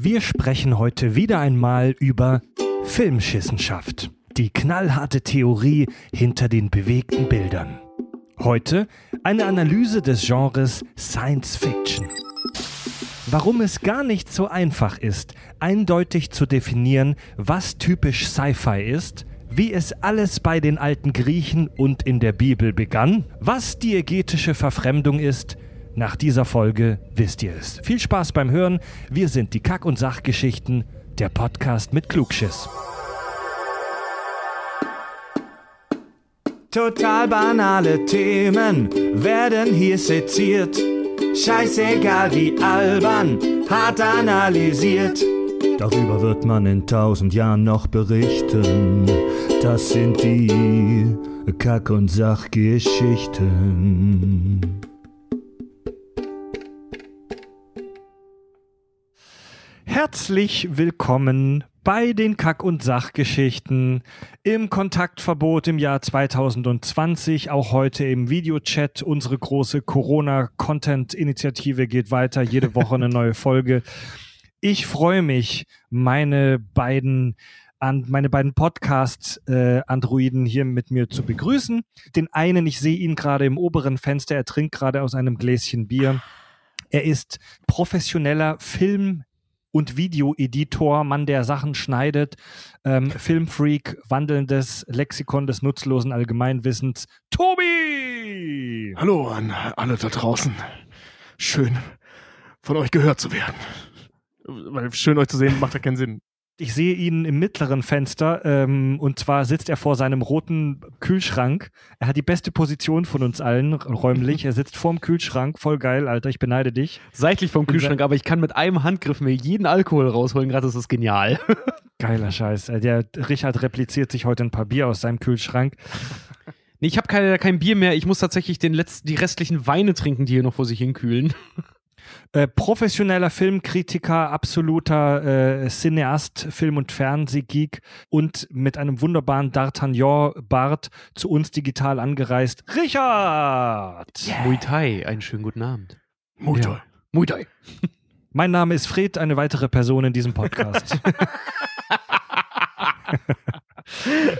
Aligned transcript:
Wir 0.00 0.20
sprechen 0.20 0.78
heute 0.78 1.16
wieder 1.16 1.40
einmal 1.40 1.90
über 1.98 2.40
Filmschissenschaft, 2.84 4.12
die 4.36 4.48
knallharte 4.48 5.22
Theorie 5.22 5.88
hinter 6.14 6.48
den 6.48 6.70
bewegten 6.70 7.28
Bildern. 7.28 7.80
Heute 8.38 8.86
eine 9.24 9.46
Analyse 9.46 10.00
des 10.00 10.24
Genres 10.24 10.84
Science 10.96 11.56
Fiction. 11.56 12.06
Warum 13.26 13.60
es 13.60 13.80
gar 13.80 14.04
nicht 14.04 14.32
so 14.32 14.46
einfach 14.46 14.98
ist, 14.98 15.34
eindeutig 15.58 16.30
zu 16.30 16.46
definieren, 16.46 17.16
was 17.36 17.78
typisch 17.78 18.28
Sci-Fi 18.28 18.80
ist, 18.80 19.26
wie 19.50 19.72
es 19.72 19.92
alles 19.94 20.38
bei 20.38 20.60
den 20.60 20.78
alten 20.78 21.12
Griechen 21.12 21.66
und 21.66 22.04
in 22.04 22.20
der 22.20 22.32
Bibel 22.32 22.72
begann, 22.72 23.24
was 23.40 23.80
diegetische 23.80 24.54
Verfremdung 24.54 25.18
ist, 25.18 25.56
nach 25.94 26.16
dieser 26.16 26.44
Folge 26.44 26.98
wisst 27.14 27.42
ihr 27.42 27.52
es. 27.58 27.80
Viel 27.82 27.98
Spaß 27.98 28.32
beim 28.32 28.50
Hören. 28.50 28.80
Wir 29.10 29.28
sind 29.28 29.54
die 29.54 29.60
Kack- 29.60 29.84
und 29.84 29.98
Sachgeschichten, 29.98 30.84
der 31.18 31.28
Podcast 31.28 31.92
mit 31.92 32.08
Klugschiss. 32.08 32.68
Total 36.70 37.26
banale 37.26 38.04
Themen 38.04 38.90
werden 39.14 39.74
hier 39.74 39.98
seziert. 39.98 40.78
Scheißegal 41.34 42.34
wie 42.34 42.54
albern, 42.60 43.38
hart 43.68 44.00
analysiert. 44.00 45.24
Darüber 45.78 46.20
wird 46.20 46.44
man 46.44 46.66
in 46.66 46.86
tausend 46.86 47.34
Jahren 47.34 47.64
noch 47.64 47.86
berichten. 47.86 49.06
Das 49.62 49.90
sind 49.90 50.22
die 50.22 51.16
Kack- 51.58 51.90
und 51.90 52.08
Sachgeschichten. 52.08 54.60
Herzlich 59.88 60.76
willkommen 60.76 61.64
bei 61.82 62.12
den 62.12 62.36
Kack- 62.36 62.62
und 62.62 62.82
Sachgeschichten 62.82 64.02
im 64.42 64.68
Kontaktverbot 64.68 65.66
im 65.66 65.78
Jahr 65.78 66.02
2020, 66.02 67.50
auch 67.50 67.72
heute 67.72 68.04
im 68.04 68.28
Videochat. 68.28 69.02
Unsere 69.02 69.38
große 69.38 69.80
Corona-Content-Initiative 69.80 71.88
geht 71.88 72.10
weiter, 72.10 72.42
jede 72.42 72.74
Woche 72.74 72.96
eine 72.96 73.08
neue 73.08 73.32
Folge. 73.34 73.82
Ich 74.60 74.86
freue 74.86 75.22
mich, 75.22 75.64
meine 75.88 76.58
beiden 76.58 77.36
an 77.80 78.04
meine 78.08 78.28
beiden 78.28 78.52
Podcast-Androiden 78.52 80.46
äh, 80.46 80.50
hier 80.50 80.66
mit 80.66 80.90
mir 80.90 81.08
zu 81.08 81.22
begrüßen. 81.22 81.80
Den 82.14 82.28
einen, 82.30 82.66
ich 82.66 82.78
sehe 82.78 82.98
ihn 82.98 83.16
gerade 83.16 83.46
im 83.46 83.56
oberen 83.56 83.96
Fenster, 83.96 84.36
er 84.36 84.44
trinkt 84.44 84.74
gerade 84.74 85.02
aus 85.02 85.14
einem 85.14 85.38
Gläschen 85.38 85.88
Bier. 85.88 86.22
Er 86.90 87.04
ist 87.04 87.38
professioneller 87.66 88.58
Film- 88.60 89.24
und 89.78 89.96
Videoeditor, 89.96 91.04
Mann, 91.04 91.24
der 91.24 91.44
Sachen 91.44 91.76
schneidet, 91.76 92.34
ähm, 92.84 93.12
Filmfreak, 93.12 93.96
wandelndes 94.08 94.84
Lexikon 94.88 95.46
des 95.46 95.62
nutzlosen 95.62 96.10
Allgemeinwissens, 96.10 97.06
Tobi! 97.30 98.92
Hallo 98.96 99.28
an 99.28 99.52
alle 99.52 99.96
da 99.96 100.08
draußen. 100.08 100.52
Schön 101.38 101.78
von 102.60 102.76
euch 102.76 102.90
gehört 102.90 103.20
zu 103.20 103.30
werden. 103.30 103.54
Weil 104.46 104.92
schön 104.92 105.16
euch 105.16 105.28
zu 105.28 105.36
sehen 105.36 105.60
macht 105.60 105.74
ja 105.74 105.78
keinen 105.78 105.96
Sinn. 105.96 106.22
Ich 106.60 106.74
sehe 106.74 106.94
ihn 106.94 107.24
im 107.24 107.38
mittleren 107.38 107.84
Fenster 107.84 108.44
ähm, 108.44 108.98
und 108.98 109.16
zwar 109.20 109.44
sitzt 109.44 109.68
er 109.68 109.76
vor 109.76 109.94
seinem 109.94 110.22
roten 110.22 110.80
Kühlschrank. 110.98 111.70
Er 112.00 112.08
hat 112.08 112.16
die 112.16 112.22
beste 112.22 112.50
Position 112.50 113.04
von 113.04 113.22
uns 113.22 113.40
allen 113.40 113.74
räumlich. 113.74 114.44
Er 114.44 114.52
sitzt 114.52 114.76
vorm 114.76 115.00
Kühlschrank, 115.00 115.60
voll 115.60 115.78
geil, 115.78 116.08
Alter. 116.08 116.30
Ich 116.30 116.40
beneide 116.40 116.72
dich. 116.72 117.00
Seitlich 117.12 117.52
vom 117.52 117.68
Kühlschrank, 117.68 118.00
aber 118.00 118.16
ich 118.16 118.24
kann 118.24 118.40
mit 118.40 118.56
einem 118.56 118.82
Handgriff 118.82 119.20
mir 119.20 119.32
jeden 119.32 119.66
Alkohol 119.66 120.08
rausholen. 120.08 120.48
Gerade 120.48 120.66
ist 120.66 120.74
das 120.74 120.88
genial. 120.88 121.38
Geiler 122.00 122.32
Scheiß. 122.32 122.70
Äh, 122.70 122.80
der 122.80 123.04
Richard 123.28 123.62
repliziert 123.62 124.10
sich 124.10 124.24
heute 124.24 124.42
ein 124.42 124.50
paar 124.50 124.66
Bier 124.66 124.88
aus 124.88 125.00
seinem 125.00 125.20
Kühlschrank. 125.20 125.74
Nee, 126.80 126.88
ich 126.88 126.96
habe 126.96 127.06
kein, 127.06 127.38
kein 127.38 127.60
Bier 127.60 127.76
mehr. 127.76 127.94
Ich 127.94 128.04
muss 128.04 128.18
tatsächlich 128.18 128.58
den 128.58 128.74
letzten, 128.74 129.06
die 129.06 129.14
restlichen 129.14 129.68
Weine 129.68 129.94
trinken, 129.94 130.26
die 130.26 130.32
hier 130.32 130.42
noch 130.42 130.54
vor 130.54 130.64
sich 130.64 130.80
hinkühlen. 130.80 131.34
Äh, 132.32 132.46
professioneller 132.46 133.30
Filmkritiker, 133.30 134.30
absoluter 134.30 135.62
äh, 135.64 135.68
Cineast, 135.68 136.48
Film- 136.50 136.76
und 136.76 136.92
Fernsehgeek 136.92 137.80
und 138.10 138.46
mit 138.50 138.76
einem 138.76 139.00
wunderbaren 139.00 139.50
D'Artagnan-Bart 139.50 140.90
zu 141.14 141.30
uns 141.30 141.50
digital 141.50 141.98
angereist. 141.98 142.64
Richard! 142.76 144.26
Yeah. 144.26 144.44
Muay 144.44 144.58
Thai, 144.58 145.06
einen 145.06 145.22
schönen 145.22 145.42
guten 145.42 145.62
Abend. 145.62 145.98
Muay 146.36 146.60
Thai. 146.60 146.70
Ja. 146.70 146.82
Muay 147.12 147.26
Thai. 147.26 147.46
Mein 148.32 148.50
Name 148.50 148.74
ist 148.74 148.86
Fred, 148.86 149.16
eine 149.16 149.38
weitere 149.38 149.68
Person 149.68 150.04
in 150.04 150.12
diesem 150.12 150.34
Podcast. 150.34 151.00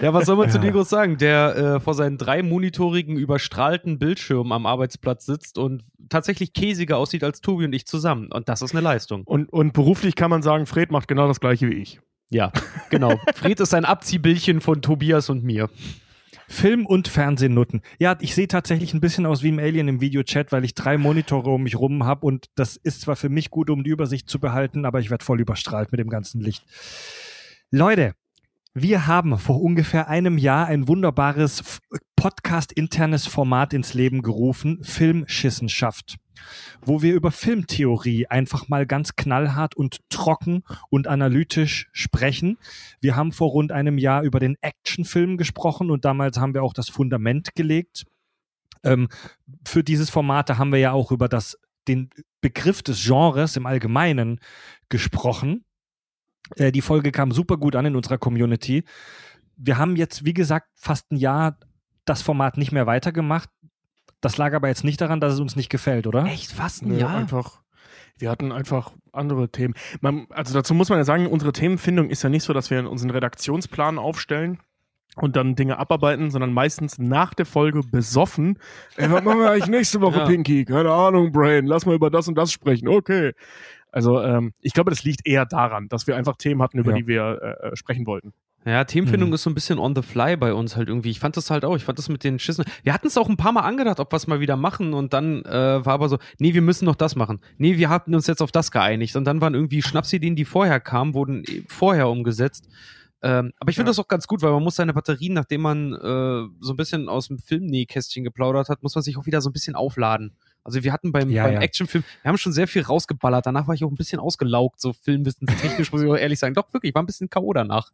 ja, 0.01 0.13
was 0.15 0.27
soll 0.27 0.37
man 0.37 0.47
ja. 0.47 0.53
zu 0.53 0.59
dir 0.59 0.73
groß 0.73 0.89
sagen? 0.89 1.19
Der 1.19 1.57
äh, 1.57 1.81
vor 1.81 1.95
seinen 1.95 2.19
drei 2.19 2.43
monitorigen, 2.43 3.17
überstrahlten 3.17 3.99
Bildschirmen 3.99 4.53
am 4.53 4.67
Arbeitsplatz 4.67 5.27
sitzt 5.27 5.59
und 5.59 5.85
tatsächlich 6.09 6.53
käsiger 6.53 6.97
aussieht 6.97 7.25
als 7.25 7.41
Tobi 7.41 7.65
und 7.65 7.73
ich 7.73 7.87
zusammen. 7.87 8.31
Und 8.33 8.49
das 8.49 8.63
ist 8.63 8.73
eine 8.73 8.81
Leistung. 8.81 9.23
Und, 9.25 9.53
und 9.53 9.73
beruflich 9.73 10.15
kann 10.15 10.31
man 10.31 10.43
sagen, 10.43 10.67
Fred 10.67 10.91
macht 10.91 11.09
genau 11.09 11.29
das 11.29 11.41
gleiche 11.41 11.69
wie 11.69 11.75
ich. 11.75 12.01
Ja, 12.31 12.53
genau. 12.91 13.19
Fred 13.35 13.61
ist 13.61 13.75
ein 13.75 13.85
Abziehbildchen 13.85 14.61
von 14.61 14.83
Tobias 14.83 15.31
und 15.31 15.45
mir. 15.45 15.69
Film- 16.49 16.87
und 16.87 17.09
Fernsehnutten. 17.09 17.83
Ja, 17.99 18.17
ich 18.21 18.35
sehe 18.35 18.49
tatsächlich 18.49 18.95
ein 18.95 19.01
bisschen 19.01 19.27
aus 19.27 19.43
wie 19.43 19.53
ein 19.53 19.61
Alien 19.61 19.87
im 19.87 20.01
Videochat, 20.01 20.51
weil 20.51 20.65
ich 20.65 20.75
drei 20.75 20.97
Monitore 20.97 21.51
um 21.51 21.63
mich 21.63 21.77
rum 21.77 22.05
habe 22.05 22.27
und 22.27 22.47
das 22.55 22.77
ist 22.77 23.03
zwar 23.03 23.17
für 23.17 23.29
mich 23.29 23.51
gut, 23.51 23.69
um 23.69 23.85
die 23.85 23.91
Übersicht 23.91 24.31
zu 24.31 24.41
behalten, 24.41 24.87
aber 24.87 24.99
ich 25.01 25.11
werde 25.11 25.25
voll 25.25 25.41
überstrahlt 25.41 25.93
mit 25.93 26.01
dem 26.01 26.09
ganzen 26.09 26.41
Licht. 26.41 26.65
Leute, 27.71 28.15
wir 28.83 29.07
haben 29.07 29.39
vor 29.39 29.61
ungefähr 29.61 30.09
einem 30.09 30.39
Jahr 30.39 30.67
ein 30.67 30.89
wunderbares 30.89 31.81
Podcast-internes 32.17 33.27
Format 33.27 33.73
ins 33.73 33.95
Leben 33.95 34.23
gerufen, 34.23 34.83
Filmschissenschaft, 34.83 36.17
wo 36.81 37.03
wir 37.03 37.15
über 37.15 37.31
Filmtheorie 37.31 38.27
einfach 38.27 38.69
mal 38.69 38.87
ganz 38.87 39.17
knallhart 39.17 39.77
und 39.77 39.99
trocken 40.09 40.65
und 40.91 41.07
analytisch 41.07 41.89
sprechen. 41.93 42.59
Wir 43.01 43.17
haben 43.17 43.33
vor 43.33 43.51
rund 43.51 43.73
einem 43.73 43.99
Jahr 43.99 44.23
über 44.23 44.41
den 44.41 44.57
Actionfilm 44.61 45.37
gesprochen 45.37 45.91
und 45.91 46.05
damals 46.05 46.39
haben 46.39 46.55
wir 46.55 46.63
auch 46.63 46.75
das 46.75 46.89
Fundament 46.89 47.55
gelegt. 47.55 48.05
Ähm, 48.85 49.09
für 49.67 49.85
dieses 49.85 50.11
Format 50.11 50.51
haben 50.59 50.73
wir 50.73 50.81
ja 50.81 50.93
auch 50.93 51.11
über 51.11 51.29
das, 51.29 51.57
den 51.87 52.11
Begriff 52.41 52.83
des 52.83 53.05
Genres 53.05 53.57
im 53.57 53.67
Allgemeinen 53.67 54.41
gesprochen. 54.89 55.65
Äh, 56.57 56.73
die 56.73 56.81
Folge 56.81 57.13
kam 57.13 57.33
super 57.33 57.57
gut 57.57 57.77
an 57.77 57.87
in 57.87 57.97
unserer 57.97 58.19
Community. 58.19 58.85
Wir 59.57 59.79
haben 59.79 59.97
jetzt, 59.97 60.25
wie 60.25 60.35
gesagt, 60.35 60.69
fast 60.77 61.11
ein 61.11 61.17
Jahr 61.17 61.59
das 62.05 62.23
Format 62.23 62.57
nicht 62.57 62.73
mehr 62.73 62.87
weitergemacht. 62.87 63.51
Das 64.21 64.37
lag 64.37 64.55
aber 64.55 64.69
jetzt 64.69 64.85
nicht 64.85 65.01
daran, 65.01 65.21
dass 65.21 65.35
es 65.35 65.41
uns 65.41 65.57
nicht 65.57 65.69
gefällt, 65.69 66.07
oder? 66.07 66.25
Echt? 66.25 66.53
Fast 66.53 66.83
ein 66.83 66.89
Nö, 66.89 66.99
Jahr? 66.99 67.15
Einfach, 67.15 67.61
wir 68.19 68.31
hatten 68.31 68.51
einfach 68.51 68.93
andere 69.13 69.51
Themen. 69.51 69.75
Man, 70.01 70.27
also 70.31 70.55
dazu 70.55 70.75
muss 70.75 70.89
man 70.89 70.99
ja 70.99 71.05
sagen, 71.05 71.27
unsere 71.27 71.53
Themenfindung 71.53 72.11
ist 72.11 72.23
ja 72.23 72.29
nicht 72.29 72.43
so, 72.43 72.53
dass 72.53 72.71
wir 72.71 72.91
unseren 72.91 73.11
Redaktionsplan 73.11 73.99
aufstellen 73.99 74.59
und 75.17 75.37
dann 75.37 75.55
Dinge 75.55 75.79
abarbeiten, 75.79 76.31
sondern 76.31 76.53
meistens 76.53 76.99
nach 76.99 77.35
der 77.35 77.47
Folge 77.47 77.81
besoffen. 77.83 78.59
Ey, 78.97 79.11
was 79.11 79.23
machen 79.23 79.41
wir 79.41 79.51
eigentlich 79.51 79.67
nächste 79.69 80.01
Woche, 80.01 80.19
ja. 80.19 80.27
Pinky? 80.27 80.65
Keine 80.65 80.93
Ahnung, 80.93 81.33
Brain. 81.33 81.67
Lass 81.67 81.87
mal 81.87 81.95
über 81.95 82.11
das 82.11 82.29
und 82.29 82.37
das 82.37 82.53
sprechen. 82.53 82.89
Okay. 82.89 83.33
Also 83.91 84.21
ähm, 84.23 84.53
ich 84.61 84.73
glaube, 84.73 84.91
das 84.91 85.05
liegt 85.05 85.27
eher 85.27 85.47
daran, 85.47 85.89
dass 85.89 86.07
wir 86.07 86.17
einfach 86.17 86.37
Themen 86.37 86.63
hatten, 86.63 86.79
über 86.79 86.91
ja. 86.93 86.97
die 86.99 87.07
wir 87.07 87.59
äh, 87.63 87.77
sprechen 87.77 88.07
wollten. 88.07 88.33
Ja, 88.65 88.85
Themenfindung 88.85 89.31
mhm. 89.31 89.35
ist 89.35 89.45
so 89.45 89.51
ein 89.51 89.55
bisschen 89.55 89.79
on 89.79 89.95
the 89.95 90.03
fly 90.03 90.37
bei 90.37 90.53
uns 90.53 90.77
halt 90.77 90.89
irgendwie. 90.89 91.11
Ich 91.11 91.21
fand 91.21 91.37
das 91.37 91.51
halt 91.51 91.65
auch. 91.65 91.77
Ich 91.77 91.85
fand 91.85 91.99
das 91.99 92.09
mit 92.09 92.25
den 92.25 92.39
Schissen. 92.39 92.65
Wir 92.83 92.93
hatten 92.93 93.07
es 93.07 93.17
auch 93.17 93.29
ein 93.29 93.37
paar 93.37 93.53
Mal 93.53 93.63
angedacht, 93.63 93.99
ob 94.01 94.13
wir 94.13 94.17
es 94.17 94.27
mal 94.27 94.41
wieder 94.41 94.57
machen. 94.57 94.93
Und 94.95 95.13
dann 95.13 95.43
äh, 95.45 95.85
war 95.87 95.95
aber 95.95 96.09
so, 96.09 96.19
nee, 96.39 96.53
wir 96.53 96.61
müssen 96.61 96.85
noch 96.85 96.97
das 96.97 97.17
machen. 97.17 97.41
Nee, 97.57 97.79
wir 97.79 97.89
hatten 97.89 98.15
uns 98.15 98.27
jetzt 98.27 98.43
auf 98.43 98.53
das 98.53 98.71
geeinigt. 98.71 99.17
Und 99.17 99.25
dann 99.25 99.41
waren 99.41 99.55
irgendwie 99.55 99.81
Schnapsideen, 99.81 100.37
die 100.37 100.45
vorher 100.45 100.81
kamen, 100.81 101.15
wurden 101.15 101.45
vorher 101.69 102.09
umgesetzt. 102.09 102.69
Ähm, 103.23 103.53
aber 103.59 103.71
ich 103.71 103.77
finde 103.77 103.89
ja. 103.89 103.93
das 103.93 103.99
auch 103.99 104.09
ganz 104.09 104.27
gut, 104.27 104.43
weil 104.43 104.53
man 104.53 104.63
muss 104.63 104.77
seine 104.77 104.93
Batterien, 104.93 105.35
nachdem 105.35 105.63
man 105.63 105.95
äh, 105.95 106.49
so 106.61 106.73
ein 106.73 106.77
bisschen 106.77 107.09
aus 107.09 107.29
dem 107.29 107.39
Filmnähkästchen 107.39 108.23
geplaudert 108.23 108.69
hat, 108.69 108.83
muss 108.83 108.95
man 108.95 109.03
sich 109.03 109.17
auch 109.17 109.27
wieder 109.27 109.41
so 109.41 109.51
ein 109.51 109.53
bisschen 109.53 109.77
aufladen. 109.77 110.37
Also 110.65 110.83
wir 110.85 110.93
hatten 110.93 111.13
beim, 111.13 111.31
Ja, 111.31 111.45
beim 111.45 111.55
ja. 111.55 111.61
Actionfilm, 111.61 112.05
wir 112.23 112.29
haben 112.29 112.37
schon 112.39 112.53
sehr 112.53 112.69
viel 112.69 112.83
rausgeballert. 112.83 113.47
Danach 113.47 113.67
war 113.69 113.75
ich 113.75 113.85
auch 113.85 113.91
ein 113.91 113.95
bisschen 113.97 114.21
ausgelaugt, 114.21 114.81
so 114.81 114.93
filmwissenstechnisch, 114.93 115.93
muss 115.93 116.03
ich 116.03 116.09
auch 116.09 116.17
ehrlich 116.17 116.39
sagen. 116.39 116.55
Doch, 116.55 116.73
wirklich, 116.75 116.91
ich 116.91 116.95
war 116.95 117.03
ein 117.03 117.07
bisschen 117.07 117.31
K.O. 117.31 117.53
danach. 117.53 117.91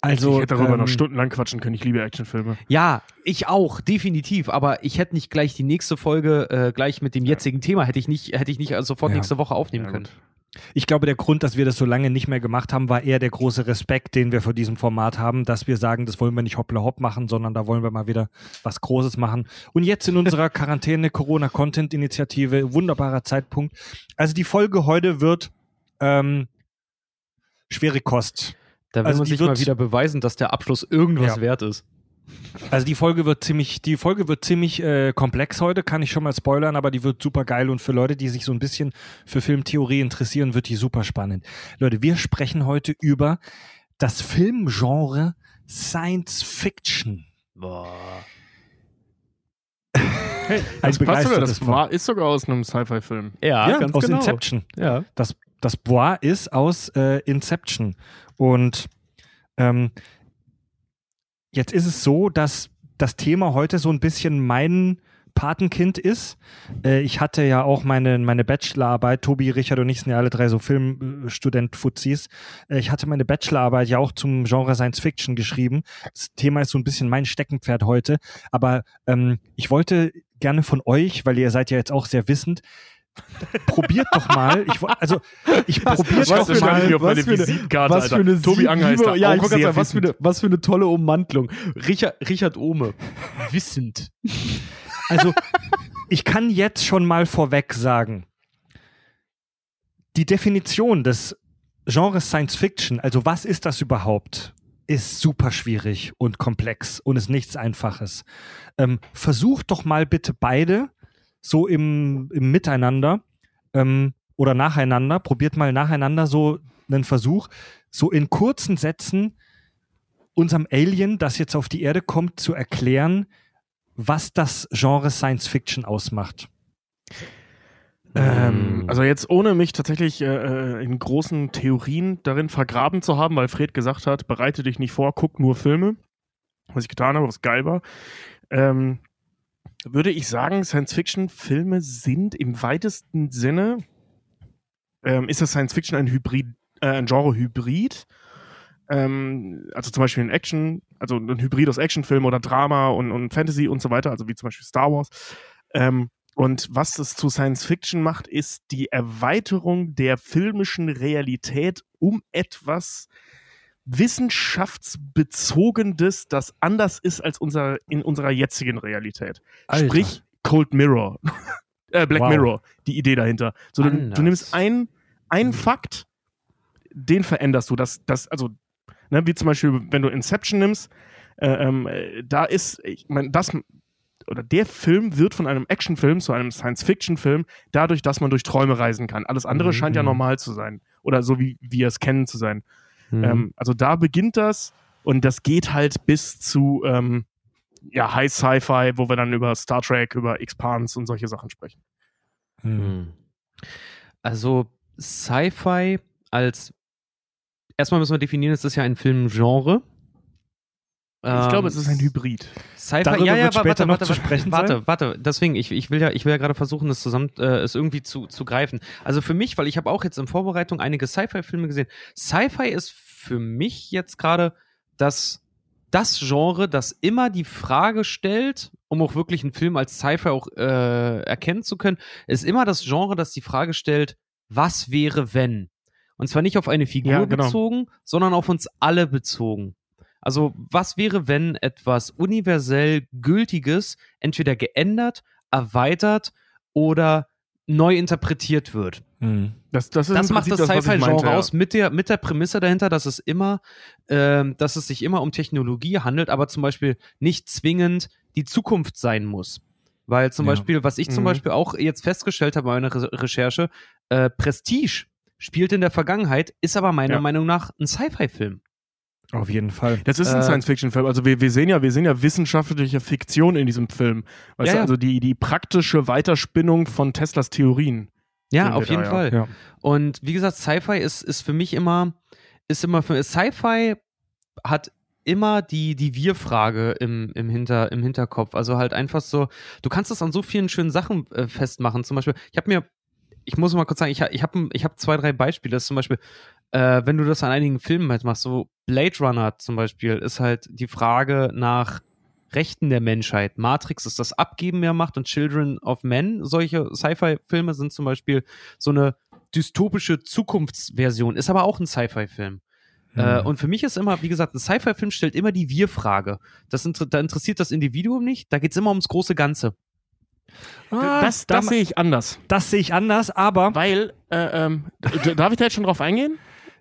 Also, 0.00 0.32
ich 0.34 0.36
hätte 0.42 0.54
darüber 0.54 0.74
ähm, 0.74 0.80
noch 0.80 0.88
stundenlang 0.88 1.28
quatschen 1.28 1.60
können. 1.60 1.74
Ich 1.74 1.84
liebe 1.84 2.02
Actionfilme. 2.02 2.56
Ja, 2.68 3.02
ich 3.24 3.46
auch, 3.48 3.80
definitiv. 3.80 4.48
Aber 4.48 4.82
ich 4.84 4.98
hätte 4.98 5.14
nicht 5.14 5.30
gleich 5.30 5.54
die 5.54 5.62
nächste 5.62 5.96
Folge 5.96 6.48
äh, 6.50 6.72
gleich 6.72 7.02
mit 7.02 7.14
dem 7.14 7.24
jetzigen 7.24 7.60
Thema, 7.60 7.84
hätte 7.84 7.98
ich 7.98 8.08
nicht, 8.08 8.32
hätte 8.38 8.50
ich 8.50 8.58
nicht 8.58 8.74
also 8.74 8.88
sofort 8.88 9.10
Ja. 9.12 9.16
nächste 9.16 9.38
Woche 9.38 9.54
aufnehmen 9.54 9.84
Ja, 9.84 9.90
können. 9.92 10.04
gut. 10.04 10.12
Ich 10.74 10.86
glaube, 10.86 11.06
der 11.06 11.14
Grund, 11.14 11.44
dass 11.44 11.56
wir 11.56 11.64
das 11.64 11.76
so 11.76 11.84
lange 11.84 12.10
nicht 12.10 12.26
mehr 12.26 12.40
gemacht 12.40 12.72
haben, 12.72 12.88
war 12.88 13.02
eher 13.04 13.20
der 13.20 13.30
große 13.30 13.68
Respekt, 13.68 14.16
den 14.16 14.32
wir 14.32 14.42
vor 14.42 14.52
diesem 14.52 14.76
Format 14.76 15.16
haben, 15.18 15.44
dass 15.44 15.68
wir 15.68 15.76
sagen, 15.76 16.06
das 16.06 16.20
wollen 16.20 16.34
wir 16.34 16.42
nicht 16.42 16.58
hoppla 16.58 16.80
hopp 16.80 16.98
machen, 17.00 17.28
sondern 17.28 17.54
da 17.54 17.68
wollen 17.68 17.84
wir 17.84 17.92
mal 17.92 18.08
wieder 18.08 18.28
was 18.64 18.80
Großes 18.80 19.16
machen. 19.16 19.46
Und 19.72 19.84
jetzt 19.84 20.08
in 20.08 20.16
unserer 20.16 20.50
Quarantäne 20.50 21.10
Corona 21.10 21.48
Content 21.48 21.94
Initiative, 21.94 22.72
wunderbarer 22.72 23.22
Zeitpunkt. 23.22 23.76
Also 24.16 24.34
die 24.34 24.44
Folge 24.44 24.86
heute 24.86 25.20
wird 25.20 25.52
ähm, 26.00 26.48
schwere 27.70 28.00
Kost. 28.00 28.56
Da 28.92 29.00
will 29.00 29.06
Also 29.06 29.18
man 29.20 29.26
sich 29.28 29.38
mal 29.40 29.58
wieder 29.60 29.76
beweisen, 29.76 30.20
dass 30.20 30.34
der 30.34 30.52
Abschluss 30.52 30.82
irgendwas 30.82 31.36
Ja. 31.36 31.42
wert 31.42 31.62
ist. 31.62 31.84
Also 32.70 32.84
die 32.84 32.94
Folge 32.94 33.24
wird 33.26 33.44
ziemlich, 33.44 33.80
die 33.82 33.96
Folge 33.96 34.28
wird 34.28 34.44
ziemlich 34.44 34.82
äh, 34.82 35.12
komplex 35.12 35.60
heute, 35.60 35.82
kann 35.82 36.02
ich 36.02 36.10
schon 36.10 36.22
mal 36.22 36.32
spoilern, 36.32 36.76
aber 36.76 36.90
die 36.90 37.02
wird 37.02 37.22
super 37.22 37.44
geil 37.44 37.70
und 37.70 37.80
für 37.80 37.92
Leute, 37.92 38.16
die 38.16 38.28
sich 38.28 38.44
so 38.44 38.52
ein 38.52 38.58
bisschen 38.58 38.92
für 39.24 39.40
Filmtheorie 39.40 40.00
interessieren, 40.00 40.54
wird 40.54 40.68
die 40.68 40.76
super 40.76 41.04
spannend. 41.04 41.44
Leute, 41.78 42.02
wir 42.02 42.16
sprechen 42.16 42.66
heute 42.66 42.94
über 43.00 43.38
das 43.98 44.20
Filmgenre 44.20 45.34
Science 45.68 46.42
Fiction. 46.42 47.26
Boah. 47.54 48.24
Hey, 49.94 50.62
das 50.82 50.98
passt 50.98 51.22
sogar, 51.24 51.40
das 51.40 51.66
war, 51.66 51.92
ist 51.92 52.06
sogar 52.06 52.26
aus 52.26 52.48
einem 52.48 52.64
Sci-Fi-Film. 52.64 53.32
Ja, 53.42 53.78
ganz 53.78 53.94
aus 53.94 54.04
genau. 54.04 54.18
Inception. 54.18 54.64
Ja. 54.76 55.04
Das, 55.14 55.36
das 55.60 55.76
Bois 55.76 56.16
ist 56.20 56.52
aus 56.52 56.88
äh, 56.90 57.20
Inception. 57.20 57.94
Und 58.36 58.86
ähm, 59.56 59.92
jetzt 61.52 61.72
ist 61.72 61.86
es 61.86 62.02
so, 62.02 62.28
dass 62.28 62.70
das 62.98 63.16
Thema 63.16 63.54
heute 63.54 63.78
so 63.78 63.90
ein 63.90 64.00
bisschen 64.00 64.46
mein 64.46 65.00
Patenkind 65.34 65.98
ist. 65.98 66.36
Äh, 66.84 67.00
ich 67.00 67.20
hatte 67.20 67.42
ja 67.42 67.62
auch 67.62 67.84
meine, 67.84 68.18
meine 68.18 68.44
Bachelorarbeit, 68.44 69.22
Tobi, 69.22 69.50
Richard 69.50 69.78
und 69.78 69.88
ich 69.88 70.00
sind 70.00 70.10
ja 70.10 70.18
alle 70.18 70.30
drei 70.30 70.48
so 70.48 70.58
Filmstudent-Fuzis. 70.58 72.28
Äh, 72.68 72.78
ich 72.78 72.90
hatte 72.90 73.06
meine 73.06 73.24
Bachelorarbeit 73.24 73.88
ja 73.88 73.98
auch 73.98 74.12
zum 74.12 74.44
Genre 74.44 74.74
Science 74.74 75.00
Fiction 75.00 75.36
geschrieben. 75.36 75.82
Das 76.12 76.28
Thema 76.34 76.60
ist 76.60 76.70
so 76.70 76.78
ein 76.78 76.84
bisschen 76.84 77.08
mein 77.08 77.24
Steckenpferd 77.24 77.84
heute. 77.84 78.18
Aber 78.50 78.82
ähm, 79.06 79.38
ich 79.56 79.70
wollte 79.70 80.12
gerne 80.40 80.62
von 80.62 80.82
euch, 80.84 81.24
weil 81.26 81.38
ihr 81.38 81.50
seid 81.50 81.70
ja 81.70 81.76
jetzt 81.76 81.92
auch 81.92 82.06
sehr 82.06 82.28
wissend, 82.28 82.60
probiert 83.66 84.06
doch 84.12 84.28
mal. 84.28 84.64
Ich, 84.66 84.82
also 84.98 85.20
ich 85.66 85.84
probiert 85.84 86.30
doch 86.30 86.30
mal. 86.30 86.40
auf 86.40 86.60
meine 86.60 87.00
was 87.00 87.18
für 87.20 87.30
eine- 87.30 87.38
Visitenkarte, 87.38 87.94
was 87.94 88.08
für 88.08 88.14
eine 88.16 88.40
Tobi 88.40 88.64
da 88.64 88.74
ja, 89.14 89.34
ich 89.34 89.42
sagen, 89.42 89.76
was 89.76 89.92
für, 89.92 89.98
eine, 89.98 90.14
was 90.18 90.40
für 90.40 90.46
eine 90.46 90.60
tolle 90.60 90.86
Ummantlung. 90.86 91.50
Richard, 91.74 92.16
Richard 92.28 92.56
Ohme. 92.56 92.94
Wissend. 93.50 94.10
Also, 95.08 95.32
ich 96.08 96.24
kann 96.24 96.50
jetzt 96.50 96.84
schon 96.84 97.04
mal 97.04 97.26
vorweg 97.26 97.74
sagen, 97.74 98.26
die 100.16 100.26
Definition 100.26 101.04
des 101.04 101.36
Genres 101.86 102.28
Science 102.28 102.54
Fiction, 102.56 103.00
also 103.00 103.24
was 103.24 103.44
ist 103.44 103.64
das 103.66 103.80
überhaupt, 103.80 104.54
ist 104.86 105.20
super 105.20 105.50
schwierig 105.50 106.12
und 106.18 106.38
komplex 106.38 107.00
und 107.00 107.16
ist 107.16 107.30
nichts 107.30 107.56
Einfaches. 107.56 108.24
Ähm, 108.76 108.98
versucht 109.12 109.70
doch 109.70 109.84
mal 109.84 110.04
bitte 110.06 110.34
beide 110.34 110.90
so 111.40 111.66
im, 111.66 112.30
im 112.32 112.50
Miteinander 112.50 113.22
ähm, 113.74 114.14
oder 114.36 114.54
nacheinander, 114.54 115.18
probiert 115.18 115.56
mal 115.56 115.72
nacheinander 115.72 116.26
so 116.26 116.58
einen 116.90 117.04
Versuch, 117.04 117.48
so 117.90 118.10
in 118.10 118.30
kurzen 118.30 118.76
Sätzen 118.76 119.36
unserem 120.34 120.66
Alien, 120.70 121.18
das 121.18 121.38
jetzt 121.38 121.54
auf 121.54 121.68
die 121.68 121.82
Erde 121.82 122.02
kommt, 122.02 122.40
zu 122.40 122.54
erklären, 122.54 123.26
was 123.96 124.32
das 124.32 124.68
Genre 124.72 125.10
Science 125.10 125.46
Fiction 125.46 125.84
ausmacht. 125.84 126.48
Ähm, 128.14 128.84
also 128.88 129.02
jetzt 129.02 129.30
ohne 129.30 129.54
mich 129.54 129.72
tatsächlich 129.72 130.20
äh, 130.20 130.82
in 130.82 130.98
großen 130.98 131.52
Theorien 131.52 132.20
darin 132.22 132.48
vergraben 132.48 133.02
zu 133.02 133.16
haben, 133.16 133.36
weil 133.36 133.48
Fred 133.48 133.74
gesagt 133.74 134.06
hat, 134.06 134.26
bereite 134.26 134.62
dich 134.62 134.78
nicht 134.78 134.92
vor, 134.92 135.14
guck 135.14 135.38
nur 135.38 135.54
Filme, 135.54 135.96
was 136.74 136.84
ich 136.84 136.88
getan 136.88 137.16
habe, 137.16 137.28
was 137.28 137.42
geil 137.42 137.64
war, 137.64 137.82
ähm, 138.50 138.98
würde 139.84 140.10
ich 140.10 140.28
sagen, 140.28 140.64
Science-Fiction-Filme 140.64 141.80
sind 141.80 142.34
im 142.34 142.60
weitesten 142.62 143.30
Sinne, 143.30 143.78
ähm, 145.04 145.28
ist 145.28 145.40
das 145.40 145.50
Science-Fiction 145.50 145.96
ein 145.96 146.08
Hybrid, 146.08 146.46
äh, 146.80 146.88
ein 146.88 147.06
Genre-Hybrid, 147.06 148.06
ähm, 148.90 149.70
also 149.74 149.90
zum 149.90 150.02
Beispiel 150.02 150.24
ein 150.24 150.30
Action, 150.30 150.82
also 150.98 151.16
ein 151.16 151.40
Hybrid 151.40 151.68
aus 151.68 151.78
Actionfilm 151.78 152.24
oder 152.24 152.40
Drama 152.40 152.88
und, 152.88 153.12
und 153.12 153.32
Fantasy 153.32 153.68
und 153.68 153.80
so 153.80 153.90
weiter, 153.90 154.10
also 154.10 154.28
wie 154.28 154.34
zum 154.34 154.48
Beispiel 154.48 154.66
Star 154.66 154.92
Wars. 154.92 155.08
Ähm, 155.74 156.10
und 156.34 156.68
was 156.70 156.98
es 156.98 157.16
zu 157.16 157.28
Science 157.28 157.64
Fiction 157.64 158.02
macht, 158.02 158.26
ist 158.26 158.64
die 158.70 158.90
Erweiterung 158.90 159.94
der 159.94 160.16
filmischen 160.16 160.88
Realität 160.88 161.82
um 161.98 162.22
etwas 162.32 163.08
wissenschaftsbezogenes, 163.92 166.28
das 166.28 166.54
anders 166.60 166.98
ist 166.98 167.20
als 167.20 167.38
unser, 167.38 167.78
in 167.88 168.02
unserer 168.02 168.30
jetzigen 168.30 168.78
Realität. 168.78 169.40
Alter. 169.66 169.86
Sprich 169.86 170.22
Cold 170.42 170.72
Mirror. 170.74 171.18
äh, 171.92 172.06
Black 172.06 172.22
Wow. 172.22 172.28
Mirror, 172.30 172.62
die 172.86 172.98
Idee 172.98 173.14
dahinter. 173.14 173.52
So, 173.72 173.82
du, 173.82 174.10
du 174.10 174.22
nimmst 174.22 174.54
ein, 174.54 174.88
einen 175.28 175.52
Fakt, 175.52 176.06
den 176.92 177.24
veränderst 177.24 177.70
du. 177.70 177.76
Das, 177.76 178.04
das, 178.06 178.28
also, 178.28 178.50
ne, 179.10 179.26
wie 179.26 179.34
zum 179.34 179.46
Beispiel, 179.46 179.80
wenn 179.90 180.02
du 180.02 180.08
Inception 180.08 180.58
nimmst, 180.60 180.90
äh, 181.36 181.46
äh, 181.48 182.22
da 182.24 182.44
ist, 182.44 182.80
ich 182.84 183.06
meine, 183.08 183.30
das 183.30 183.50
oder 184.26 184.42
der 184.44 184.66
Film 184.66 185.16
wird 185.18 185.34
von 185.34 185.46
einem 185.48 185.64
Actionfilm 185.68 186.20
zu 186.20 186.32
einem 186.32 186.52
Science-Fiction-Film 186.52 187.46
dadurch, 187.72 188.02
dass 188.02 188.20
man 188.20 188.30
durch 188.30 188.42
Träume 188.44 188.78
reisen 188.78 189.08
kann. 189.08 189.26
Alles 189.26 189.44
andere 189.46 189.70
Mhm. 189.70 189.72
scheint 189.72 189.96
ja 189.96 190.02
normal 190.04 190.38
zu 190.38 190.52
sein. 190.52 190.80
Oder 191.02 191.22
so 191.22 191.40
wie 191.40 191.56
wir 191.60 191.88
es 191.88 191.98
kennen 191.98 192.26
zu 192.26 192.38
sein. 192.38 192.62
Mhm. 193.10 193.24
Ähm, 193.24 193.52
also 193.56 193.74
da 193.74 193.96
beginnt 193.96 194.36
das 194.36 194.72
und 195.02 195.24
das 195.24 195.42
geht 195.42 195.72
halt 195.72 196.06
bis 196.06 196.38
zu 196.40 196.82
ähm, 196.84 197.24
ja, 197.90 198.14
High 198.14 198.32
Sci-Fi, 198.32 198.92
wo 198.96 199.08
wir 199.08 199.16
dann 199.16 199.32
über 199.32 199.54
Star 199.54 199.80
Trek, 199.82 200.14
über 200.14 200.40
Expans 200.40 200.96
und 200.96 201.06
solche 201.06 201.28
Sachen 201.28 201.50
sprechen. 201.50 201.80
Hm. 202.62 203.12
Also 204.22 204.66
Sci-Fi 204.98 205.98
als 206.30 206.74
erstmal 207.76 208.00
müssen 208.00 208.14
wir 208.14 208.18
definieren, 208.18 208.52
es 208.52 208.64
ist 208.64 208.76
ja 208.76 208.84
ein 208.84 208.96
Filmgenre. 208.96 209.82
Ich 211.22 211.48
glaube, 211.48 211.58
Ähm, 211.58 211.66
es 211.66 211.76
ist 211.76 211.88
ein 211.88 211.98
Hybrid. 212.00 212.46
Sci-Fi, 212.76 213.02
Darüber 213.02 213.24
ja, 213.26 213.36
ja, 213.36 213.44
wird 213.44 213.54
später 213.54 213.68
warte, 213.68 213.82
noch 213.86 213.88
warte, 214.00 214.04
zu 214.04 214.10
warte, 214.10 214.22
sprechen 214.22 214.52
Warte, 214.52 214.72
sein. 214.74 214.86
warte, 214.86 215.16
deswegen, 215.18 215.54
ich, 215.54 215.70
ich 215.70 215.90
will 215.90 216.00
ja, 216.00 216.10
ich 216.10 216.24
will 216.24 216.30
ja 216.30 216.38
gerade 216.38 216.54
versuchen, 216.54 216.88
es 216.88 217.00
zusammen, 217.00 217.30
äh, 217.38 217.58
es 217.58 217.74
irgendwie 217.74 218.02
zu, 218.02 218.26
zu 218.26 218.44
greifen. 218.46 218.80
Also 219.04 219.20
für 219.20 219.34
mich, 219.34 219.58
weil 219.58 219.66
ich 219.66 219.76
habe 219.76 219.90
auch 219.90 220.02
jetzt 220.04 220.18
in 220.18 220.26
Vorbereitung 220.26 220.80
einige 220.80 221.06
Sci-Fi-Filme 221.06 221.66
gesehen. 221.66 221.88
Sci-Fi 222.16 222.68
ist 222.68 222.90
für 222.92 223.38
mich 223.38 223.90
jetzt 223.90 224.16
gerade 224.16 224.54
das, 224.96 225.42
das 225.90 226.18
Genre, 226.20 226.68
das 226.68 226.92
immer 226.92 227.28
die 227.28 227.44
Frage 227.44 228.04
stellt, 228.04 228.70
um 228.88 229.02
auch 229.02 229.14
wirklich 229.14 229.42
einen 229.42 229.52
Film 229.52 229.76
als 229.76 229.98
Sci-Fi 229.98 230.30
auch 230.30 230.46
äh, 230.56 231.20
erkennen 231.22 231.62
zu 231.62 231.76
können, 231.76 231.98
ist 232.28 232.44
immer 232.44 232.64
das 232.64 232.82
Genre, 232.84 233.14
das 233.14 233.32
die 233.32 233.42
Frage 233.42 233.74
stellt, 233.74 234.16
was 234.48 234.90
wäre, 234.90 235.34
wenn? 235.34 235.68
Und 236.16 236.28
zwar 236.28 236.42
nicht 236.42 236.56
auf 236.58 236.68
eine 236.68 236.86
Figur 236.86 237.12
Ja, 237.12 237.24
genau. 237.26 237.44
bezogen, 237.44 237.86
sondern 238.04 238.32
auf 238.32 238.48
uns 238.48 238.68
alle 238.78 239.06
bezogen. 239.06 239.74
Also, 240.20 240.52
was 240.56 240.96
wäre, 240.96 241.28
wenn 241.28 241.56
etwas 241.56 242.10
universell 242.10 243.06
Gültiges 243.12 243.96
entweder 244.18 244.54
geändert, 244.56 245.22
erweitert 245.50 246.32
oder 246.72 247.26
neu 247.66 247.96
interpretiert 247.96 248.74
wird? 248.74 249.02
Mhm. 249.20 249.52
Das, 249.72 249.90
das 249.90 250.08
ist 250.08 250.16
Das 250.16 250.30
macht 250.30 250.50
das 250.50 250.60
Sci-Fi-Genre 250.60 251.26
ja. 251.26 251.36
aus 251.36 251.52
mit 251.52 251.72
der, 251.74 251.90
mit 251.90 252.08
der 252.08 252.16
Prämisse 252.16 252.58
dahinter, 252.60 252.88
dass 252.88 253.06
es 253.06 253.18
immer, 253.18 253.60
ähm, 254.08 254.56
dass 254.56 254.76
es 254.76 254.86
sich 254.88 255.02
immer 255.02 255.22
um 255.22 255.30
Technologie 255.32 255.98
handelt, 256.00 256.28
aber 256.30 256.48
zum 256.48 256.62
Beispiel 256.62 256.96
nicht 257.18 257.48
zwingend 257.48 258.08
die 258.36 258.44
Zukunft 258.44 258.96
sein 258.96 259.24
muss. 259.24 259.60
Weil 260.06 260.32
zum 260.32 260.46
Ja. 260.46 260.52
Beispiel, 260.52 260.82
was 260.82 260.98
ich 260.98 261.08
zum 261.10 261.22
Mhm. 261.22 261.26
Beispiel 261.26 261.52
auch 261.52 261.74
jetzt 261.74 262.02
festgestellt 262.02 262.56
habe 262.56 262.66
bei 262.66 262.80
meiner 262.80 262.92
Re 262.92 263.10
Recherche, 263.12 263.70
äh, 264.08 264.28
Prestige 264.28 265.04
spielt 265.38 265.72
in 265.72 265.80
der 265.80 265.90
Vergangenheit, 265.92 266.52
ist 266.60 266.76
aber 266.76 266.92
meiner 266.92 267.14
Ja. 267.14 267.20
Meinung 267.20 267.46
nach 267.46 267.70
ein 267.78 267.86
Sci-Fi-Film. 267.86 268.60
Auf 269.32 269.48
jeden 269.48 269.70
Fall. 269.70 270.00
Das 270.04 270.18
ist 270.18 270.28
ein 270.28 270.40
Äh, 270.40 270.42
Science-Fiction-Film. 270.42 271.06
Also 271.06 271.24
wir, 271.24 271.40
wir 271.40 271.50
sehen 271.50 271.68
ja, 271.68 271.82
wir 271.82 271.92
sehen 271.92 272.04
ja 272.04 272.20
wissenschaftliche 272.20 273.00
Fiktion 273.00 273.56
in 273.56 273.66
diesem 273.66 273.88
Film. 273.88 274.24
Weißt 274.56 274.68
Ja, 274.68 274.74
du, 274.74 274.80
also 274.80 274.96
die, 274.96 275.20
die 275.20 275.34
praktische 275.34 276.08
Weiterspinnung 276.08 276.86
von 276.86 277.12
Teslas 277.12 277.50
Theorien. 277.50 278.08
Ja, 278.52 278.72
auf 278.72 278.86
da, 278.86 278.90
jeden 278.90 279.04
ja. 279.04 279.10
Fall. 279.10 279.32
Ja. 279.32 279.48
Und 279.80 280.18
wie 280.22 280.32
gesagt, 280.32 280.56
Sci-Fi 280.56 280.98
ist, 280.98 281.22
ist 281.22 281.42
für 281.42 281.52
mich 281.52 281.74
immer, 281.74 282.14
ist 282.66 282.82
immer 282.82 283.02
für 283.02 283.22
Sci-Fi 283.22 283.94
hat 284.64 284.90
immer 285.22 285.62
die, 285.62 285.94
die 285.94 286.14
Wir-Frage 286.14 286.92
im, 286.98 287.30
im, 287.34 287.48
Hinter, 287.48 287.92
im 287.92 288.02
Hinterkopf. 288.02 288.54
Also 288.54 288.78
halt 288.78 288.92
einfach 288.92 289.20
so, 289.20 289.48
du 289.82 289.88
kannst 289.88 290.10
das 290.10 290.22
an 290.22 290.32
so 290.32 290.42
vielen 290.42 290.68
schönen 290.68 290.90
Sachen 290.90 291.30
äh, 291.30 291.46
festmachen. 291.46 292.02
Zum 292.02 292.16
Beispiel, 292.16 292.34
ich 292.50 292.56
habe 292.56 292.68
mir, 292.68 292.84
ich 293.44 293.56
muss 293.56 293.74
mal 293.74 293.84
kurz 293.84 294.00
sagen, 294.00 294.10
ich, 294.10 294.20
ich 294.20 294.42
habe 294.42 294.68
ich 294.72 294.84
hab 294.84 294.98
zwei, 294.98 295.16
drei 295.16 295.32
Beispiele. 295.32 295.76
Das 295.76 295.84
ist 295.84 295.88
zum 295.88 295.94
Beispiel, 295.94 296.18
äh, 296.72 297.02
wenn 297.04 297.16
du 297.16 297.24
das 297.24 297.42
an 297.42 297.50
einigen 297.50 297.80
Filmen 297.80 298.10
halt 298.10 298.24
machst, 298.24 298.42
so 298.42 298.68
Blade 298.86 299.16
Runner 299.20 299.58
zum 299.58 299.76
Beispiel, 299.76 300.16
ist 300.18 300.40
halt 300.40 300.66
die 300.70 300.88
Frage 300.88 301.50
nach 301.54 302.00
Rechten 302.52 302.90
der 302.90 303.00
Menschheit. 303.00 303.58
Matrix 303.58 304.06
ist 304.06 304.18
das 304.18 304.32
Abgeben 304.32 304.82
der 304.82 304.92
Macht 304.92 305.16
und 305.16 305.26
Children 305.26 305.78
of 305.80 306.02
Men, 306.02 306.44
solche 306.44 306.88
Sci-Fi-Filme 306.94 307.74
sind 307.74 307.92
zum 307.92 308.04
Beispiel 308.04 308.42
so 308.78 308.90
eine 308.90 309.14
dystopische 309.54 310.20
Zukunftsversion, 310.20 311.36
ist 311.36 311.50
aber 311.50 311.64
auch 311.64 311.78
ein 311.80 311.86
Sci-Fi-Film. 311.86 312.60
Äh, 313.16 313.40
und 313.42 313.56
für 313.56 313.66
mich 313.66 313.82
ist 313.82 313.96
immer, 313.96 314.22
wie 314.22 314.28
gesagt, 314.28 314.54
ein 314.54 314.60
Sci-Fi-Film 314.60 315.10
stellt 315.10 315.34
immer 315.34 315.50
die 315.50 315.68
Wir-Frage. 315.68 316.38
Das 316.68 316.84
inter 316.86 317.06
da 317.06 317.18
interessiert 317.18 317.58
das 317.58 317.72
Individuum 317.72 318.24
nicht, 318.24 318.52
da 318.52 318.58
geht 318.60 318.70
es 318.70 318.76
immer 318.76 318.90
ums 318.90 319.08
große 319.08 319.34
Ganze. 319.34 319.74
Ah, 320.90 321.20
das 321.20 321.46
da- 321.46 321.56
das 321.56 321.66
sehe 321.68 321.82
ich 321.82 321.96
anders. 321.98 322.38
das 322.48 322.70
sehe 322.70 322.80
ich 322.80 322.92
anders, 322.92 323.30
aber 323.30 323.74
Weil, 323.74 324.12
äh, 324.30 324.64
ähm, 324.66 324.84
darf 325.36 325.52
ich 325.52 325.58
da 325.58 325.64
jetzt 325.64 325.74
schon 325.74 325.84
drauf 325.84 326.00
eingehen? 326.00 326.38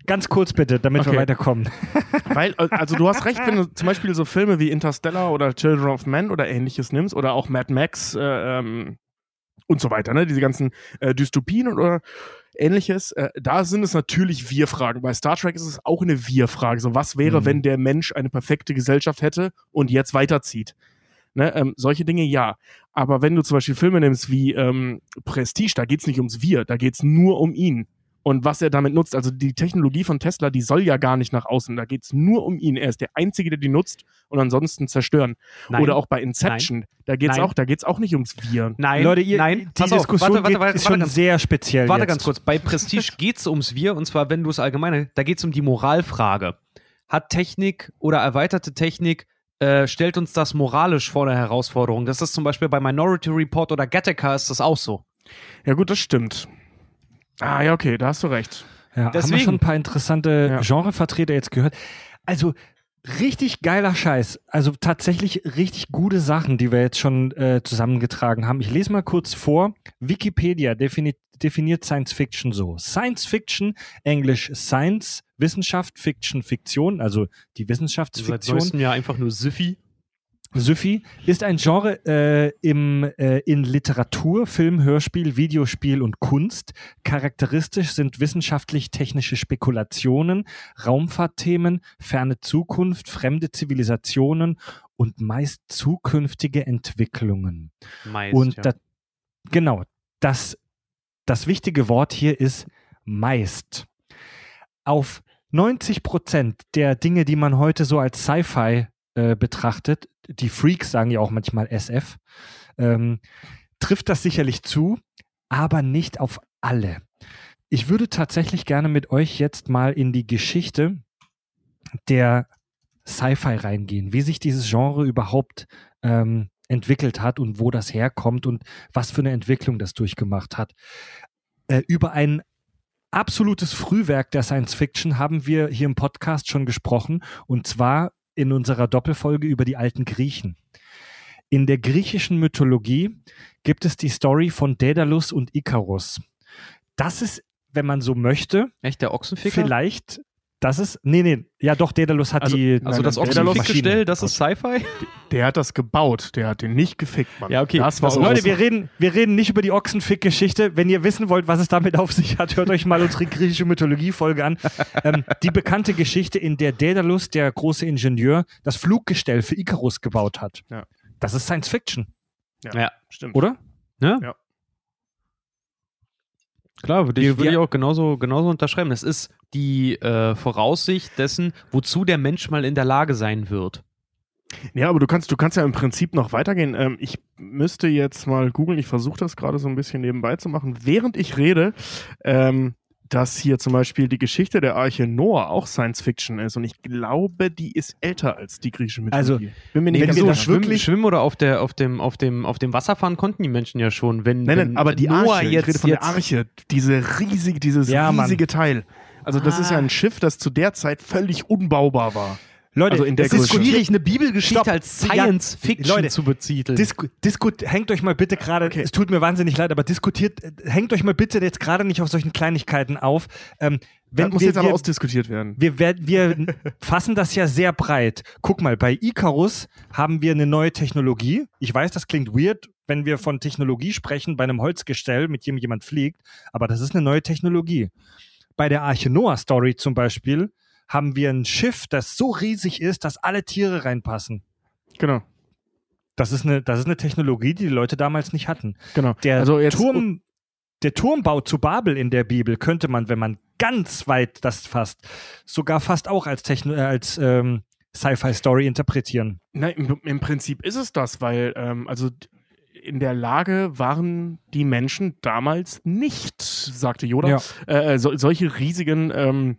Ganz 0.09 0.27
kurz 0.27 0.51
bitte, 0.51 0.79
damit 0.79 1.01
Okay. 1.01 1.11
wir 1.13 1.19
weiterkommen. 1.19 1.69
Weil, 2.33 2.51
äh, 2.57 2.67
also 2.71 2.95
du 2.97 3.07
hast 3.07 3.23
recht, 3.25 3.39
wenn 3.45 3.55
du 3.55 3.65
zum 3.73 3.85
Beispiel 3.85 4.13
so 4.13 4.25
Filme 4.25 4.59
wie 4.59 4.69
Interstellar 4.71 5.31
oder 5.31 5.53
Children 5.53 5.87
of 5.89 6.05
Men 6.05 6.31
oder 6.31 6.47
ähnliches 6.49 6.91
nimmst 6.91 7.15
oder 7.15 7.31
auch 7.33 7.47
Mad 7.49 7.73
Max 7.73 8.15
äh, 8.15 8.19
ähm, 8.59 8.97
und 9.67 9.79
so 9.79 9.89
weiter, 9.89 10.13
ne? 10.13 10.25
Diese 10.25 10.41
ganzen 10.41 10.71
äh, 10.99 11.13
Dystopien 11.15 11.67
oder 11.67 12.01
ähnliches, 12.55 13.11
äh, 13.13 13.29
da 13.39 13.63
sind 13.63 13.83
es 13.83 13.93
natürlich 13.93 14.49
Wir-Fragen. 14.49 15.01
Bei 15.01 15.13
Star 15.13 15.37
Trek 15.37 15.55
ist 15.55 15.65
es 15.65 15.79
auch 15.85 16.01
eine 16.01 16.27
Wir-Frage. 16.27 16.81
So, 16.81 16.93
was 16.95 17.17
wäre, 17.17 17.41
Mhm. 17.41 17.45
wenn 17.45 17.61
der 17.61 17.77
Mensch 17.77 18.11
eine 18.13 18.29
perfekte 18.29 18.73
Gesellschaft 18.73 19.21
hätte 19.21 19.51
und 19.71 19.91
jetzt 19.91 20.13
weiterzieht? 20.13 20.75
Ne, 21.35 21.53
ähm, 21.55 21.73
solche 21.77 22.03
Dinge 22.05 22.23
ja. 22.23 22.57
Aber 22.91 23.21
wenn 23.21 23.35
du 23.35 23.43
zum 23.43 23.57
Beispiel 23.57 23.75
Filme 23.75 23.99
nimmst 23.99 24.31
wie 24.31 24.53
ähm, 24.53 24.99
Prestige, 25.23 25.73
da 25.75 25.85
geht's 25.85 26.07
nicht 26.07 26.17
ums 26.17 26.41
Wir, 26.41 26.65
da 26.65 26.75
geht's 26.75 27.03
nur 27.03 27.39
um 27.39 27.53
ihn. 27.53 27.87
Und 28.29 28.45
was 28.45 28.61
er 28.61 28.69
damit 28.69 28.93
nutzt, 28.93 29.15
also 29.15 29.31
die 29.31 29.53
Technologie 29.53 30.03
von 30.03 30.19
Tesla, 30.19 30.51
die 30.51 30.61
soll 30.61 30.83
ja 30.83 30.97
gar 30.97 31.17
nicht 31.17 31.33
nach 31.33 31.47
außen. 31.47 31.75
Da 31.75 31.85
geht's 31.85 32.13
nur 32.13 32.45
um 32.45 32.59
ihn. 32.59 32.77
Er 32.77 32.89
ist 32.89 33.01
der 33.01 33.09
Einzige, 33.15 33.49
der 33.49 33.57
die 33.57 33.69
nutzt 33.69 34.03
und 34.27 34.37
ansonsten 34.37 34.87
zerstören. 34.87 35.35
Nein. 35.67 35.81
Oder 35.81 35.95
auch 35.95 36.05
bei 36.05 36.21
Inception, 36.21 36.85
da 37.05 37.15
geht's 37.15 37.37
Nein. 37.37 37.43
auch, 37.43 37.55
da 37.55 37.65
geht's 37.65 37.83
auch 37.83 37.97
nicht 37.97 38.13
ums 38.13 38.35
Wir. 38.51 38.75
Nein, 38.77 39.03
Leute, 39.03 39.21
ihr, 39.21 39.39
nein, 39.39 39.57
die 39.59 39.65
pass 39.73 39.91
auf, 39.91 40.01
Diskussion 40.01 40.29
warte, 40.29 40.43
warte, 40.43 40.53
geht, 40.53 40.59
warte, 40.59 40.75
ist 40.75 40.85
warte 40.85 40.93
schon 40.93 40.99
ganz, 40.99 41.15
sehr 41.15 41.39
speziell 41.39 41.89
warte 41.89 42.03
jetzt. 42.03 42.09
ganz 42.09 42.23
kurz. 42.23 42.39
Bei 42.39 42.59
Prestige 42.59 43.13
geht 43.17 43.37
es 43.37 43.47
ums 43.47 43.73
Wir 43.73 43.97
und 43.97 44.05
zwar, 44.05 44.29
wenn 44.29 44.43
du 44.43 44.51
es 44.51 44.59
allgemein, 44.59 45.09
da 45.15 45.23
geht 45.23 45.39
es 45.39 45.43
um 45.43 45.51
die 45.51 45.63
Moralfrage. 45.63 46.55
Hat 47.07 47.31
Technik 47.31 47.91
oder 47.97 48.19
erweiterte 48.19 48.75
Technik 48.75 49.25
äh, 49.57 49.87
stellt 49.87 50.19
uns 50.19 50.33
das 50.33 50.53
moralisch 50.53 51.09
vor 51.09 51.27
eine 51.27 51.35
Herausforderung? 51.35 52.05
Das 52.05 52.21
ist 52.21 52.33
zum 52.33 52.43
Beispiel 52.43 52.69
bei 52.69 52.79
Minority 52.79 53.31
Report 53.31 53.71
oder 53.71 53.87
Gattaca 53.87 54.35
ist 54.35 54.51
das 54.51 54.61
auch 54.61 54.77
so. 54.77 55.03
Ja 55.65 55.73
gut, 55.73 55.89
das 55.89 55.97
stimmt. 55.97 56.47
Ah 57.39 57.61
ja, 57.63 57.73
okay, 57.73 57.97
da 57.97 58.07
hast 58.07 58.23
du 58.23 58.27
recht. 58.27 58.65
Ja, 58.95 59.05
haben 59.05 59.13
wir 59.13 59.21
Deswegen. 59.21 59.39
schon 59.41 59.55
ein 59.55 59.59
paar 59.59 59.75
interessante 59.75 60.47
Ja. 60.51 60.61
Genrevertreter 60.61 61.33
jetzt 61.33 61.51
gehört. 61.51 61.75
Also 62.25 62.53
richtig 63.19 63.61
geiler 63.61 63.95
Scheiß. 63.95 64.39
Also 64.47 64.71
tatsächlich 64.79 65.41
richtig 65.55 65.87
gute 65.91 66.19
Sachen, 66.19 66.57
die 66.57 66.71
wir 66.71 66.81
jetzt 66.81 66.99
schon 66.99 67.31
äh, 67.31 67.61
zusammengetragen 67.63 68.45
haben. 68.45 68.59
Ich 68.61 68.71
lese 68.71 68.91
mal 68.91 69.03
kurz 69.03 69.33
vor. 69.33 69.73
Wikipedia 69.99 70.75
defini 70.75 71.15
definiert 71.41 71.85
Science 71.85 72.11
Fiction 72.11 72.51
so. 72.51 72.77
Science 72.77 73.25
Fiction, 73.25 73.73
Englisch 74.03 74.51
Science, 74.53 75.21
Wissenschaft, 75.37 75.97
Fiction, 75.97 76.43
Fiktion, 76.43 76.99
also 76.99 77.27
die 77.55 77.61
Seit 77.63 77.69
Wissenschaftsfiktion. 77.69 78.57
neuestem 78.57 78.79
Jahr 78.81 78.91
einfach 78.91 79.17
nur 79.17 79.31
Siffy. 79.31 79.77
Syfy 80.53 81.03
ist 81.27 81.43
ein 81.43 81.57
Genre 81.57 81.99
äh, 82.05 82.51
im, 82.61 83.03
äh, 83.17 83.39
in 83.39 83.63
Literatur, 83.63 84.47
Film, 84.47 84.81
Hörspiel, 84.81 85.37
Videospiel 85.37 86.01
und 86.01 86.19
Kunst. 86.19 86.73
Charakteristisch 87.03 87.91
sind 87.91 88.19
wissenschaftlich-technische 88.19 89.35
Spekulationen, 89.35 90.45
Raumfahrtthemen, 90.85 91.81
ferne 91.99 92.39
Zukunft, 92.39 93.09
fremde 93.09 93.51
Zivilisationen 93.51 94.59
und 94.95 95.21
meist 95.21 95.61
zukünftige 95.67 96.65
Entwicklungen. 96.65 97.71
Meist, 98.05 98.35
und 98.35 98.55
ja. 98.55 98.63
da, 98.63 98.73
genau, 99.51 99.83
das, 100.19 100.57
das 101.25 101.45
wichtige 101.45 101.89
Wort 101.89 102.11
hier 102.11 102.39
ist 102.39 102.65
meist. 103.05 103.85
Auf 104.83 105.21
90 105.51 106.01
Prozent 106.01 106.63
der 106.73 106.95
Dinge, 106.95 107.23
die 107.23 107.35
man 107.35 107.57
heute 107.59 107.85
so 107.85 107.99
als 107.99 108.23
Sci-Fi 108.23 108.87
äh, 109.19 109.35
betrachtet, 109.35 110.07
die 110.29 110.47
Freaks 110.47 110.91
sagen 110.91 111.11
ja 111.11 111.19
auch 111.19 111.29
manchmal 111.29 111.67
SF, 111.67 112.17
ähm, 112.77 113.19
trifft 113.79 114.07
das 114.07 114.23
sicherlich 114.23 114.63
zu, 114.63 114.97
aber 115.49 115.81
nicht 115.81 116.21
auf 116.21 116.39
alle. 116.61 117.01
Ich 117.67 117.89
würde 117.89 118.07
tatsächlich 118.07 118.65
gerne 118.65 118.87
mit 118.87 119.09
euch 119.09 119.37
jetzt 119.37 119.67
mal 119.67 119.91
in 119.91 120.13
die 120.13 120.25
Geschichte 120.25 121.03
der 122.07 122.47
Sci-Fi 123.05 123.55
reingehen, 123.55 124.13
wie 124.13 124.21
sich 124.21 124.39
dieses 124.39 124.69
Genre 124.69 125.05
überhaupt 125.05 125.67
ähm, 126.01 126.49
entwickelt 126.69 127.19
hat 127.19 127.39
und 127.39 127.59
wo 127.59 127.71
das 127.71 127.93
herkommt 127.93 128.45
und 128.45 128.63
was 128.93 129.11
für 129.11 129.21
eine 129.21 129.31
Entwicklung 129.31 129.79
das 129.79 129.93
durchgemacht 129.93 130.57
hat. 130.57 130.73
Äh, 131.67 131.81
über 131.89 132.13
ein 132.13 132.41
absolutes 133.11 133.73
Frühwerk 133.73 134.31
der 134.31 134.43
Science 134.43 134.75
Fiction 134.75 135.17
haben 135.17 135.45
wir 135.45 135.67
hier 135.67 135.87
im 135.87 135.95
Podcast 135.95 136.47
schon 136.49 136.65
gesprochen 136.65 137.21
und 137.47 137.67
zwar 137.67 138.13
in 138.39 138.53
unserer 138.53 138.87
Doppelfolge 138.87 139.45
über 139.45 139.65
die 139.65 139.75
alten 139.75 140.05
Griechen. 140.05 140.55
In 141.49 141.65
der 141.65 141.77
griechischen 141.77 142.37
Mythologie 142.37 143.21
gibt 143.63 143.83
es 143.83 143.97
die 143.97 144.07
Story 144.07 144.49
von 144.49 144.77
Daedalus 144.77 145.33
und 145.33 145.53
Ikarus. 145.53 146.21
Das 146.95 147.21
ist, 147.21 147.43
wenn 147.73 147.85
man 147.85 147.99
so 147.99 148.15
möchte, 148.15 148.71
Echt, 148.81 149.01
der 149.01 149.13
Ochsenficker? 149.13 149.61
vielleicht, 149.61 150.21
das 150.59 150.77
ist, 150.79 150.99
nee, 151.03 151.23
nee, 151.23 151.45
ja 151.59 151.75
doch, 151.75 151.91
Daedalus 151.91 152.33
hat 152.33 152.43
Also- 152.43 152.57
die, 152.57 152.81
Also 152.83 153.01
das 153.01 153.15
Nein, 153.15 153.47
Ochsenfickgestell, 153.47 154.03
das 154.05 154.23
ist 154.23 154.35
Sci-Fi? 154.35 154.85
Der 155.31 155.45
hat 155.45 155.57
das 155.57 155.73
gebaut, 155.73 156.31
der 156.35 156.47
hat 156.47 156.61
den 156.61 156.73
nicht 156.73 156.97
gefickt, 156.97 157.29
Mann. 157.39 157.51
Ja, 157.51 157.61
okay. 157.61 157.77
Das 157.77 158.01
war 158.01 158.09
Also, 158.09 158.21
Leute, 158.21 158.43
wir 158.43 158.57
reden, 158.59 158.89
wir 158.97 159.13
reden 159.13 159.35
nicht 159.35 159.49
über 159.49 159.61
die 159.61 159.71
Ochsenfick-Geschichte. 159.71 160.75
Wenn 160.75 160.89
ihr 160.89 161.03
wissen 161.03 161.29
wollt, 161.29 161.47
was 161.47 161.59
es 161.59 161.67
damit 161.67 161.97
auf 161.97 162.11
sich 162.11 162.37
hat, 162.39 162.57
hört 162.57 162.69
euch 162.69 162.85
mal 162.85 163.01
unsere 163.01 163.25
griechische 163.25 163.65
Mythologie-Folge 163.65 164.43
an. 164.43 164.57
Ähm, 165.03 165.23
die 165.43 165.51
bekannte 165.51 165.93
Geschichte, 165.93 166.39
in 166.39 166.57
der 166.57 166.71
Daedalus, 166.71 167.29
der 167.29 167.51
große 167.51 167.85
Ingenieur, 167.85 168.45
das 168.63 168.75
Fluggestell 168.75 169.41
für 169.41 169.55
Icarus 169.55 170.01
gebaut 170.01 170.41
hat. 170.41 170.61
Ja. 170.69 170.83
Das 171.19 171.33
ist 171.33 171.43
Science 171.45 171.67
Fiction, 171.69 172.07
Ja. 172.63 172.91
stimmt. 173.09 173.35
oder? 173.35 173.57
Ne? 173.99 174.17
Ja. 174.21 174.35
Klar, 176.81 177.07
würde 177.07 177.21
ich, 177.21 177.37
würde 177.37 177.51
ich 177.51 177.57
auch 177.57 177.69
genauso, 177.69 178.17
genauso 178.17 178.49
unterschreiben. 178.49 178.91
Es 178.91 179.03
ist 179.03 179.29
die 179.53 180.01
äh, 180.01 180.35
Voraussicht 180.35 181.17
dessen, 181.17 181.53
wozu 181.71 182.05
der 182.05 182.17
Mensch 182.17 182.49
mal 182.49 182.63
in 182.63 182.75
der 182.75 182.85
Lage 182.85 183.15
sein 183.15 183.49
wird. 183.49 183.83
Ja, 184.73 184.89
aber 184.89 184.99
du 184.99 185.07
kannst, 185.07 185.31
du 185.31 185.37
kannst 185.37 185.57
ja 185.57 185.63
im 185.63 185.73
Prinzip 185.73 186.15
noch 186.15 186.31
weitergehen. 186.31 186.75
Ähm, 186.75 186.97
ich 186.99 187.19
müsste 187.37 187.87
jetzt 187.87 188.25
mal 188.27 188.51
googeln, 188.51 188.79
ich 188.79 188.87
versuche 188.87 189.17
das 189.17 189.35
gerade 189.35 189.59
so 189.59 189.67
ein 189.67 189.75
bisschen 189.75 190.01
nebenbei 190.01 190.37
zu 190.37 190.49
machen, 190.49 190.77
während 190.83 191.17
ich 191.17 191.37
rede, 191.37 191.73
ähm, 192.23 192.73
dass 193.09 193.37
hier 193.37 193.57
zum 193.57 193.73
Beispiel 193.73 194.07
die 194.07 194.19
Geschichte 194.19 194.61
der 194.61 194.75
Arche 194.75 195.07
Noah 195.07 195.49
auch 195.49 195.65
Science 195.67 195.99
Fiction 196.01 196.37
ist. 196.39 196.55
Und 196.57 196.63
ich 196.63 196.81
glaube, 196.83 197.49
die 197.49 197.71
ist 197.71 197.95
älter 198.01 198.37
als 198.37 198.59
die 198.59 198.69
griechische 198.71 199.01
Mythologie. 199.01 199.17
Also, 199.17 199.39
bin 199.73 199.83
mir 199.83 199.91
nicht 199.91 200.01
wenn 200.01 200.07
ganz 200.07 200.15
wir 200.17 200.21
sicher. 200.23 200.31
das 200.33 200.43
schwimmen, 200.43 200.63
wirklich- 200.65 200.83
schwimmen 200.83 201.05
oder 201.05 201.21
auf, 201.21 201.35
der, 201.35 201.61
auf, 201.61 201.73
dem, 201.73 202.01
auf, 202.01 202.17
dem, 202.17 202.45
auf 202.45 202.59
dem 202.59 202.71
Wasser 202.71 202.95
fahren 202.95 203.17
konnten 203.17 203.41
die 203.43 203.49
Menschen 203.49 203.79
ja 203.79 203.89
schon. 203.89 204.25
Wenn, 204.25 204.43
Nein, 204.43 204.57
wenn 204.57 204.67
nein, 204.69 204.77
aber 204.77 204.93
die 204.93 205.07
Noah 205.07 205.37
Arche, 205.37 205.47
jetzt, 205.47 205.63
ich 205.63 205.67
rede 205.69 205.79
von 205.79 205.89
jetzt 205.89 206.01
der 206.03 206.09
Arche, 206.09 206.47
diese 206.71 207.19
riesige, 207.19 207.59
dieses 207.59 207.89
Ja, 207.89 208.11
Mann. 208.11 208.25
riesige 208.25 208.45
Teil. 208.47 208.85
Also 209.23 209.39
das 209.39 209.59
ist 209.59 209.69
ja 209.71 209.77
Ah. 209.77 209.79
ein 209.79 209.89
Schiff, 209.89 210.19
das 210.19 210.37
zu 210.37 210.49
der 210.49 210.73
Zeit 210.73 211.01
völlig 211.01 211.49
unbaubar 211.49 212.15
war. 212.15 212.39
Leute, 212.75 212.93
Also 212.93 213.03
in 213.05 213.15
der 213.15 213.25
es 213.25 213.33
ist 213.33 213.51
schwierig, 213.51 213.89
eine 213.89 213.99
Bibelgeschichte 213.99 214.55
Stopp. 214.59 214.67
als 214.67 214.99
Science 214.99 215.55
Fiction 215.59 215.87
Leute, 215.95 216.09
zu 216.09 216.23
betiteln. 216.23 216.75
Disku 216.75 217.07
diskut 217.23 217.63
hängt 217.63 217.89
euch 217.89 218.03
mal 218.03 218.13
bitte 218.13 218.37
gerade, 218.37 218.67
Okay. 218.67 218.81
es 218.83 218.91
tut 218.91 219.09
mir 219.09 219.21
wahnsinnig 219.21 219.57
leid, 219.57 219.71
aber 219.71 219.83
diskutiert, 219.83 220.43
äh, 220.43 220.51
hängt 220.65 220.93
euch 220.93 221.03
mal 221.03 221.15
bitte 221.15 221.39
jetzt 221.39 221.59
gerade 221.59 221.83
nicht 221.83 221.99
auf 222.01 222.09
solchen 222.09 222.31
Kleinigkeiten 222.31 222.95
auf. 222.95 223.27
Ähm, 223.59 223.79
wenn 224.11 224.25
das 224.25 224.33
muss 224.33 224.41
wir, 224.41 224.47
jetzt 224.49 224.57
aber 224.57 224.67
wir, 224.69 224.73
ausdiskutiert 224.75 225.29
werden. 225.29 225.55
wir, 225.57 225.79
werden, 225.79 226.07
wir 226.07 226.35
fassen 226.79 227.15
das 227.15 227.33
ja 227.33 227.47
sehr 227.47 227.73
breit. 227.73 228.21
Guck 228.41 228.61
mal, 228.61 228.77
bei 228.77 228.97
Icarus 229.01 229.67
haben 229.91 230.21
wir 230.21 230.31
eine 230.31 230.45
neue 230.45 230.71
Technologie. 230.71 231.45
Ich 231.59 231.73
weiß, 231.73 231.89
das 231.91 232.07
klingt 232.07 232.29
weird, 232.33 232.69
wenn 232.85 233.05
wir 233.05 233.17
von 233.17 233.39
Technologie 233.39 233.93
sprechen 233.93 234.37
bei 234.37 234.43
einem 234.43 234.61
Holzgestell, 234.61 235.27
mit 235.27 235.45
dem 235.47 235.57
jemand 235.57 235.83
fliegt, 235.83 236.21
aber 236.53 236.67
das 236.67 236.81
ist 236.81 236.93
eine 236.93 237.03
neue 237.03 237.21
Technologie. 237.23 237.89
Bei 238.55 238.69
der 238.69 238.83
Arche 238.83 239.09
Noah 239.09 239.37
Story 239.37 239.75
zum 239.75 239.93
Beispiel 239.95 240.51
haben 240.89 241.15
wir 241.15 241.29
ein 241.29 241.45
Schiff, 241.45 241.87
das 241.87 242.17
so 242.17 242.31
riesig 242.31 242.81
ist, 242.81 243.05
dass 243.05 243.15
alle 243.17 243.43
Tiere 243.43 243.85
reinpassen. 243.85 244.43
Genau, 244.97 245.21
Das 246.17 246.31
ist 246.33 246.45
eine, 246.45 246.61
das 246.61 246.79
ist 246.79 246.85
eine 246.85 246.97
Technologie, 246.97 247.53
die 247.53 247.63
die 247.67 247.69
Leute 247.73 247.95
damals 247.95 248.33
nicht 248.33 248.47
hatten. 248.49 248.75
genau. 248.95 249.13
Der 249.23 249.37
also 249.39 249.59
jetzt, 249.59 249.77
Turm, 249.77 250.21
der 250.83 250.93
Turmbau 250.93 251.39
zu 251.41 251.59
Babel 251.59 251.95
in 251.97 252.09
der 252.09 252.23
Bibel 252.25 252.57
könnte 252.57 252.87
man, 252.89 253.07
wenn 253.07 253.19
man 253.19 253.37
ganz 253.57 254.07
weit 254.07 254.43
das 254.43 254.65
fasst, 254.67 255.07
sogar 255.45 255.79
fast 255.79 256.07
auch 256.09 256.25
als, 256.27 256.43
Techno 256.43 256.73
äh, 256.73 256.81
als 256.81 257.17
ähm, 257.17 257.61
Sci-Fi-Story 257.95 258.65
interpretieren. 258.67 259.39
Nein, 259.53 259.73
im, 259.77 260.01
im 260.03 260.19
Prinzip 260.19 260.65
ist 260.65 260.75
es 260.75 260.91
das, 260.91 261.21
weil 261.21 261.53
ähm, 261.55 261.87
also 261.87 262.09
in 262.81 262.99
der 262.99 263.13
Lage 263.13 263.77
waren 263.77 264.39
die 264.53 264.63
Menschen 264.63 265.15
damals 265.21 265.81
nicht, 265.83 266.41
sagte 266.41 267.05
Yoda, 267.05 267.27
Ja. 267.29 267.39
äh, 267.67 267.99
so, 267.99 268.15
solche 268.15 268.57
riesigen 268.57 269.11
ähm, 269.13 269.57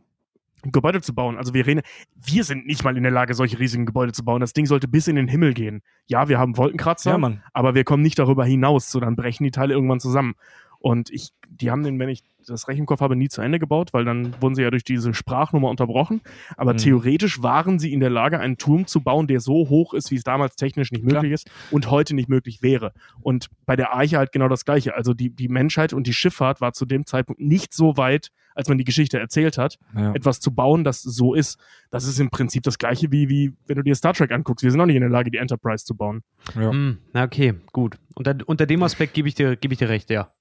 Gebäude 0.64 1.00
zu 1.00 1.14
bauen. 1.14 1.36
Also 1.36 1.54
wir 1.54 1.66
reden, 1.66 1.82
wir 2.16 2.44
sind 2.44 2.66
nicht 2.66 2.84
mal 2.84 2.96
in 2.96 3.02
der 3.02 3.12
Lage, 3.12 3.34
solche 3.34 3.58
riesigen 3.58 3.86
Gebäude 3.86 4.12
zu 4.12 4.24
bauen. 4.24 4.40
Das 4.40 4.52
Ding 4.52 4.66
sollte 4.66 4.88
bis 4.88 5.08
in 5.08 5.16
den 5.16 5.28
Himmel 5.28 5.54
gehen. 5.54 5.82
Ja, 6.06 6.28
wir 6.28 6.38
haben 6.38 6.56
Wolkenkratzer, 6.56 7.10
Ja, 7.12 7.16
aber 7.52 7.74
wir 7.74 7.84
kommen 7.84 8.02
nicht 8.02 8.18
darüber 8.18 8.44
hinaus, 8.44 8.90
so 8.90 9.00
dann 9.00 9.16
brechen 9.16 9.44
die 9.44 9.50
Teile 9.50 9.74
irgendwann 9.74 10.00
zusammen. 10.00 10.34
Und 10.82 11.10
ich, 11.10 11.30
die 11.46 11.70
haben 11.70 11.82
den, 11.82 11.98
wenn 11.98 12.08
ich 12.08 12.22
das 12.46 12.66
recht 12.66 12.78
im 12.80 12.86
Kopf 12.86 13.02
habe, 13.02 13.14
nie 13.14 13.28
zu 13.28 13.42
Ende 13.42 13.58
gebaut, 13.58 13.92
weil 13.92 14.06
dann 14.06 14.34
wurden 14.40 14.54
sie 14.54 14.62
ja 14.62 14.70
durch 14.70 14.82
diese 14.82 15.12
Sprachnummer 15.12 15.68
unterbrochen. 15.68 16.22
Aber 16.56 16.72
Mhm. 16.72 16.78
theoretisch 16.78 17.42
waren 17.42 17.78
sie 17.78 17.92
in 17.92 18.00
der 18.00 18.08
Lage, 18.08 18.40
einen 18.40 18.56
Turm 18.56 18.86
zu 18.86 19.02
bauen, 19.02 19.26
der 19.26 19.40
so 19.40 19.68
hoch 19.68 19.92
ist, 19.92 20.10
wie 20.10 20.14
es 20.16 20.24
damals 20.24 20.56
technisch 20.56 20.90
nicht 20.90 21.04
möglich 21.04 21.32
ist 21.32 21.50
und 21.70 21.90
heute 21.90 22.14
nicht 22.14 22.30
möglich 22.30 22.62
wäre. 22.62 22.92
Und 23.20 23.48
bei 23.66 23.76
der 23.76 23.92
Arche 23.92 24.16
halt 24.16 24.32
genau 24.32 24.48
das 24.48 24.64
Gleiche. 24.64 24.94
Also 24.96 25.12
die, 25.12 25.28
die 25.28 25.48
Menschheit 25.48 25.92
und 25.92 26.06
die 26.06 26.14
Schifffahrt 26.14 26.62
war 26.62 26.72
zu 26.72 26.86
dem 26.86 27.04
Zeitpunkt 27.04 27.42
nicht 27.42 27.74
so 27.74 27.98
weit, 27.98 28.30
als 28.54 28.68
man 28.68 28.78
die 28.78 28.84
Geschichte 28.84 29.18
erzählt 29.18 29.58
hat, 29.58 29.78
Ja. 29.96 30.12
etwas 30.14 30.40
zu 30.40 30.52
bauen, 30.52 30.84
das 30.84 31.02
so 31.02 31.34
ist. 31.34 31.58
Das 31.90 32.04
ist 32.04 32.18
im 32.20 32.30
Prinzip 32.30 32.62
das 32.64 32.78
gleiche 32.78 33.10
wie, 33.12 33.28
wie 33.28 33.52
wenn 33.66 33.76
du 33.76 33.82
dir 33.82 33.94
Star 33.94 34.12
Trek 34.14 34.32
anguckst. 34.32 34.62
Wir 34.64 34.70
sind 34.70 34.80
auch 34.80 34.86
nicht 34.86 34.96
in 34.96 35.02
der 35.02 35.10
Lage, 35.10 35.30
die 35.30 35.38
Enterprise 35.38 35.84
zu 35.84 35.94
bauen. 35.96 36.22
Ja. 36.54 36.72
Na 37.12 37.24
okay, 37.24 37.54
gut. 37.72 37.96
Unter, 38.14 38.36
unter 38.46 38.66
dem 38.66 38.82
Aspekt 38.82 39.14
gebe 39.14 39.28
ich, 39.28 39.34
dir- 39.34 39.56
gebe 39.56 39.72
ich 39.74 39.78
dir 39.78 39.88
recht, 39.88 40.10
ja. 40.10 40.32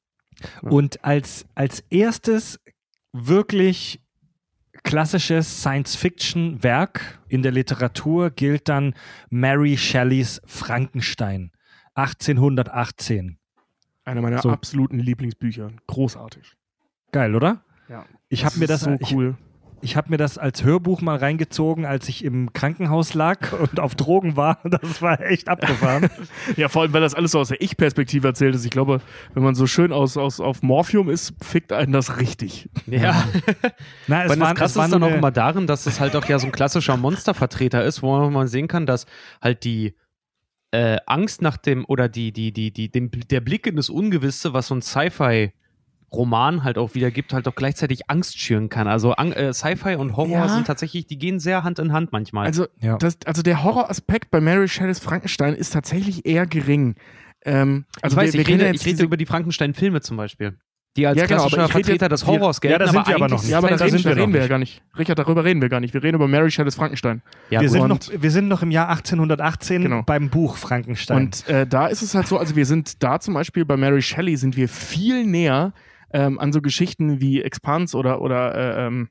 Und 0.62 1.04
als, 1.04 1.46
als 1.56 1.82
erstes 1.90 2.60
wirklich 3.14 4.02
klassisches 4.84 5.62
Science-Fiction-Werk 5.62 7.20
in 7.28 7.42
der 7.42 7.52
Literatur 7.52 8.30
gilt 8.30 8.70
dann 8.70 8.94
Mary 9.30 9.78
Shelleys 9.78 10.42
Frankenstein 10.46 11.52
1818. 11.96 13.38
Einer 14.06 14.22
meiner 14.22 14.42
So. 14.42 14.50
absoluten 14.50 15.00
Lieblingsbücher. 15.00 15.72
Großartig. 15.88 16.56
Geil, 17.12 17.36
oder? 17.36 17.64
Ja. 17.90 18.06
Ich 18.30 18.46
habe 18.46 18.60
mir 18.60 18.68
das 18.68 18.82
so 18.82 18.96
ich, 19.00 19.14
cool. 19.14 19.36
ich 19.82 19.98
habe 19.98 20.12
mir 20.12 20.18
das 20.18 20.38
als 20.38 20.64
Hörbuch 20.64 21.02
mal 21.02 21.18
reingezogen, 21.18 21.86
als 21.86 22.08
ich 22.08 22.24
im 22.24 22.54
Krankenhaus 22.54 23.16
lag 23.16 23.52
und 23.54 23.80
auf 23.80 23.96
Drogen 23.96 24.36
war. 24.36 24.60
Das 24.70 25.02
war 25.02 25.20
echt 25.22 25.50
abgefahren. 25.50 26.10
Ja, 26.56 26.70
vor 26.70 26.84
allem, 26.84 26.94
weil 26.94 27.02
das 27.02 27.16
alles 27.16 27.32
so 27.32 27.40
aus 27.40 27.48
der 27.50 27.62
Ich-Perspektive 27.62 28.28
erzählt 28.28 28.54
ist. 28.54 28.64
Ich 28.64 28.72
glaube, 28.72 29.02
wenn 29.34 29.44
man 29.44 29.56
so 29.56 29.66
schön 29.66 29.92
aus, 29.92 30.18
aus, 30.18 30.40
auf 30.40 30.62
Morphium 30.62 31.10
ist, 31.10 31.34
fickt 31.44 31.74
einen 31.74 31.92
das 31.92 32.20
richtig. 32.20 32.70
Ja. 32.86 33.28
Na, 34.08 34.24
es 34.24 34.30
Weil 34.30 34.40
war, 34.40 34.50
das 34.50 34.58
Krasse 34.58 34.82
ist 34.82 34.92
dann 34.92 35.04
auch 35.04 35.12
immer 35.12 35.32
darin, 35.32 35.66
dass 35.66 35.86
es 35.86 36.00
halt 36.00 36.16
auch 36.16 36.26
ja 36.26 36.38
so 36.38 36.46
ein 36.46 36.52
klassischer 36.52 36.98
Monstervertreter 36.98 37.84
ist, 37.84 38.04
wo 38.04 38.18
man 38.18 38.32
mal 38.32 38.48
sehen 38.48 38.68
kann, 38.68 38.86
dass 38.86 39.08
halt 39.42 39.64
die 39.64 39.96
äh, 40.72 40.98
Angst 41.08 41.42
nach 41.42 41.58
dem 41.58 41.86
oder 41.86 42.08
die, 42.10 42.32
die, 42.32 42.52
die, 42.52 42.72
die, 42.72 42.92
dem, 42.92 43.10
der 43.12 43.42
Blick 43.42 43.66
in 43.66 43.76
das 43.76 43.90
Ungewisse, 43.90 44.54
was 44.54 44.68
so 44.68 44.76
ein 44.76 44.82
Sci-Fi-Roman 46.12 46.64
halt 46.64 46.78
auch 46.78 46.96
wieder 46.96 47.12
gibt, 47.12 47.34
halt 47.34 47.48
auch 47.48 47.56
gleichzeitig 47.56 48.10
Angst 48.10 48.40
schüren 48.40 48.70
kann. 48.70 48.88
Also 48.88 49.14
äh, 49.16 49.54
Sci-Fi 49.54 49.96
und 49.96 50.16
Horror 50.18 50.30
Ja. 50.32 50.50
sind 50.50 50.68
tatsächlich, 50.68 51.08
die 51.08 51.18
gehen 51.18 51.40
sehr 51.40 51.64
Hand 51.64 51.80
in 51.80 51.94
Hand 51.94 52.12
manchmal. 52.12 52.46
Also, 52.46 52.68
Ja. 52.80 52.98
das, 52.98 53.18
also 53.26 53.42
der 53.42 53.64
Horroraspekt 53.64 54.32
bei 54.32 54.42
Mary 54.42 54.68
Shelleys 54.68 55.00
Frankenstein 55.00 55.54
ist 55.56 55.72
tatsächlich 55.74 56.26
eher 56.26 56.46
gering. 56.46 56.96
Ähm, 57.46 57.86
also 58.02 58.16
ich 58.16 58.24
weiß, 58.24 58.34
wir, 58.34 58.40
wir 58.40 58.42
ich, 58.42 58.48
rede, 58.48 58.64
ja 58.66 58.70
ich 58.72 58.76
jetzt 58.78 58.86
rede 58.86 59.04
über 59.04 59.18
die 59.18 59.26
Frankenstein-Filme 59.26 60.02
zum 60.02 60.18
Beispiel. 60.18 60.58
Die 60.98 61.06
als 61.06 61.18
Ja, 61.20 61.28
genau, 61.28 61.42
aber 61.44 61.50
klassischer 61.52 61.64
rede 61.64 61.72
Vertreter 61.86 62.06
jetzt- 62.08 62.22
des 62.24 62.28
Horrors 62.28 62.62
gelten. 62.62 62.74
Ja, 62.82 62.86
da 62.88 62.92
sind 62.92 63.08
wir 63.08 63.16
aber 63.16 63.30
noch 63.30 63.42
nicht. 63.42 63.52
Ja, 63.52 63.60
aber 63.60 63.70
Da 63.70 63.86
reden, 63.86 64.04
wir 64.04 64.18
reden 64.18 64.34
wir 64.34 64.42
ja 64.42 64.48
gar 64.48 64.58
nicht. 64.58 64.82
Richard, 64.98 65.20
darüber 65.20 65.46
reden 65.46 65.62
wir 65.62 65.70
gar 65.70 65.80
nicht. 65.80 65.94
Wir 65.94 66.02
reden 66.04 66.16
über 66.16 66.28
Mary 66.28 66.50
Shelleys 66.50 66.76
Frankenstein. 66.76 67.22
Ja, 67.52 67.62
wir, 67.62 67.70
sind 67.70 67.88
noch, 67.88 68.00
wir 68.12 68.32
sind 68.32 68.48
noch 68.48 68.64
im 68.64 68.72
Jahr 68.72 68.90
1818 68.90 69.84
Genau. 69.84 70.02
beim 70.02 70.30
Buch 70.30 70.58
Frankenstein. 70.58 71.18
Und 71.28 71.48
äh, 71.48 71.68
da 71.68 71.88
ist 71.88 72.02
es 72.02 72.16
halt 72.16 72.28
so, 72.28 72.38
also 72.40 72.56
wir 72.56 72.66
sind 72.66 73.04
da 73.04 73.20
zum 73.20 73.36
Beispiel 73.36 73.66
bei 73.66 73.78
Mary 73.78 74.02
Shelley 74.02 74.36
sind 74.36 74.58
wir 74.58 74.68
viel 74.68 75.26
näher 75.26 75.74
ähm, 76.14 76.40
an 76.40 76.52
so 76.54 76.62
Geschichten 76.62 77.20
wie 77.22 77.42
Expanse 77.42 77.98
oder 77.98 78.22
oder 78.22 78.56
äh, 78.56 78.88
ähm, 78.88 79.10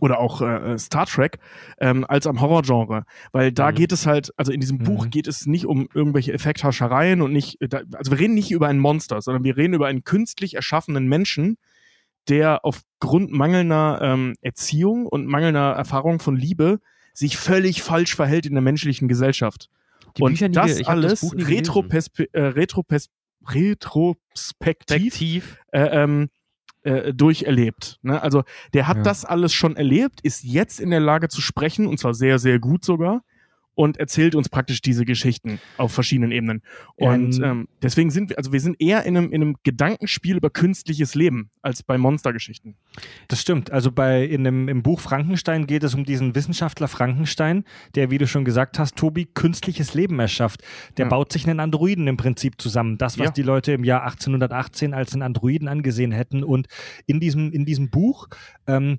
oder 0.00 0.18
auch 0.18 0.40
äh, 0.40 0.76
Star 0.76 1.06
Trek 1.06 1.38
ähm, 1.78 2.04
als 2.08 2.26
am 2.26 2.40
Horrorgenre, 2.40 3.04
weil 3.30 3.52
da 3.52 3.70
Mhm. 3.70 3.74
geht 3.76 3.92
es 3.92 4.06
halt, 4.06 4.32
also 4.36 4.50
in 4.50 4.58
diesem 4.58 4.78
Buch 4.78 5.04
Mhm. 5.06 5.10
geht 5.10 5.28
es 5.28 5.46
nicht 5.46 5.66
um 5.66 5.88
irgendwelche 5.94 6.32
Effekthaschereien 6.32 7.22
und 7.22 7.32
nicht, 7.32 7.60
äh, 7.60 7.68
also 7.92 8.10
wir 8.10 8.18
reden 8.18 8.34
nicht 8.34 8.50
über 8.50 8.66
ein 8.66 8.80
Monster, 8.80 9.20
sondern 9.22 9.44
wir 9.44 9.56
reden 9.56 9.74
über 9.74 9.86
einen 9.86 10.02
künstlich 10.02 10.54
erschaffenen 10.54 11.06
Menschen, 11.06 11.58
der 12.28 12.64
aufgrund 12.64 13.30
mangelnder 13.30 14.00
ähm, 14.02 14.34
Erziehung 14.40 15.06
und 15.06 15.26
mangelnder 15.26 15.72
Erfahrung 15.74 16.18
von 16.18 16.36
Liebe 16.36 16.80
sich 17.12 17.36
völlig 17.36 17.82
falsch 17.82 18.16
verhält 18.16 18.46
in 18.46 18.54
der 18.54 18.62
menschlichen 18.62 19.06
Gesellschaft. 19.06 19.68
Die 20.16 20.22
und 20.22 20.32
Bücher 20.32 20.48
das 20.48 20.78
das 20.78 20.88
alles 20.88 21.20
Buch 21.20 21.34
retropespe- 21.34 22.28
äh, 22.32 22.46
retropes 22.46 23.10
retrospektiv 23.48 25.58
äh, 25.72 26.02
ähm, 26.02 26.28
äh, 26.82 27.12
durcherlebt. 27.14 27.98
Ne? 28.02 28.20
Also 28.20 28.44
der 28.72 28.88
hat 28.88 28.98
Ja. 28.98 29.02
das 29.02 29.24
alles 29.24 29.52
schon 29.52 29.76
erlebt, 29.76 30.20
ist 30.22 30.44
jetzt 30.44 30.80
in 30.80 30.90
der 30.90 31.00
Lage 31.00 31.28
zu 31.28 31.40
sprechen 31.40 31.86
und 31.86 31.98
zwar 31.98 32.14
sehr, 32.14 32.38
sehr 32.38 32.58
gut 32.58 32.84
sogar 32.84 33.22
und 33.74 33.96
erzählt 33.98 34.34
uns 34.34 34.48
praktisch 34.48 34.80
diese 34.82 35.04
Geschichten 35.04 35.58
auf 35.76 35.92
verschiedenen 35.92 36.30
Ebenen. 36.32 36.62
Und 36.96 37.36
Ähm, 37.36 37.42
ähm, 37.44 37.68
deswegen 37.82 38.10
sind 38.10 38.30
wir, 38.30 38.38
also 38.38 38.52
wir 38.52 38.60
sind 38.60 38.80
eher 38.80 39.04
in 39.04 39.16
einem, 39.16 39.32
in 39.32 39.42
einem 39.42 39.56
Gedankenspiel 39.64 40.36
über 40.36 40.50
künstliches 40.50 41.14
Leben 41.14 41.50
als 41.62 41.82
bei 41.82 41.98
Monstergeschichten. 41.98 42.76
Das 43.28 43.40
stimmt. 43.40 43.70
Also 43.70 43.90
bei 43.90 44.24
in 44.24 44.44
dem, 44.44 44.68
im 44.68 44.82
Buch 44.82 45.00
Frankenstein 45.00 45.66
geht 45.66 45.82
es 45.84 45.94
um 45.94 46.04
diesen 46.04 46.34
Wissenschaftler 46.34 46.88
Frankenstein, 46.88 47.64
der, 47.94 48.10
wie 48.10 48.18
du 48.18 48.26
schon 48.26 48.44
gesagt 48.44 48.78
hast, 48.78 48.96
Tobi, 48.96 49.26
künstliches 49.26 49.94
Leben 49.94 50.18
erschafft. 50.20 50.62
Der 50.96 51.06
Ja. 51.06 51.10
baut 51.10 51.32
sich 51.32 51.48
einen 51.48 51.60
Androiden 51.60 52.06
im 52.06 52.16
Prinzip 52.16 52.60
zusammen. 52.60 52.98
Das, 52.98 53.18
was 53.18 53.26
Ja. 53.26 53.32
die 53.32 53.42
Leute 53.42 53.72
im 53.72 53.84
Jahr 53.84 54.04
1818 54.04 54.94
als 54.94 55.12
einen 55.12 55.22
Androiden 55.22 55.68
angesehen 55.68 56.12
hätten. 56.12 56.44
Und 56.44 56.68
in 57.06 57.20
diesem, 57.20 57.50
in 57.52 57.64
diesem 57.64 57.90
Buch 57.90 58.28
ähm, 58.66 58.98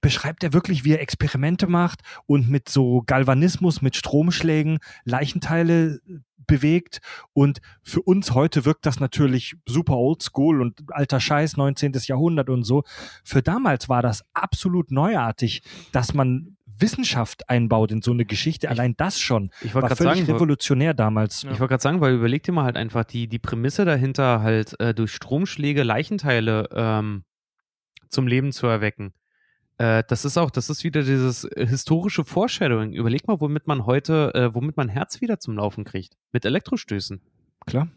beschreibt 0.00 0.44
er 0.44 0.52
wirklich, 0.52 0.84
wie 0.84 0.92
er 0.92 1.00
Experimente 1.00 1.66
macht 1.66 2.00
und 2.26 2.48
mit 2.48 2.68
so 2.68 3.02
Galvanismus, 3.06 3.82
mit 3.82 3.96
Stromschlägen 3.96 4.78
Leichenteile 5.04 6.00
bewegt. 6.46 7.00
Und 7.32 7.60
für 7.82 8.02
uns 8.02 8.32
heute 8.32 8.64
wirkt 8.64 8.86
das 8.86 9.00
natürlich 9.00 9.56
super 9.66 9.96
oldschool 9.96 10.60
und 10.60 10.80
alter 10.88 11.20
Scheiß, 11.20 11.56
19. 11.56 11.92
Jahrhundert 12.04 12.50
und 12.50 12.64
so. 12.64 12.84
Für 13.24 13.42
damals 13.42 13.88
war 13.88 14.02
das 14.02 14.24
absolut 14.34 14.90
neuartig, 14.90 15.62
dass 15.92 16.14
man 16.14 16.56
Wissenschaft 16.78 17.48
einbaut 17.48 17.92
in 17.92 18.02
so 18.02 18.10
eine 18.10 18.24
Geschichte. 18.24 18.68
Allein 18.68 18.94
das 18.96 19.20
schon 19.20 19.50
Ich 19.60 19.74
war 19.74 19.82
völlig 19.94 20.18
sagen, 20.18 20.32
revolutionär 20.32 20.94
damals. 20.94 21.44
Ich 21.44 21.50
wollte 21.50 21.68
gerade 21.68 21.82
sagen, 21.82 22.00
weil 22.00 22.14
überleg 22.14 22.42
dir 22.42 22.52
mal 22.52 22.64
halt 22.64 22.76
einfach 22.76 23.04
die, 23.04 23.28
die 23.28 23.38
Prämisse 23.38 23.84
dahinter, 23.84 24.42
halt 24.42 24.78
äh, 24.80 24.92
durch 24.92 25.12
Stromschläge 25.12 25.82
Leichenteile 25.82 26.68
ähm, 26.74 27.24
zum 28.08 28.26
Leben 28.26 28.52
zu 28.52 28.66
erwecken. 28.66 29.12
Äh, 29.78 30.02
das 30.08 30.24
ist 30.24 30.36
auch, 30.38 30.50
das 30.50 30.70
ist 30.70 30.84
wieder 30.84 31.02
dieses 31.02 31.44
äh, 31.44 31.66
historische 31.66 32.24
Foreshadowing. 32.24 32.92
Überleg 32.92 33.26
mal, 33.26 33.40
womit 33.40 33.66
man 33.66 33.86
heute, 33.86 34.32
äh, 34.34 34.54
womit 34.54 34.76
man 34.76 34.88
Herz 34.88 35.20
wieder 35.20 35.38
zum 35.40 35.56
Laufen 35.56 35.84
kriegt. 35.84 36.16
Mit 36.32 36.44
Elektrostößen. 36.44 37.20
Klar. 37.66 37.88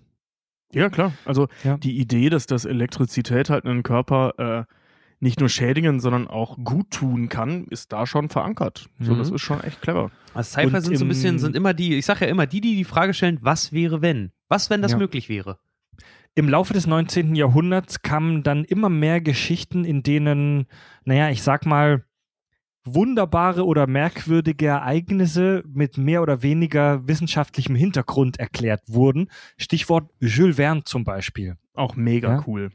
Ja, 0.72 0.90
klar. 0.90 1.14
Also 1.26 1.48
Ja. 1.64 1.78
die 1.78 1.98
Idee, 2.00 2.30
dass 2.30 2.48
das 2.48 2.66
Elektrizität 2.66 3.50
halt 3.50 3.66
einen 3.66 3.84
Körper 3.84 4.66
äh, 4.68 4.74
nicht 5.20 5.40
nur 5.40 5.50
schädigen, 5.50 6.00
sondern 6.00 6.28
auch 6.28 6.58
gut 6.64 6.92
tun 6.92 7.30
kann, 7.30 7.66
ist 7.68 7.94
da 7.94 8.06
schon 8.06 8.30
verankert. 8.30 8.90
So, 9.00 9.14
Mhm. 9.14 9.18
das 9.20 9.32
ist 9.32 9.42
schon 9.42 9.62
echt 9.62 9.82
clever. 9.82 10.12
Also 10.34 10.50
Sci-Fi 10.52 10.76
Und 10.76 10.82
sind 10.82 10.98
so 10.98 11.06
ein 11.06 11.08
bisschen, 11.08 11.40
sind 11.40 11.56
immer 11.56 11.74
die, 11.74 11.96
ich 11.98 12.06
sage 12.06 12.26
ja 12.26 12.32
immer, 12.32 12.46
die, 12.48 12.62
die 12.62 12.76
die 12.76 12.84
Frage 12.84 13.14
stellen, 13.14 13.40
was 13.42 13.72
wäre 13.72 14.02
wenn? 14.02 14.32
Was, 14.50 14.70
wenn 14.70 14.82
das 14.82 14.92
Ja. 14.92 14.98
möglich 14.98 15.30
wäre? 15.30 15.58
Im 16.38 16.50
Laufe 16.50 16.74
des 16.74 16.86
19. 16.86 17.34
Jahrhunderts 17.36 18.02
kamen 18.02 18.44
dann 18.44 18.66
immer 18.66 18.90
mehr 18.90 19.22
Geschichten, 19.22 19.86
in 19.86 20.04
denen, 20.04 20.66
naja, 21.06 21.30
ich 21.30 21.42
sag 21.42 21.66
mal, 21.66 22.04
wunderbare 22.84 23.66
oder 23.66 23.88
merkwürdige 23.88 24.68
Ereignisse 24.68 25.64
mit 25.66 25.98
mehr 25.98 26.22
oder 26.22 26.44
weniger 26.44 27.08
wissenschaftlichem 27.08 27.76
Hintergrund 27.76 28.38
erklärt 28.38 28.84
wurden. 28.88 29.30
Stichwort 29.58 30.12
Jules 30.20 30.58
Verne 30.58 30.84
zum 30.84 31.06
Beispiel. 31.06 31.56
Auch 31.74 31.96
mega 31.96 32.34
Ja. 32.36 32.44
cool. 32.46 32.70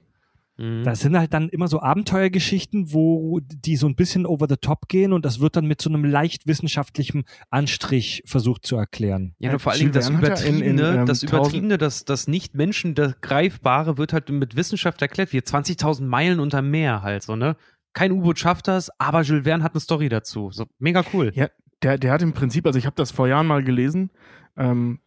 Mhm. 0.60 0.84
Das 0.84 1.00
sind 1.00 1.16
halt 1.16 1.32
dann 1.32 1.48
immer 1.48 1.68
so 1.68 1.80
Abenteuergeschichten, 1.80 2.92
wo 2.92 3.40
die 3.40 3.76
so 3.76 3.86
ein 3.86 3.94
bisschen 3.94 4.26
over 4.26 4.46
the 4.48 4.56
top 4.56 4.88
gehen 4.88 5.12
und 5.12 5.24
das 5.24 5.40
wird 5.40 5.56
dann 5.56 5.66
mit 5.66 5.80
so 5.80 5.88
einem 5.90 6.04
leicht 6.04 6.46
wissenschaftlichen 6.46 7.24
Anstrich 7.50 8.22
versucht 8.26 8.66
zu 8.66 8.76
erklären. 8.76 9.34
Ja, 9.38 9.46
Ja, 9.46 9.50
nur 9.52 9.60
vor 9.60 9.72
allen 9.72 9.80
Dingen 9.80 9.92
das 9.92 10.08
ja 10.08 10.14
in- 10.48 10.60
in, 10.62 10.78
Übertriebene, 10.78 11.00
ähm, 11.00 11.06
das 11.06 11.22
1000 11.22 11.32
Übertriebene, 11.32 11.78
das, 11.78 12.04
das 12.04 12.28
Nicht-Menschen, 12.28 12.94
das 12.94 13.20
Greifbare 13.20 13.98
wird 13.98 14.12
halt 14.12 14.28
mit 14.30 14.56
Wissenschaft 14.56 15.02
erklärt, 15.02 15.32
wie 15.32 15.38
20.000 15.40 16.06
Meilen 16.06 16.40
unter 16.40 16.62
Meer 16.62 17.02
halt 17.02 17.22
so, 17.22 17.36
ne? 17.36 17.56
Kein 17.92 18.12
U-Boot 18.12 18.38
schafft 18.38 18.68
das, 18.68 18.88
aber 19.00 19.22
Jules 19.22 19.44
Verne 19.44 19.64
hat 19.64 19.72
eine 19.74 19.80
Story 19.80 20.08
dazu. 20.08 20.50
So, 20.52 20.66
mega 20.78 21.02
cool. 21.12 21.32
Ja, 21.34 21.48
der, 21.82 21.98
der 21.98 22.12
hat 22.12 22.22
im 22.22 22.32
Prinzip, 22.34 22.66
also 22.66 22.78
ich 22.78 22.86
habe 22.86 22.94
das 22.96 23.10
vor 23.10 23.26
Jahren 23.26 23.46
mal 23.48 23.64
gelesen, 23.64 24.10
ähm, 24.56 25.00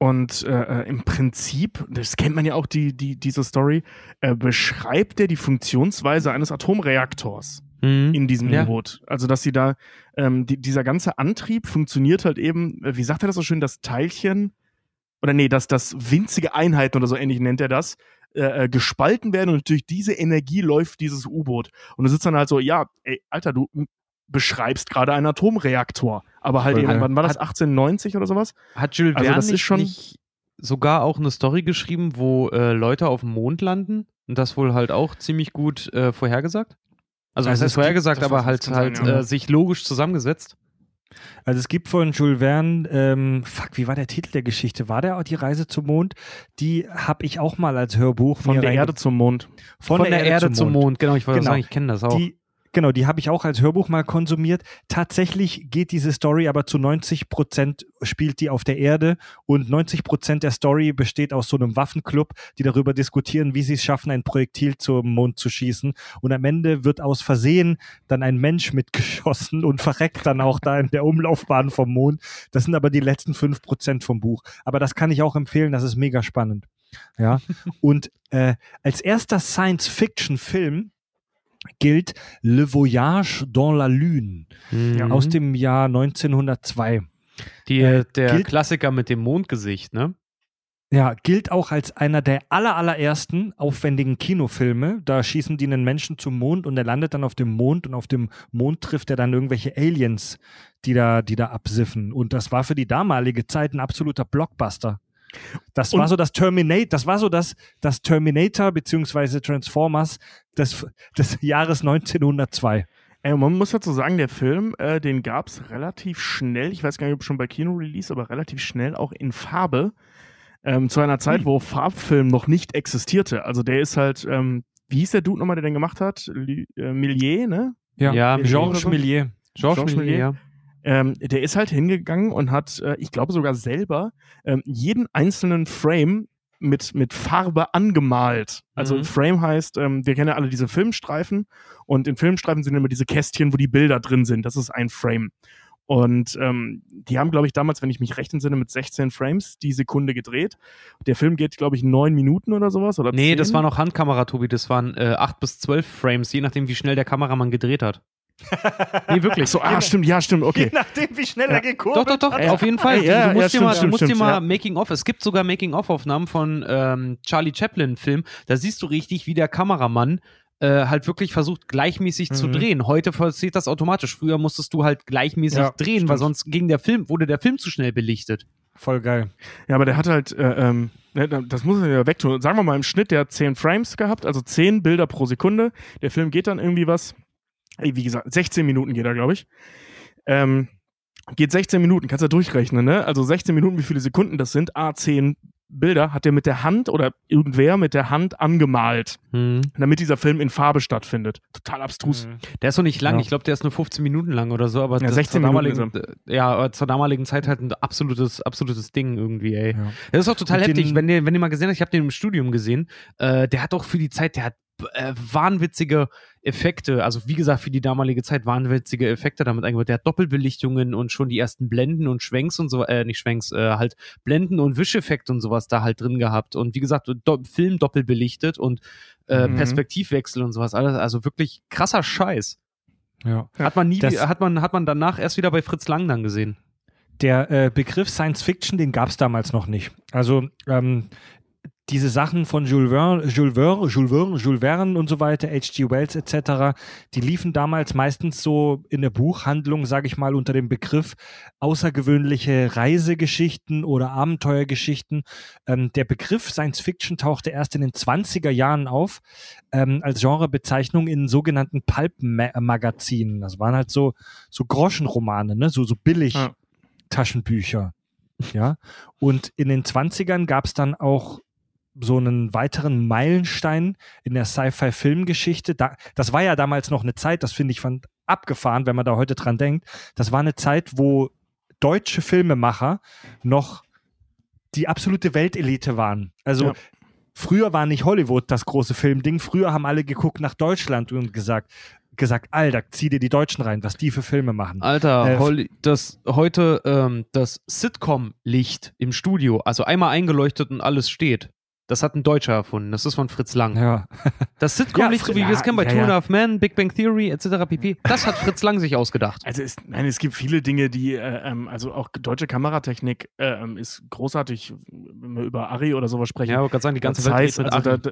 und 0.00 0.44
äh, 0.44 0.80
äh, 0.82 0.88
im 0.88 1.02
Prinzip, 1.02 1.84
das 1.90 2.16
kennt 2.16 2.34
man 2.34 2.46
ja 2.46 2.54
auch, 2.54 2.64
die, 2.64 2.96
die, 2.96 3.16
diese 3.16 3.44
Story, 3.44 3.82
äh, 4.22 4.34
beschreibt 4.34 5.20
er 5.20 5.26
die 5.26 5.36
Funktionsweise 5.36 6.32
eines 6.32 6.50
Atomreaktors 6.50 7.62
Mhm. 7.82 8.12
in 8.14 8.26
diesem 8.26 8.48
Ja. 8.50 8.64
U-Boot. 8.64 9.00
Also, 9.06 9.26
dass 9.26 9.42
sie 9.42 9.52
da, 9.52 9.74
ähm, 10.16 10.46
die, 10.46 10.56
dieser 10.58 10.84
ganze 10.84 11.18
Antrieb 11.18 11.66
funktioniert 11.66 12.24
halt 12.24 12.38
eben, 12.38 12.82
äh, 12.84 12.96
wie 12.96 13.04
sagt 13.04 13.22
er 13.22 13.26
das 13.26 13.36
so 13.36 13.42
schön, 13.42 13.60
das 13.60 13.80
Teilchen, 13.80 14.52
oder 15.22 15.32
nee, 15.34 15.48
dass 15.48 15.66
das 15.66 15.94
winzige 15.98 16.54
Einheiten 16.54 16.96
oder 16.98 17.06
so 17.06 17.16
ähnlich 17.16 17.40
nennt 17.40 17.60
er 17.60 17.68
das, 17.68 17.96
äh, 18.34 18.64
äh, 18.64 18.68
gespalten 18.68 19.32
werden 19.34 19.50
und 19.50 19.68
durch 19.68 19.84
diese 19.84 20.12
Energie 20.14 20.60
läuft 20.62 21.00
dieses 21.00 21.26
U-Boot. 21.26 21.70
Und 21.96 22.04
du 22.04 22.10
sitzt 22.10 22.24
dann 22.24 22.36
halt 22.36 22.48
so, 22.48 22.58
ja, 22.58 22.86
ey, 23.02 23.22
Alter, 23.28 23.52
du 23.52 23.68
beschreibst 24.28 24.88
gerade 24.88 25.12
einen 25.12 25.26
Atomreaktor. 25.26 26.22
Aber 26.40 26.64
halt 26.64 26.78
eben, 26.78 27.00
wann 27.00 27.14
war 27.16 27.22
das? 27.22 27.32
Hat- 27.32 27.40
1890 27.42 28.16
oder 28.16 28.26
sowas? 28.26 28.54
Hat 28.74 28.94
Jules 28.94 29.16
Also 29.16 29.24
Verne 29.24 29.36
das 29.36 29.44
ist 29.46 29.52
nicht, 29.52 29.62
schon- 29.62 29.80
nicht 29.80 30.16
sogar 30.58 31.02
auch 31.02 31.18
eine 31.18 31.30
Story 31.30 31.62
geschrieben, 31.62 32.16
wo 32.16 32.48
äh, 32.48 32.72
Leute 32.72 33.08
auf 33.08 33.20
dem 33.20 33.30
Mond 33.30 33.60
landen 33.62 34.06
und 34.26 34.38
das 34.38 34.56
wohl 34.56 34.74
halt 34.74 34.90
auch 34.92 35.14
ziemlich 35.14 35.52
gut 35.52 35.92
äh, 35.92 36.12
vorhergesagt? 36.12 36.76
Also, 37.34 37.48
Also 37.50 37.60
es 37.60 37.64
heißt 37.66 37.74
vorhergesagt, 37.76 38.18
das 38.22 38.24
aber 38.30 38.44
halt, 38.44 38.62
sein, 38.62 38.74
halt 38.74 38.98
ja. 38.98 39.18
äh, 39.18 39.22
sich 39.22 39.48
logisch 39.48 39.84
zusammengesetzt. 39.84 40.56
Also 41.44 41.58
es 41.58 41.66
gibt 41.68 41.88
von 41.88 42.12
Jules 42.12 42.38
Verne, 42.38 42.88
ähm, 42.90 43.42
fuck, 43.44 43.70
wie 43.76 43.86
war 43.88 43.94
der 43.96 44.06
Titel 44.06 44.30
der 44.30 44.42
Geschichte? 44.42 44.88
War 44.88 45.02
der 45.02 45.16
auch 45.16 45.22
die 45.24 45.34
Reise 45.34 45.66
zum 45.66 45.86
Mond? 45.86 46.14
Die 46.60 46.86
habe 46.88 47.24
ich 47.26 47.40
auch 47.40 47.58
mal 47.58 47.76
als 47.76 47.96
Hörbuch 47.96 48.38
Von 48.38 48.60
der 48.60 48.72
Erde 48.72 48.94
zum 48.94 49.16
Mond. 49.16 49.48
von, 49.80 50.02
der, 50.04 50.22
Erde, 50.24 50.52
zum 50.52 50.70
Mond. 50.72 50.98
Genau, 51.00 51.16
ich 51.16 51.26
wollte 51.26 51.40
Genau. 51.40 51.50
sagen, 51.52 51.60
ich 51.60 51.70
kenne 51.70 51.88
das 51.88 52.04
auch. 52.04 52.16
Die 52.16 52.38
Genau, 52.72 52.92
die 52.92 53.06
habe 53.06 53.18
ich 53.18 53.28
auch 53.30 53.44
als 53.44 53.60
Hörbuch 53.60 53.88
mal 53.88 54.04
konsumiert. 54.04 54.62
Tatsächlich 54.86 55.70
geht 55.70 55.90
diese 55.90 56.12
Story 56.12 56.46
aber 56.46 56.66
zu 56.66 56.78
90 56.78 57.28
Prozent 57.28 57.84
spielt 58.02 58.40
die 58.40 58.48
auf 58.48 58.62
der 58.62 58.78
Erde 58.78 59.16
und 59.44 59.68
90 59.68 60.04
Prozent 60.04 60.44
der 60.44 60.52
Story 60.52 60.92
besteht 60.92 61.32
aus 61.32 61.48
so 61.48 61.56
einem 61.56 61.74
Waffenclub, 61.74 62.32
die 62.58 62.62
darüber 62.62 62.94
diskutieren, 62.94 63.54
wie 63.54 63.62
sie 63.62 63.74
es 63.74 63.82
schaffen, 63.82 64.12
ein 64.12 64.22
Projektil 64.22 64.76
zum 64.78 65.12
Mond 65.14 65.38
zu 65.38 65.50
schießen. 65.50 65.94
Und 66.20 66.32
am 66.32 66.44
Ende 66.44 66.84
wird 66.84 67.00
aus 67.00 67.22
Versehen 67.22 67.76
dann 68.06 68.22
ein 68.22 68.36
Mensch 68.36 68.72
mitgeschossen 68.72 69.64
und 69.64 69.80
verreckt 69.80 70.24
dann 70.24 70.40
auch 70.40 70.60
da 70.60 70.78
in 70.78 70.90
der 70.90 71.04
Umlaufbahn 71.04 71.70
vom 71.70 71.92
Mond. 71.92 72.22
Das 72.52 72.64
sind 72.64 72.76
aber 72.76 72.90
die 72.90 73.00
letzten 73.00 73.34
fünf 73.34 73.62
Prozent 73.62 74.04
vom 74.04 74.20
Buch. 74.20 74.42
Aber 74.64 74.78
das 74.78 74.94
kann 74.94 75.10
ich 75.10 75.22
auch 75.22 75.34
empfehlen, 75.34 75.72
das 75.72 75.82
ist 75.82 75.96
mega 75.96 76.22
spannend. 76.22 76.66
Ja. 77.18 77.40
und 77.80 78.12
äh, 78.30 78.54
als 78.82 79.00
erster 79.00 79.40
Science-Fiction-Film 79.40 80.92
gilt 81.78 82.14
Le 82.42 82.72
Voyage 82.72 83.44
dans 83.48 83.72
la 83.72 83.86
Lune 83.88 84.46
Mhm. 84.70 85.12
aus 85.12 85.28
dem 85.28 85.54
Jahr 85.54 85.88
1902. 85.88 87.02
Die, 87.68 87.80
äh, 87.80 88.04
der 88.14 88.32
gilt- 88.36 88.46
Klassiker 88.46 88.90
mit 88.90 89.08
dem 89.08 89.20
Mondgesicht, 89.20 89.92
ne? 89.94 90.14
Ja, 90.92 91.14
gilt 91.22 91.52
auch 91.52 91.70
als 91.70 91.96
einer 91.96 92.20
der 92.20 92.40
aller, 92.48 92.74
allerersten 92.76 93.52
aufwendigen 93.56 94.18
Kinofilme. 94.18 95.00
Da 95.04 95.22
schießen 95.22 95.56
die 95.56 95.66
einen 95.66 95.84
Menschen 95.84 96.18
zum 96.18 96.36
Mond 96.36 96.66
und 96.66 96.76
er 96.76 96.82
landet 96.82 97.14
dann 97.14 97.22
auf 97.22 97.36
dem 97.36 97.48
Mond 97.52 97.86
und 97.86 97.94
auf 97.94 98.08
dem 98.08 98.28
Mond 98.50 98.80
trifft 98.80 99.08
er 99.10 99.14
dann 99.16 99.32
irgendwelche 99.32 99.76
Aliens, 99.76 100.38
die 100.84 100.92
da, 100.92 101.22
die 101.22 101.36
da 101.36 101.46
absiffen. 101.46 102.12
Und 102.12 102.32
das 102.32 102.50
war 102.50 102.64
für 102.64 102.74
die 102.74 102.88
damalige 102.88 103.46
Zeit 103.46 103.72
ein 103.72 103.78
absoluter 103.78 104.24
Blockbuster. 104.24 105.00
Das 105.74 105.92
war 105.92 106.00
Und- 106.02 106.08
so 106.08 106.16
das 106.16 106.32
Terminator, 106.32 106.86
das 106.86 107.06
war 107.06 107.18
so 107.18 107.28
das, 107.28 107.54
das 107.80 108.02
Terminator 108.02 108.72
beziehungsweise 108.72 109.40
Transformers 109.40 110.18
des, 110.58 110.86
des 111.16 111.38
Jahres 111.40 111.80
1902. 111.82 112.86
Ey, 113.22 113.36
man 113.36 113.52
muss 113.58 113.70
dazu 113.70 113.92
sagen, 113.92 114.16
der 114.16 114.28
Film, 114.30 114.74
äh, 114.78 114.98
den 115.00 115.22
gab 115.22 115.48
es 115.48 115.68
relativ 115.70 116.18
schnell, 116.20 116.72
ich 116.72 116.82
weiß 116.82 116.96
gar 116.96 117.06
nicht, 117.06 117.14
ob 117.14 117.22
schon 117.22 117.36
bei 117.36 117.46
Kino-Release, 117.46 118.10
aber 118.12 118.30
relativ 118.30 118.60
schnell 118.62 118.94
auch 118.94 119.12
in 119.12 119.32
Farbe. 119.32 119.92
Ähm, 120.64 120.88
zu 120.90 121.00
einer 121.00 121.18
Zeit, 121.18 121.44
wo 121.46 121.58
Farbfilm 121.58 122.28
noch 122.28 122.46
nicht 122.46 122.74
existierte. 122.74 123.44
Also 123.46 123.62
der 123.62 123.80
ist 123.80 123.96
halt, 123.96 124.26
ähm, 124.30 124.64
wie 124.88 124.98
hieß 124.98 125.12
der 125.12 125.20
Dude 125.22 125.38
nochmal, 125.38 125.56
der 125.56 125.62
den 125.62 125.72
gemacht 125.74 126.00
hat? 126.02 126.18
Lü- 126.34 126.66
äh, 126.76 126.92
Millier, 126.92 127.46
ne? 127.46 127.74
Ja, 127.96 128.36
Georges 128.38 128.80
so. 128.82 128.90
Méliès. 128.90 129.28
Georges 129.54 129.76
Georges 129.76 129.94
Méliès, 129.96 130.00
Méliès. 130.00 130.18
ja. 130.18 130.32
Ähm, 130.84 131.14
der 131.20 131.42
ist 131.42 131.56
halt 131.56 131.70
hingegangen 131.70 132.32
und 132.32 132.50
hat, 132.50 132.80
äh, 132.80 132.96
ich 132.98 133.10
glaube 133.10 133.32
sogar 133.32 133.54
selber, 133.54 134.12
ähm, 134.44 134.62
jeden 134.64 135.06
einzelnen 135.12 135.66
Frame 135.66 136.28
mit, 136.58 136.94
mit 136.94 137.14
Farbe 137.14 137.72
angemalt. 137.74 138.62
Also 138.74 138.96
Mhm. 138.96 139.04
Frame 139.04 139.40
heißt, 139.40 139.78
ähm, 139.78 140.06
wir 140.06 140.14
kennen 140.14 140.28
ja 140.28 140.34
alle 140.34 140.48
diese 140.48 140.68
Filmstreifen 140.68 141.46
und 141.86 142.06
in 142.08 142.16
Filmstreifen 142.16 142.62
sind 142.62 142.74
immer 142.74 142.88
diese 142.88 143.04
Kästchen, 143.06 143.52
wo 143.52 143.56
die 143.56 143.68
Bilder 143.68 143.98
drin 144.00 144.24
sind. 144.24 144.44
Das 144.44 144.56
ist 144.56 144.70
ein 144.70 144.88
Frame. 144.90 145.30
Und 145.86 146.38
ähm, 146.40 146.82
die 146.88 147.18
haben, 147.18 147.32
glaube 147.32 147.48
ich, 147.48 147.52
damals, 147.52 147.82
wenn 147.82 147.90
ich 147.90 147.98
mich 147.98 148.16
recht 148.16 148.32
entsinne, 148.32 148.54
mit 148.54 148.70
16 148.70 149.10
Frames 149.10 149.58
die 149.58 149.72
Sekunde 149.72 150.14
gedreht. 150.14 150.56
Der 151.06 151.16
Film 151.16 151.34
geht, 151.34 151.56
glaube 151.56 151.74
ich, 151.74 151.82
neun 151.82 152.14
Minuten 152.14 152.52
oder 152.52 152.70
sowas. 152.70 153.00
Oder 153.00 153.10
Nee, 153.10 153.30
10. 153.30 153.38
das 153.38 153.52
war 153.52 153.62
noch 153.62 153.76
Handkamera, 153.76 154.24
Tobi. 154.24 154.46
Das 154.46 154.70
waren 154.70 154.94
äh, 154.96 155.16
8 155.18 155.40
bis 155.40 155.58
12 155.58 155.84
Frames, 155.84 156.32
je 156.32 156.42
nachdem, 156.42 156.68
wie 156.68 156.76
schnell 156.76 156.94
der 156.94 157.04
Kameramann 157.04 157.50
gedreht 157.50 157.82
hat. 157.82 158.02
Nee, 159.08 159.22
wirklich. 159.22 159.48
So, 159.48 159.60
ah, 159.62 159.80
stimmt, 159.80 160.06
ja, 160.06 160.20
stimmt, 160.20 160.42
okay. 160.44 160.70
nachdem, 160.72 161.08
wie 161.16 161.26
schnell 161.26 161.48
Ja. 161.48 161.54
er 161.56 161.60
gekurbelt 161.60 162.08
Doch, 162.08 162.16
doch, 162.16 162.30
doch, 162.30 162.38
Ja. 162.38 162.52
auf 162.52 162.62
jeden 162.62 162.78
Fall. 162.78 163.02
Ja, 163.04 163.28
du 163.28 163.28
ja, 163.28 163.32
musst 163.34 163.44
dir 163.44 163.48
stimmt, 163.50 163.64
mal, 163.64 163.74
stimmt, 163.76 163.90
musst 163.90 164.00
dir 164.02 164.06
stimmt, 164.06 164.20
mal 164.20 164.32
ja. 164.34 164.40
Making-of. 164.40 164.90
Es 164.90 165.04
gibt 165.04 165.22
sogar 165.22 165.44
Making-of-Aufnahmen 165.44 166.26
von 166.26 166.64
ähm, 166.68 167.18
Charlie 167.24 167.52
Chaplin-Film. 167.54 168.24
Da 168.46 168.56
siehst 168.56 168.82
du 168.82 168.86
richtig, 168.86 169.26
wie 169.26 169.34
der 169.34 169.48
Kameramann 169.48 170.20
äh, 170.62 170.86
halt 170.86 171.06
wirklich 171.06 171.32
versucht, 171.32 171.68
gleichmäßig 171.68 172.30
zu 172.32 172.48
Mhm. 172.48 172.52
drehen. 172.52 172.86
Heute 172.86 173.12
passiert 173.12 173.56
das 173.56 173.66
automatisch. 173.66 174.14
Früher 174.16 174.36
musstest 174.36 174.74
du 174.74 174.84
halt 174.84 175.06
gleichmäßig 175.06 175.58
Ja, 175.58 175.70
drehen, 175.70 176.02
weil 176.08 176.18
stimmt. 176.18 176.36
sonst 176.36 176.44
ging 176.46 176.68
der 176.68 176.78
Film, 176.78 177.08
wurde 177.08 177.26
der 177.26 177.38
Film 177.38 177.56
zu 177.56 177.70
schnell 177.70 177.92
belichtet. 177.92 178.44
Voll 178.76 179.00
geil. 179.00 179.30
Ja, 179.68 179.74
aber 179.76 179.84
der 179.86 179.96
hat 179.96 180.06
halt, 180.06 180.32
äh, 180.32 180.42
ähm, 180.68 180.90
ne, 181.14 181.28
das 181.28 181.64
muss 181.64 181.78
man 181.80 181.90
ja 181.90 182.06
wegtun. 182.06 182.40
Sagen 182.42 182.58
wir 182.58 182.62
mal 182.62 182.76
im 182.76 182.82
Schnitt, 182.82 183.10
der 183.10 183.20
hat 183.20 183.32
10 183.32 183.54
Frames 183.56 183.96
gehabt, 183.96 184.26
also 184.26 184.42
10 184.42 184.82
Bilder 184.82 185.06
pro 185.06 185.24
Sekunde. 185.26 185.72
Der 186.02 186.10
Film 186.10 186.30
geht 186.30 186.46
dann 186.46 186.58
irgendwie 186.58 186.86
was, 186.86 187.14
wie 187.78 188.02
gesagt, 188.02 188.32
16 188.32 188.64
Minuten 188.66 188.92
geht 188.94 189.04
er, 189.06 189.14
glaube 189.14 189.32
ich. 189.32 189.46
Ähm, 190.26 190.68
geht 191.36 191.52
16 191.52 191.80
Minuten, 191.80 192.08
kannst 192.08 192.22
du 192.22 192.24
ja 192.24 192.28
durchrechnen, 192.28 192.84
ne? 192.84 193.04
Also 193.04 193.22
16 193.22 193.54
Minuten, 193.54 193.78
wie 193.78 193.82
viele 193.82 194.00
Sekunden 194.00 194.38
das 194.38 194.52
sind, 194.52 194.76
A, 194.76 194.94
10 194.94 195.36
Bilder 195.72 196.12
hat 196.12 196.26
er 196.26 196.32
mit 196.32 196.46
der 196.46 196.64
Hand 196.64 196.88
oder 196.88 197.12
irgendwer 197.28 197.76
mit 197.76 197.94
der 197.94 198.10
Hand 198.10 198.40
angemalt, 198.40 199.20
Hm. 199.32 199.60
damit 199.78 200.00
dieser 200.00 200.16
Film 200.16 200.40
in 200.40 200.50
Farbe 200.50 200.80
stattfindet. 200.80 201.38
Total 201.52 201.82
abstrus. 201.82 202.26
Der 202.60 202.70
ist 202.70 202.76
noch 202.76 202.82
nicht 202.82 203.00
lang. 203.00 203.14
Ja. 203.14 203.20
Ich 203.20 203.28
glaube, 203.28 203.44
der 203.44 203.54
ist 203.54 203.62
nur 203.62 203.70
15 203.70 204.02
Minuten 204.02 204.32
lang 204.32 204.50
oder 204.50 204.66
so, 204.68 204.82
aber 204.82 204.96
Ja, 205.00 205.06
das 205.06 205.14
16 205.14 205.40
zur 205.42 205.52
Minuten 205.52 205.92
damaligen, 205.92 206.16
ja, 206.26 206.72
zur 206.72 206.86
damaligen 206.88 207.24
Zeit 207.24 207.46
halt 207.46 207.60
ein 207.60 207.72
absolutes, 207.72 208.42
absolutes 208.42 208.90
Ding 208.90 209.16
irgendwie, 209.16 209.54
ey. 209.54 209.72
Ja. 209.76 209.92
Das 210.10 210.22
ist 210.22 210.28
auch 210.28 210.36
total 210.36 210.58
Und 210.60 210.66
heftig, 210.66 210.92
wenn 210.94 211.08
ihr, 211.08 211.24
wenn 211.24 211.34
ihr 211.34 211.40
mal 211.40 211.48
gesehen 211.48 211.68
habt, 211.68 211.76
ich 211.76 211.80
habe 211.82 211.92
den 211.92 212.02
im 212.02 212.10
Studium 212.10 212.50
gesehen, 212.50 212.88
äh, 213.18 213.46
der 213.46 213.62
hat 213.62 213.72
auch 213.72 213.84
für 213.84 213.98
die 213.98 214.10
Zeit, 214.10 214.34
der 214.34 214.44
hat 214.46 214.54
äh, 214.94 215.14
wahnwitzige 215.32 216.08
Effekte, 216.42 217.04
also 217.04 217.20
wie 217.26 217.34
gesagt, 217.34 217.60
für 217.60 217.70
die 217.70 217.80
damalige 217.82 218.22
Zeit 218.22 218.46
wahnwitzige 218.46 219.08
Effekte 219.08 219.44
damit 219.44 219.64
eingebaut. 219.64 219.88
Der 219.88 219.94
hat 219.94 220.06
Doppelbelichtungen 220.06 220.94
und 220.94 221.12
schon 221.12 221.28
die 221.28 221.38
ersten 221.38 221.68
Blenden 221.68 222.08
und 222.08 222.22
Schwenks 222.22 222.58
und 222.58 222.70
so, 222.70 222.84
äh, 222.84 223.04
nicht 223.04 223.18
Schwenks, 223.18 223.52
äh, 223.52 223.72
halt 223.76 223.94
Blenden 224.24 224.58
und 224.60 224.76
Wischeffekte 224.78 225.32
und 225.32 225.40
sowas 225.42 225.68
da 225.68 225.82
halt 225.82 226.00
drin 226.00 226.18
gehabt. 226.18 226.56
Und 226.56 226.74
wie 226.74 226.80
gesagt, 226.80 227.08
do 227.24 227.38
Film 227.44 227.78
doppelbelichtet 227.78 228.58
und 228.58 228.80
äh, 229.26 229.48
Mhm. 229.48 229.56
Perspektivwechsel 229.56 230.42
und 230.42 230.52
sowas. 230.52 230.72
Alles, 230.74 230.94
also 230.96 231.24
wirklich 231.24 231.62
krasser 231.68 232.02
Scheiß. 232.02 232.58
Ja. 233.24 233.50
Hat 233.58 233.76
man 233.76 233.88
nie, 233.88 233.98
Das- 233.98 234.26
hat 234.26 234.40
man, 234.40 234.62
hat 234.62 234.72
man 234.72 234.86
danach 234.86 235.18
erst 235.18 235.36
wieder 235.36 235.50
bei 235.50 235.60
Fritz 235.62 235.86
Lang 235.88 236.08
dann 236.08 236.22
gesehen. 236.22 236.56
Der 237.20 237.50
äh, 237.50 237.70
Begriff 237.72 238.08
Science 238.08 238.40
Fiction, 238.40 238.78
den 238.78 238.92
gab 238.92 239.10
es 239.10 239.18
damals 239.18 239.52
noch 239.52 239.66
nicht. 239.66 239.90
Also 240.10 240.48
ähm, 240.66 241.10
diese 241.90 242.08
Sachen 242.08 242.46
von 242.46 242.66
Jules 242.66 242.90
Verne, 242.90 243.24
Jules 243.26 243.54
Verne, 243.54 243.86
Jules 243.88 244.10
Verne, 244.10 244.36
Jules 244.36 244.60
Verne 244.60 244.98
und 244.98 245.08
so 245.08 245.20
weiter, 245.20 245.48
H.G. 245.48 245.90
Wells 245.90 246.14
etc., 246.16 246.78
die 247.14 247.20
liefen 247.20 247.52
damals 247.52 247.94
meistens 247.94 248.42
so 248.42 248.84
in 248.88 249.02
der 249.02 249.10
Buchhandlung, 249.10 249.86
sage 249.86 250.06
ich 250.06 250.16
mal, 250.16 250.34
unter 250.34 250.52
dem 250.52 250.68
Begriff 250.68 251.14
außergewöhnliche 251.58 252.76
Reisegeschichten 252.76 253.84
oder 253.84 254.10
Abenteuergeschichten. 254.10 255.22
Ähm, 255.66 255.90
der 255.94 256.04
Begriff 256.04 256.50
Science 256.50 256.80
Fiction 256.80 257.16
tauchte 257.16 257.50
erst 257.50 257.74
in 257.74 257.80
den 257.80 257.90
20er 257.90 258.50
Jahren 258.50 258.86
auf 258.86 259.20
ähm, 259.72 260.00
als 260.02 260.20
Genrebezeichnung 260.20 261.08
in 261.08 261.28
sogenannten 261.28 261.82
Pulp-Magazinen. 261.82 263.40
Das 263.40 263.58
waren 263.58 263.74
halt 263.74 263.90
so, 263.90 264.14
so 264.48 264.64
Groschenromane, 264.64 265.56
ne? 265.56 265.70
so, 265.70 265.84
so 265.84 265.96
billig. 265.96 266.34
Ja. 266.34 266.54
Taschenbücher. 267.10 267.92
Ja. 268.54 268.76
Und 269.18 269.52
in 269.56 269.68
den 269.68 269.82
20ern 269.82 270.46
gab 270.46 270.64
es 270.64 270.74
dann 270.74 270.94
auch 270.94 271.40
so 272.00 272.18
einen 272.18 272.52
weiteren 272.54 273.06
Meilenstein 273.08 273.96
in 274.22 274.34
der 274.34 274.44
Sci-Fi-Filmgeschichte. 274.44 275.74
Da, 275.74 275.96
das 276.14 276.32
war 276.32 276.42
ja 276.42 276.56
damals 276.56 276.90
noch 276.90 277.02
eine 277.02 277.14
Zeit, 277.14 277.42
das 277.42 277.52
finde 277.52 277.72
ich 277.72 277.80
fand 277.80 278.06
abgefahren, 278.26 278.86
wenn 278.86 278.96
man 278.96 279.04
da 279.04 279.16
heute 279.16 279.34
dran 279.34 279.58
denkt. 279.58 279.86
Das 280.14 280.30
war 280.32 280.40
eine 280.40 280.54
Zeit, 280.54 280.92
wo 280.96 281.30
deutsche 281.80 282.22
Filmemacher 282.22 283.00
noch 283.42 283.82
die 284.74 284.86
absolute 284.86 285.34
Weltelite 285.34 285.96
waren. 285.96 286.32
Also 286.44 286.66
Ja. 286.66 286.72
früher 287.34 287.72
war 287.72 287.86
nicht 287.86 288.04
Hollywood 288.04 288.50
das 288.50 288.64
große 288.64 288.94
Filmding. 288.94 289.40
Früher 289.40 289.72
haben 289.72 289.86
alle 289.86 290.04
geguckt 290.04 290.40
nach 290.40 290.54
Deutschland 290.54 291.10
und 291.10 291.32
gesagt, 291.32 291.70
gesagt, 292.16 292.48
Alter, 292.52 292.84
zieh 292.90 293.08
dir 293.08 293.18
die 293.18 293.30
Deutschen 293.30 293.62
rein, 293.62 293.82
was 293.82 293.96
die 293.96 294.10
für 294.10 294.22
Filme 294.22 294.52
machen. 294.52 294.82
Alter, 294.82 295.40
Äh, 295.40 295.66
das 295.82 296.20
heute 296.26 296.82
ähm, 296.84 297.24
das 297.32 297.60
Sitcom-Licht 297.66 298.94
im 298.98 299.12
Studio, 299.12 299.58
also 299.60 299.84
einmal 299.84 300.10
eingeleuchtet 300.10 300.70
und 300.70 300.80
alles 300.80 301.10
steht. 301.10 301.50
Das 301.90 302.02
hat 302.02 302.14
ein 302.14 302.22
Deutscher 302.22 302.52
erfunden. 302.52 302.92
Das 302.92 303.04
ist 303.04 303.14
von 303.16 303.28
Fritz 303.28 303.54
Lang. 303.54 303.76
Ja. 303.76 304.06
Das 304.58 304.76
Sitcom-Licht, 304.78 305.26
Ja, 305.26 305.34
so 305.34 305.38
wie 305.38 305.46
wir 305.46 305.50
es 305.54 305.62
kennen 305.62 305.76
bei 305.76 305.84
ja, 305.84 305.90
Two 305.90 305.98
and 305.98 306.10
a 306.10 306.14
Half 306.14 306.28
Men, 306.28 306.60
Big 306.60 306.76
Bang 306.76 306.94
Theory 306.94 307.30
etc. 307.30 307.66
pp. 307.68 307.96
Das 308.04 308.26
hat 308.26 308.36
Fritz 308.36 308.62
Lang 308.62 308.78
sich 308.78 308.94
ausgedacht. 308.94 309.42
Also 309.44 309.62
es, 309.62 309.76
nein, 309.86 310.06
es 310.06 310.18
gibt 310.18 310.34
viele 310.34 310.62
Dinge, 310.62 310.88
die, 310.88 311.14
äh, 311.14 311.20
ähm, 311.44 311.66
also 311.68 311.92
auch 311.92 312.08
deutsche 312.08 312.46
Kameratechnik 312.46 313.28
äh, 313.38 313.60
ähm, 313.60 313.76
ist 313.76 314.02
großartig, 314.10 314.72
wenn 314.88 315.34
wir 315.34 315.42
über 315.42 315.70
Ari 315.70 315.94
oder 315.94 316.06
sowas 316.08 316.28
sprechen. 316.28 316.50
Ja, 316.52 316.56
ich 316.56 316.60
wollte 316.60 316.72
gerade 316.72 316.82
sagen, 316.82 316.94
die 316.94 317.00
ganze 317.00 317.22
das 317.22 317.32
Welt 317.32 317.42
heißt, 317.48 317.58
mit 317.58 317.72
also, 317.72 317.96
da, 317.96 318.10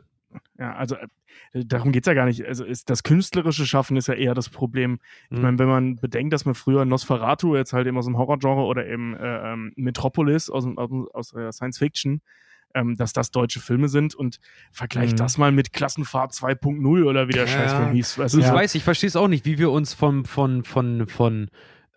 ja, 0.59 0.75
also 0.75 0.97
äh, 0.97 1.64
darum 1.64 1.93
geht 1.93 2.03
es 2.03 2.07
ja 2.09 2.14
gar 2.14 2.27
nicht. 2.27 2.45
Also 2.45 2.64
ist, 2.64 2.91
das 2.91 3.03
künstlerische 3.03 3.64
Schaffen 3.64 3.97
ist 3.97 4.09
ja 4.09 4.14
eher 4.14 4.35
das 4.35 4.49
Problem. 4.49 4.99
Ich 5.31 5.37
Mhm. 5.37 5.43
meine, 5.43 5.59
wenn 5.61 5.69
man 5.69 5.97
bedenkt, 5.97 6.33
dass 6.33 6.45
man 6.45 6.55
früher 6.55 6.85
Nosferatu 6.85 7.55
jetzt 7.57 7.73
halt 7.73 7.87
eben 7.87 7.97
aus 7.97 8.07
dem 8.07 8.19
Horrorgenre 8.19 8.62
oder 8.62 8.87
eben 8.87 9.14
äh, 9.17 9.53
ähm, 9.53 9.73
Metropolis 9.77 10.51
aus, 10.51 10.67
aus, 10.77 10.91
aus 11.12 11.31
der 11.31 11.53
Science 11.53 11.79
Fiction, 11.79 12.21
ähm, 12.75 12.97
dass 12.97 13.13
das 13.13 13.31
deutsche 13.31 13.61
Filme 13.61 13.89
sind 13.89 14.15
und 14.15 14.39
vergleicht 14.73 15.13
Mhm. 15.13 15.17
das 15.17 15.39
mal 15.39 15.53
mit 15.53 15.73
Klassenfahrt 15.73 16.33
2.0 16.33 17.05
oder 17.05 17.29
wie 17.29 17.33
der 17.33 17.47
Ja. 17.47 17.47
Scheißfilm 17.49 17.93
hieß. 17.93 18.19
Also 18.19 18.39
Ich 18.39 18.45
Ja. 18.47 18.55
weiß, 18.55 18.75
ich 18.75 18.85
verstehe 18.85 19.09
es 19.09 19.17
auch 19.17 19.29
nicht, 19.29 19.45
wie 19.45 19.59
wir 19.59 19.71
uns 19.71 19.95
von, 19.95 20.25
von, 20.25 20.65
von, 20.65 21.07
von 21.07 21.49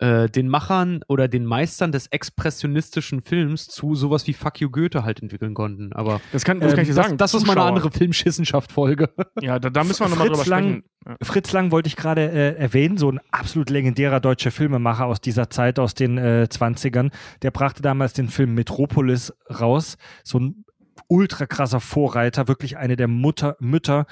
äh, 0.02 0.28
den 0.28 0.48
Machern 0.48 1.00
oder 1.06 1.28
den 1.28 1.44
Meistern 1.44 1.92
des 1.92 2.08
expressionistischen 2.08 3.22
Films 3.22 3.68
zu 3.68 3.94
sowas 3.94 4.26
wie 4.26 4.32
Fuck 4.32 4.60
You 4.60 4.68
Goethe 4.68 5.04
halt 5.04 5.22
entwickeln 5.22 5.54
konnten. 5.54 5.92
Aber 5.92 6.20
Das 6.32 6.44
kann, 6.44 6.58
das 6.58 6.74
kann 6.74 6.82
ich 6.82 6.88
dir 6.88 6.96
ähm, 6.96 7.02
sagen. 7.02 7.18
das, 7.18 7.30
das 7.30 7.40
ist 7.40 7.46
mal 7.46 7.56
eine 7.56 7.62
andere 7.62 7.90
Filmschissenschaft-Folge. 7.90 9.10
Ja, 9.40 9.58
da, 9.58 9.70
da 9.70 9.82
müssen 9.82 10.04
wir 10.04 10.08
nochmal 10.08 10.28
drüber 10.28 10.38
Fritz 10.40 10.48
Lang, 10.48 10.64
sprechen. 10.64 10.84
Ja. 11.06 11.16
Fritz 11.22 11.52
Lang 11.52 11.70
wollte 11.70 11.86
ich 11.86 11.96
gerade 11.96 12.30
äh, 12.30 12.54
erwähnen, 12.56 12.96
so 12.96 13.10
ein 13.10 13.20
absolut 13.30 13.70
legendärer 13.70 14.20
deutscher 14.20 14.50
Filmemacher 14.50 15.06
aus 15.06 15.20
dieser 15.20 15.50
Zeit, 15.50 15.78
aus 15.78 15.94
den 15.94 16.18
äh, 16.18 16.46
20ern. 16.50 17.10
Der 17.42 17.50
brachte 17.50 17.82
damals 17.82 18.12
den 18.12 18.28
Film 18.28 18.54
Metropolis 18.54 19.32
raus. 19.48 19.96
So 20.22 20.38
ein 20.38 20.64
ultra 21.08 21.46
krasser 21.46 21.80
Vorreiter, 21.80 22.48
wirklich 22.48 22.76
eine 22.76 22.96
der 22.96 23.08
Mutter, 23.08 23.56
Mütter 23.60 24.06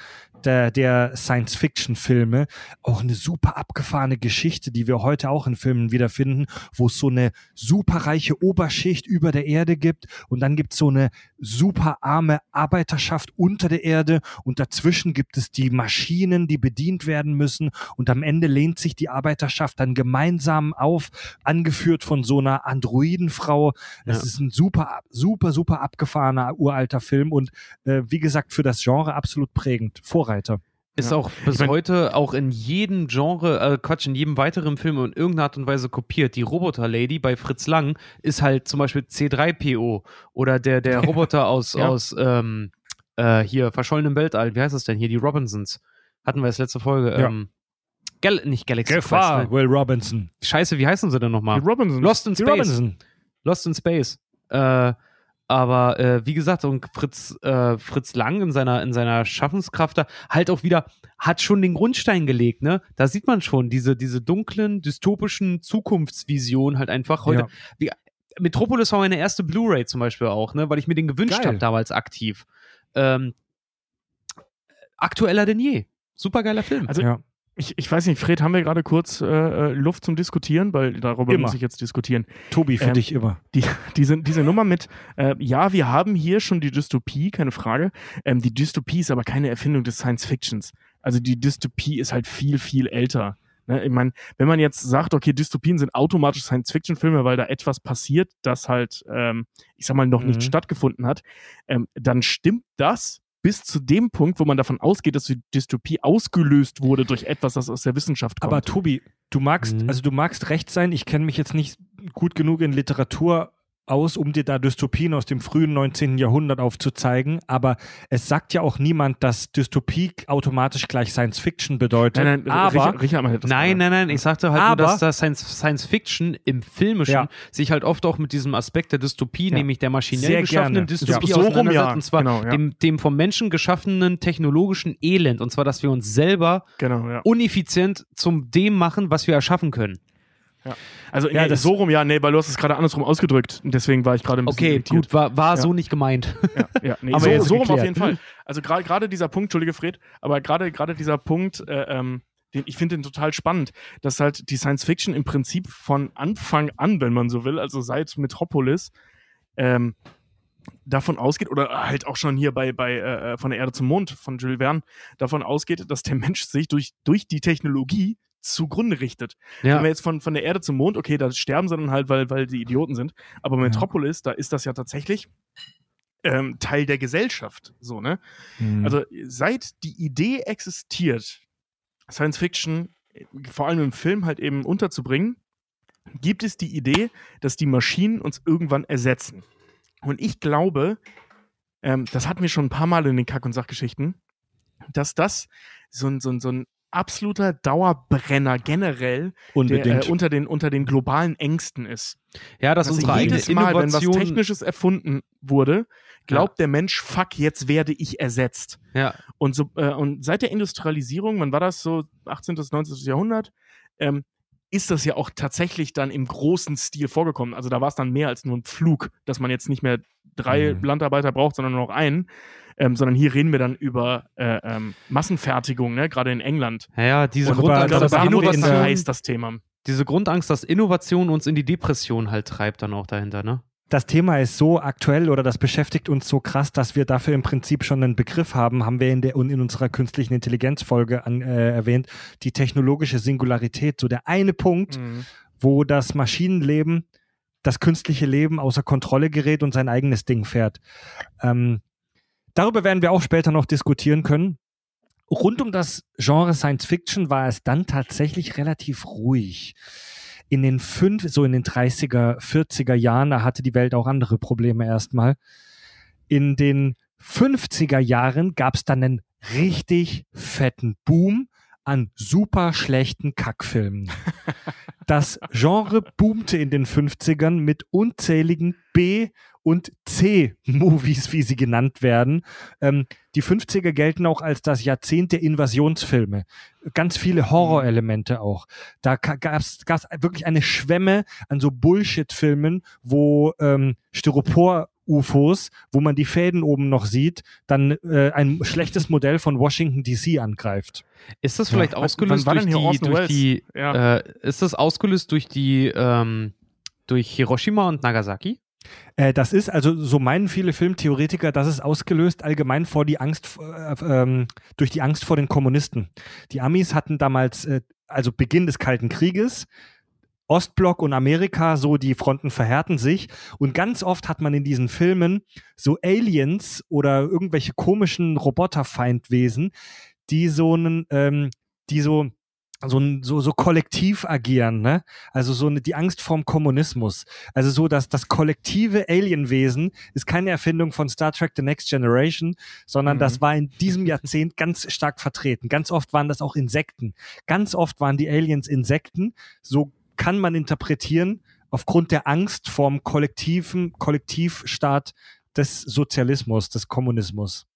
der, 0.44 0.70
der 0.70 1.16
Science-Fiction-Filme. 1.16 2.46
Auch 2.83 3.03
eine 3.03 3.14
super 3.14 3.57
abgefahrene 3.57 4.18
Geschichte, 4.18 4.70
die 4.70 4.87
wir 4.87 5.03
heute 5.03 5.31
auch 5.31 5.46
in 5.46 5.57
Filmen 5.57 5.92
wiederfinden, 5.92 6.46
wo 6.74 6.87
es 6.87 6.98
so 6.98 7.09
eine 7.09 7.33
superreiche 7.55 8.42
Oberschicht 8.42 9.07
über 9.07 9.33
der 9.33 9.46
Erde 9.46 9.76
gibt 9.76 10.07
und 10.29 10.40
dann 10.40 10.57
gibt 10.57 10.72
es 10.72 10.79
so 10.79 10.88
eine 10.88 11.11
super 11.38 11.98
arme 12.03 12.40
Arbeiterschaft 12.53 13.33
unter 13.37 13.68
der 13.68 13.85
Erde 13.85 14.20
und 14.44 14.59
dazwischen 14.61 15.12
gibt 15.14 15.37
es 15.37 15.50
die 15.50 15.70
Maschinen, 15.70 16.46
die 16.48 16.59
bedient 16.59 17.07
werden 17.07 17.35
müssen 17.35 17.70
und 17.96 18.11
am 18.11 18.22
Ende 18.22 18.46
lehnt 18.46 18.79
sich 18.79 18.94
die 18.94 19.09
Arbeiterschaft 19.09 19.81
dann 19.81 19.94
gemeinsam 19.94 20.74
auf, 20.74 21.09
angeführt 21.44 22.05
von 22.05 22.24
so 22.24 22.38
einer 22.38 22.66
Androidenfrau. 22.66 23.72
Es 24.05 24.18
Ja. 24.18 24.22
ist 24.22 24.40
ein 24.40 24.50
super, 24.50 25.00
super, 25.11 25.53
super 25.53 25.81
abgefahrener 25.83 26.59
uralter 26.59 27.00
Film 27.00 27.33
und 27.33 27.50
äh, 27.85 28.03
wie 28.07 28.20
gesagt 28.20 28.53
für 28.53 28.62
das 28.62 28.83
Genre 28.83 29.14
absolut 29.14 29.53
prägend. 29.55 30.00
Vorreiter. 30.30 30.60
Ist 30.96 31.10
Ja. 31.12 31.16
auch 31.18 31.30
bis 31.44 31.58
mein- 31.60 31.68
heute 31.68 32.14
auch 32.14 32.34
in 32.34 32.50
jedem 32.50 33.06
Genre, 33.06 33.60
äh, 33.60 33.78
Quatsch, 33.80 34.06
in 34.06 34.14
jedem 34.14 34.36
weiteren 34.36 34.76
Film 34.76 34.98
in 35.04 35.12
irgendeiner 35.12 35.44
Art 35.44 35.56
und 35.56 35.66
Weise 35.66 35.88
kopiert. 35.88 36.36
Die 36.36 36.42
Roboter-Lady 36.42 37.18
bei 37.18 37.36
Fritz 37.36 37.66
Lang 37.66 37.96
ist 38.22 38.42
halt 38.42 38.66
zum 38.68 38.78
Beispiel 38.78 39.02
C3PO 39.02 40.02
oder 40.32 40.58
der, 40.58 40.80
der 40.80 40.98
Roboter 41.04 41.46
aus, 41.46 41.74
Ja. 41.74 41.88
aus 41.88 42.14
ähm, 42.18 42.72
äh, 43.16 43.42
hier, 43.42 43.70
verschollenem 43.72 44.16
Weltall, 44.16 44.54
wie 44.54 44.60
heißt 44.60 44.74
es 44.74 44.84
denn 44.84 44.98
hier? 44.98 45.08
Die 45.08 45.16
Robinsons. 45.16 45.80
Hatten 46.24 46.40
wir 46.40 46.46
als 46.46 46.58
letzte 46.58 46.80
Folge. 46.80 47.10
Ja. 47.12 47.28
Ähm, 47.28 47.48
Gal 48.20 48.42
nicht 48.44 48.66
Galaxy 48.66 48.92
Gefahr, 48.94 49.40
Quest. 49.46 49.52
Ne? 49.52 49.56
Will 49.56 49.66
Robinson. 49.66 50.30
Scheiße, 50.42 50.76
wie 50.76 50.86
heißen 50.86 51.10
sie 51.10 51.18
denn 51.18 51.32
nochmal? 51.32 51.60
Die 51.60 51.66
Robinson. 51.66 52.02
Lost 52.02 52.26
in 52.26 52.34
Die 52.34 52.42
Space. 52.42 52.50
Robinson. 52.52 52.96
Lost 53.44 53.66
in 53.66 53.74
Space. 53.74 54.18
Äh, 54.50 54.92
aber 55.50 55.98
äh, 55.98 56.24
wie 56.24 56.34
gesagt, 56.34 56.64
und 56.64 56.86
Fritz, 56.94 57.36
äh, 57.42 57.76
Fritz 57.76 58.14
Lang 58.14 58.40
in 58.40 58.52
seiner, 58.52 58.82
in 58.84 58.92
seiner 58.92 59.24
Schaffenskraft 59.24 59.98
da 59.98 60.06
halt 60.30 60.48
auch 60.48 60.62
wieder, 60.62 60.86
hat 61.18 61.40
schon 61.40 61.60
den 61.60 61.74
Grundstein 61.74 62.24
gelegt, 62.24 62.62
ne? 62.62 62.82
Da 62.94 63.08
sieht 63.08 63.26
man 63.26 63.42
schon 63.42 63.68
diese, 63.68 63.96
diese 63.96 64.22
dunklen, 64.22 64.80
dystopischen 64.80 65.60
Zukunftsvisionen 65.60 66.78
halt 66.78 66.88
einfach 66.88 67.26
heute. 67.26 67.40
Ja. 67.40 67.48
Wie, 67.78 67.90
Metropolis 68.38 68.92
war 68.92 69.00
meine 69.00 69.18
erste 69.18 69.42
Blu-ray 69.42 69.86
zum 69.86 69.98
Beispiel 69.98 70.28
auch, 70.28 70.54
ne? 70.54 70.70
Weil 70.70 70.78
ich 70.78 70.86
mir 70.86 70.94
den 70.94 71.08
gewünscht 71.08 71.44
habe 71.44 71.58
damals 71.58 71.90
aktiv. 71.90 72.46
Ähm, 72.94 73.34
aktueller 74.96 75.46
denn 75.46 75.58
je. 75.58 75.86
Supergeiler 76.14 76.62
Film. 76.62 76.86
Also 76.86 77.02
Ja. 77.02 77.18
Ich, 77.61 77.75
ich 77.77 77.90
weiß 77.90 78.07
nicht, 78.07 78.18
Fred, 78.18 78.40
haben 78.42 78.53
wir 78.55 78.62
gerade 78.62 78.83
kurz 78.83 79.20
äh, 79.20 79.27
äh, 79.27 79.73
Luft 79.73 80.05
zum 80.05 80.16
Diskutieren, 80.16 80.73
weil 80.73 80.94
darüber 80.94 81.33
Immer. 81.33 81.42
muss 81.42 81.55
ich 81.55 81.61
jetzt 81.61 81.81
diskutieren. 81.81 82.27
Tobi, 82.51 82.79
für 82.79 82.87
Ähm, 82.87 82.94
dich 82.94 83.12
immer. 83.12 83.38
Die, 83.55 83.62
diese, 83.96 84.18
diese 84.18 84.42
Nummer 84.42 84.64
mit, 84.64 84.88
äh, 85.16 85.35
ja, 85.38 85.73
wir 85.73 85.87
haben 85.88 86.14
hier 86.14 86.40
schon 86.40 86.61
die 86.61 86.70
Dystopie, 86.70 87.31
keine 87.31 87.53
Frage. 87.53 87.92
Ähm, 88.25 88.40
die 88.40 88.53
Dystopie 88.53 89.01
ist 89.01 89.11
aber 89.11 89.23
keine 89.23 89.49
Erfindung 89.49 89.85
des 89.85 89.99
Science 89.99 90.27
Fictions. 90.27 90.73
Also 91.03 91.20
die 91.20 91.38
Dystopie 91.38 92.01
ist 92.01 92.12
halt 92.12 92.27
viel, 92.27 92.59
viel 92.59 92.87
älter. 92.88 93.37
Ne? 93.66 93.85
Ich 93.85 93.90
meine, 93.90 94.12
wenn 94.38 94.49
man 94.49 94.59
jetzt 94.59 94.81
sagt, 94.81 95.14
okay, 95.14 95.33
Dystopien 95.33 95.79
sind 95.79 95.94
automatisch 95.94 96.42
Science-Fiction-Filme, 96.42 97.25
weil 97.25 97.37
da 97.37 97.44
etwas 97.44 97.79
passiert, 97.79 98.33
das 98.42 98.68
halt, 98.68 99.05
ähm, 99.12 99.46
ich 99.77 99.87
sag 99.87 99.96
mal, 99.96 100.07
noch 100.07 100.25
nicht 100.25 100.37
Mhm. 100.37 100.40
stattgefunden 100.42 101.07
hat, 101.07 101.23
ähm, 101.68 101.87
dann 101.94 102.23
stimmt 102.23 102.64
das 102.77 103.20
bis 103.42 103.62
zu 103.62 103.81
dem 103.81 104.11
Punkt, 104.11 104.38
wo 104.40 104.44
man 104.44 104.57
davon 104.57 104.81
ausgeht, 104.81 105.14
dass 105.14 105.24
die 105.24 105.40
Dystopie 105.55 106.03
ausgelöst 106.03 106.83
wurde 106.83 107.05
durch 107.05 107.24
etwas, 107.24 107.55
das 107.55 107.70
aus 107.70 107.83
der 107.83 107.96
Wissenschaft 107.96 108.40
kommt. 108.40 108.53
Aber 108.53 108.62
Tobi, 108.62 109.03
du 109.31 109.40
magst, 109.40 109.76
Mhm. 109.81 109.88
also 109.88 110.03
du 110.03 110.11
magst 110.11 110.50
recht 110.50 110.70
sein, 110.70 110.92
ich 110.92 111.05
kenne 111.07 111.24
mich 111.24 111.37
jetzt 111.37 111.55
nicht 111.55 111.79
gut 112.12 112.35
genug 112.35 112.61
in 112.61 112.72
Literatur 112.72 113.53
aus, 113.90 114.16
um 114.16 114.33
dir 114.33 114.44
da 114.44 114.59
Dystopien 114.59 115.12
aus 115.14 115.26
dem 115.26 115.40
frühen 115.40 115.72
19. 115.72 116.18
Jahrhundert 116.18 116.61
aufzuzeigen, 116.61 117.40
aber 117.46 117.76
es 118.09 118.29
sagt 118.29 118.55
ja 118.55 118.61
auch 118.62 118.79
niemand, 118.79 119.22
dass 119.22 119.53
Dystopie 119.53 120.12
automatisch 120.26 120.88
gleich 120.88 121.12
Science 121.12 121.38
Fiction 121.38 121.79
bedeutet. 121.79 122.24
nein, 122.24 122.42
nein, 122.44 122.50
aber 122.50 122.72
Richard, 123.00 123.03
Richard 123.24 123.44
Nein, 123.48 123.79
nein, 123.79 123.90
nein, 123.90 124.11
ich 124.11 124.20
sagte 124.20 124.53
halt 124.53 124.62
Aber- 124.62 124.83
nur, 124.83 124.90
dass 124.92 125.00
das 125.00 125.16
Science, 125.18 125.40
Science 125.59 125.85
Fiction 125.85 126.37
im 126.44 126.62
Filmischen 126.62 127.14
Ja. 127.14 127.29
sich 127.50 127.70
halt 127.70 127.85
oft 127.85 128.07
auch 128.07 128.18
mit 128.18 128.33
diesem 128.33 128.55
Aspekt 128.55 128.92
der 128.92 128.98
Dystopie, 128.98 129.48
Ja. 129.50 129.57
nämlich 129.57 129.79
der 129.79 129.90
maschinell 129.90 130.26
Sehr 130.26 130.40
geschaffenen. 130.42 130.87
Dystopie 130.87 131.29
Ja, 131.29 131.35
so 131.35 131.40
rum, 131.40 131.70
ja. 131.70 131.92
und 131.92 132.03
zwar 132.03 132.22
Genau, 132.22 132.42
ja. 132.42 132.50
dem, 132.50 132.79
dem 132.83 132.98
vom 132.98 133.16
Menschen 133.16 133.50
geschaffenen 133.50 134.20
technologischen 134.20 134.96
Elend, 135.03 135.40
und 135.40 135.50
zwar, 135.50 135.64
dass 135.64 135.83
wir 135.83 135.90
uns 135.90 136.12
selber 136.14 136.64
Genau, 136.79 137.20
uneffizient 137.24 138.07
zum 138.14 138.50
dem 138.50 138.74
machen, 138.74 139.11
was 139.11 139.26
wir 139.26 139.35
erschaffen 139.35 139.70
können. 139.70 139.98
Also 141.11 141.29
Ja, 141.31 141.46
nee, 141.46 141.55
so 141.55 141.70
rum, 141.75 141.90
ja, 141.90 142.05
nee, 142.05 142.20
weil 142.23 142.33
du 142.33 142.38
hast 142.38 142.49
es 142.49 142.57
gerade 142.57 142.77
andersrum 142.77 143.03
ausgedrückt. 143.03 143.61
Und 143.64 143.73
deswegen 143.75 144.05
war 144.05 144.14
ich 144.14 144.23
gerade 144.23 144.42
ein 144.42 144.44
bisschen 144.46 144.59
Okay, 144.59 144.73
irritiert. 144.75 145.05
gut, 145.07 145.14
war, 145.14 145.37
war 145.37 145.57
Ja. 145.57 145.62
so 145.62 145.73
nicht 145.73 145.90
gemeint. 145.90 146.37
Ja, 146.55 146.68
ja, 146.83 146.96
nee, 147.03 147.12
Aber 147.14 147.40
so, 147.40 147.44
so 147.44 147.57
rum 147.57 147.70
auf 147.70 147.83
jeden 147.83 147.94
Fall. 147.94 148.18
Also 148.44 148.61
gerade 148.62 148.85
gerade 148.85 149.09
dieser 149.09 149.29
Punkt, 149.29 149.46
Entschuldige 149.46 149.73
Fred, 149.73 149.99
aber 150.20 150.40
gerade 150.40 150.70
gerade 150.70 150.94
dieser 150.94 151.18
Punkt, 151.18 151.61
äh, 151.68 151.83
ähm, 151.99 152.23
den, 152.55 152.64
ich 152.66 152.77
finde 152.77 152.96
den 152.96 153.03
total 153.03 153.33
spannend, 153.33 153.70
dass 154.03 154.20
halt 154.20 154.51
die 154.51 154.57
Science 154.57 154.85
Fiction 154.85 155.14
im 155.14 155.25
Prinzip 155.25 155.68
von 155.68 156.11
Anfang 156.14 156.70
an, 156.77 157.01
wenn 157.01 157.12
man 157.12 157.31
so 157.31 157.44
will, 157.44 157.59
also 157.59 157.81
seit 157.81 158.16
Metropolis, 158.18 158.90
ähm, 159.57 159.94
davon 160.85 161.16
ausgeht, 161.18 161.51
oder 161.51 161.68
halt 161.88 162.07
auch 162.07 162.16
schon 162.16 162.37
hier 162.37 162.53
bei, 162.53 162.73
bei 162.73 162.99
äh, 162.99 163.38
von 163.38 163.51
der 163.51 163.59
Erde 163.61 163.73
zum 163.73 163.87
Mond 163.87 164.11
von 164.11 164.38
Jules 164.38 164.59
Verne, 164.59 164.81
davon 165.18 165.42
ausgeht, 165.42 165.90
dass 165.90 166.03
der 166.03 166.16
Mensch 166.16 166.44
sich 166.44 166.68
durch, 166.68 166.90
durch 167.05 167.27
die 167.27 167.40
Technologie 167.40 168.18
zugrunde 168.40 169.00
richtet. 169.00 169.37
Wenn 169.62 169.70
Ja, 169.70 169.83
wir 169.83 169.88
jetzt 169.88 170.03
von, 170.03 170.20
von 170.20 170.35
der 170.35 170.42
Erde 170.42 170.61
zum 170.61 170.76
Mond, 170.76 170.96
okay, 170.96 171.18
da 171.18 171.31
sterben 171.31 171.68
sie 171.68 171.76
dann 171.76 171.90
halt, 171.90 172.09
weil, 172.09 172.31
weil 172.31 172.46
die 172.46 172.61
Idioten 172.61 172.94
sind. 172.94 173.12
Aber 173.42 173.57
Metropolis, 173.57 174.22
da 174.22 174.31
ist 174.33 174.53
das 174.53 174.64
ja 174.64 174.72
tatsächlich 174.72 175.29
ähm, 176.22 176.59
Teil 176.59 176.87
der 176.87 176.98
Gesellschaft. 176.98 177.74
So, 177.81 178.00
ne? 178.00 178.18
Mhm. 178.59 178.85
Also 178.85 179.05
seit 179.24 179.83
die 179.83 180.03
Idee 180.05 180.40
existiert, 180.40 181.40
Science 182.11 182.38
Fiction 182.38 182.94
äh, 183.12 183.24
vor 183.50 183.68
allem 183.68 183.81
im 183.81 183.92
Film 183.92 184.24
halt 184.24 184.40
eben 184.40 184.64
unterzubringen, 184.64 185.37
gibt 186.20 186.42
es 186.42 186.57
die 186.57 186.74
Idee, 186.76 187.11
dass 187.40 187.57
die 187.57 187.66
Maschinen 187.66 188.20
uns 188.20 188.42
irgendwann 188.44 188.85
ersetzen. 188.85 189.44
Und 190.03 190.20
ich 190.20 190.40
glaube, 190.40 190.98
ähm, 191.83 192.07
das 192.12 192.26
hatten 192.26 192.42
wir 192.42 192.48
schon 192.48 192.66
ein 192.66 192.70
paar 192.70 192.87
Mal 192.87 193.07
in 193.07 193.16
den 193.16 193.26
Kack- 193.26 193.44
und 193.44 193.53
Sachgeschichten, 193.53 194.14
dass 194.92 195.14
das 195.14 195.48
so 195.90 196.07
ein, 196.07 196.20
so 196.20 196.31
ein, 196.31 196.40
so 196.40 196.50
ein 196.50 196.66
absoluter 196.90 197.53
Dauerbrenner 197.53 198.59
generell 198.59 199.33
der, 199.55 199.87
äh, 199.87 200.09
unter, 200.09 200.29
den, 200.29 200.46
unter 200.46 200.70
den 200.70 200.85
globalen 200.85 201.38
Ängsten 201.38 201.87
ist. 201.87 202.18
ja, 202.61 202.74
dass 202.74 202.88
Also 202.88 202.98
unsere 202.98 203.12
eigene 203.14 203.37
jedes 203.37 203.48
Mal, 203.55 203.74
wenn 203.74 203.92
was 203.92 204.03
Innovation. 204.03 204.12
Technisches 204.12 204.62
erfunden 204.62 205.20
wurde, 205.40 205.87
glaubt 206.26 206.59
der 206.59 206.68
Mensch, 206.68 207.00
fuck, 207.00 207.38
jetzt 207.38 207.68
werde 207.68 207.92
ich 207.92 208.20
ersetzt. 208.20 208.79
ja, 208.94 209.14
Und, 209.38 209.55
so, 209.55 209.70
äh, 209.76 209.88
und 209.92 210.24
seit 210.24 210.42
der 210.42 210.50
Industrialisierung, 210.50 211.40
wann 211.40 211.53
war 211.53 211.61
das 211.61 211.83
so, 211.83 212.05
18. 212.24 212.55
bis 212.55 212.72
19. 212.72 212.96
Jahrhundert, 213.05 213.53
ähm, 213.98 214.24
ist 214.70 214.90
das 214.90 215.04
ja 215.04 215.16
auch 215.16 215.30
tatsächlich 215.35 215.92
dann 215.92 216.11
im 216.11 216.26
großen 216.26 216.76
Stil 216.76 217.09
vorgekommen. 217.09 217.54
Also 217.54 217.68
da 217.68 217.80
war 217.80 217.88
es 217.88 217.94
dann 217.94 218.11
mehr 218.12 218.28
als 218.28 218.44
nur 218.44 218.56
ein 218.56 218.64
Flug, 218.64 219.11
dass 219.24 219.40
man 219.40 219.50
jetzt 219.50 219.68
nicht 219.68 219.83
mehr 219.83 219.98
drei 220.37 220.74
Mhm. 220.74 220.85
Landarbeiter 220.85 221.33
braucht, 221.33 221.56
sondern 221.56 221.72
nur 221.72 221.83
noch 221.83 221.90
einen. 221.94 222.28
Ähm, 222.78 222.96
sondern 222.96 223.14
hier 223.14 223.35
reden 223.35 223.52
wir 223.52 223.59
dann 223.59 223.74
über 223.74 224.24
äh, 224.37 224.59
ähm, 224.62 224.94
Massenfertigung, 225.11 225.94
ne? 225.94 226.09
gerade 226.09 226.33
in 226.33 226.40
England. 226.40 226.88
ja, 226.96 227.02
ja, 227.02 227.26
diese 227.26 227.52
Grundangst, 227.52 227.88
glaube, 227.88 228.00
das 228.04 228.11
dass 228.11 228.11
da 228.12 228.24
haben 228.24 228.33
wir 228.33 228.40
das 228.42 228.54
in 228.56 228.62
dann 228.62 228.70
der- 228.70 228.83
heiß, 228.83 229.04
das 229.04 229.20
Thema. 229.20 229.59
diese 229.87 230.04
Grundangst, 230.06 230.48
dass 230.48 230.64
Innovation 230.64 231.28
uns 231.28 231.46
in 231.46 231.54
die 231.54 231.64
Depression 231.64 232.30
halt 232.30 232.46
treibt, 232.48 232.80
dann 232.80 232.94
auch 232.94 233.06
dahinter, 233.06 233.42
ne? 233.42 233.62
Das 233.90 234.07
Thema 234.07 234.38
ist 234.38 234.57
so 234.57 234.81
aktuell 234.81 235.29
oder 235.29 235.42
das 235.42 235.59
beschäftigt 235.59 236.09
uns 236.09 236.29
so 236.29 236.40
krass, 236.40 236.72
dass 236.72 236.96
wir 236.96 237.05
dafür 237.05 237.35
im 237.35 237.42
Prinzip 237.42 237.85
schon 237.85 238.03
einen 238.03 238.16
Begriff 238.16 238.55
haben, 238.55 238.87
haben 238.87 239.00
wir 239.00 239.12
in, 239.12 239.20
der, 239.20 239.35
in 239.35 239.61
unserer 239.61 239.88
künstlichen 239.88 240.33
Intelligenzfolge 240.33 241.26
an, 241.26 241.42
äh, 241.42 241.72
erwähnt, 241.72 242.07
die 242.42 242.53
technologische 242.53 243.18
Singularität. 243.18 244.00
So 244.00 244.09
der 244.09 244.26
eine 244.26 244.53
Punkt, 244.53 244.98
Mhm. 244.98 245.26
wo 245.61 245.85
das 245.85 246.14
Maschinenleben, 246.14 247.05
das 247.62 247.81
künstliche 247.81 248.26
Leben 248.26 248.59
außer 248.61 248.83
Kontrolle 248.83 249.29
gerät 249.29 249.62
und 249.62 249.74
sein 249.74 249.88
eigenes 249.88 250.24
Ding 250.24 250.44
fährt. 250.44 250.81
Ähm, 251.42 251.81
darüber 252.55 252.85
werden 252.85 253.03
wir 253.03 253.12
auch 253.12 253.22
später 253.22 253.50
noch 253.50 253.66
diskutieren 253.66 254.22
können. 254.22 254.57
Rund 255.31 255.61
um 255.61 255.72
das 255.72 256.05
Genre 256.16 256.55
Science 256.55 256.87
Fiction 256.87 257.29
war 257.29 257.48
es 257.48 257.62
dann 257.62 257.87
tatsächlich 257.87 258.57
relativ 258.57 259.05
ruhig. 259.07 259.74
In 260.50 260.62
den 260.62 260.78
fünf, 260.80 261.28
so 261.28 261.44
in 261.44 261.52
den 261.52 261.62
30er, 261.64 262.38
40er 262.38 262.94
Jahren, 262.94 263.30
da 263.30 263.42
hatte 263.42 263.62
die 263.62 263.74
Welt 263.74 263.94
auch 263.94 264.06
andere 264.06 264.36
Probleme 264.36 264.84
erstmal. 264.84 265.36
In 266.28 266.56
den 266.56 266.96
50er 267.22 267.98
Jahren 267.98 268.54
gab 268.54 268.74
es 268.74 268.84
dann 268.84 269.02
einen 269.02 269.22
richtig 269.54 270.26
fetten 270.32 270.96
Boom 271.04 271.48
an 271.84 272.10
super 272.14 272.72
schlechten 272.72 273.34
Kackfilmen. 273.34 274.10
Das 275.06 275.40
Genre 275.50 276.02
boomte 276.16 276.56
in 276.56 276.70
den 276.70 276.86
50ern 276.86 277.58
mit 277.58 277.82
unzähligen 277.90 278.76
B- 278.92 279.30
und 279.62 279.92
C-Movies, 280.07 281.33
wie 281.33 281.42
sie 281.42 281.57
genannt 281.57 282.03
werden. 282.03 282.44
Ähm, 282.81 283.07
die 283.35 283.42
50er 283.42 283.92
gelten 283.92 284.27
auch 284.27 284.40
als 284.40 284.62
das 284.62 284.85
Jahrzehnt 284.85 285.33
der 285.33 285.42
Invasionsfilme. 285.42 286.44
Ganz 286.94 287.16
viele 287.16 287.51
Horrorelemente 287.51 288.40
auch. 288.40 288.66
Da 289.03 289.16
gab 289.16 289.61
es 289.61 289.85
wirklich 290.20 290.46
eine 290.46 290.62
Schwemme 290.62 291.25
an 291.49 291.61
so 291.61 291.70
Bullshit-Filmen, 291.70 292.83
wo 293.03 293.53
ähm, 293.61 293.96
Styropor 294.12 294.88
UFOs, 295.07 295.70
wo 295.90 296.01
man 296.01 296.14
die 296.14 296.25
Fäden 296.25 296.62
oben 296.62 296.88
noch 296.88 297.05
sieht, 297.05 297.42
dann 297.66 297.92
äh, 298.05 298.31
ein 298.31 298.61
schlechtes 298.62 299.09
Modell 299.09 299.40
von 299.40 299.59
Washington 299.59 300.05
DC 300.05 300.38
angreift. 300.40 301.05
Ist 301.42 301.59
das 301.59 301.68
vielleicht 301.68 301.92
Ja. 301.92 301.99
ausgelöst 301.99 302.46
durch 302.46 302.64
die, 302.64 302.99
durch 303.01 303.27
die 303.29 303.64
Ja. 303.75 304.16
äh, 304.18 304.23
ist 304.42 304.62
das 304.62 304.75
ausgelöst 304.75 305.33
durch 305.33 305.49
die 305.49 305.88
ähm, 305.94 306.55
durch 307.09 307.29
Hiroshima 307.29 307.88
und 307.88 308.05
Nagasaki? 308.05 308.61
Äh, 309.16 309.32
das 309.32 309.52
ist, 309.52 309.68
also 309.68 309.94
so 309.96 310.18
meinen 310.18 310.48
viele 310.48 310.72
Filmtheoretiker, 310.72 311.52
das 311.52 311.66
ist 311.66 311.80
ausgelöst 311.80 312.44
allgemein 312.44 312.86
vor 312.86 313.04
die 313.04 313.20
Angst, 313.20 313.58
äh, 313.60 313.94
ähm, 314.04 314.46
durch 314.76 314.90
die 314.90 315.02
Angst 315.02 315.24
vor 315.24 315.36
den 315.36 315.48
Kommunisten. 315.48 316.10
Die 316.52 316.60
Amis 316.60 316.94
hatten 316.94 317.18
damals, 317.18 317.64
äh, 317.64 317.82
also 318.06 318.32
Beginn 318.32 318.66
des 318.66 318.78
Kalten 318.78 319.08
Krieges, 319.08 319.66
Ostblock 320.50 321.00
und 321.02 321.12
Amerika, 321.12 321.76
so 321.76 321.96
die 321.96 322.14
Fronten 322.14 322.50
verhärten 322.50 322.98
sich. 322.98 323.28
Und 323.58 323.72
ganz 323.72 324.02
oft 324.02 324.28
hat 324.28 324.40
man 324.40 324.52
in 324.52 324.64
diesen 324.64 324.88
Filmen 324.88 325.42
so 325.76 325.96
Aliens 326.02 326.84
oder 326.88 327.20
irgendwelche 327.20 327.72
komischen 327.74 328.36
Roboterfeindwesen, 328.36 329.70
die 330.28 330.48
so 330.48 330.74
einen, 330.74 331.06
ähm, 331.10 331.50
die 331.88 332.00
so 332.00 332.30
so, 332.86 333.00
so, 333.22 333.40
so 333.40 333.52
kollektiv 333.52 334.24
agieren, 334.24 334.80
ne? 334.80 335.04
Also 335.32 335.52
so 335.52 335.66
eine, 335.66 335.80
die 335.82 335.94
Angst 335.94 336.22
vorm 336.22 336.44
Kommunismus. 336.46 337.24
Also 337.52 337.70
so, 337.70 337.88
dass 337.88 338.08
das 338.08 338.28
kollektive 338.28 339.06
Alienwesen 339.08 339.90
ist 340.14 340.26
keine 340.26 340.50
Erfindung 340.50 340.92
von 340.92 341.08
Star 341.08 341.32
Trek 341.32 341.52
The 341.56 341.62
Next 341.62 341.90
Generation, 341.90 342.54
sondern 342.86 343.16
Mhm. 343.18 343.20
das 343.20 343.40
war 343.40 343.54
in 343.54 343.68
diesem 343.80 344.06
Jahrzehnt 344.06 344.56
ganz 344.56 344.90
stark 344.92 345.20
vertreten. 345.20 345.68
Ganz 345.68 345.90
oft 345.90 346.12
waren 346.12 346.28
das 346.28 346.40
auch 346.40 346.56
Insekten. 346.56 347.12
Ganz 347.46 347.74
oft 347.74 348.00
waren 348.00 348.16
die 348.16 348.28
Aliens 348.30 348.66
Insekten. 348.66 349.34
So 349.60 349.92
kann 350.16 350.38
man 350.38 350.54
interpretieren, 350.54 351.40
aufgrund 351.70 352.10
der 352.10 352.26
Angst 352.26 352.68
vorm 352.68 353.02
kollektiven 353.04 353.92
Kollektivstaat 353.92 355.12
des 355.56 355.82
Sozialismus, 355.82 356.68
des 356.70 356.88
Kommunismus. 356.88 357.66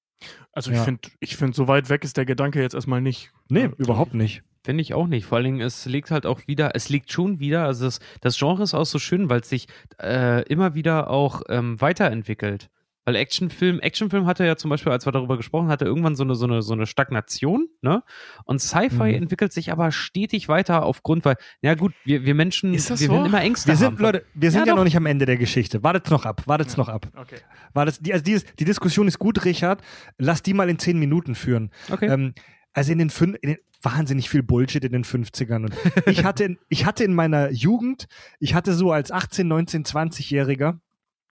Also 0.53 0.71
ich 0.71 0.79
Ja. 0.79 0.85
finde, 0.85 1.09
ich 1.21 1.37
find, 1.37 1.55
so 1.55 1.69
weit 1.69 1.91
weg 1.91 2.05
ist 2.05 2.17
der 2.17 2.25
Gedanke 2.25 2.61
jetzt 2.63 2.75
erstmal 2.75 3.01
nicht. 3.01 3.31
Nee, 3.51 3.69
überhaupt 3.77 4.15
nicht. 4.15 4.43
Finde 4.65 4.81
ich 4.81 4.95
auch 4.95 5.07
nicht. 5.07 5.27
Vor 5.27 5.37
allen 5.37 5.45
Dingen, 5.45 5.61
es 5.61 5.85
liegt 5.85 6.11
halt 6.11 6.25
auch 6.25 6.41
wieder, 6.47 6.71
es 6.75 6.89
liegt 6.89 7.13
schon 7.13 7.39
wieder, 7.39 7.65
also 7.67 7.85
das, 7.85 8.01
das 8.23 8.39
Genre 8.39 8.63
ist 8.63 8.73
auch 8.73 8.87
so 8.87 8.99
schön, 8.99 9.29
weil 9.29 9.41
es 9.41 9.49
sich 9.51 9.69
äh, 10.03 10.43
immer 10.49 10.75
wieder 10.75 11.11
auch 11.11 11.43
ähm, 11.51 11.79
weiterentwickelt. 11.81 12.71
Weil 13.07 13.17
Actionfilm, 13.17 13.81
Actionfilm 13.81 14.25
hatte 14.25 14.47
ja 14.47 14.57
zum 14.57 14.71
Beispiel, 14.71 14.91
als 14.91 15.05
wir 15.07 15.13
darüber 15.13 15.37
gesprochen 15.37 15.69
hatten, 15.69 15.85
irgendwann 15.85 16.17
so 16.17 16.25
eine, 16.25 16.35
so 16.35 16.47
eine, 16.47 16.63
so 16.63 16.73
eine 16.73 16.87
Stagnation, 16.87 17.69
ne? 17.83 18.03
Und 18.47 18.63
Sci-Fi 18.63 18.97
Mhm. 19.11 19.15
entwickelt 19.25 19.53
sich 19.53 19.71
aber 19.71 19.93
stetig 19.93 20.49
weiter 20.49 20.83
aufgrund, 20.87 21.27
weil, 21.27 21.37
ja 21.61 21.75
gut, 21.75 21.93
wir, 22.07 22.25
wir 22.25 22.35
Menschen, 22.35 22.73
Ist 22.73 22.89
das 22.89 23.01
wir 23.01 23.09
so? 23.09 23.13
werden 23.13 23.27
immer 23.27 23.43
Ängste 23.43 23.69
Wir 23.69 23.77
sind, 23.77 23.87
haben. 23.89 23.99
Leute, 23.99 24.25
wir 24.33 24.51
sind 24.51 24.61
Ja, 24.63 24.69
ja, 24.69 24.75
noch 24.75 24.85
nicht 24.85 24.97
am 24.97 25.05
Ende 25.05 25.27
der 25.27 25.37
Geschichte. 25.37 25.83
Wartet's 25.83 26.09
noch 26.09 26.25
ab, 26.25 26.45
wartet's 26.47 26.79
noch 26.79 26.89
ab. 26.89 27.09
Okay. 27.15 27.37
War 27.75 27.85
das, 27.85 28.01
die, 28.01 28.15
also 28.15 28.25
dieses, 28.25 28.47
die 28.59 28.65
Diskussion 28.65 29.07
ist 29.07 29.19
gut, 29.19 29.45
Richard. 29.45 29.83
Lass 30.17 30.43
die 30.43 30.55
mal 30.55 30.71
in 30.71 30.79
zehn 30.79 30.99
Minuten 30.99 31.35
führen. 31.35 31.71
Okay. 31.93 32.07
Ähm, 32.09 32.33
also 32.75 32.93
in 32.93 32.99
den, 32.99 33.11
fün 33.11 33.35
in 33.35 33.51
den 33.51 33.59
wahnsinnig 33.83 34.29
viel 34.29 34.43
Bullshit 34.43 34.85
in 34.85 34.93
den 34.93 35.05
50ern. 35.05 35.65
Und 35.65 35.75
ich 36.07 36.25
hatte, 36.25 36.45
in, 36.45 36.59
ich 36.69 36.87
hatte 36.87 37.05
in 37.05 37.15
meiner 37.15 37.51
Jugend, 37.51 38.07
ich 38.41 38.55
hatte 38.55 38.75
so 38.75 38.93
als 38.93 39.11
18, 39.11 39.47
19, 39.47 39.85
20-Jähriger, 39.85 40.79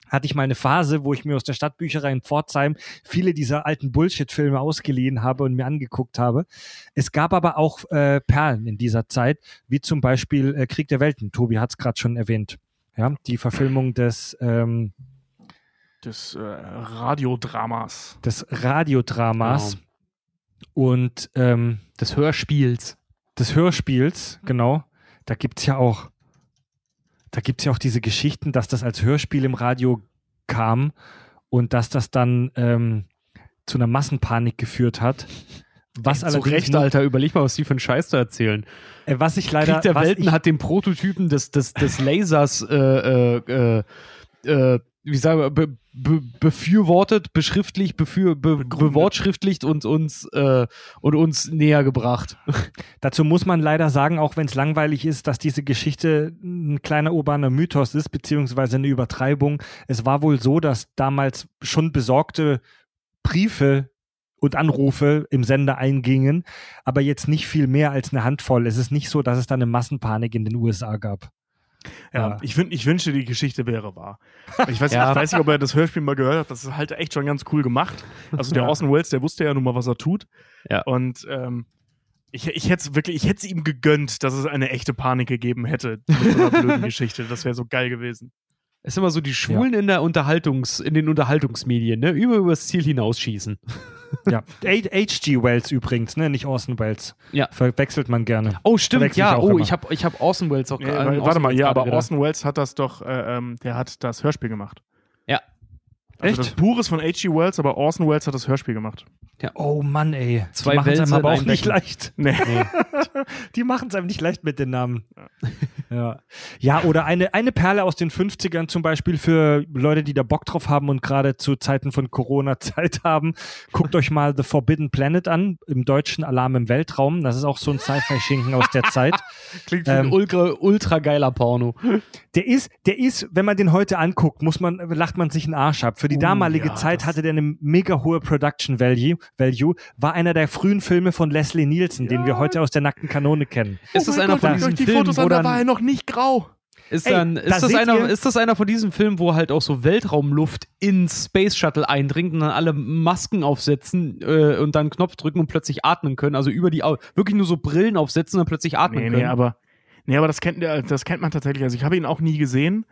hatte 0.08 0.26
ich 0.26 0.34
mal 0.34 0.42
eine 0.42 0.54
Phase, 0.54 1.04
wo 1.04 1.12
ich 1.12 1.24
mir 1.24 1.34
aus 1.34 1.44
der 1.44 1.54
Stadtbücherei 1.54 2.12
in 2.12 2.20
Pforzheim 2.20 2.76
viele 3.02 3.34
dieser 3.34 3.66
alten 3.66 3.90
Bullshit-Filme 3.90 4.60
ausgeliehen 4.60 5.22
habe 5.22 5.44
und 5.44 5.54
mir 5.54 5.66
angeguckt 5.66 6.18
habe. 6.18 6.46
Es 6.94 7.10
gab 7.10 7.32
aber 7.32 7.58
auch 7.58 7.90
äh, 7.90 8.20
Perlen 8.20 8.66
in 8.66 8.78
dieser 8.78 9.08
Zeit, 9.08 9.38
wie 9.66 9.80
zum 9.80 10.00
Beispiel 10.00 10.54
äh, 10.54 10.66
Krieg 10.66 10.88
der 10.88 11.00
Welten. 11.00 11.32
Tobi 11.32 11.58
hat 11.58 11.70
es 11.70 11.78
gerade 11.78 11.98
schon 11.98 12.16
erwähnt. 12.16 12.58
Ja, 12.96 13.14
die 13.26 13.38
Verfilmung 13.38 13.92
des, 13.94 14.36
ähm, 14.40 14.92
Des 16.04 16.36
äh, 16.36 16.40
Radiodramas. 16.40 18.18
des 18.24 18.46
Radiodramas 18.50 19.72
Genau. 19.72 19.84
Und 20.74 21.30
ähm, 21.34 21.78
des 22.00 22.16
Hörspiels. 22.16 22.96
des 23.38 23.54
Hörspiels, 23.54 24.40
genau. 24.44 24.84
Da 25.24 25.34
gibt's 25.34 25.64
ja 25.66 25.76
auch, 25.76 26.10
da 27.30 27.40
gibt's 27.40 27.64
ja 27.64 27.72
auch 27.72 27.78
diese 27.78 28.00
Geschichten, 28.00 28.52
dass 28.52 28.68
das 28.68 28.82
als 28.82 29.02
Hörspiel 29.02 29.44
im 29.44 29.54
Radio 29.54 30.02
kam 30.46 30.92
und 31.48 31.72
dass 31.72 31.88
das 31.88 32.10
dann 32.10 32.50
ähm, 32.56 33.04
zu 33.66 33.78
einer 33.78 33.86
Massenpanik 33.86 34.58
geführt 34.58 35.00
hat. 35.00 35.26
Was 35.96 36.20
Zu 36.20 36.26
allerdings 36.26 36.46
Recht, 36.52 36.72
nur- 36.72 36.80
Alter, 36.82 37.02
überleg 37.02 37.34
mal, 37.34 37.42
was 37.42 37.54
die 37.54 37.64
für 37.64 37.70
einen 37.70 37.78
Scheiß 37.78 38.08
da 38.08 38.18
erzählen. 38.18 38.66
äh, 39.06 39.14
was 39.18 39.36
ich 39.36 39.50
leider, 39.52 39.74
Krieg 39.74 39.82
der 39.82 39.94
Welten 39.94 40.24
ich, 40.24 40.30
hat 40.32 40.44
den 40.44 40.58
Prototypen 40.58 41.28
des, 41.28 41.50
des, 41.52 41.72
des 41.72 42.00
Lasers 42.00 42.62
äh, 42.68 42.74
äh, 42.76 43.82
äh, 44.44 44.50
äh, 44.74 44.80
wie 45.04 45.16
sagen 45.16 45.40
wir, 45.40 45.50
be, 45.50 45.76
be, 45.92 46.22
befürwortet, 46.40 47.34
beschriftlicht, 47.34 47.96
befür, 47.96 48.34
be, 48.34 48.64
bewortschriftlicht 48.64 49.62
und 49.62 49.84
uns, 49.84 50.26
äh, 50.32 50.66
und 51.02 51.14
uns 51.14 51.50
näher 51.50 51.84
gebracht. 51.84 52.38
Dazu 53.00 53.22
muss 53.22 53.44
man 53.44 53.60
leider 53.60 53.90
sagen, 53.90 54.18
auch 54.18 54.36
wenn 54.36 54.46
es 54.46 54.54
langweilig 54.54 55.04
ist, 55.04 55.26
dass 55.26 55.38
diese 55.38 55.62
Geschichte 55.62 56.34
ein 56.42 56.80
kleiner 56.80 57.12
urbaner 57.12 57.50
Mythos 57.50 57.94
ist, 57.94 58.08
beziehungsweise 58.08 58.76
eine 58.76 58.88
Übertreibung. 58.88 59.62
Es 59.86 60.06
war 60.06 60.22
wohl 60.22 60.40
so, 60.40 60.58
dass 60.58 60.88
damals 60.96 61.48
schon 61.60 61.92
besorgte 61.92 62.62
Briefe 63.22 63.90
und 64.40 64.56
Anrufe 64.56 65.26
im 65.30 65.44
Sender 65.44 65.78
eingingen, 65.78 66.44
aber 66.84 67.02
jetzt 67.02 67.28
nicht 67.28 67.46
viel 67.46 67.66
mehr 67.66 67.90
als 67.90 68.12
eine 68.12 68.24
Handvoll. 68.24 68.66
Es 68.66 68.78
ist 68.78 68.90
nicht 68.90 69.10
so, 69.10 69.22
dass 69.22 69.38
es 69.38 69.46
da 69.46 69.54
eine 69.54 69.66
Massenpanik 69.66 70.34
in 70.34 70.44
den 70.44 70.56
USA 70.56 70.96
gab. 70.96 71.30
Ja, 72.12 72.28
Ja. 72.30 72.36
ich, 72.42 72.54
wün- 72.54 72.68
ich 72.70 72.86
wünschte, 72.86 73.12
die 73.12 73.24
Geschichte 73.24 73.66
wäre 73.66 73.94
wahr. 73.96 74.18
Ich 74.68 74.80
weiß, 74.80 74.92
Ja. 74.94 75.10
ich 75.10 75.16
weiß 75.16 75.32
nicht, 75.32 75.40
ob 75.40 75.48
er 75.48 75.58
das 75.58 75.74
Hörspiel 75.74 76.02
mal 76.02 76.14
gehört 76.16 76.38
hat. 76.38 76.50
Das 76.50 76.64
ist 76.64 76.76
halt 76.76 76.92
echt 76.92 77.12
schon 77.14 77.26
ganz 77.26 77.44
cool 77.52 77.62
gemacht. 77.62 78.04
Also 78.32 78.52
der 78.54 78.62
Ja. 78.64 78.68
Orson 78.68 78.90
Welles, 78.92 79.10
der 79.10 79.22
wusste 79.22 79.44
ja 79.44 79.54
nun 79.54 79.64
mal, 79.64 79.74
was 79.74 79.86
er 79.86 79.96
tut. 79.96 80.26
Ja. 80.70 80.82
Und 80.82 81.26
ähm, 81.30 81.66
ich, 82.30 82.48
ich 82.48 82.68
hätte 82.68 82.88
es 82.88 82.94
wirklich, 82.94 83.16
ich 83.16 83.24
hätte 83.28 83.44
es 83.46 83.50
ihm 83.50 83.62
gegönnt, 83.64 84.22
dass 84.22 84.34
es 84.34 84.46
eine 84.46 84.70
echte 84.70 84.92
Panik 84.94 85.28
gegeben 85.28 85.64
hätte 85.66 86.00
mit 86.08 86.32
so 86.32 86.40
einer 86.40 86.50
blöden 86.62 86.82
Geschichte. 86.82 87.24
Das 87.24 87.44
wäre 87.44 87.54
so 87.54 87.64
geil 87.64 87.90
gewesen. 87.90 88.32
Es 88.82 88.94
ist 88.94 88.98
immer 88.98 89.10
so 89.10 89.20
die 89.22 89.32
Schwulen 89.34 89.72
in 89.72 89.86
der 89.86 90.02
Unterhaltungs, 90.02 90.78
in 90.80 90.92
den 90.94 91.08
Unterhaltungsmedien, 91.08 92.00
ne? 92.00 92.10
Immer 92.10 92.34
übers 92.36 92.66
Ziel 92.66 92.82
hinausschießen. 92.82 93.58
Ja. 94.30 94.42
H.G. 94.64 95.42
Wells 95.42 95.70
übrigens, 95.70 96.16
ne? 96.16 96.30
nicht 96.30 96.46
Orson 96.46 96.78
Welles. 96.78 97.14
Ja. 97.32 97.48
Verwechselt 97.50 98.08
man 98.08 98.24
gerne. 98.24 98.58
Oh, 98.62 98.78
stimmt, 98.78 99.04
ich 99.04 99.16
ja. 99.16 99.38
Oh, 99.38 99.50
immer. 99.50 99.60
ich 99.60 99.72
habe 99.72 99.92
ich 99.92 100.04
hab 100.04 100.20
Orson 100.20 100.50
Welles 100.50 100.72
auch 100.72 100.80
äh, 100.80 100.86
warte 100.86 101.20
Orson 101.20 101.42
mal, 101.42 101.48
Welles 101.50 101.60
ja, 101.60 101.68
aber. 101.68 101.86
Orson 101.92 102.20
Welles 102.20 102.44
hat 102.44 102.58
das 102.58 102.74
doch, 102.74 103.02
äh, 103.02 103.36
ähm, 103.36 103.56
der 103.62 103.74
hat 103.74 104.02
das 104.02 104.24
Hörspiel 104.24 104.48
gemacht. 104.48 104.82
Ja. 106.18 106.24
Also 106.24 106.40
Echt? 106.40 106.50
das 106.50 106.56
Buch 106.56 106.78
ist 106.78 106.88
von 106.88 107.00
H.G. 107.00 107.28
Wells, 107.28 107.58
aber 107.58 107.76
Orson 107.76 108.08
Welles 108.08 108.26
hat 108.26 108.34
das 108.34 108.48
Hörspiel 108.48 108.74
gemacht. 108.74 109.04
Oh 109.54 109.82
Mann, 109.82 110.14
ey. 110.14 110.46
Zwei 110.52 110.72
die 110.72 110.76
machen 110.76 110.92
es 110.92 111.00
einem 111.00 111.12
aber 111.12 111.32
auch 111.32 111.42
nicht 111.42 111.64
leicht. 111.64 112.12
Nee. 112.16 112.34
Die 113.56 113.64
machen 113.64 113.88
es 113.88 113.94
einem 113.94 114.06
nicht 114.06 114.20
leicht 114.20 114.44
mit 114.44 114.58
den 114.58 114.70
Namen. 114.70 115.04
Ja, 115.90 116.20
ja 116.58 116.82
oder 116.82 117.04
eine, 117.04 117.34
eine 117.34 117.52
Perle 117.52 117.84
aus 117.84 117.96
den 117.96 118.10
50ern 118.10 118.68
zum 118.68 118.82
Beispiel 118.82 119.18
für 119.18 119.64
Leute, 119.72 120.02
die 120.02 120.14
da 120.14 120.22
Bock 120.22 120.44
drauf 120.44 120.68
haben 120.68 120.88
und 120.88 121.02
gerade 121.02 121.36
zu 121.36 121.56
Zeiten 121.56 121.92
von 121.92 122.10
Corona 122.10 122.58
Zeit 122.60 123.00
haben. 123.04 123.34
Guckt 123.72 123.94
euch 123.94 124.10
mal 124.10 124.34
The 124.36 124.42
Forbidden 124.42 124.90
Planet 124.90 125.28
an, 125.28 125.58
im 125.66 125.84
deutschen 125.84 126.24
Alarm 126.24 126.56
im 126.56 126.68
Weltraum. 126.68 127.22
Das 127.22 127.36
ist 127.36 127.44
auch 127.44 127.58
so 127.58 127.70
ein 127.70 127.78
Sci-Fi-Schinken 127.78 128.54
aus 128.54 128.70
der 128.72 128.84
Zeit. 128.84 129.14
Klingt 129.66 129.86
wie 129.86 129.90
ein 129.90 130.06
Ähm, 130.06 130.12
ultra, 130.12 130.54
ultra 130.58 130.98
geiler 130.98 131.30
Porno. 131.30 131.74
Der 132.34 132.46
ist, 132.46 132.70
der 132.86 132.98
ist, 132.98 133.28
wenn 133.30 133.44
man 133.44 133.56
den 133.56 133.72
heute 133.72 133.98
anguckt, 133.98 134.42
muss 134.42 134.60
man, 134.60 134.76
lacht 134.76 135.16
man 135.16 135.30
sich 135.30 135.44
einen 135.44 135.54
Arsch 135.54 135.84
ab. 135.84 135.98
Für 136.04 136.08
die 136.08 136.16
Oh, 136.16 136.20
damalige 136.20 136.68
ja, 136.68 136.74
Zeit 136.74 137.06
hatte 137.06 137.22
der 137.22 137.30
eine 137.30 137.56
mega 137.62 138.04
hohe 138.04 138.20
Production 138.20 138.78
Value, 138.78 139.16
Value, 139.38 139.74
war 139.96 140.12
einer 140.12 140.34
der 140.34 140.48
frühen 140.48 140.82
Filme 140.82 141.12
von 141.12 141.30
Leslie 141.30 141.64
Nielsen, 141.64 142.08
den 142.08 142.26
wir 142.26 142.36
heute 142.36 142.60
aus 142.60 142.68
der 142.70 142.82
nackten 142.82 143.08
Kanone 143.08 143.46
kennen. 143.46 143.78
Ist 143.94 144.06
das 144.06 144.18
einer 144.18 144.36
von 144.36 144.50
Gott, 144.50 144.56
diesen 144.58 144.68
euch 144.68 144.74
die 144.74 144.84
Filmen, 144.84 144.98
Fotos 145.06 145.16
wo 145.16 145.22
an, 145.22 145.28
da 145.30 145.36
dann, 145.36 145.44
war 145.46 145.58
er 145.58 145.64
noch 145.64 145.80
nicht 145.80 146.06
grau. 146.06 146.50
ist, 146.90 147.06
Ey, 147.06 147.12
dann, 147.14 147.36
da 147.36 147.40
ist, 147.40 147.62
das 147.62 147.74
einer, 147.74 147.94
ihr- 148.00 148.08
ist 148.10 148.26
das 148.26 148.36
einer 148.36 148.54
von 148.54 148.66
diesen 148.66 148.92
Filmen, 148.92 149.18
wo 149.18 149.32
halt 149.34 149.50
auch 149.50 149.62
so 149.62 149.82
Weltraumluft 149.82 150.66
ins 150.78 151.24
Space 151.24 151.56
Shuttle 151.56 151.88
eindringt 151.88 152.34
und 152.34 152.40
dann 152.40 152.50
alle 152.50 152.74
Masken 152.74 153.42
aufsetzen 153.42 154.20
äh, 154.20 154.58
und 154.58 154.74
dann 154.74 154.80
einen 154.82 154.90
Knopf 154.90 155.16
drücken 155.16 155.40
und 155.40 155.46
plötzlich 155.46 155.86
atmen 155.86 156.16
können? 156.16 156.36
Also 156.36 156.50
über 156.50 156.68
die, 156.70 156.82
Au 156.84 156.98
wirklich 157.14 157.34
nur 157.34 157.46
so 157.46 157.56
Brillen 157.56 157.96
aufsetzen 157.96 158.38
und 158.38 158.44
dann 158.44 158.48
plötzlich 158.50 158.76
atmen 158.78 158.98
Nee, 159.04 159.08
können. 159.08 159.22
nee, 159.22 159.26
aber, 159.26 159.56
nee, 160.04 160.18
aber 160.18 160.26
das 160.26 160.42
kennt, 160.42 160.62
der- 160.62 160.82
das 160.82 161.06
kennt 161.06 161.22
man 161.22 161.30
tatsächlich. 161.30 161.62
Also 161.64 161.76
ich 161.76 161.82
habe 161.84 161.96
ihn 161.96 162.04
auch 162.04 162.20
nie 162.20 162.36
gesehen. 162.36 162.84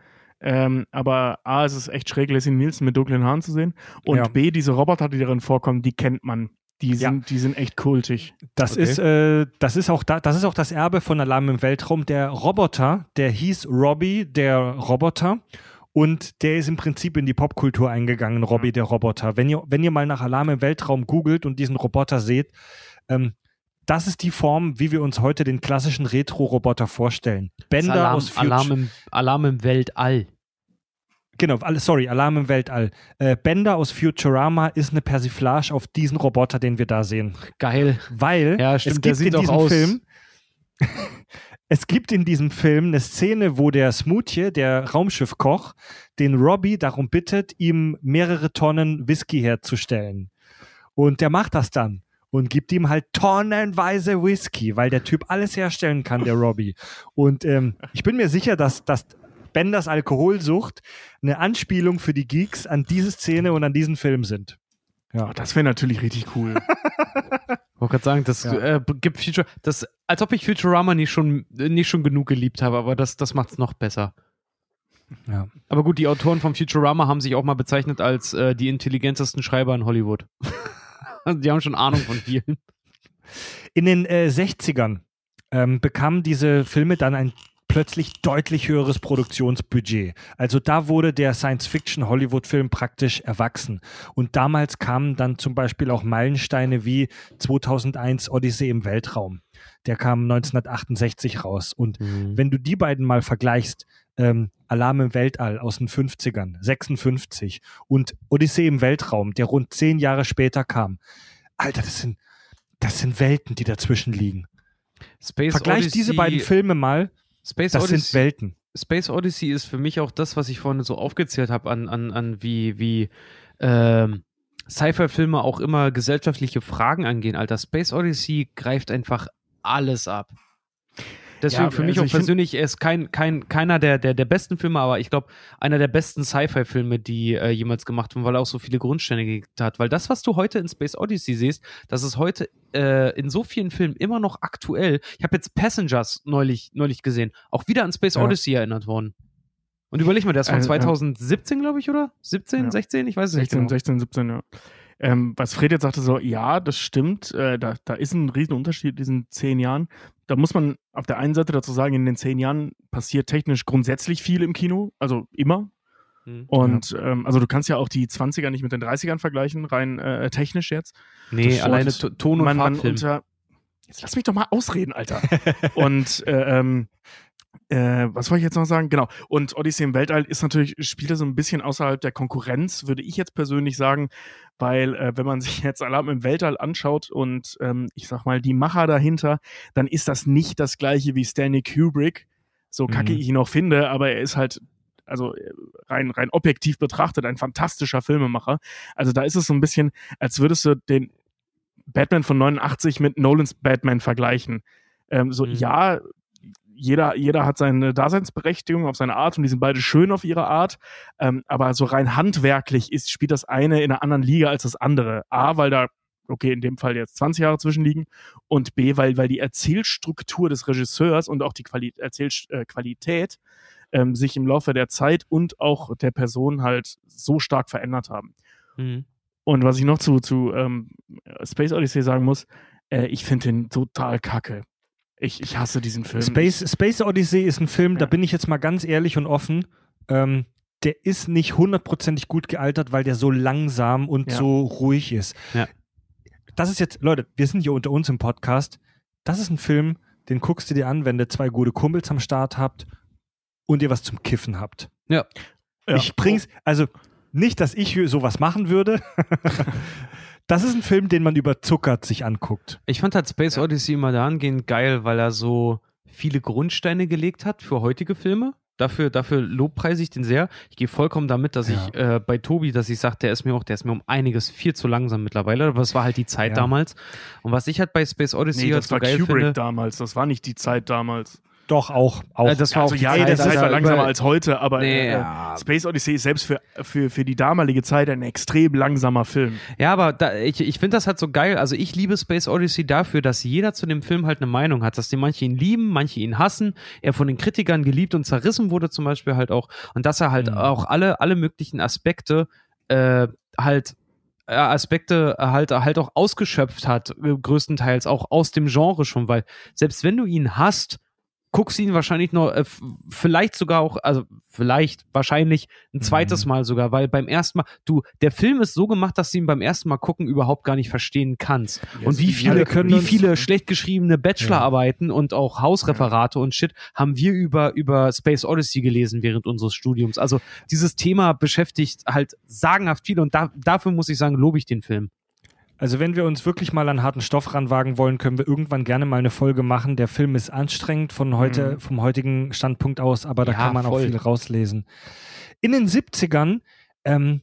Ähm, 0.43 0.85
aber 0.91 1.39
A, 1.43 1.65
es 1.65 1.73
ist 1.73 1.87
echt 1.87 2.09
schräg, 2.09 2.29
Leslie 2.29 2.51
Nielsen 2.51 2.85
mit 2.85 2.97
dunklen 2.97 3.23
Haaren 3.23 3.41
zu 3.41 3.51
sehen. 3.51 3.73
Und 4.05 4.17
Ja. 4.17 4.27
B, 4.27 4.51
diese 4.51 4.73
Roboter, 4.73 5.09
die 5.09 5.17
darin 5.19 5.39
vorkommen, 5.41 5.81
die 5.81 5.93
kennt 5.93 6.23
man. 6.23 6.49
Die 6.81 6.89
Ja. 6.89 7.11
sind, 7.11 7.29
die 7.29 7.37
sind 7.37 7.57
echt 7.57 7.77
kultig. 7.77 8.33
Das 8.55 8.73
Okay. 8.73 8.81
ist, 8.83 8.99
äh, 8.99 9.45
das 9.59 9.77
ist 9.77 9.89
auch 9.89 10.03
da, 10.03 10.19
das 10.19 10.35
ist 10.35 10.43
auch 10.43 10.53
das 10.53 10.71
Erbe 10.73 10.99
von 10.99 11.19
Alarm 11.21 11.47
im 11.49 11.61
Weltraum. 11.61 12.05
Der 12.05 12.27
Roboter, 12.29 13.05
der 13.15 13.29
hieß 13.31 13.67
Robbie, 13.69 14.25
der 14.25 14.57
Roboter. 14.57 15.37
Und 15.95 16.41
der 16.41 16.57
ist 16.57 16.67
im 16.67 16.75
Prinzip 16.75 17.15
in 17.17 17.25
die 17.27 17.35
Popkultur 17.35 17.89
eingegangen, 17.89 18.41
Robbie, 18.43 18.71
der 18.71 18.83
Roboter. 18.83 19.37
Wenn 19.37 19.47
ihr, 19.47 19.61
wenn 19.67 19.83
ihr 19.83 19.91
mal 19.91 20.07
nach 20.07 20.21
Alarm 20.21 20.49
im 20.49 20.61
Weltraum 20.61 21.05
googelt 21.05 21.45
und 21.45 21.59
diesen 21.59 21.75
Roboter 21.75 22.19
seht, 22.19 22.51
ähm, 23.09 23.33
das 23.85 24.07
ist 24.07 24.23
die 24.23 24.31
Form, 24.31 24.79
wie 24.79 24.91
wir 24.91 25.03
uns 25.03 25.19
heute 25.19 25.43
den 25.43 25.61
klassischen 25.61 26.05
Retro-Roboter 26.07 26.87
vorstellen. 26.87 27.51
Bänder 27.69 27.93
Alarm, 27.93 28.15
aus 28.15 28.29
Future 28.29 28.53
Alarm, 28.55 28.71
im, 28.71 28.89
Alarm 29.11 29.45
im 29.45 29.63
Weltall. 29.63 30.27
Genau, 31.37 31.57
sorry, 31.77 32.07
Alarm 32.07 32.37
im 32.37 32.49
Weltall. 32.49 32.91
Äh, 33.17 33.35
Bender 33.35 33.75
aus 33.75 33.91
Futurama 33.91 34.67
ist 34.67 34.91
eine 34.91 35.01
Persiflage 35.01 35.73
auf 35.73 35.87
diesen 35.87 36.17
Roboter, 36.17 36.59
den 36.59 36.77
wir 36.77 36.85
da 36.85 37.03
sehen. 37.03 37.33
Geil. 37.57 37.99
Weil 38.11 38.57
Ja, 38.59 38.77
stimmt, 38.77 38.97
es 38.97 39.01
der 39.01 39.11
gibt 39.11 39.17
sieht 39.17 39.33
in 39.33 39.39
diesem 39.39 39.55
aus. 39.55 39.71
Film 39.71 40.01
es 41.69 41.87
gibt 41.87 42.11
in 42.11 42.25
diesem 42.25 42.51
Film 42.51 42.87
eine 42.87 42.99
Szene, 42.99 43.57
wo 43.57 43.71
der 43.71 43.91
Smoothie, 43.91 44.51
der 44.51 44.91
Raumschiffkoch, 44.91 45.73
den 46.19 46.35
Robbie 46.35 46.77
darum 46.77 47.09
bittet, 47.09 47.53
ihm 47.57 47.97
mehrere 48.01 48.51
Tonnen 48.53 49.07
Whisky 49.07 49.41
herzustellen. 49.41 50.29
Und 50.95 51.21
der 51.21 51.29
macht 51.29 51.55
das 51.55 51.71
dann 51.71 52.03
und 52.29 52.49
gibt 52.49 52.71
ihm 52.71 52.89
halt 52.89 53.05
tonnenweise 53.13 54.23
Whisky, 54.23 54.75
weil 54.75 54.89
der 54.89 55.03
Typ 55.03 55.25
alles 55.29 55.55
herstellen 55.57 56.03
kann, 56.03 56.23
der 56.23 56.33
Robbie. 56.35 56.75
Und 57.15 57.45
ähm, 57.45 57.75
ich 57.93 58.03
bin 58.03 58.17
mir 58.17 58.29
sicher, 58.29 58.55
dass, 58.55 58.85
dass 58.85 59.05
Benders 59.53 59.87
Alkoholsucht 59.87 60.81
eine 61.21 61.37
Anspielung 61.39 61.99
für 61.99 62.13
die 62.13 62.27
Geeks 62.27 62.67
an 62.67 62.83
diese 62.83 63.11
Szene 63.11 63.53
und 63.53 63.63
an 63.63 63.73
diesen 63.73 63.95
Film 63.95 64.23
sind. 64.23 64.57
Ja. 65.13 65.29
Oh, 65.29 65.33
das 65.33 65.55
wäre 65.55 65.63
natürlich 65.63 66.01
richtig 66.01 66.35
cool. 66.35 66.55
Ich 67.75 67.81
wollte 67.85 67.97
gerade 67.97 68.03
sagen, 68.05 68.23
das 68.23 68.43
Ja. 68.45 68.53
äh, 68.77 68.81
gibt 69.01 69.21
Future, 69.21 69.45
das, 69.61 69.85
als 70.07 70.21
ob 70.21 70.31
ich 70.31 70.45
Futurama 70.45 70.95
nicht 70.95 71.11
schon, 71.11 71.45
nicht 71.49 71.89
schon 71.89 72.01
genug 72.01 72.27
geliebt 72.29 72.61
habe, 72.61 72.77
aber 72.77 72.95
das, 72.95 73.17
das 73.17 73.33
macht 73.33 73.51
es 73.51 73.57
noch 73.57 73.73
besser. 73.73 74.13
Ja. 75.27 75.49
Aber 75.67 75.83
gut, 75.83 75.97
die 75.97 76.07
Autoren 76.07 76.39
von 76.39 76.55
Futurama 76.55 77.07
haben 77.07 77.19
sich 77.19 77.35
auch 77.35 77.43
mal 77.43 77.55
bezeichnet 77.55 77.99
als 77.99 78.33
äh, 78.33 78.55
die 78.55 78.69
intelligentesten 78.69 79.43
Schreiber 79.43 79.75
in 79.75 79.83
Hollywood. 79.83 80.25
also 81.25 81.39
die 81.41 81.51
haben 81.51 81.59
schon 81.59 81.75
Ahnung 81.75 81.99
von 81.99 82.15
vielen. 82.15 82.57
In 83.73 83.83
den 83.83 84.05
äh, 84.05 84.29
60ern 84.31 84.99
ähm, 85.51 85.81
bekamen 85.81 86.23
diese 86.23 86.63
Filme 86.63 86.95
dann 86.95 87.15
ein 87.15 87.33
plötzlich 87.73 88.13
deutlich 88.21 88.67
höheres 88.67 88.99
Produktionsbudget. 88.99 90.13
Also 90.37 90.59
da 90.59 90.87
wurde 90.87 91.11
der 91.11 91.33
Science-Fiction-Hollywood-Film 91.33 92.69
praktisch 92.69 93.21
erwachsen. 93.21 93.81
Und 94.13 94.35
damals 94.35 94.77
kamen 94.77 95.15
dann 95.15 95.39
zum 95.39 95.55
Beispiel 95.55 95.89
auch 95.89 96.03
Meilensteine 96.03 96.85
wie 96.85 97.09
2001 97.39 98.29
Odyssee 98.29 98.69
im 98.69 98.85
Weltraum. 98.85 99.41
Der 99.87 99.95
kam 99.95 100.21
1968 100.21 101.43
raus. 101.43 101.73
Und 101.73 101.97
wenn 101.99 102.51
du 102.51 102.59
die 102.59 102.75
beiden 102.75 103.07
mal 103.07 103.23
vergleichst, 103.23 103.87
ähm, 104.17 104.51
Alarm 104.67 105.01
im 105.01 105.15
Weltall 105.15 105.57
aus 105.57 105.79
den 105.79 105.87
50ern, 105.87 106.63
56 106.63 107.59
und 107.87 108.15
Odyssee 108.29 108.67
im 108.67 108.81
Weltraum, 108.81 109.33
der 109.33 109.45
rund 109.45 109.73
zehn 109.73 109.97
Jahre 109.97 110.25
später 110.25 110.63
kam. 110.63 110.99
Alter, 111.57 111.81
das 111.81 112.01
sind, 112.01 112.19
das 112.79 112.99
sind 112.99 113.19
Welten, 113.19 113.55
die 113.55 113.63
dazwischen 113.63 114.13
liegen. 114.13 114.45
Space 115.19 115.53
Vergleich 115.53 115.85
Odyssey, 115.85 115.91
diese 115.91 116.13
beiden 116.13 116.39
Filme 116.39 116.75
mal, 116.75 117.09
Space 117.45 117.73
das 117.73 117.83
Odyssey, 117.83 117.99
sind 117.99 118.13
Welten. 118.13 118.55
Space 118.75 119.09
Odyssey 119.09 119.51
ist 119.51 119.65
für 119.65 119.77
mich 119.77 119.99
auch 119.99 120.11
das, 120.11 120.35
was 120.37 120.49
ich 120.49 120.59
vorhin 120.59 120.83
so 120.83 120.97
aufgezählt 120.97 121.49
habe, 121.49 121.69
an, 121.69 121.89
an, 121.89 122.11
an 122.11 122.41
wie, 122.41 122.79
wie 122.79 123.09
ähm, 123.59 124.23
Sci-Fi-Filme 124.69 125.41
auch 125.41 125.59
immer 125.59 125.91
gesellschaftliche 125.91 126.61
Fragen 126.61 127.05
angehen, 127.05 127.35
Alter. 127.35 127.57
Space 127.57 127.93
Odyssey 127.93 128.49
greift 128.55 128.91
einfach 128.91 129.27
alles 129.61 130.07
ab. 130.07 130.29
Deswegen 131.43 131.63
Ja, 131.65 131.71
für 131.71 131.83
mich 131.83 131.99
also 131.99 132.09
auch 132.09 132.17
persönlich, 132.17 132.53
er 132.55 132.63
ist 132.63 132.79
kein, 132.79 133.11
kein, 133.11 133.47
keiner 133.49 133.77
der, 133.77 133.99
der, 133.99 134.13
der 134.13 134.25
besten 134.25 134.57
Filme, 134.57 134.79
aber 134.79 134.99
ich 134.99 135.09
glaube, 135.09 135.27
einer 135.59 135.77
der 135.77 135.89
besten 135.89 136.23
Sci-Fi-Filme, 136.23 136.97
die 136.99 137.35
äh, 137.35 137.49
jemals 137.49 137.85
gemacht 137.85 138.15
wurden, 138.15 138.23
weil 138.25 138.35
er 138.35 138.39
auch 138.41 138.45
so 138.47 138.59
viele 138.59 138.79
Grundsteine 138.79 139.25
gelegt 139.25 139.59
hat. 139.59 139.77
Weil 139.77 139.89
das, 139.89 140.09
was 140.09 140.21
du 140.21 140.35
heute 140.35 140.57
in 140.59 140.67
Space 140.67 140.97
Odyssey 140.97 141.35
siehst, 141.35 141.63
das 141.89 142.01
ist 142.03 142.17
heute 142.17 142.49
äh, 142.73 143.13
in 143.19 143.29
so 143.29 143.43
vielen 143.43 143.69
Filmen 143.69 143.95
immer 143.97 144.19
noch 144.19 144.37
aktuell. 144.41 145.01
Ich 145.17 145.23
habe 145.23 145.35
jetzt 145.35 145.53
Passengers 145.53 146.21
neulich, 146.25 146.71
neulich 146.73 147.01
gesehen, 147.03 147.31
auch 147.51 147.67
wieder 147.67 147.83
an 147.83 147.91
Space 147.93 148.15
Ja. 148.15 148.23
Odyssey 148.23 148.53
erinnert 148.53 148.87
worden. 148.87 149.13
Und 149.89 150.01
überleg 150.01 150.25
mal, 150.25 150.33
der 150.33 150.41
ist 150.41 150.47
von 150.47 150.55
Also, 150.55 150.73
ja. 150.73 150.79
2017, 150.79 151.59
glaube 151.59 151.79
ich, 151.79 151.89
oder? 151.89 152.11
17, 152.21 152.63
Ja. 152.63 152.71
16? 152.71 153.07
Ich 153.07 153.15
weiß 153.15 153.29
es 153.29 153.35
nicht 153.35 153.51
16, 153.51 153.59
genau. 153.59 153.69
16, 153.69 153.99
17, 153.99 154.29
ja. 154.29 154.41
Ähm, 155.03 155.33
was 155.35 155.53
Fred 155.53 155.73
jetzt 155.73 155.81
sagte, 155.81 155.99
so, 155.99 156.17
ja, 156.17 156.61
das 156.61 156.77
stimmt, 156.77 157.33
äh, 157.33 157.59
da, 157.59 157.75
da 157.83 157.93
ist 157.93 158.13
ein 158.13 158.29
riesen 158.29 158.53
Unterschied 158.53 158.91
in 158.91 158.95
diesen 158.95 159.27
zehn 159.29 159.59
Jahren. 159.59 159.89
Da 160.27 160.37
muss 160.37 160.53
man 160.53 160.77
auf 160.93 161.05
der 161.05 161.17
einen 161.17 161.33
Seite 161.33 161.51
dazu 161.51 161.73
sagen, 161.73 161.93
in 161.93 162.05
den 162.05 162.15
zehn 162.15 162.39
Jahren 162.39 162.71
passiert 162.89 163.27
technisch 163.27 163.65
grundsätzlich 163.65 164.23
viel 164.23 164.41
im 164.41 164.53
Kino, 164.53 164.93
also 164.99 165.27
immer. 165.33 165.69
Hm. 166.23 166.45
Und 166.47 166.95
ähm, 166.97 167.25
also 167.25 167.41
du 167.41 167.47
kannst 167.47 167.67
ja 167.67 167.75
auch 167.75 167.89
die 167.89 168.07
20er 168.07 168.49
nicht 168.49 168.63
mit 168.63 168.71
den 168.71 168.81
30ern 168.81 169.19
vergleichen, 169.19 169.65
rein 169.65 169.99
äh, 169.99 170.29
technisch 170.29 170.71
jetzt. 170.71 170.95
Nee, 171.31 171.49
Das 171.49 171.63
alleine 171.63 171.91
Ton 171.91 172.39
und 172.39 172.45
man, 172.45 172.55
man 172.55 172.79
unter. 172.79 173.25
Jetzt 173.87 174.03
lass 174.03 174.15
mich 174.15 174.23
doch 174.23 174.33
mal 174.33 174.47
ausreden, 174.51 174.93
Alter. 174.93 175.21
und 175.75 176.25
äh, 176.25 176.59
ähm, 176.59 176.87
äh, 177.69 178.07
was 178.13 178.29
wollte 178.29 178.39
ich 178.39 178.43
jetzt 178.43 178.55
noch 178.55 178.65
sagen? 178.65 178.89
Genau. 178.89 179.07
Und 179.29 179.55
Odyssey 179.57 179.83
im 179.83 179.93
Weltall 179.93 180.23
ist 180.25 180.41
natürlich, 180.41 180.75
spielt 180.79 181.15
so 181.17 181.25
ein 181.25 181.35
bisschen 181.35 181.61
außerhalb 181.61 181.99
der 182.01 182.11
Konkurrenz, 182.11 182.87
würde 182.87 183.01
ich 183.01 183.17
jetzt 183.17 183.35
persönlich 183.35 183.77
sagen, 183.77 184.09
weil 184.59 184.95
äh, 184.95 185.11
wenn 185.15 185.25
man 185.25 185.41
sich 185.41 185.63
jetzt 185.63 185.81
Alarm 185.81 186.09
im 186.09 186.23
Weltall 186.23 186.57
anschaut 186.57 187.09
und 187.11 187.57
ähm, 187.61 187.89
ich 187.95 188.07
sag 188.07 188.25
mal 188.25 188.41
die 188.41 188.53
Macher 188.53 188.87
dahinter, 188.87 189.39
dann 189.73 189.87
ist 189.87 190.07
das 190.07 190.25
nicht 190.25 190.59
das 190.59 190.77
gleiche 190.77 191.15
wie 191.15 191.25
Stanley 191.25 191.61
Kubrick, 191.63 192.27
so 192.69 192.87
kacke 192.87 193.13
Mhm. 193.13 193.19
ich 193.19 193.27
ihn 193.29 193.37
auch 193.37 193.47
finde, 193.47 193.89
aber 193.89 194.09
er 194.11 194.21
ist 194.21 194.35
halt 194.37 194.59
also 195.05 195.35
äh, 195.35 195.51
rein, 195.87 196.11
rein 196.11 196.29
objektiv 196.31 196.77
betrachtet 196.79 197.25
ein 197.25 197.35
fantastischer 197.37 198.01
Filmemacher. 198.01 198.59
Also 198.95 199.11
da 199.11 199.23
ist 199.23 199.35
es 199.35 199.45
so 199.47 199.53
ein 199.53 199.59
bisschen, 199.59 199.91
als 200.17 200.39
würdest 200.39 200.63
du 200.63 200.75
den 200.75 201.11
Batman 201.85 202.23
von 202.23 202.37
89 202.37 203.01
mit 203.01 203.19
Nolans 203.19 203.53
Batman 203.53 203.99
vergleichen. 203.99 204.63
Ähm, 205.11 205.33
so, 205.33 205.45
Mhm. 205.45 205.53
ja, 205.55 205.99
jeder, 206.75 207.15
jeder 207.15 207.45
hat 207.45 207.57
seine 207.57 207.93
Daseinsberechtigung 207.93 208.85
auf 208.85 208.95
seine 208.95 209.15
Art 209.15 209.37
und 209.37 209.43
die 209.43 209.49
sind 209.49 209.59
beide 209.59 209.81
schön 209.81 210.11
auf 210.11 210.23
ihre 210.23 210.47
Art. 210.47 210.77
Ähm, 211.19 211.43
aber 211.47 211.73
so 211.73 211.85
rein 211.85 212.15
handwerklich 212.15 212.91
ist, 212.91 213.11
spielt 213.11 213.31
das 213.31 213.45
eine 213.45 213.81
in 213.81 213.91
einer 213.91 214.03
anderen 214.03 214.23
Liga 214.23 214.49
als 214.49 214.63
das 214.63 214.75
andere. 214.75 215.23
A, 215.29 215.57
weil 215.57 215.69
da, 215.69 215.87
okay, 216.27 216.51
in 216.51 216.61
dem 216.61 216.77
Fall 216.77 216.95
jetzt 216.95 217.17
20 217.17 217.43
Jahre 217.43 217.57
zwischenliegen 217.57 218.05
und 218.47 218.75
B, 218.75 218.97
weil, 218.97 219.17
weil 219.17 219.27
die 219.27 219.39
Erzählstruktur 219.39 220.49
des 220.49 220.67
Regisseurs 220.67 221.27
und 221.27 221.43
auch 221.43 221.53
die 221.53 221.63
Quali 221.63 221.93
Erzählqualität 221.97 223.37
ähm, 223.91 224.15
sich 224.15 224.35
im 224.35 224.47
Laufe 224.47 224.73
der 224.73 224.89
Zeit 224.89 225.23
und 225.29 225.59
auch 225.59 225.95
der 225.95 226.11
Person 226.11 226.63
halt 226.63 226.95
so 227.07 227.39
stark 227.39 227.69
verändert 227.69 228.09
haben. 228.09 228.33
Mhm. 228.77 229.05
Und 229.45 229.63
was 229.63 229.77
ich 229.77 229.83
noch 229.83 229.99
zu, 229.99 230.19
zu 230.19 230.53
ähm, 230.53 230.89
Space 231.43 231.73
Odyssey 231.73 232.01
sagen 232.01 232.23
muss, 232.23 232.47
äh, 232.89 233.07
ich 233.07 233.25
finde 233.25 233.49
den 233.49 233.69
total 233.69 234.19
kacke. 234.19 234.63
Ich, 235.17 235.41
ich 235.41 235.57
hasse 235.57 235.79
diesen 235.81 236.03
Film. 236.05 236.21
Space, 236.21 236.69
Space 236.69 237.01
Odyssey 237.01 237.43
ist 237.43 237.59
ein 237.61 237.67
Film, 237.67 237.97
da 237.97 238.05
Ja. 238.05 238.09
bin 238.09 238.23
ich 238.23 238.31
jetzt 238.31 238.47
mal 238.47 238.57
ganz 238.57 238.83
ehrlich 238.83 239.17
und 239.17 239.25
offen. 239.25 239.65
Ähm, 240.09 240.45
der 240.83 241.05
ist 241.05 241.29
nicht 241.29 241.57
hundertprozentig 241.57 242.27
gut 242.27 242.47
gealtert, 242.49 242.91
weil 242.91 243.03
der 243.05 243.15
so 243.15 243.31
langsam 243.31 244.09
und 244.09 244.31
Ja. 244.31 244.37
so 244.37 244.61
ruhig 244.61 245.13
ist. 245.13 245.35
Ja. 245.53 245.67
Das 246.55 246.69
ist 246.69 246.79
jetzt, 246.79 247.01
Leute, 247.01 247.25
wir 247.35 247.47
sind 247.47 247.61
hier 247.61 247.73
unter 247.73 247.89
uns 247.91 248.09
im 248.09 248.17
Podcast. 248.17 248.79
Das 249.23 249.39
ist 249.39 249.49
ein 249.49 249.57
Film, 249.57 249.97
den 250.29 250.39
guckst 250.39 250.69
du 250.69 250.73
dir 250.73 250.87
an, 250.87 251.05
wenn 251.05 251.17
ihr 251.19 251.29
zwei 251.29 251.47
gute 251.49 251.71
Kumpels 251.71 252.11
am 252.11 252.19
Start 252.19 252.57
habt 252.57 252.85
und 253.65 253.81
ihr 253.81 253.89
was 253.89 254.03
zum 254.03 254.21
Kiffen 254.23 254.59
habt. 254.59 254.89
Ja. 255.07 255.25
Ja. 255.87 255.95
Ich 255.95 256.15
bring's, 256.15 256.47
also 256.65 256.87
nicht, 257.31 257.59
dass 257.61 257.73
ich 257.73 257.97
sowas 258.05 258.39
machen 258.39 258.67
würde. 258.69 259.01
das 260.47 260.63
ist 260.63 260.75
ein 260.75 260.81
Film, 260.81 261.09
den 261.09 261.23
man 261.23 261.35
überzuckert 261.35 262.05
sich 262.05 262.25
anguckt. 262.25 262.79
Ich 262.85 262.99
fand 263.01 263.15
halt 263.15 263.29
Space 263.29 263.55
Ja. 263.55 263.63
Odyssey 263.63 263.93
immer 263.93 264.11
dahingehend 264.11 264.67
geil, 264.67 265.03
weil 265.03 265.19
er 265.19 265.31
so 265.31 265.79
viele 266.05 266.41
Grundsteine 266.41 267.07
gelegt 267.07 267.45
hat 267.45 267.61
für 267.61 267.81
heutige 267.81 268.15
Filme. 268.15 268.53
Dafür, 268.77 269.11
dafür 269.11 269.39
lobpreise 269.39 270.01
ich 270.01 270.09
den 270.09 270.23
sehr. 270.23 270.49
Ich 270.71 270.75
gehe 270.75 270.87
vollkommen 270.87 271.27
damit, 271.27 271.55
dass 271.55 271.69
Ja. 271.69 271.87
ich 271.89 271.95
äh, 271.95 272.19
bei 272.19 272.39
Tobi, 272.39 272.71
dass 272.71 272.89
ich 272.89 272.99
sage, 272.99 273.17
der 273.21 273.31
ist 273.31 273.45
mir 273.45 273.53
auch, 273.53 273.63
der 273.63 273.75
ist 273.75 273.85
mir 273.85 273.91
um 273.91 274.01
einiges 274.07 274.49
viel 274.49 274.73
zu 274.75 274.87
langsam 274.87 275.23
mittlerweile. 275.23 275.65
Aber 275.67 275.81
es 275.81 275.93
war 275.93 276.03
halt 276.03 276.17
die 276.17 276.25
Zeit 276.25 276.51
Ja. 276.51 276.55
damals. 276.55 276.95
Und 277.43 277.51
was 277.51 277.67
ich 277.67 277.79
halt 277.79 277.93
bei 277.93 278.03
Space 278.05 278.33
Odyssey 278.33 278.65
nee, 278.67 278.73
halt 278.73 278.83
das 278.83 278.89
so 278.89 278.93
war 278.93 278.99
geil 278.99 279.19
Kubrick 279.19 279.37
finde, 279.37 279.53
damals, 279.53 279.97
das 279.97 280.15
war 280.15 280.25
nicht 280.25 280.45
die 280.47 280.55
Zeit 280.55 280.89
damals. 280.89 281.39
Doch, 281.67 281.89
auch. 281.89 282.23
auch. 282.33 282.49
Äh, 282.49 282.55
das 282.55 282.75
war 282.75 282.83
also 282.83 282.95
auch 282.95 282.99
ja, 282.99 283.11
Zeit, 283.11 283.29
die 283.29 283.35
Zeit 283.35 283.47
Alter, 283.47 283.61
war 283.61 283.69
langsamer 283.69 284.03
als 284.03 284.21
heute, 284.21 284.59
aber 284.59 284.79
Nee, 284.79 285.07
äh, 285.07 285.11
ja. 285.11 285.55
Space 285.59 285.85
Odyssey 285.85 286.15
ist 286.15 286.23
selbst 286.23 286.45
für, 286.45 286.61
für, 286.81 287.09
für 287.09 287.23
die 287.23 287.35
damalige 287.35 287.81
Zeit 287.83 288.09
ein 288.09 288.21
extrem 288.21 288.73
langsamer 288.73 289.23
Film. 289.23 289.59
Ja, 289.77 289.93
aber 289.93 290.11
da, 290.13 290.35
ich, 290.35 290.59
ich 290.59 290.79
finde 290.79 290.97
das 290.97 291.07
halt 291.07 291.19
so 291.19 291.29
geil. 291.29 291.57
Also 291.57 291.75
ich 291.75 291.95
liebe 291.95 292.17
Space 292.17 292.47
Odyssey 292.47 292.85
dafür, 292.85 293.21
dass 293.21 293.43
jeder 293.43 293.73
zu 293.73 293.85
dem 293.85 294.01
Film 294.01 294.25
halt 294.25 294.39
eine 294.39 294.47
Meinung 294.47 294.83
hat, 294.83 294.97
dass 294.97 295.07
die 295.09 295.15
manche 295.15 295.45
ihn 295.45 295.57
lieben, 295.57 295.89
manche 295.89 296.19
ihn 296.19 296.37
hassen, 296.37 296.73
er 297.01 297.13
von 297.13 297.27
den 297.27 297.37
Kritikern 297.37 297.83
geliebt 297.83 298.13
und 298.13 298.25
zerrissen 298.25 298.69
wurde 298.69 298.89
zum 298.89 299.05
Beispiel 299.05 299.35
halt 299.35 299.49
auch 299.51 299.69
und 299.93 300.05
dass 300.05 300.19
er 300.21 300.31
halt 300.31 300.51
Mhm. 300.51 300.57
auch 300.57 300.85
alle, 300.85 301.21
alle 301.21 301.35
möglichen 301.35 301.79
Aspekte 301.79 302.47
äh, 302.89 303.27
halt 303.57 303.95
äh, 304.47 304.55
Aspekte 304.55 305.37
halt, 305.39 305.71
halt 305.71 305.97
auch 305.97 306.11
ausgeschöpft 306.15 306.85
hat, 306.87 307.11
äh, 307.11 307.33
größtenteils 307.41 308.07
auch 308.07 308.29
aus 308.29 308.51
dem 308.51 308.67
Genre 308.67 309.05
schon, 309.05 309.29
weil 309.29 309.45
selbst 309.73 310.03
wenn 310.03 310.17
du 310.17 310.25
ihn 310.25 310.57
hast, 310.57 310.99
guckst 311.53 311.79
ihn 311.79 311.93
wahrscheinlich 311.93 312.33
noch, 312.33 312.51
äh, 312.51 312.65
vielleicht 313.09 313.55
sogar 313.55 313.79
auch, 313.79 313.95
also 314.03 314.23
vielleicht, 314.49 315.05
wahrscheinlich 315.13 315.67
ein 315.93 316.01
zweites 316.01 316.43
Mhm. 316.45 316.49
Mal 316.49 316.65
sogar, 316.65 316.91
weil 316.91 317.07
beim 317.07 317.27
ersten 317.29 317.59
Mal, 317.59 317.65
du, 317.85 318.01
der 318.21 318.31
Film 318.31 318.59
ist 318.61 318.73
so 318.73 318.87
gemacht, 318.87 319.17
dass 319.17 319.31
du 319.31 319.37
ihn 319.37 319.45
beim 319.45 319.61
ersten 319.61 319.87
Mal 319.87 319.97
gucken 319.97 320.27
überhaupt 320.27 320.63
gar 320.65 320.75
nicht 320.75 320.89
verstehen 320.89 321.37
kannst. 321.37 321.79
und 322.03 322.17
wie 322.19 322.33
viele, 322.33 322.65
wie 322.89 322.93
uns- 322.95 323.05
viele 323.07 323.37
schlecht 323.37 323.67
geschriebene 323.67 324.17
Bachelorarbeiten 324.17 325.09
und 325.11 325.33
auch 325.33 325.61
Hausreferate 325.61 326.39
und 326.39 326.53
Shit 326.53 326.73
haben 326.95 327.15
wir 327.15 327.31
über, 327.31 327.73
über 327.75 328.11
Space 328.11 328.43
Odyssey 328.45 328.81
gelesen 328.81 329.21
während 329.23 329.45
unseres 329.45 329.73
Studiums. 329.73 330.17
Also 330.17 330.41
dieses 330.71 330.95
Thema 330.95 331.33
beschäftigt 331.33 332.01
halt 332.07 332.33
sagenhaft 332.47 333.05
viel 333.05 333.19
und 333.19 333.33
da, 333.35 333.51
dafür 333.55 333.91
muss 333.91 334.09
ich 334.09 334.17
sagen, 334.17 334.35
lobe 334.35 334.57
ich 334.57 334.65
den 334.65 334.81
Film. 334.81 335.11
Also 335.83 335.99
wenn 335.99 336.15
wir 336.15 336.23
uns 336.23 336.45
wirklich 336.45 336.71
mal 336.71 336.87
an 336.87 337.03
harten 337.03 337.19
Stoff 337.19 337.53
ranwagen 337.53 337.97
wollen, 337.97 338.17
können 338.17 338.37
wir 338.37 338.47
irgendwann 338.47 338.85
gerne 338.85 339.05
mal 339.05 339.17
eine 339.17 339.29
Folge 339.29 339.63
machen. 339.63 339.97
Der 339.97 340.07
Film 340.07 340.33
ist 340.33 340.49
anstrengend 340.49 341.11
von 341.11 341.35
heute, 341.35 341.77
vom 341.81 341.99
heutigen 342.01 342.53
Standpunkt 342.53 343.01
aus, 343.01 343.25
aber 343.25 343.43
da 343.43 343.51
Ja, 343.51 343.57
kann 343.57 343.73
man 343.73 343.85
auch 343.85 343.89
voll. 343.89 344.07
viel 344.07 344.15
rauslesen. 344.15 344.85
In 345.59 345.73
den 345.73 345.89
70ern 345.89 346.61
ähm, 347.03 347.41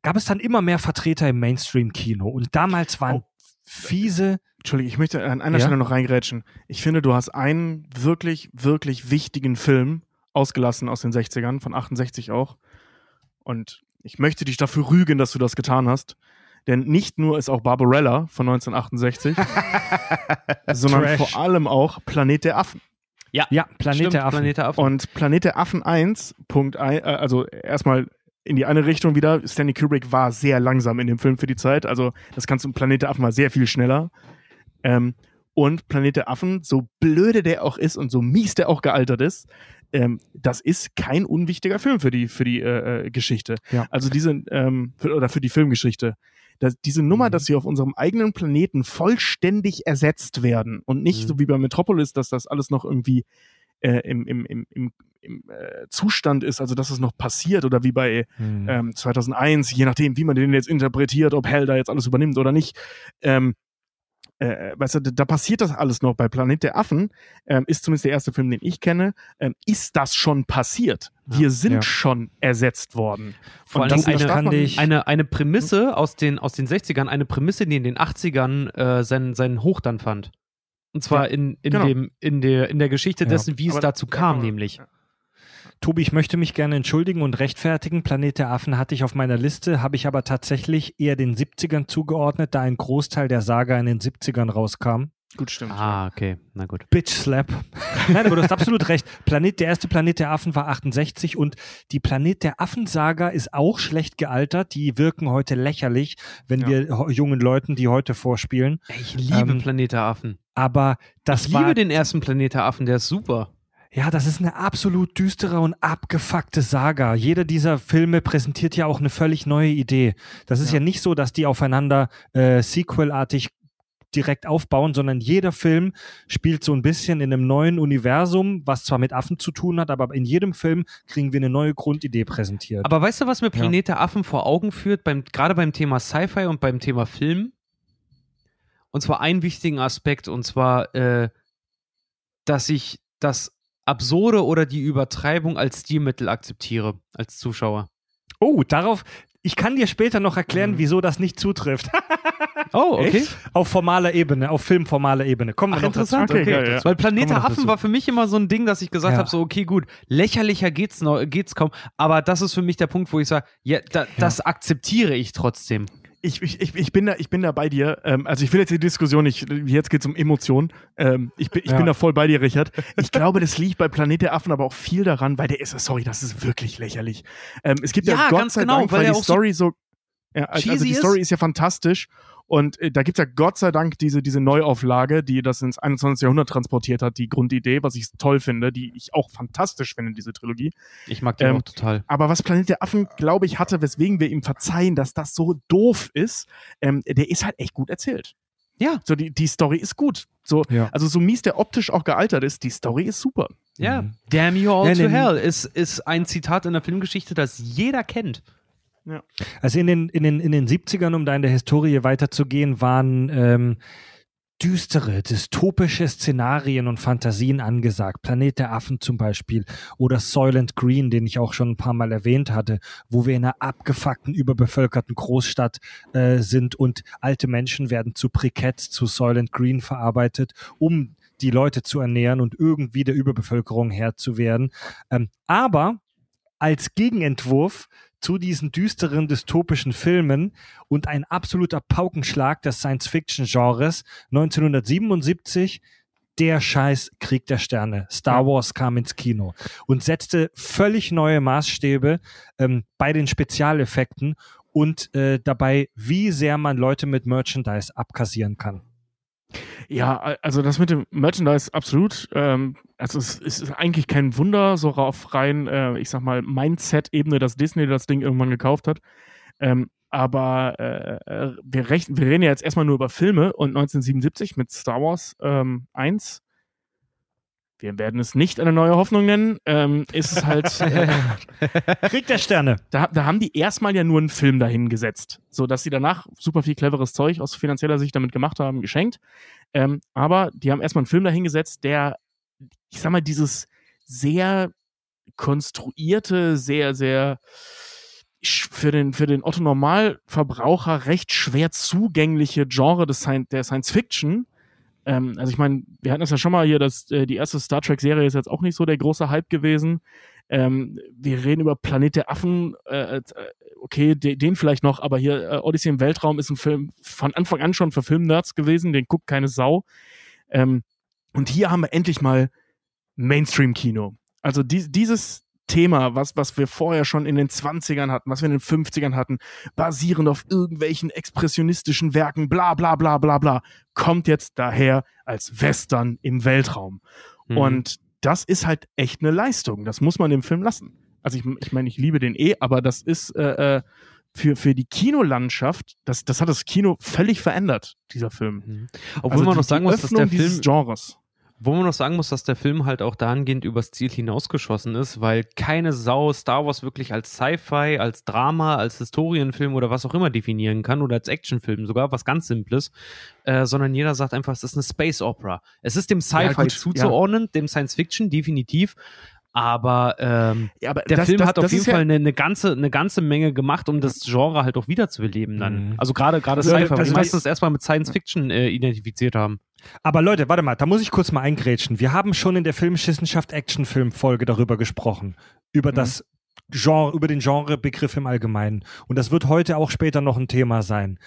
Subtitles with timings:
[0.00, 3.24] gab es dann immer mehr Vertreter im Mainstream-Kino und damals waren Oh.
[3.64, 5.64] fiese Entschuldige, ich möchte an einer Ja?
[5.66, 6.42] Stelle noch reingrätschen.
[6.68, 10.00] Ich finde, du hast einen wirklich, wirklich wichtigen Film
[10.32, 12.56] ausgelassen aus den 60ern, von 68 auch.
[13.40, 16.16] Und ich möchte dich dafür rügen, dass du das getan hast.
[16.66, 19.36] Denn nicht nur ist auch Barbarella von 1968,
[20.72, 21.16] sondern Trash.
[21.18, 22.80] vor allem auch Planet der Affen.
[23.50, 24.38] ja, Planet Stimmt, der Affen.
[24.38, 24.84] Planet der Affen.
[24.84, 28.06] Und Planet der Affen 1, Punkt ein, äh, also erstmal
[28.44, 29.46] in die eine Richtung wieder.
[29.46, 31.86] Stanley Kubrick war sehr langsam in dem Film für die Zeit.
[31.86, 34.10] Also das kannst du im Planet der Affen mal sehr viel schneller.
[34.82, 35.14] Ähm,
[35.54, 39.20] und Planet der Affen, so blöde der auch ist und so mies der auch gealtert
[39.20, 39.48] ist,
[39.92, 43.56] ähm, das ist kein unwichtiger Film für die, für die äh, äh, Geschichte.
[43.70, 43.86] Ja.
[43.90, 46.16] Also diese, ähm, für, oder für die Filmgeschichte.
[46.58, 47.32] Das, diese Nummer, Mhm.
[47.32, 51.28] dass sie auf unserem eigenen Planeten vollständig ersetzt werden und nicht Mhm.
[51.28, 53.24] so wie bei Metropolis, dass das alles noch irgendwie
[53.80, 57.82] äh, im, im, im, im, im äh, Zustand ist, also dass es noch passiert oder
[57.84, 58.66] wie bei Hm.
[58.68, 62.38] ähm, 2001, je nachdem, wie man den jetzt interpretiert, ob Hell da jetzt alles übernimmt
[62.38, 62.78] oder nicht.
[63.20, 63.54] Ähm,
[64.38, 66.14] äh, weißt du, da passiert das alles noch.
[66.14, 67.10] Bei Planet der Affen
[67.46, 71.12] ähm, ist zumindest der erste Film, den ich kenne, ähm, ist das schon passiert.
[71.26, 71.82] Wir sind Ja.
[71.82, 73.34] schon ersetzt worden.
[73.64, 77.84] Vor das eine, eine, eine Prämisse aus den, aus den 60ern, eine Prämisse, die in
[77.84, 80.32] den 80ern äh, seinen, seinen Hoch dann fand.
[80.92, 81.86] Und zwar Ja, in, in, genau.
[81.86, 83.30] dem, in, der, in der Geschichte Ja.
[83.30, 84.80] dessen, wie es Aber dazu da kam, nämlich.
[85.84, 88.02] Tobi, ich möchte mich gerne entschuldigen und rechtfertigen.
[88.02, 91.86] Planet der Affen hatte ich auf meiner Liste, habe ich aber tatsächlich eher den 70ern
[91.88, 95.10] zugeordnet, da ein Großteil der Saga in den 70ern rauskam.
[95.36, 95.72] Gut, stimmt.
[95.72, 96.88] Ah, okay, na gut.
[96.88, 97.52] Bitch Slap.
[98.08, 99.04] Nein, aber du hast absolut recht.
[99.26, 101.56] Planet, der erste Planet der Affen war 68 und
[101.92, 104.74] die Planet der Affen-Saga ist auch schlecht gealtert.
[104.74, 106.16] Die wirken heute lächerlich,
[106.48, 106.68] wenn Ja.
[106.68, 108.80] wir jungen Leuten die heute vorspielen.
[108.88, 110.38] Ich liebe Ähm, Planet der Affen.
[110.54, 113.50] Aber das Ich war liebe den ersten Planet der Affen, der ist super.
[113.96, 117.14] Ja, das ist eine absolut düstere und abgefuckte Saga.
[117.14, 120.14] Jeder dieser Filme präsentiert ja auch eine völlig neue Idee.
[120.46, 120.84] Das ist ja, Ja.
[120.84, 123.50] nicht so, dass die aufeinander äh, sequelartig
[124.16, 125.92] direkt aufbauen, sondern jeder Film
[126.26, 129.90] spielt so ein bisschen in einem neuen Universum, was zwar mit Affen zu tun hat,
[129.90, 132.84] aber in jedem Film kriegen wir eine neue Grundidee präsentiert.
[132.84, 136.00] Aber weißt du, was mir Planet der Affen vor Augen führt, beim, gerade beim Thema
[136.00, 137.52] Sci-Fi und beim Thema Film?
[138.90, 141.28] Und zwar einen wichtigen Aspekt, und zwar, äh,
[142.44, 143.52] dass ich das
[143.86, 147.88] Absurde oder die Übertreibung als Stilmittel akzeptiere, als Zuschauer.
[148.40, 149.04] oh, darauf,
[149.42, 150.78] ich kann dir später noch erklären, Mhm.
[150.78, 151.88] wieso das nicht zutrifft.
[152.72, 153.18] Oh, okay.
[153.18, 153.36] Echt?
[153.52, 155.52] auf formaler Ebene, auf filmformaler Ebene.
[155.52, 156.16] Kommen wir Ach, noch dazu.
[156.16, 156.50] interessant, Okay, okay.
[156.50, 156.84] geil, ja.
[156.84, 157.68] Weil Planet Kommen wir der noch Affen dazu.
[157.68, 159.18] war für mich immer so ein Ding, dass ich gesagt Ja.
[159.18, 162.86] habe, so, okay, gut, lächerlicher geht's, noch, geht's kaum, aber das ist für mich der
[162.88, 165.86] Punkt, wo ich sage, ja, da, das akzeptiere ich trotzdem.
[166.24, 167.98] Ich, ich, ich, bin da, ich bin da bei dir.
[168.04, 170.72] Ähm, also ich will jetzt die Diskussion nicht, jetzt geht es um Emotionen.
[170.96, 171.76] Ähm, ich bin, ich Ja.
[171.76, 172.72] bin da voll bei dir, Richard.
[172.96, 175.78] Ich glaube, das liegt bei Planet der Affen aber auch viel daran, weil der ist,
[175.78, 177.24] sorry, das ist wirklich lächerlich.
[177.62, 179.34] Ähm, es gibt ja, Ja, Gott ganz sei genau, Dank, weil weil, die auch so
[179.34, 179.72] Story so,
[180.34, 180.98] ja, also cheesy die ist.
[180.98, 182.08] Story ist ja fantastisch.
[182.46, 185.78] Und äh, da gibt es ja Gott sei Dank diese, diese Neuauflage, die das ins
[185.78, 186.22] 21.
[186.22, 190.32] Jahrhundert transportiert hat, die Grundidee, was ich toll finde, die ich auch fantastisch finde, diese
[190.34, 190.72] Trilogie.
[191.06, 192.04] Ich mag den Ähm, auch total.
[192.06, 195.54] Aber was Planet der Affen, glaube ich, hatte, weswegen wir ihm verzeihen, dass das so
[195.68, 196.46] doof ist,
[196.82, 198.34] ähm, der ist halt echt gut erzählt.
[198.78, 199.00] Ja.
[199.04, 200.26] So, die, die Story ist gut.
[200.42, 200.90] So, Ja.
[200.92, 203.48] Also so mies der optisch auch gealtert ist, die Story ist super.
[203.78, 204.12] Ja, Mhm.
[204.30, 208.04] Damn you all Ja, to hell ist, ist ein Zitat in der Filmgeschichte, das jeder
[208.04, 208.42] kennt.
[209.60, 213.28] Also in den, in den, in den 70ern, um da in der Historie weiterzugehen, waren
[213.28, 213.76] ähm,
[214.62, 218.22] düstere, dystopische Szenarien und Fantasien angesagt.
[218.22, 219.64] Planet der Affen zum Beispiel
[219.98, 222.78] oder Soylent Green, den ich auch schon ein paar Mal erwähnt hatte,
[223.08, 225.78] wo wir in einer abgefuckten, überbevölkerten Großstadt
[226.12, 231.82] äh, sind und alte Menschen werden zu Briketts, zu Soylent Green verarbeitet, um die Leute
[231.82, 234.70] zu ernähren und irgendwie der Überbevölkerung Herr zu werden.
[235.10, 236.00] Ähm, aber
[236.58, 237.88] als Gegenentwurf
[238.24, 240.52] zu diesen düsteren dystopischen Filmen
[240.88, 245.82] und ein absoluter Paukenschlag des Science-Fiction-Genres 1977
[246.38, 248.08] der Scheiß Krieg der Sterne.
[248.10, 249.52] Star Wars kam ins Kino
[249.86, 252.18] und setzte völlig neue Maßstäbe
[252.58, 254.36] ähm, bei den Spezialeffekten
[254.72, 258.80] und äh, dabei, wie sehr man Leute mit Merchandise abkassieren kann.
[259.88, 262.28] Ja, also das mit dem Merchandise absolut.
[262.32, 267.38] Ähm, also es ist eigentlich kein Wunder, so auf rein, äh, ich sag mal, Mindset-Ebene,
[267.38, 268.98] dass Disney das Ding irgendwann gekauft hat.
[269.60, 273.70] Ähm, aber äh, äh wir, recht, wir reden ja jetzt erstmal nur über Filme und
[273.70, 276.40] 1977 mit Star Wars ähm, 1
[277.78, 280.64] wir werden es nicht eine neue Hoffnung nennen, ähm, ist es halt.
[280.94, 282.76] Äh, Krieg der Sterne.
[282.90, 286.26] Da, da haben die erstmal ja nur einen Film dahin gesetzt, so dass sie danach
[286.38, 289.18] super viel cleveres Zeug aus finanzieller Sicht damit gemacht haben, geschenkt.
[289.72, 292.16] Ähm, aber die haben erstmal einen Film dahin gesetzt, der,
[292.90, 293.66] ich sag mal, dieses
[294.04, 294.72] sehr
[295.36, 297.38] konstruierte, sehr, sehr
[298.42, 304.46] für den, für den Otto Normalverbraucher recht schwer zugängliche Genre des Science, der Science Fiction
[305.06, 307.60] ähm, also ich meine, wir hatten es ja schon mal hier, dass äh, die erste
[307.60, 310.00] Star Trek-Serie ist jetzt auch nicht so der große Hype gewesen.
[310.48, 313.22] Ähm, wir reden über Planet der Affen, äh, äh
[313.80, 317.34] okay, de den vielleicht noch, aber hier äh, Odyssey im Weltraum ist ein Film von
[317.34, 319.84] Anfang an schon für Filmnerds gewesen, den guckt keine Sau.
[320.50, 320.82] Ähm,
[321.34, 322.50] und hier haben wir endlich mal
[323.16, 324.14] Mainstream-Kino.
[324.42, 328.46] Also die, dieses, Thema, was, was wir vorher schon in den 20ern hatten, was wir
[328.46, 329.38] in den 50ern hatten,
[329.76, 333.62] basierend auf irgendwelchen expressionistischen Werken, bla bla bla bla bla,
[333.94, 337.00] kommt jetzt daher als Western im Weltraum.
[337.48, 337.58] Mhm.
[337.58, 339.84] Und das ist halt echt eine Leistung.
[339.84, 340.98] Das muss man dem Film lassen.
[341.22, 343.82] Also ich, ich meine, ich liebe den eh, aber das ist äh, äh,
[344.34, 348.62] für, für die Kinolandschaft, das, das hat das Kino völlig verändert, dieser Film.
[348.66, 348.86] Mhm.
[349.18, 351.18] Obwohl also man noch sagen muss, dass der Film Genres.
[351.66, 355.22] Wo man noch sagen muss, dass der Film halt auch dahingehend übers Ziel hinausgeschossen ist,
[355.22, 360.12] weil keine Sau Star Wars wirklich als Sci-Fi, als Drama, als Historienfilm oder was auch
[360.12, 362.92] immer definieren kann oder als Actionfilm, sogar was ganz Simples,
[363.44, 365.62] äh, sondern jeder sagt einfach, es ist eine Space Opera.
[365.80, 367.48] Es ist dem Sci-Fi ja, zuzuordnen, ja.
[367.54, 368.94] dem Science Fiction definitiv,
[369.54, 372.72] aber, ähm, ja, aber der das, Film das, hat auf jeden Fall eine, eine, ganze,
[372.72, 375.90] eine ganze Menge gemacht, um das Genre halt auch wiederzubeleben dann.
[375.90, 375.94] Mhm.
[375.96, 379.36] Also gerade gerade also, Sci-Fi, weil die meisten das erstmal mit Science Fiction äh, identifiziert
[379.36, 379.60] haben.
[380.02, 382.00] Aber Leute, warte mal, da muss ich kurz mal eingrätschen.
[382.00, 385.36] Wir haben schon in der Filmschissenschaft Actionfilm-Folge darüber gesprochen.
[385.72, 385.96] Über mhm.
[385.96, 386.24] das
[386.70, 388.84] Genre, über den Genrebegriff im Allgemeinen.
[389.06, 391.20] Und das wird heute auch später noch ein Thema sein.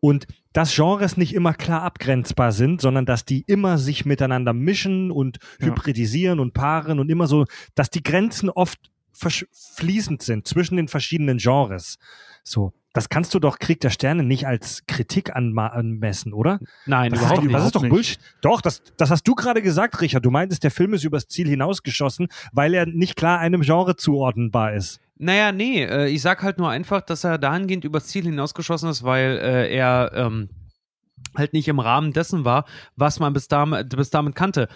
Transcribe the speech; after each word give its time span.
Und 0.00 0.26
dass 0.52 0.74
Genres 0.74 1.16
nicht 1.16 1.34
immer 1.34 1.54
klar 1.54 1.82
abgrenzbar 1.82 2.52
sind, 2.52 2.80
sondern 2.80 3.06
dass 3.06 3.24
die 3.24 3.44
immer 3.46 3.78
sich 3.78 4.04
miteinander 4.04 4.52
mischen 4.52 5.10
und 5.10 5.38
ja. 5.60 5.68
hybridisieren 5.68 6.40
und 6.40 6.54
paaren 6.54 6.98
und 6.98 7.10
immer 7.10 7.26
so, 7.26 7.44
dass 7.74 7.90
die 7.90 8.02
Grenzen 8.02 8.50
oft 8.50 8.78
fließend 9.12 10.22
sind 10.22 10.46
zwischen 10.46 10.76
den 10.76 10.88
verschiedenen 10.88 11.38
Genres. 11.38 11.98
So. 12.42 12.72
Das 12.92 13.08
kannst 13.08 13.32
du 13.34 13.38
doch 13.38 13.60
Krieg 13.60 13.80
der 13.80 13.90
Sterne 13.90 14.24
nicht 14.24 14.48
als 14.48 14.84
Kritik 14.86 15.36
anmessen, 15.36 16.32
oder? 16.32 16.58
Nein, 16.86 17.12
das 17.12 17.20
überhaupt 17.20 17.38
ist, 17.38 17.44
nicht. 17.44 17.54
Das 17.54 17.66
ist 17.66 17.74
doch 17.76 17.88
Bullshit. 17.88 18.18
Doch, 18.40 18.60
das, 18.60 18.82
das 18.96 19.10
hast 19.10 19.28
du 19.28 19.36
gerade 19.36 19.62
gesagt, 19.62 20.00
Richard. 20.00 20.24
Du 20.24 20.32
meintest, 20.32 20.64
der 20.64 20.72
Film 20.72 20.94
ist 20.94 21.04
übers 21.04 21.28
Ziel 21.28 21.48
hinausgeschossen, 21.48 22.26
weil 22.52 22.74
er 22.74 22.86
nicht 22.86 23.14
klar 23.14 23.38
einem 23.38 23.60
Genre 23.60 23.94
zuordnenbar 23.94 24.74
ist. 24.74 25.00
Naja, 25.22 25.52
nee, 25.52 25.84
äh, 25.84 26.08
ich 26.08 26.22
sag 26.22 26.42
halt 26.42 26.58
nur 26.58 26.70
einfach, 26.70 27.02
dass 27.02 27.24
er 27.24 27.36
dahingehend 27.36 27.84
übers 27.84 28.06
Ziel 28.06 28.24
hinausgeschossen 28.24 28.88
ist, 28.88 29.02
weil 29.02 29.38
äh, 29.38 29.74
er 29.74 30.12
ähm, 30.14 30.48
halt 31.36 31.52
nicht 31.52 31.68
im 31.68 31.78
Rahmen 31.78 32.12
dessen 32.12 32.44
war, 32.44 32.64
was 32.96 33.20
man 33.20 33.32
bis, 33.32 33.46
damit, 33.46 33.94
bis 33.94 34.10
damit 34.10 34.34
kannte 34.34 34.68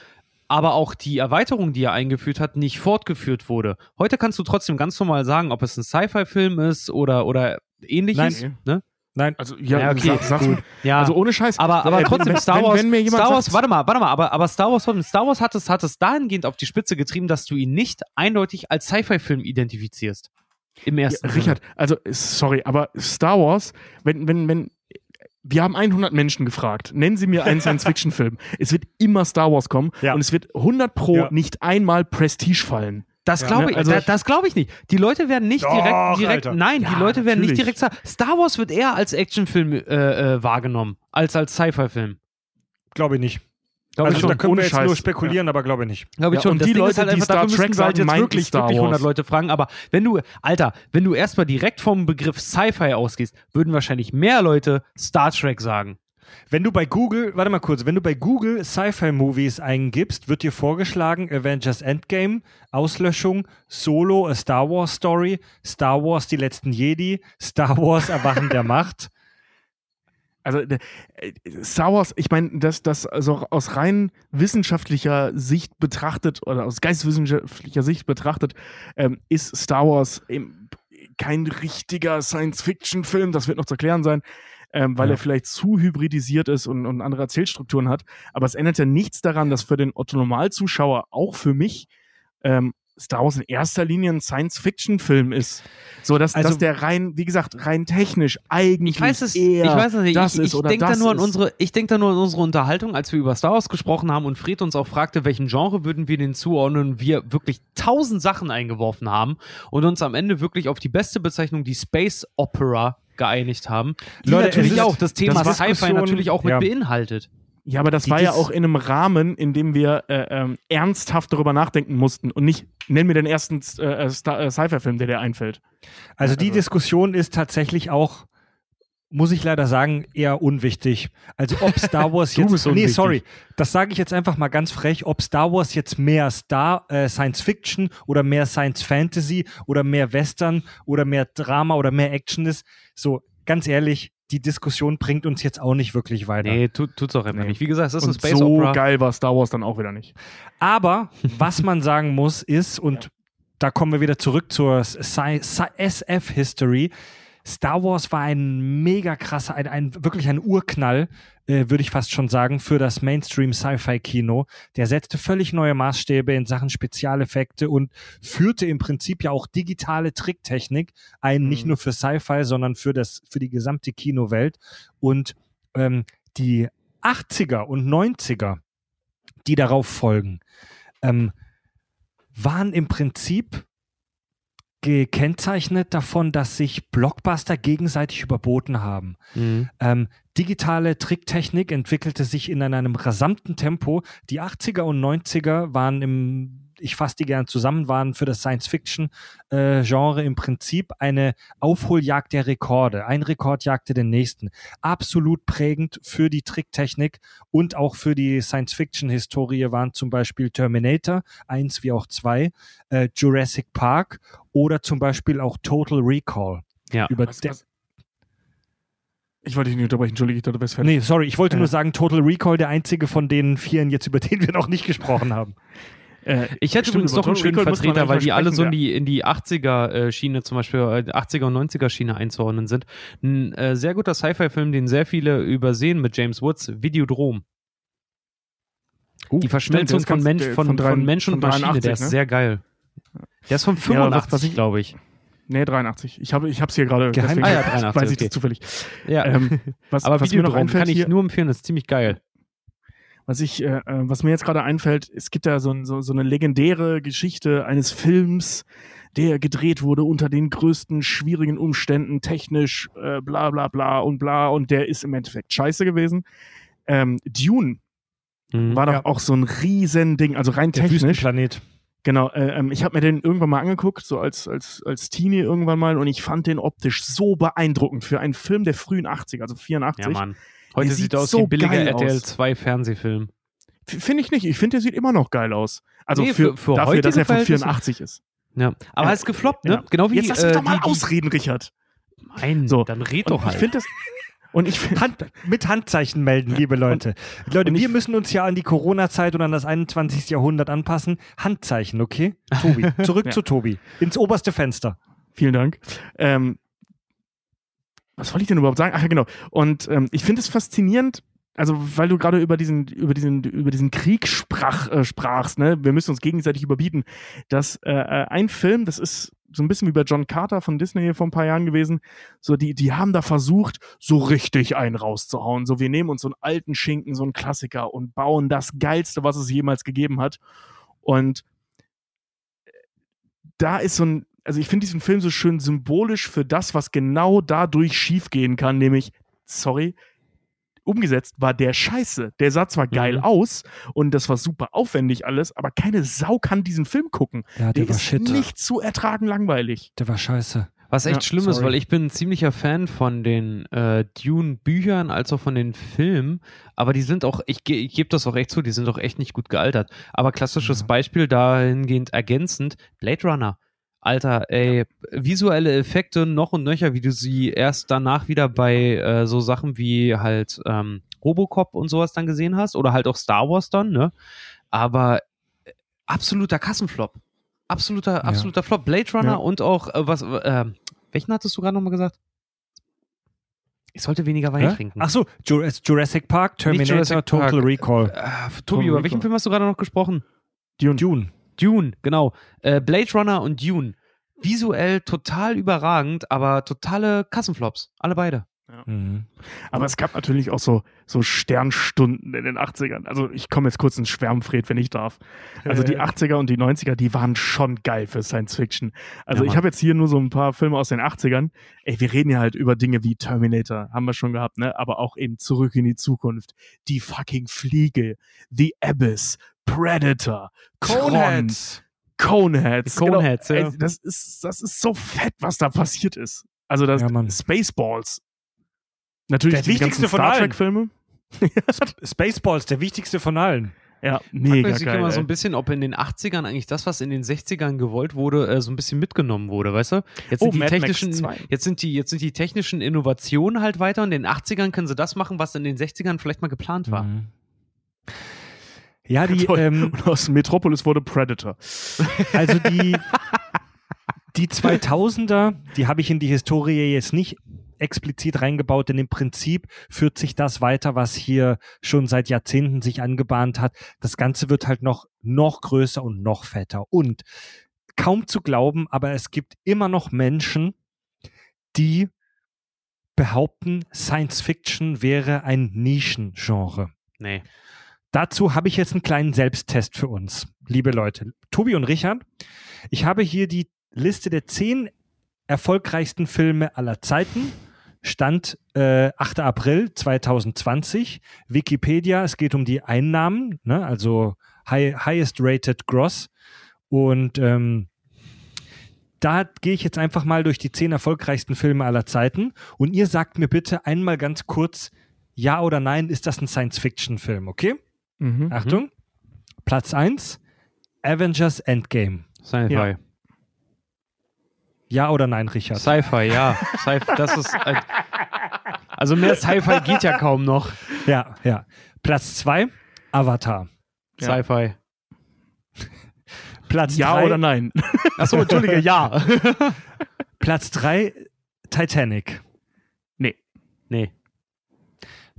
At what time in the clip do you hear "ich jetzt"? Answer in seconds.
133.93-134.12, 478.69-478.93, 499.75-499.99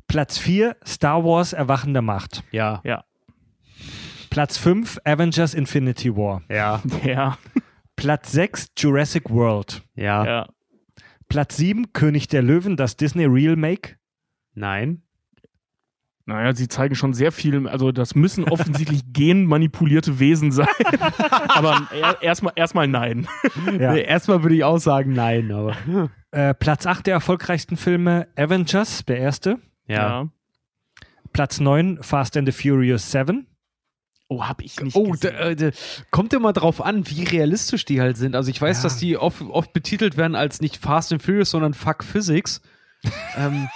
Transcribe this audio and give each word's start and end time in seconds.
Platz 0.08 0.38
4, 0.38 0.76
Star 0.86 1.24
Wars 1.24 1.54
Erwachen 1.54 1.94
der 1.94 2.02
Macht. 2.02 2.44
Ja. 2.52 2.82
Platz 4.30 4.58
5, 4.58 5.00
Avengers 5.06 5.54
Infinity 5.54 6.16
War. 6.16 6.42
Ja. 6.50 6.82
Ja. 7.04 7.38
Platz 7.96 8.32
6, 8.34 8.68
Jurassic 8.78 9.30
World. 9.30 9.82
Ja. 9.96 10.26
ja. 10.26 10.48
Platz 11.30 11.58
7, 11.58 11.94
König 11.94 12.28
der 12.28 12.42
Löwen, 12.42 12.76
das 12.78 12.98
Disney 12.98 13.26
Real 13.26 13.56
Make. 13.56 13.96
Nein. 14.54 15.02
Naja, 16.28 16.56
sie 16.56 16.68
zeigen 16.68 16.96
schon 16.96 17.14
sehr 17.14 17.32
viel, 17.32 17.68
also 17.68 17.92
das 17.92 18.16
müssen 18.16 18.44
offensichtlich 18.50 19.02
genmanipulierte 19.14 20.20
Wesen 20.20 20.52
sein. 20.52 20.68
Aber 21.48 21.88
er- 21.94 22.22
erstmal 22.22 22.54
erstmal 22.56 22.88
nein. 22.88 23.28
Ja. 23.80 23.94
Nee, 23.94 24.02
erstmal 24.04 24.42
würde 24.44 24.56
ich 24.56 24.64
auch 24.64 24.78
sagen, 24.80 25.14
nein, 25.14 25.52
aber. 25.52 25.76
Äh, 26.32 26.54
Platz 26.56 26.86
8 26.86 27.06
der 27.08 27.14
erfolgreichsten 27.14 27.78
Filme, 27.78 28.28
Avengers, 28.36 29.06
der 29.06 29.18
erste. 29.20 29.60
Ja. 29.88 30.28
Platz 31.34 31.60
9, 31.60 32.00
Fast 32.02 32.38
and 32.38 32.48
the 32.48 32.52
Furious 32.52 33.12
7. 33.12 33.46
Oh, 34.28 34.44
hab 34.48 34.62
ich 34.62 34.80
nicht 34.82 34.96
Oh, 34.96 35.12
gesehen. 35.12 35.34
da, 35.38 35.50
äh, 35.50 35.56
da, 35.56 35.70
kommt 36.10 36.34
immer 36.34 36.52
drauf 36.54 36.82
an, 36.84 37.08
wie 37.10 37.24
realistisch 37.24 37.86
die 37.86 38.02
halt 38.02 38.18
sind. 38.18 38.36
Also 38.36 38.50
ich 38.50 38.60
weiß, 38.60 38.78
Ja. 38.78 38.84
dass 38.84 38.98
die 38.98 39.18
oft, 39.18 39.42
oft 39.42 39.72
betitelt 39.74 40.18
werden 40.18 40.36
als 40.36 40.62
nicht 40.62 40.78
Fast 40.78 41.14
and 41.14 41.22
Furious, 41.22 41.52
sondern 41.52 41.74
Fuck 41.76 42.04
Physics. 42.04 42.62
ähm, 43.38 43.68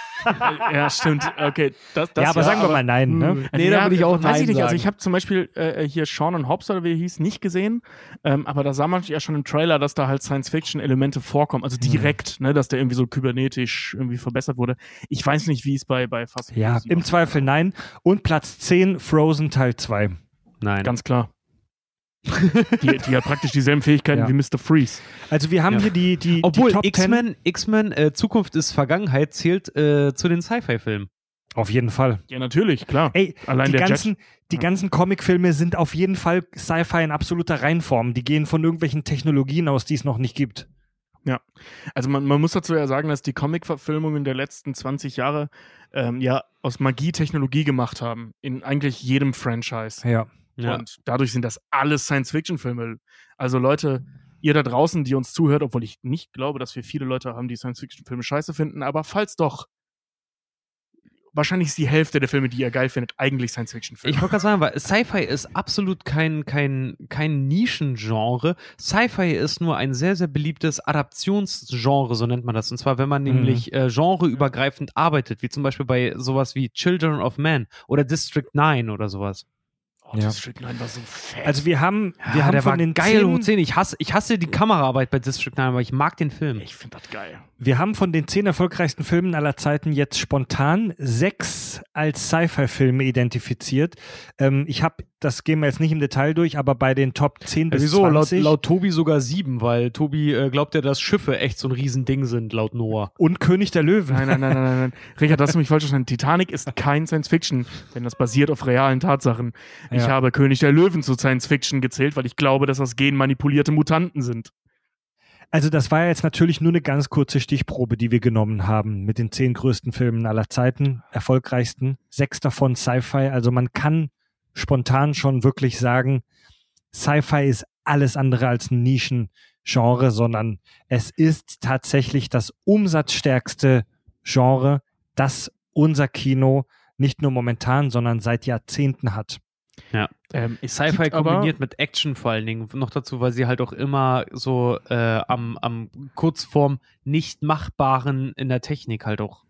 ja, 0.72 0.90
stimmt. 0.90 1.24
Okay, 1.38 1.74
das, 1.94 2.12
das 2.12 2.24
ja, 2.24 2.30
aber 2.30 2.42
sagen 2.42 2.62
wir 2.62 2.68
mal 2.68 2.84
nein. 2.84 3.18
Ne? 3.18 3.48
Nee, 3.52 3.70
da 3.70 3.84
würde 3.84 3.94
ich 3.94 4.04
auch 4.04 4.14
weiß 4.14 4.22
Nein 4.22 4.42
ich 4.42 4.48
nicht. 4.48 4.56
Also 4.56 4.68
sagen. 4.68 4.76
ich 4.76 4.86
habe 4.86 4.96
zum 4.98 5.12
Beispiel 5.12 5.50
äh, 5.54 5.86
hier 5.86 6.06
Sean 6.06 6.34
und 6.34 6.48
Hobbs 6.48 6.70
oder 6.70 6.84
wie 6.84 6.92
er 6.92 6.96
hieß, 6.96 7.20
nicht 7.20 7.40
gesehen. 7.40 7.82
Ähm, 8.24 8.46
aber 8.46 8.64
da 8.64 8.72
sah 8.72 8.86
man 8.86 9.02
ja 9.02 9.20
schon 9.20 9.34
im 9.34 9.44
Trailer, 9.44 9.78
dass 9.78 9.94
da 9.94 10.06
halt 10.06 10.22
Science-Fiction-Elemente 10.22 11.20
vorkommen. 11.20 11.64
Also 11.64 11.76
direkt, 11.76 12.40
ne, 12.40 12.52
dass 12.52 12.68
der 12.68 12.78
irgendwie 12.78 12.96
so 12.96 13.06
kybernetisch 13.06 13.94
irgendwie 13.94 14.18
verbessert 14.18 14.56
wurde. 14.56 14.76
Ich 15.08 15.24
weiß 15.24 15.46
nicht, 15.46 15.64
wie 15.64 15.74
es 15.74 15.84
bei, 15.84 16.06
bei 16.06 16.26
Fast 16.26 16.54
Ja, 16.56 16.80
im. 16.86 17.00
Zweifel 17.04 17.40
nein. 17.40 17.72
Und 18.02 18.22
Platz 18.22 18.58
10, 18.58 19.00
Frozen 19.00 19.50
Teil 19.50 19.74
2. 19.74 20.10
nein. 20.60 20.84
Ganz 20.84 21.02
klar. 21.02 21.30
Die, 22.24 22.98
die 22.98 23.16
hat 23.16 23.24
praktisch 23.24 23.50
dieselben 23.52 23.82
Fähigkeiten 23.82 24.22
Ja. 24.22 24.28
wie 24.28 24.32
Mr. 24.34 24.58
Freeze. 24.58 25.00
Also 25.30 25.50
wir 25.50 25.62
haben 25.62 25.74
Ja. 25.76 25.80
hier 25.82 25.90
die, 25.90 26.16
die, 26.16 26.40
Obwohl 26.44 26.68
die 26.70 26.74
Top 26.74 26.82
10. 26.84 26.88
X-Men, 26.88 27.36
X-Men, 27.44 27.92
äh, 27.92 28.12
Zukunft 28.12 28.56
ist 28.56 28.72
Vergangenheit 28.72 29.32
zählt 29.32 29.74
äh, 29.76 30.14
zu 30.14 30.28
den 30.28 30.42
Sci-Fi-Filmen. 30.42 31.08
Auf 31.54 31.70
jeden 31.70 31.90
Fall. 31.90 32.20
Ja, 32.28 32.38
natürlich, 32.38 32.86
klar. 32.86 33.10
Ey, 33.14 33.34
Allein 33.46 33.66
die 33.72 33.78
der 33.78 33.88
ganzen, 33.88 34.16
die 34.52 34.56
Ja. 34.56 34.62
ganzen 34.62 34.90
Comicfilme 34.90 35.52
sind 35.52 35.74
auf 35.76 35.94
jeden 35.94 36.14
Fall 36.14 36.44
Sci-Fi 36.56 37.02
in 37.02 37.10
absoluter 37.10 37.62
Reinform. 37.62 38.14
Die 38.14 38.22
gehen 38.22 38.46
von 38.46 38.62
irgendwelchen 38.62 39.02
Technologien 39.02 39.66
aus, 39.66 39.84
die 39.84 39.94
es 39.94 40.04
noch 40.04 40.18
nicht 40.18 40.36
gibt. 40.36 40.68
Also 41.94 42.08
man, 42.08 42.24
man 42.24 42.40
muss 42.40 42.52
dazu 42.52 42.74
ja 42.74 42.86
sagen, 42.86 43.10
dass 43.10 43.20
die 43.20 43.34
Comic-Verfilmungen 43.34 44.24
der 44.24 44.34
letzten 44.34 44.72
20 44.74 45.16
Jahre 45.18 45.50
ähm, 45.92 46.18
ja 46.22 46.44
aus 46.62 46.80
Magie 46.80 47.12
Technologie 47.12 47.64
gemacht 47.64 48.00
haben. 48.00 48.32
In 48.40 48.62
eigentlich 48.62 49.02
jedem 49.02 49.34
Franchise. 49.34 50.08
Ja. 50.08 50.26
Und 50.76 50.98
dadurch 51.04 51.32
sind 51.32 51.42
das 51.42 51.60
alles 51.70 52.04
Science-Fiction-Filme. 52.04 52.96
Also 53.36 53.58
Leute, 53.58 54.04
ihr 54.40 54.54
da 54.54 54.62
draußen, 54.62 55.04
die 55.04 55.14
uns 55.14 55.32
zuhört, 55.32 55.62
obwohl 55.62 55.84
ich 55.84 55.98
nicht 56.02 56.32
glaube, 56.32 56.58
dass 56.58 56.74
wir 56.76 56.84
viele 56.84 57.04
Leute 57.04 57.34
haben, 57.34 57.48
die 57.48 57.56
Science-Fiction-Filme 57.56 58.22
scheiße 58.22 58.54
finden, 58.54 58.82
aber 58.82 59.04
falls 59.04 59.36
doch, 59.36 59.66
wahrscheinlich 61.32 61.68
ist 61.68 61.78
die 61.78 61.88
Hälfte 61.88 62.20
der 62.20 62.28
Filme, 62.28 62.48
die 62.48 62.58
ihr 62.58 62.70
geil 62.70 62.88
findet, 62.88 63.14
eigentlich 63.18 63.52
Science-Fiction-Filme. 63.52 64.14
Ich 64.14 64.20
wollte 64.20 64.32
gerade 64.32 64.42
sagen, 64.42 64.60
weil 64.60 64.78
Sci-Fi 64.78 65.22
ist 65.22 65.54
absolut 65.54 66.04
kein, 66.04 66.44
kein, 66.44 66.96
kein 67.08 67.46
Nischengenre. 67.46 68.56
Sci-Fi 68.78 69.32
ist 69.32 69.60
nur 69.60 69.76
ein 69.76 69.94
sehr, 69.94 70.16
sehr 70.16 70.26
beliebtes 70.26 70.80
Adaptionsgenre, 70.80 72.14
so 72.14 72.26
nennt 72.26 72.44
man 72.44 72.54
das. 72.54 72.70
Und 72.70 72.78
zwar, 72.78 72.98
wenn 72.98 73.08
man 73.08 73.22
nämlich 73.22 73.72
äh, 73.72 73.88
genreübergreifend 73.88 74.96
arbeitet, 74.96 75.42
wie 75.42 75.48
zum 75.48 75.62
Beispiel 75.62 75.86
bei 75.86 76.14
sowas 76.16 76.54
wie 76.54 76.70
Children 76.70 77.20
of 77.20 77.38
Man 77.38 77.66
oder 77.86 78.04
District 78.04 78.48
9 78.52 78.90
oder 78.90 79.08
sowas. 79.08 79.46
Oh, 80.12 80.16
Ja. 80.18 80.28
District 80.28 80.54
9 80.60 80.80
war 80.80 80.88
so 80.88 81.00
fett. 81.04 81.46
Also 81.46 81.64
wir 81.64 81.80
haben, 81.80 82.14
wir 82.32 82.40
Ja, 82.40 82.44
haben 82.46 82.52
der 82.52 82.62
von 82.62 82.70
war 82.70 82.76
den 82.76 82.94
geil 82.94 83.24
hoch 83.24 83.34
zehn, 83.36 83.56
10. 83.56 83.58
Ich 83.60 83.76
hasse, 83.76 83.96
ich 83.98 84.12
hasse 84.12 84.38
die 84.38 84.46
Kameraarbeit 84.48 85.10
bei 85.10 85.18
District 85.18 85.52
9, 85.56 85.68
aber 85.68 85.80
ich 85.80 85.92
mag 85.92 86.16
den 86.16 86.30
Film. 86.30 86.60
ich 86.60 86.74
finde 86.74 86.96
das 87.00 87.10
geil. 87.10 87.38
Wir 87.62 87.76
haben 87.78 87.94
von 87.94 88.10
den 88.10 88.26
zehn 88.26 88.46
erfolgreichsten 88.46 89.04
Filmen 89.04 89.34
aller 89.34 89.54
Zeiten 89.54 89.92
jetzt 89.92 90.18
spontan 90.18 90.94
sechs 90.96 91.82
als 91.92 92.28
Sci-Fi-Filme 92.30 93.04
identifiziert. 93.04 93.96
Ähm, 94.38 94.64
ich 94.66 94.82
habe, 94.82 95.04
das 95.20 95.44
gehen 95.44 95.60
wir 95.60 95.66
jetzt 95.66 95.78
nicht 95.78 95.92
im 95.92 96.00
Detail 96.00 96.32
durch, 96.32 96.56
aber 96.56 96.74
bei 96.74 96.94
den 96.94 97.12
Top 97.12 97.38
10 97.44 97.68
bis 97.68 97.82
Wieso? 97.82 98.02
Laut, 98.06 98.12
20 98.28 98.42
laut 98.42 98.62
Tobi 98.62 98.90
sogar 98.90 99.20
sieben, 99.20 99.60
weil 99.60 99.90
Tobi 99.90 100.32
äh, 100.32 100.48
glaubt 100.48 100.74
ja, 100.74 100.80
dass 100.80 101.02
Schiffe 101.02 101.38
echt 101.38 101.58
so 101.58 101.68
ein 101.68 101.72
Riesending 101.72 102.24
sind, 102.24 102.54
laut 102.54 102.74
Noah. 102.74 103.12
und 103.18 103.40
König 103.40 103.70
der 103.70 103.82
Löwen. 103.82 104.16
Nein, 104.16 104.28
nein, 104.28 104.40
nein, 104.40 104.54
nein, 104.54 104.64
nein, 104.64 104.78
nein. 104.80 104.92
Richard, 105.20 105.40
hast 105.42 105.54
du 105.54 105.58
mich 105.58 105.68
falsch 105.68 105.82
verstanden. 105.84 106.06
Titanic 106.06 106.50
ist 106.50 106.74
kein 106.76 107.06
Science-Fiction, 107.06 107.66
denn 107.94 108.04
das 108.04 108.16
basiert 108.16 108.50
auf 108.50 108.66
realen 108.66 109.00
Tatsachen. 109.00 109.52
Ich 109.90 109.98
Ja. 109.98 110.08
habe 110.08 110.30
König 110.32 110.60
der 110.60 110.72
Löwen 110.72 111.02
zu 111.02 111.12
Science-Fiction 111.12 111.82
gezählt, 111.82 112.16
weil 112.16 112.24
ich 112.24 112.36
glaube, 112.36 112.64
dass 112.64 112.78
das 112.78 112.96
genmanipulierte 112.96 113.70
Mutanten 113.70 114.22
sind. 114.22 114.52
Also 115.52 115.68
das 115.68 115.90
war 115.90 116.06
jetzt 116.06 116.22
natürlich 116.22 116.60
nur 116.60 116.70
eine 116.70 116.80
ganz 116.80 117.08
kurze 117.08 117.40
Stichprobe, 117.40 117.96
die 117.96 118.12
wir 118.12 118.20
genommen 118.20 118.68
haben 118.68 119.02
mit 119.04 119.18
den 119.18 119.32
zehn 119.32 119.52
größten 119.52 119.90
Filmen 119.90 120.26
aller 120.26 120.48
Zeiten, 120.48 121.02
erfolgreichsten, 121.10 121.98
sechs 122.08 122.38
davon 122.38 122.76
Sci-Fi. 122.76 123.28
Also 123.28 123.50
man 123.50 123.72
kann 123.72 124.10
spontan 124.54 125.12
schon 125.12 125.42
wirklich 125.42 125.78
sagen, 125.78 126.22
Sci-Fi 126.94 127.48
ist 127.48 127.66
alles 127.82 128.16
andere 128.16 128.46
als 128.46 128.70
ein 128.70 128.84
Nischengenre, 128.84 130.12
sondern 130.12 130.60
es 130.86 131.10
ist 131.10 131.60
tatsächlich 131.60 132.28
das 132.28 132.52
umsatzstärkste 132.64 133.84
Genre, 134.22 134.82
das 135.16 135.50
unser 135.72 136.06
Kino 136.06 136.66
nicht 136.96 137.22
nur 137.22 137.32
momentan, 137.32 137.90
sondern 137.90 138.20
seit 138.20 138.46
Jahrzehnten 138.46 139.16
hat. 139.16 139.38
Ja. 139.92 140.08
Ähm, 140.32 140.58
Sci-Fi 140.64 141.10
kombiniert 141.10 141.58
mit 141.58 141.78
Action 141.78 142.14
vor 142.14 142.30
allen 142.32 142.46
Dingen. 142.46 142.68
Noch 142.74 142.90
dazu, 142.90 143.20
weil 143.20 143.32
sie 143.32 143.46
halt 143.46 143.60
auch 143.60 143.72
immer 143.72 144.26
so 144.30 144.78
äh, 144.88 145.22
am, 145.26 145.58
am 145.58 145.90
kurz 146.14 146.44
vorm 146.44 146.78
nicht 147.04 147.42
machbaren 147.42 148.32
in 148.36 148.48
der 148.48 148.60
Technik 148.60 149.06
halt 149.06 149.20
auch 149.20 149.44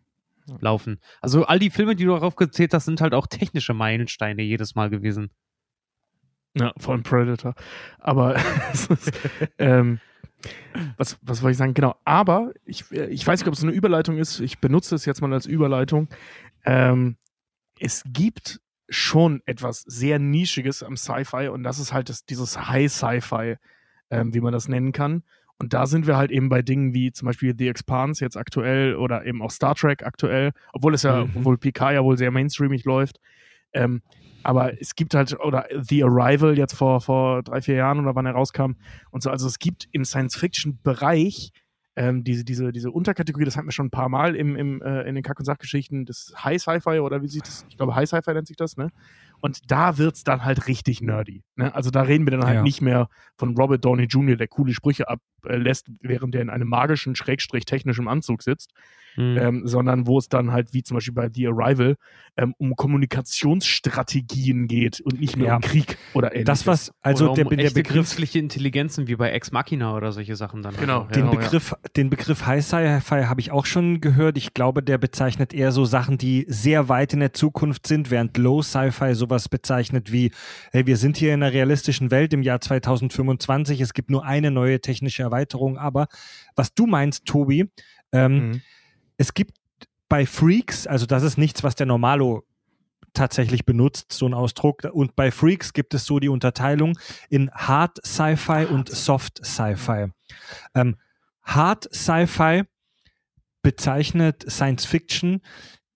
laufen. 0.61 1.01
Also 1.21 1.45
all 1.45 1.59
die 1.59 1.71
Filme, 1.71 1.95
die 1.95 2.05
du 2.05 2.13
darauf 2.13 2.37
gezählt 2.37 2.75
hast, 2.75 2.87
sind 2.87 3.01
halt 3.01 3.15
auch 3.15 3.27
technische 3.27 3.75
Meilensteine 3.75 4.43
jedes 4.43 4.75
Mal 4.75 4.91
gewesen. 4.91 5.31
Ja, 6.55 6.73
vor 6.79 6.95
allem 6.95 7.03
Predator. 7.03 7.55
Aber 7.99 8.37
ist, 8.73 8.91
ähm, 9.59 10.01
was, 10.97 11.19
was 11.23 11.43
wollte 11.43 11.53
ich 11.53 11.59
sagen? 11.59 11.75
Genau. 11.75 11.95
Aber 12.05 12.53
ich, 12.65 12.91
äh, 12.91 13.07
ich 13.07 13.27
weiß 13.27 13.41
nicht, 13.41 13.49
ob 13.49 13.55
es 13.55 13.63
eine 13.63 13.73
Überleitung 13.73 14.17
ist. 14.17 14.41
Ich 14.41 14.59
benutze 14.59 14.95
es 14.95 15.05
jetzt 15.05 15.21
mal 15.21 15.33
als 15.33 15.47
Überleitung. 15.47 16.09
Ähm, 16.65 17.17
es 17.79 18.03
gibt 18.07 18.61
schon 18.91 19.41
etwas 19.47 19.83
sehr 19.87 20.19
Nischiges 20.19 20.83
am 20.83 20.97
Sci-Fi 20.97 21.49
und 21.49 21.63
das 21.63 21.79
ist 21.79 21.93
halt 21.93 22.09
das, 22.09 22.25
dieses 22.27 22.69
High-Sci-Fi, 22.69 23.57
ähm, 24.11 24.35
wie 24.35 24.41
man 24.41 24.53
das 24.53 24.69
nennen 24.69 24.93
kann. 24.93 25.23
Und 25.59 25.73
da 25.75 25.87
sind 25.87 26.07
wir 26.07 26.17
halt 26.17 26.31
eben 26.31 26.49
bei 26.49 26.63
Dingen 26.63 26.95
wie 26.95 27.13
zum 27.13 27.27
Beispiel 27.27 27.55
The 27.57 27.69
Expanse 27.69 28.25
jetzt 28.25 28.37
aktuell 28.37 28.97
oder 28.97 29.27
eben 29.27 29.43
auch 29.43 29.51
Star 29.51 29.75
Trek 29.75 30.03
aktuell, 30.05 30.53
obwohl 30.73 30.95
es 30.95 31.03
ja, 31.03 31.25
Mhm. 31.25 31.33
obwohl 31.35 31.59
Picard 31.59 31.93
ja 31.95 32.03
wohl 32.03 32.17
sehr 32.19 32.31
mainstreamig 32.31 32.85
läuft. 32.85 33.21
Ähm, 33.73 34.03
aber 34.43 34.81
es 34.81 34.95
gibt 34.95 35.15
halt, 35.15 35.39
oder 35.39 35.67
The 35.83 36.03
Arrival 36.03 36.57
jetzt 36.57 36.75
vor, 36.75 37.03
vor 37.03 37.43
drei, 37.43 37.61
vier 37.61 37.75
Jahren 37.75 38.01
oder 38.01 38.15
wann 38.15 38.25
er 38.25 38.33
rauskam 38.33 38.73
und 39.11 39.23
so. 39.23 39.31
Also 39.31 39.47
es 39.47 39.59
gibt 39.59 39.87
im 39.93 40.05
Science-Fiction-Bereich 40.07 41.53
ähm, 42.01 42.25
diese, 42.25 42.45
diese, 42.45 42.73
diese 42.73 42.91
Unterkategorie, 42.91 43.45
das 43.45 43.59
hatten 43.59 43.67
wir 43.69 43.73
schon 43.73 43.89
ein 43.89 43.91
paar 43.91 44.09
Mal 44.09 44.35
im, 44.35 44.57
im, 44.57 44.81
äh, 44.81 45.03
in 45.03 45.15
den 45.15 45.23
Kack- 45.23 45.39
und 45.39 45.45
Sachgeschichten, 45.45 46.07
das 46.07 46.33
High 46.43 46.59
Sci-Fi 46.59 47.01
oder 47.01 47.21
wie 47.21 47.29
sieht 47.29 47.47
das? 47.47 47.67
Ich 47.69 47.77
glaube, 47.77 47.95
High 47.95 48.09
Sci-Fi 48.09 48.33
nennt 48.33 48.47
sich 48.47 48.57
das, 48.57 48.79
ne? 48.79 48.89
Und 49.43 49.71
da 49.71 49.99
wird's 49.99 50.25
dann 50.25 50.43
halt 50.43 50.67
richtig 50.67 51.03
nerdy. 51.03 51.43
Ne? 51.57 51.75
Also 51.75 51.91
da 51.91 52.01
reden 52.03 52.27
wir 52.27 52.31
dann 52.31 52.45
halt 52.47 52.57
Ja. 52.57 52.63
nicht 52.63 52.81
mehr 52.81 53.11
von 53.37 53.55
Robert 53.55 53.85
Downey 53.85 54.05
Jr., 54.05 54.37
der 54.37 54.49
coole 54.49 54.73
Sprüche 54.73 55.09
ablässt, 55.09 55.91
während 56.01 56.35
er 56.35 56.41
in 56.41 56.49
einem 56.49 56.69
magischen, 56.69 57.15
schrägstrich 57.17 57.67
technischen 57.67 58.09
Anzug 58.09 58.43
sitzt, 58.43 58.73
Mhm. 59.17 59.39
ähm, 59.39 59.63
sondern 59.67 60.07
wo 60.07 60.19
es 60.19 60.29
dann 60.29 60.53
halt, 60.53 60.73
wie 60.73 60.83
zum 60.83 60.97
Beispiel 60.97 61.15
bei 61.15 61.29
The 61.33 61.49
Arrival, 61.49 61.97
ähm, 62.37 62.55
um 62.59 62.77
Kommunikationsstrategien 62.77 64.67
geht 64.69 65.01
und 65.01 65.21
nicht 65.21 65.37
mehr 65.37 65.49
Ja. 65.49 65.57
um 65.57 65.63
Krieg 65.63 65.99
oder 66.15 66.29
ähnliches. 66.33 66.45
Das, 66.47 66.67
was, 66.67 66.93
also 67.01 67.27
Oder 67.27 67.35
der, 67.35 67.47
um 67.47 67.57
der 67.57 67.67
echte 67.67 67.75
Begriff, 67.83 67.95
künstliche 67.97 68.39
Intelligenzen 68.39 69.09
wie 69.09 69.17
bei 69.17 69.31
Ex 69.31 69.53
Machina 69.53 69.95
oder 69.97 70.13
solche 70.13 70.37
Sachen 70.37 70.63
dann. 70.63 70.77
Genau, 70.77 71.01
Also, 71.03 71.11
den 71.13 71.21
Genau, 71.23 71.35
ja. 71.35 71.41
Begriff, 71.41 71.75
den 71.97 72.11
Begriff 72.11 72.47
High 72.47 72.65
Sci-Fi 72.65 73.25
habe 73.25 73.41
ich 73.41 73.51
auch 73.51 73.67
schon 73.67 74.01
gehört. 74.01 74.37
Ich 74.37 74.55
glaube, 74.55 74.83
der 74.83 74.99
bezeichnet 74.99 75.53
eher 75.53 75.73
so 75.73 75.85
Sachen, 75.85 76.19
die 76.19 76.47
sehr 76.49 76.89
weit 76.89 77.13
in 77.13 77.21
der 77.21 77.33
Zukunft 77.33 77.87
sind, 77.87 78.11
während 78.11 78.37
Low 78.39 78.63
Sci-Fi 78.63 79.15
sowas 79.15 79.49
bezeichnet 79.49 80.13
wie, 80.13 80.31
hey, 80.73 80.87
wir 80.87 80.97
sind 80.97 81.17
hier 81.17 81.35
in 81.35 81.43
einer 81.43 81.53
realistischen 81.53 82.11
Welt 82.11 82.33
im 82.33 82.43
Jahr 82.43 82.61
2025, 82.61 83.81
es 83.81 83.93
gibt 83.95 84.11
nur 84.11 84.25
eine 84.25 84.51
neue 84.51 84.81
technische 84.81 85.23
Erweiterung. 85.23 85.77
Aber 85.79 86.07
was 86.57 86.75
du 86.75 86.87
meinst, 86.87 87.25
Tobi, 87.27 87.71
ähm, 88.13 88.31
Mhm. 88.51 88.61
Es 89.21 89.35
gibt 89.35 89.59
bei 90.09 90.25
Freaks, 90.25 90.87
also 90.87 91.05
das 91.05 91.23
ist 91.23 91.37
nichts, 91.37 91.63
was 91.63 91.75
der 91.75 91.85
Normalo 91.85 92.47
tatsächlich 93.13 93.67
benutzt, 93.67 94.15
so 94.15 94.27
ein 94.27 94.33
Ausdruck. 94.33 94.85
Und 94.91 95.15
bei 95.15 95.31
Freaks 95.31 95.75
gibt 95.75 95.93
es 95.93 96.07
so 96.07 96.21
die 96.21 96.31
Unterteilung 96.31 96.99
in 97.29 97.51
Hard 97.51 97.99
Sci-Fi 98.03 98.65
und 98.65 98.89
Soft 98.89 99.45
Sci-Fi. 99.45 100.07
Ähm, 100.75 100.97
Hard 101.43 101.95
Sci-Fi 101.95 102.63
bezeichnet 103.61 104.51
Science 104.51 104.87
Fiction, 104.87 105.43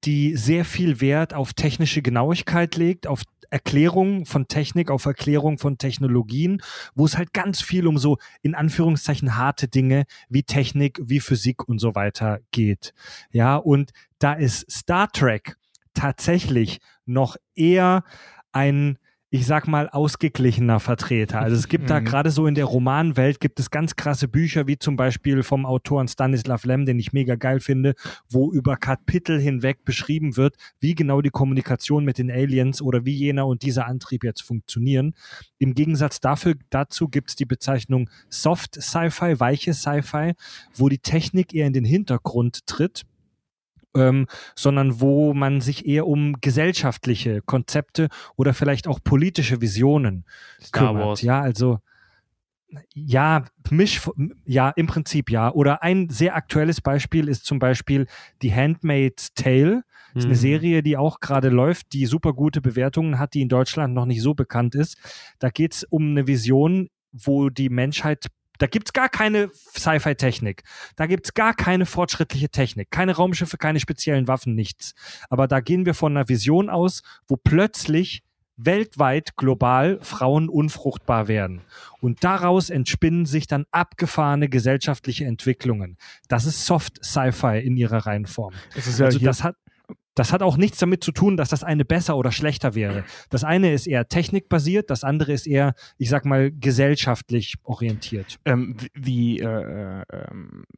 die 0.05 0.37
sehr 0.37 0.67
viel 0.67 1.01
Wert 1.01 1.33
auf 1.33 1.55
technische 1.55 2.03
Genauigkeit 2.03 2.77
legt, 2.77 3.07
auf 3.07 3.23
Erklärung 3.51 4.27
von 4.27 4.49
Technik, 4.49 4.91
auf 4.91 5.07
Erklärung 5.07 5.59
von 5.59 5.79
Technologien, 5.79 6.63
wo 6.95 7.05
es 7.05 7.17
halt 7.17 7.33
ganz 7.33 7.63
viel 7.63 7.87
um 7.87 7.99
so 7.99 8.19
in 8.43 8.55
Anführungszeichen 8.55 9.37
harte 9.37 9.69
Dinge 9.69 10.05
wie 10.29 10.43
Technik, 10.43 11.01
wie 11.05 11.21
Physik 11.21 11.69
und 11.69 11.79
so 11.79 11.95
weiter 11.95 12.41
geht. 12.51 12.93
Ja, 13.31 13.57
und 13.57 13.93
da 14.19 14.33
ist 14.35 14.71
Star 14.71 15.11
Trek 15.11 15.57
tatsächlich 15.95 16.81
noch 17.07 17.37
eher 17.55 18.05
ein 18.53 18.99
ich 19.35 19.47
sag 19.47 19.67
mal, 19.67 19.89
ausgeglichener 19.89 20.79
Vertreter. 20.79 21.41
Also 21.41 21.57
es 21.57 21.67
gibt 21.67 21.91
da 21.91 21.99
Mhm. 21.99 22.05
gerade 22.05 22.31
so 22.31 22.47
in 22.47 22.55
der 22.55 22.67
Romanwelt 22.67 23.41
gibt 23.41 23.59
es 23.59 23.69
ganz 23.69 23.97
krasse 23.97 24.29
Bücher, 24.29 24.69
wie 24.69 24.79
zum 24.79 24.95
Beispiel 24.95 25.43
vom 25.43 25.67
Autoren 25.67 26.07
Stanislav 26.07 26.65
Lem, 26.65 26.85
den 26.87 27.01
ich 27.01 27.13
mega 27.13 27.35
geil 27.35 27.59
finde, 27.59 27.95
wo 28.31 28.53
über 28.53 28.77
Kapitel 28.77 29.41
hinweg 29.41 29.85
beschrieben 29.85 30.37
wird, 30.37 30.55
wie 30.79 30.95
genau 30.95 31.21
die 31.21 31.31
Kommunikation 31.31 32.05
mit 32.05 32.19
den 32.19 32.31
Aliens 32.31 32.81
oder 32.81 33.05
wie 33.05 33.15
jener 33.17 33.49
und 33.49 33.63
dieser 33.63 33.89
Antrieb 33.89 34.23
jetzt 34.23 34.43
funktionieren. 34.43 35.17
Im 35.59 35.75
Gegensatz 35.75 36.21
dafür, 36.21 36.55
dazu 36.71 37.09
gibt 37.09 37.31
es 37.31 37.35
die 37.35 37.45
Bezeichnung 37.45 38.09
Soft 38.29 38.81
Sci-Fi, 38.81 39.41
weiche 39.41 39.75
Sci-Fi, 39.75 40.35
wo 40.77 40.89
die 40.89 40.99
Technik 40.99 41.53
eher 41.53 41.67
in 41.67 41.73
den 41.73 41.85
Hintergrund 41.85 42.69
tritt 42.69 43.03
ähm, 43.97 44.27
sondern 44.55 45.01
wo 45.01 45.35
man 45.35 45.61
sich 45.61 45.87
eher 45.87 46.07
um 46.07 46.41
gesellschaftliche 46.41 47.43
Konzepte 47.43 48.09
oder 48.37 48.55
vielleicht 48.55 48.87
auch 48.89 49.01
politische 49.03 49.61
Visionen 49.61 50.25
Star 50.61 50.89
kümmert. 50.89 51.07
Wars. 51.07 51.23
Ja, 51.23 51.41
also 51.41 51.79
ja, 52.93 53.45
Misch, 53.71 54.01
ja, 54.45 54.71
im 54.71 54.87
Prinzip 54.87 55.31
ja. 55.31 55.53
Oder 55.53 55.83
ein 55.83 56.09
sehr 56.09 56.35
aktuelles 56.35 56.81
Beispiel 56.81 57.29
ist 57.29 57.45
zum 57.45 57.59
Beispiel 57.59 58.07
die 58.43 58.53
Handmaid's 58.53 59.33
Tale. 59.35 59.85
Das 60.13 60.25
ist 60.25 60.27
eine 60.27 60.35
Mhm. 60.35 60.39
Serie, 60.39 60.83
die 60.83 60.97
auch 60.97 61.21
gerade 61.21 61.49
läuft, 61.49 61.93
die 61.93 62.07
super 62.07 62.33
gute 62.33 62.61
Bewertungen 62.61 63.19
hat, 63.19 63.35
die 63.35 63.43
in 63.43 63.49
Deutschland 63.49 63.95
noch 63.95 64.07
nicht 64.07 64.23
so 64.23 64.35
bekannt 64.35 64.75
ist. 64.75 64.97
Da 65.39 65.51
geht 65.51 65.75
es 65.75 65.85
um 65.85 66.11
eine 66.11 66.27
Vision, 66.27 66.89
wo 67.13 67.49
die 67.49 67.69
Menschheit, 67.69 68.27
da 68.59 68.67
gibt's 68.67 68.93
gar 68.93 69.09
keine 69.09 69.51
Sci-Fi-Technik. 69.77 70.63
Da 70.97 71.07
gibt's 71.07 71.35
gar 71.35 71.55
keine 71.55 71.87
fortschrittliche 71.87 72.49
Technik. 72.49 72.91
Keine 72.91 73.17
Raumschiffe, 73.17 73.57
keine 73.57 73.81
speziellen 73.81 74.29
Waffen, 74.29 74.55
nichts. 74.55 74.95
Aber 75.29 75.49
da 75.49 75.61
gehen 75.61 75.87
wir 75.87 75.95
von 75.95 76.17
einer 76.17 76.29
Vision 76.29 76.71
aus, 76.71 77.03
wo 77.27 77.37
plötzlich 77.37 78.23
weltweit 78.57 79.37
global 79.37 79.99
Frauen 80.03 80.49
unfruchtbar 80.49 81.29
werden. 81.29 81.63
Und 82.01 82.23
daraus 82.23 82.71
entspinnen 82.71 83.27
sich 83.27 83.47
dann 83.47 83.67
abgefahrene 83.73 84.49
gesellschaftliche 84.49 85.25
Entwicklungen. 85.25 85.97
Das 86.29 86.47
ist 86.47 86.65
Soft 86.65 87.05
Sci-Fi 87.05 87.59
in 87.59 87.77
ihrer 87.77 88.07
Reihenform. 88.07 88.55
Das 88.75 88.87
ist 88.87 89.01
ja 89.01 89.07
Also 89.07 89.19
das 89.19 89.43
hat, 89.43 89.57
das 90.15 90.33
hat 90.33 90.43
auch 90.43 90.57
nichts 90.57 90.79
damit 90.79 91.03
zu 91.03 91.11
tun, 91.13 91.37
dass 91.37 91.49
das 91.49 91.65
eine 91.65 91.85
besser 91.85 92.17
oder 92.17 92.31
schlechter 92.33 92.75
wäre. 92.75 93.05
Das 93.31 93.43
eine 93.45 93.73
ist 93.73 93.87
eher 93.87 94.09
technikbasiert, 94.09 94.89
das 94.91 95.03
andere 95.05 95.33
ist 95.33 95.47
eher, 95.47 95.75
ich 95.99 96.09
sag 96.09 96.25
mal, 96.25 96.51
gesellschaftlich 96.53 97.55
orientiert. 97.65 98.39
ähm, 98.45 98.77
wie- 98.95 99.41
äh, 99.41 100.03
äh, 100.03 100.05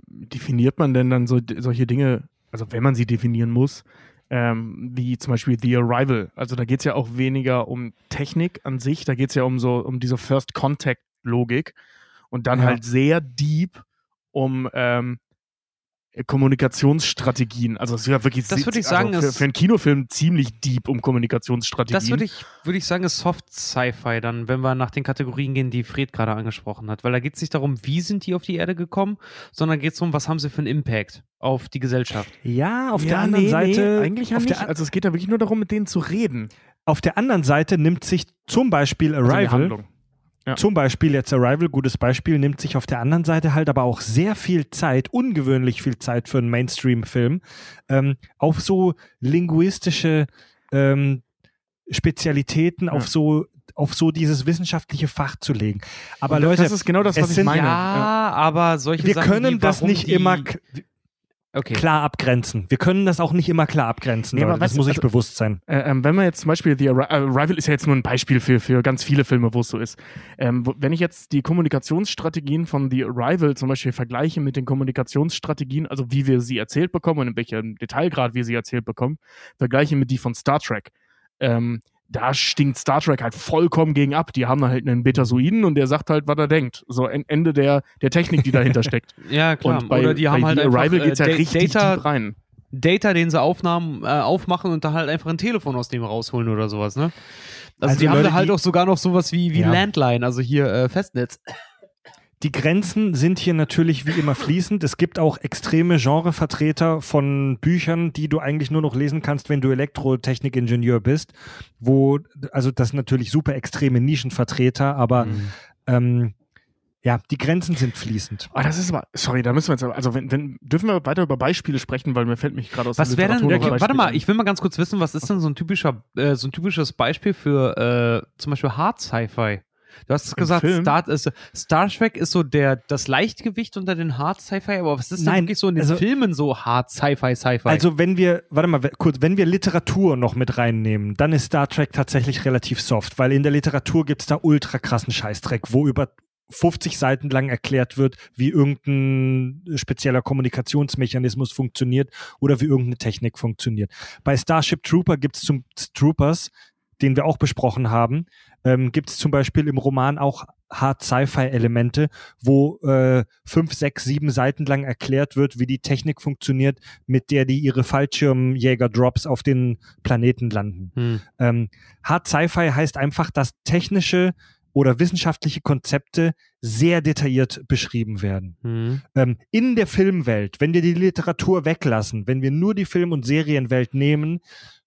definiert 0.08 0.78
man 0.78 0.94
denn 0.94 1.10
dann 1.10 1.26
so, 1.26 1.40
solche 1.58 1.86
Dinge, 1.86 2.28
also 2.50 2.70
wenn 2.72 2.82
man 2.82 2.94
sie 2.94 3.06
definieren 3.06 3.50
muss, 3.50 3.84
ähm, 4.30 4.90
wie 4.94 5.18
zum 5.18 5.32
Beispiel 5.32 5.56
The 5.60 5.76
Arrival. 5.76 6.30
Also 6.34 6.56
da 6.56 6.64
geht 6.64 6.80
es 6.80 6.84
ja 6.84 6.94
auch 6.94 7.16
weniger 7.16 7.68
um 7.68 7.92
Technik 8.08 8.60
an 8.64 8.78
sich, 8.80 9.04
da 9.04 9.14
geht 9.14 9.28
es 9.30 9.34
ja 9.34 9.44
um 9.44 9.58
so 9.58 9.76
um 9.84 10.00
diese 10.00 10.16
First 10.18 10.54
Contact 10.54 11.02
Logik 11.22 11.74
und 12.30 12.46
dann 12.46 12.60
Ja. 12.60 12.64
halt 12.66 12.84
sehr 12.84 13.20
deep 13.20 13.82
um 14.32 14.68
ähm, 14.74 15.18
Kommunikationsstrategien. 16.24 17.76
Also 17.76 17.94
es 17.94 18.02
ist 18.02 18.06
ja 18.06 18.24
wirklich 18.24 18.46
Das 18.46 18.64
würde 18.64 18.78
ich 18.78 18.86
sagen, 18.86 19.14
also 19.14 19.28
für, 19.28 19.38
für 19.38 19.44
einen 19.44 19.52
Kinofilm 19.52 20.08
ziemlich 20.08 20.60
deep 20.60 20.88
um 20.88 21.02
Kommunikationsstrategien. 21.02 22.00
Das 22.00 22.08
würde 22.10 22.24
ich, 22.24 22.44
würde 22.64 22.78
ich 22.78 22.84
sagen, 22.84 23.04
ist 23.04 23.18
Soft 23.18 23.52
Sci-Fi 23.52 24.20
dann, 24.20 24.48
wenn 24.48 24.60
wir 24.60 24.74
nach 24.74 24.90
den 24.90 25.04
Kategorien 25.04 25.54
gehen, 25.54 25.70
die 25.70 25.82
Fred 25.84 26.12
gerade 26.12 26.32
angesprochen 26.32 26.90
hat. 26.90 27.04
Weil 27.04 27.12
da 27.12 27.20
geht 27.20 27.34
es 27.34 27.40
nicht 27.40 27.54
darum, 27.54 27.76
wie 27.82 28.00
sind 28.00 28.26
die 28.26 28.34
auf 28.34 28.42
die 28.42 28.56
Erde 28.56 28.74
gekommen, 28.74 29.18
sondern 29.52 29.78
geht 29.78 29.92
es 29.92 29.98
darum, 29.98 30.12
was 30.12 30.28
haben 30.28 30.38
sie 30.38 30.48
für 30.48 30.58
einen 30.58 30.68
Impact 30.68 31.22
auf 31.38 31.68
die 31.68 31.80
Gesellschaft. 31.80 32.30
Ja, 32.42 32.90
auf 32.92 33.02
ja, 33.02 33.08
der 33.08 33.18
anderen 33.20 33.44
nee, 33.44 33.50
Seite, 33.50 33.80
nee, 33.80 34.06
eigentlich 34.06 34.30
ja 34.30 34.38
nicht. 34.38 34.50
der, 34.50 34.68
also 34.68 34.82
es 34.82 34.90
geht 34.90 35.04
da 35.04 35.12
wirklich 35.12 35.28
nur 35.28 35.38
darum, 35.38 35.58
mit 35.58 35.70
denen 35.70 35.86
zu 35.86 35.98
reden. 35.98 36.48
auf 36.86 37.00
der 37.00 37.18
anderen 37.18 37.42
Seite 37.42 37.76
nimmt 37.78 38.04
sich 38.04 38.26
zum 38.46 38.70
Beispiel 38.70 39.14
Also 39.14 39.30
Arrival, 39.30 39.50
Handlung. 39.50 39.84
Ja. 40.46 40.54
Zum 40.54 40.74
Beispiel 40.74 41.12
jetzt 41.12 41.32
Arrival, 41.32 41.68
gutes 41.68 41.98
Beispiel, 41.98 42.38
nimmt 42.38 42.60
sich 42.60 42.76
auf 42.76 42.86
der 42.86 43.00
anderen 43.00 43.24
Seite 43.24 43.52
halt 43.54 43.68
aber 43.68 43.82
auch 43.82 44.00
sehr 44.00 44.36
viel 44.36 44.70
Zeit, 44.70 45.08
ungewöhnlich 45.12 45.82
viel 45.82 45.98
Zeit 45.98 46.28
für 46.28 46.38
einen 46.38 46.50
Mainstream-Film, 46.50 47.40
ähm, 47.88 48.16
auf 48.38 48.60
so 48.60 48.94
linguistische 49.18 50.26
ähm, 50.72 51.22
Spezialitäten, 51.90 52.88
auf 52.88 53.08
so 53.08 53.46
auf 53.74 53.94
so 53.94 54.10
dieses 54.12 54.46
wissenschaftliche 54.46 55.08
Fach 55.08 55.36
zu 55.40 55.52
legen. 55.52 55.80
Aber 56.20 56.36
Und 56.36 56.42
Leute, 56.42 56.62
das 56.62 56.72
ist 56.72 56.84
genau 56.84 57.02
das, 57.02 57.16
was 57.20 57.30
ich 57.30 57.34
sind- 57.34 57.46
meine. 57.46 57.66
ja, 57.66 58.30
aber 58.32 58.78
solche 58.78 59.04
wir 59.04 59.14
Sachen 59.14 59.30
können 59.30 59.54
wie, 59.56 59.58
das 59.58 59.82
nicht 59.82 60.08
immer 60.08 60.38
Okay. 61.56 61.72
klar 61.72 62.02
abgrenzen. 62.02 62.66
Wir 62.68 62.76
können 62.76 63.06
das 63.06 63.18
auch 63.18 63.32
nicht 63.32 63.48
immer 63.48 63.66
klar 63.66 63.88
abgrenzen. 63.88 64.38
Nee, 64.38 64.44
aber. 64.44 64.58
Das 64.58 64.74
muss 64.74 64.86
ich 64.86 64.98
also- 64.98 65.08
bewusst 65.08 65.36
sein. 65.36 65.60
Äh, 65.66 65.90
ähm, 65.90 66.04
wenn 66.04 66.14
man 66.14 66.26
jetzt 66.26 66.40
zum 66.40 66.48
Beispiel 66.48 66.76
The 66.78 66.86
äh, 66.86 66.90
Arrival 66.90 67.56
ist 67.56 67.66
ja 67.66 67.72
jetzt 67.72 67.86
nur 67.86 67.96
ein 67.96 68.02
Beispiel 68.02 68.40
für, 68.40 68.60
für 68.60 68.82
ganz 68.82 69.02
viele 69.02 69.24
Filme, 69.24 69.54
wo 69.54 69.60
es 69.60 69.68
so 69.68 69.78
ist. 69.78 69.98
Ähm, 70.38 70.66
wo, 70.66 70.74
wenn 70.76 70.92
ich 70.92 71.00
jetzt 71.00 71.32
die 71.32 71.40
Kommunikationsstrategien 71.40 72.66
von 72.66 72.90
The 72.90 73.04
Arrival 73.04 73.56
zum 73.56 73.68
Beispiel 73.68 73.92
vergleiche 73.92 74.40
mit 74.40 74.56
den 74.56 74.66
Kommunikationsstrategien, 74.66 75.86
also 75.86 76.10
wie 76.10 76.26
wir 76.26 76.40
sie 76.40 76.58
erzählt 76.58 76.92
bekommen 76.92 77.20
und 77.20 77.28
in 77.28 77.36
welchem 77.36 77.76
Detailgrad 77.76 78.34
wir 78.34 78.44
sie 78.44 78.54
erzählt 78.54 78.84
bekommen, 78.84 79.18
vergleiche 79.56 79.96
mit 79.96 80.10
die 80.10 80.18
von 80.18 80.34
Star 80.34 80.60
Trek. 80.60 80.90
Ähm, 81.40 81.80
da 82.08 82.32
stinkt 82.34 82.78
Star 82.78 83.00
Trek 83.00 83.22
halt 83.22 83.34
vollkommen 83.34 83.92
gegen 83.94 84.14
ab. 84.14 84.32
Die 84.32 84.46
haben 84.46 84.64
halt 84.64 84.86
einen 84.86 85.02
Betasoiden 85.02 85.64
und 85.64 85.74
der 85.74 85.86
sagt 85.86 86.08
halt, 86.10 86.26
was 86.26 86.36
er 86.38 86.46
denkt. 86.48 86.84
So 86.88 87.06
en- 87.08 87.24
Ende 87.28 87.52
der, 87.52 87.82
der 88.02 88.10
Technik, 88.10 88.44
die 88.44 88.52
dahinter 88.52 88.82
steckt. 88.84 89.14
Ja, 89.28 89.56
klar. 89.56 89.82
Und 89.82 89.88
bei, 89.88 90.00
Oder 90.00 90.14
die 90.14 90.28
haben 90.28 90.42
bei 90.42 90.48
halt 90.48 90.60
The 90.60 90.66
Arrival 90.66 91.00
geht's 91.00 91.18
ja 91.18 91.26
äh, 91.26 91.34
richtig 91.34 91.72
Data, 91.72 91.94
rein. 91.94 92.36
Data, 92.72 93.12
den 93.14 93.30
sie 93.30 93.40
aufnahmen, 93.40 94.02
äh, 94.04 94.08
aufmachen 94.08 94.70
und 94.72 94.84
da 94.84 94.92
halt 94.92 95.08
einfach 95.08 95.30
ein 95.30 95.38
Telefon 95.38 95.76
aus 95.76 95.88
dem 95.88 96.04
rausholen 96.04 96.48
oder 96.48 96.68
sowas, 96.68 96.96
ne? 96.96 97.10
Also, 97.80 97.90
Also 97.90 97.98
die 98.00 98.08
haben 98.08 98.16
Leute, 98.16 98.28
da 98.28 98.34
halt 98.34 98.48
die- 98.48 98.52
auch 98.52 98.58
sogar 98.58 98.86
noch 98.86 98.98
sowas 98.98 99.32
wie, 99.32 99.52
wie 99.52 99.60
Ja. 99.60 99.70
Landline, 99.72 100.24
also 100.24 100.40
hier 100.40 100.66
äh, 100.66 100.88
Festnetz. 100.88 101.40
Die 102.42 102.52
Grenzen 102.52 103.14
sind 103.14 103.38
hier 103.38 103.54
natürlich 103.54 104.04
wie 104.06 104.10
immer 104.18 104.34
fließend. 104.34 104.84
Es 104.84 104.98
gibt 104.98 105.18
auch 105.18 105.38
extreme 105.38 105.96
Genrevertreter 105.96 107.00
von 107.00 107.56
Büchern, 107.60 108.12
die 108.12 108.28
du 108.28 108.40
eigentlich 108.40 108.70
nur 108.70 108.82
noch 108.82 108.94
lesen 108.94 109.22
kannst, 109.22 109.48
wenn 109.48 109.62
du 109.62 109.70
Elektrotechnikingenieur 109.70 111.00
bist, 111.00 111.32
wo, 111.80 112.18
also 112.52 112.70
das 112.70 112.88
sind 112.88 112.98
natürlich 112.98 113.30
super 113.30 113.54
extreme 113.54 114.00
Nischenvertreter, 114.00 114.96
aber 114.96 115.24
Mhm. 115.24 115.48
ähm, 115.86 116.34
ja, 117.02 117.20
die 117.30 117.38
Grenzen 117.38 117.74
sind 117.76 117.96
fließend. 117.96 118.48
Ah, 118.52 118.64
das 118.64 118.78
ist 118.78 118.92
aber, 118.92 119.06
sorry, 119.14 119.40
da 119.42 119.52
müssen 119.52 119.68
wir 119.68 119.74
jetzt, 119.74 119.84
aber- 119.84 119.94
also 119.96 120.12
wenn, 120.12 120.30
wenn, 120.30 120.58
dürfen 120.60 120.88
wir 120.88 121.06
weiter 121.06 121.22
über 121.22 121.36
Beispiele 121.38 121.78
sprechen, 121.78 122.14
weil 122.16 122.26
mir 122.26 122.36
fällt 122.36 122.54
mich 122.54 122.70
gerade 122.70 122.90
aus 122.90 122.98
Was 122.98 123.10
der 123.10 123.18
wäre 123.18 123.28
denn, 123.28 123.36
Literatur 123.48 123.58
noch 123.60 123.66
okay, 123.66 123.74
ein 123.76 123.80
warte 123.80 123.94
mal, 123.94 124.14
ich 124.14 124.26
will 124.28 124.34
mal 124.34 124.42
ganz 124.42 124.60
kurz 124.60 124.76
wissen, 124.76 125.00
was 125.00 125.14
ist 125.14 125.30
denn 125.30 125.40
so 125.40 125.48
ein 125.48 125.54
typischer, 125.54 126.02
äh, 126.16 126.34
so 126.34 126.48
ein 126.48 126.52
typisches 126.52 126.92
Beispiel 126.92 127.32
für 127.32 128.22
äh, 128.26 128.28
zum 128.38 128.50
Beispiel 128.50 128.70
Hard 128.72 129.00
Sci-Fi? 129.00 129.60
Du 130.06 130.14
hast 130.14 130.28
Im 130.28 130.34
gesagt, 130.36 130.60
Film? 130.60 130.82
Star, 130.82 131.08
ist, 131.08 131.30
Star 131.54 131.88
Trek 131.88 132.16
ist 132.16 132.32
so 132.32 132.42
der, 132.42 132.76
das 132.76 133.08
Leichtgewicht 133.08 133.76
unter 133.76 133.94
den 133.94 134.18
Hard 134.18 134.40
Sci-Fi, 134.40 134.72
aber 134.78 134.98
was 134.98 135.10
ist 135.10 135.20
denn 135.20 135.32
Nein, 135.32 135.44
wirklich 135.44 135.58
so 135.58 135.68
in 135.68 135.76
den 135.76 135.82
also- 135.82 135.96
Filmen 135.96 136.34
so 136.34 136.56
Hard 136.56 136.90
Sci-Fi, 136.90 137.34
Sci-Fi? 137.34 137.68
Also 137.68 137.98
wenn 137.98 138.16
wir, 138.16 138.44
warte 138.50 138.68
mal, 138.68 138.80
kurz, 138.98 139.16
wenn 139.20 139.36
wir 139.36 139.46
Literatur 139.46 140.16
noch 140.16 140.34
mit 140.34 140.58
reinnehmen, 140.58 141.14
dann 141.14 141.32
ist 141.32 141.46
Star 141.46 141.68
Trek 141.68 141.92
tatsächlich 141.92 142.44
relativ 142.44 142.80
soft, 142.80 143.18
weil 143.18 143.32
in 143.32 143.42
der 143.42 143.52
Literatur 143.52 144.04
gibt 144.04 144.22
es 144.22 144.26
da 144.26 144.38
ultra 144.40 144.78
krassen 144.78 145.12
Scheißdreck, 145.12 145.72
wo 145.72 145.86
über 145.86 146.10
50 146.50 146.96
Seiten 146.98 147.28
lang 147.30 147.48
erklärt 147.48 147.98
wird, 147.98 148.16
wie 148.36 148.50
irgendein 148.50 149.62
spezieller 149.76 150.22
Kommunikationsmechanismus 150.22 151.52
funktioniert 151.52 152.10
oder 152.40 152.60
wie 152.60 152.66
irgendeine 152.66 152.98
Technik 152.98 153.38
funktioniert. 153.38 153.90
Bei 154.22 154.36
Starship 154.36 154.82
Trooper 154.82 155.16
gibt 155.16 155.36
es 155.36 155.42
zum 155.42 155.64
Troopers, 155.94 156.50
den 157.02 157.16
wir 157.16 157.24
auch 157.24 157.38
besprochen 157.38 157.90
haben, 157.90 158.26
ähm, 158.64 158.92
gibt 158.92 159.10
es 159.10 159.18
zum 159.18 159.30
Beispiel 159.30 159.68
im 159.68 159.78
Roman 159.78 160.18
auch 160.18 160.44
Hard 160.70 161.02
Sci-Fi-Elemente, 161.02 162.08
wo 162.42 162.78
äh, 162.82 163.24
fünf, 163.44 163.72
sechs, 163.72 164.04
sieben 164.04 164.30
Seiten 164.30 164.66
lang 164.66 164.84
erklärt 164.84 165.36
wird, 165.36 165.58
wie 165.60 165.66
die 165.66 165.78
Technik 165.78 166.20
funktioniert, 166.20 166.80
mit 167.06 167.30
der 167.30 167.44
die 167.44 167.60
ihre 167.60 167.84
Fallschirmjäger-Drops 167.84 169.26
auf 169.26 169.42
den 169.42 169.78
Planeten 170.02 170.50
landen. 170.50 170.92
hm. 170.94 171.20
Ähm, 171.38 171.68
Hard 172.02 172.26
Sci-Fi 172.26 172.70
heißt 172.70 172.96
einfach, 172.96 173.30
dass 173.30 173.52
technische 173.64 174.34
oder 174.72 174.98
wissenschaftliche 174.98 175.62
Konzepte 175.62 176.34
sehr 176.60 177.00
detailliert 177.00 177.62
beschrieben 177.66 178.20
werden. 178.20 178.58
Hm. 178.60 179.02
Ähm, 179.14 179.38
in 179.50 179.74
der 179.74 179.86
Filmwelt, 179.86 180.60
wenn 180.60 180.74
wir 180.74 180.82
die 180.82 180.92
Literatur 180.92 181.64
weglassen, 181.64 182.26
wenn 182.26 182.42
wir 182.42 182.50
nur 182.50 182.74
die 182.74 182.84
Film- 182.84 183.12
und 183.12 183.24
Serienwelt 183.24 183.94
nehmen, 183.94 184.40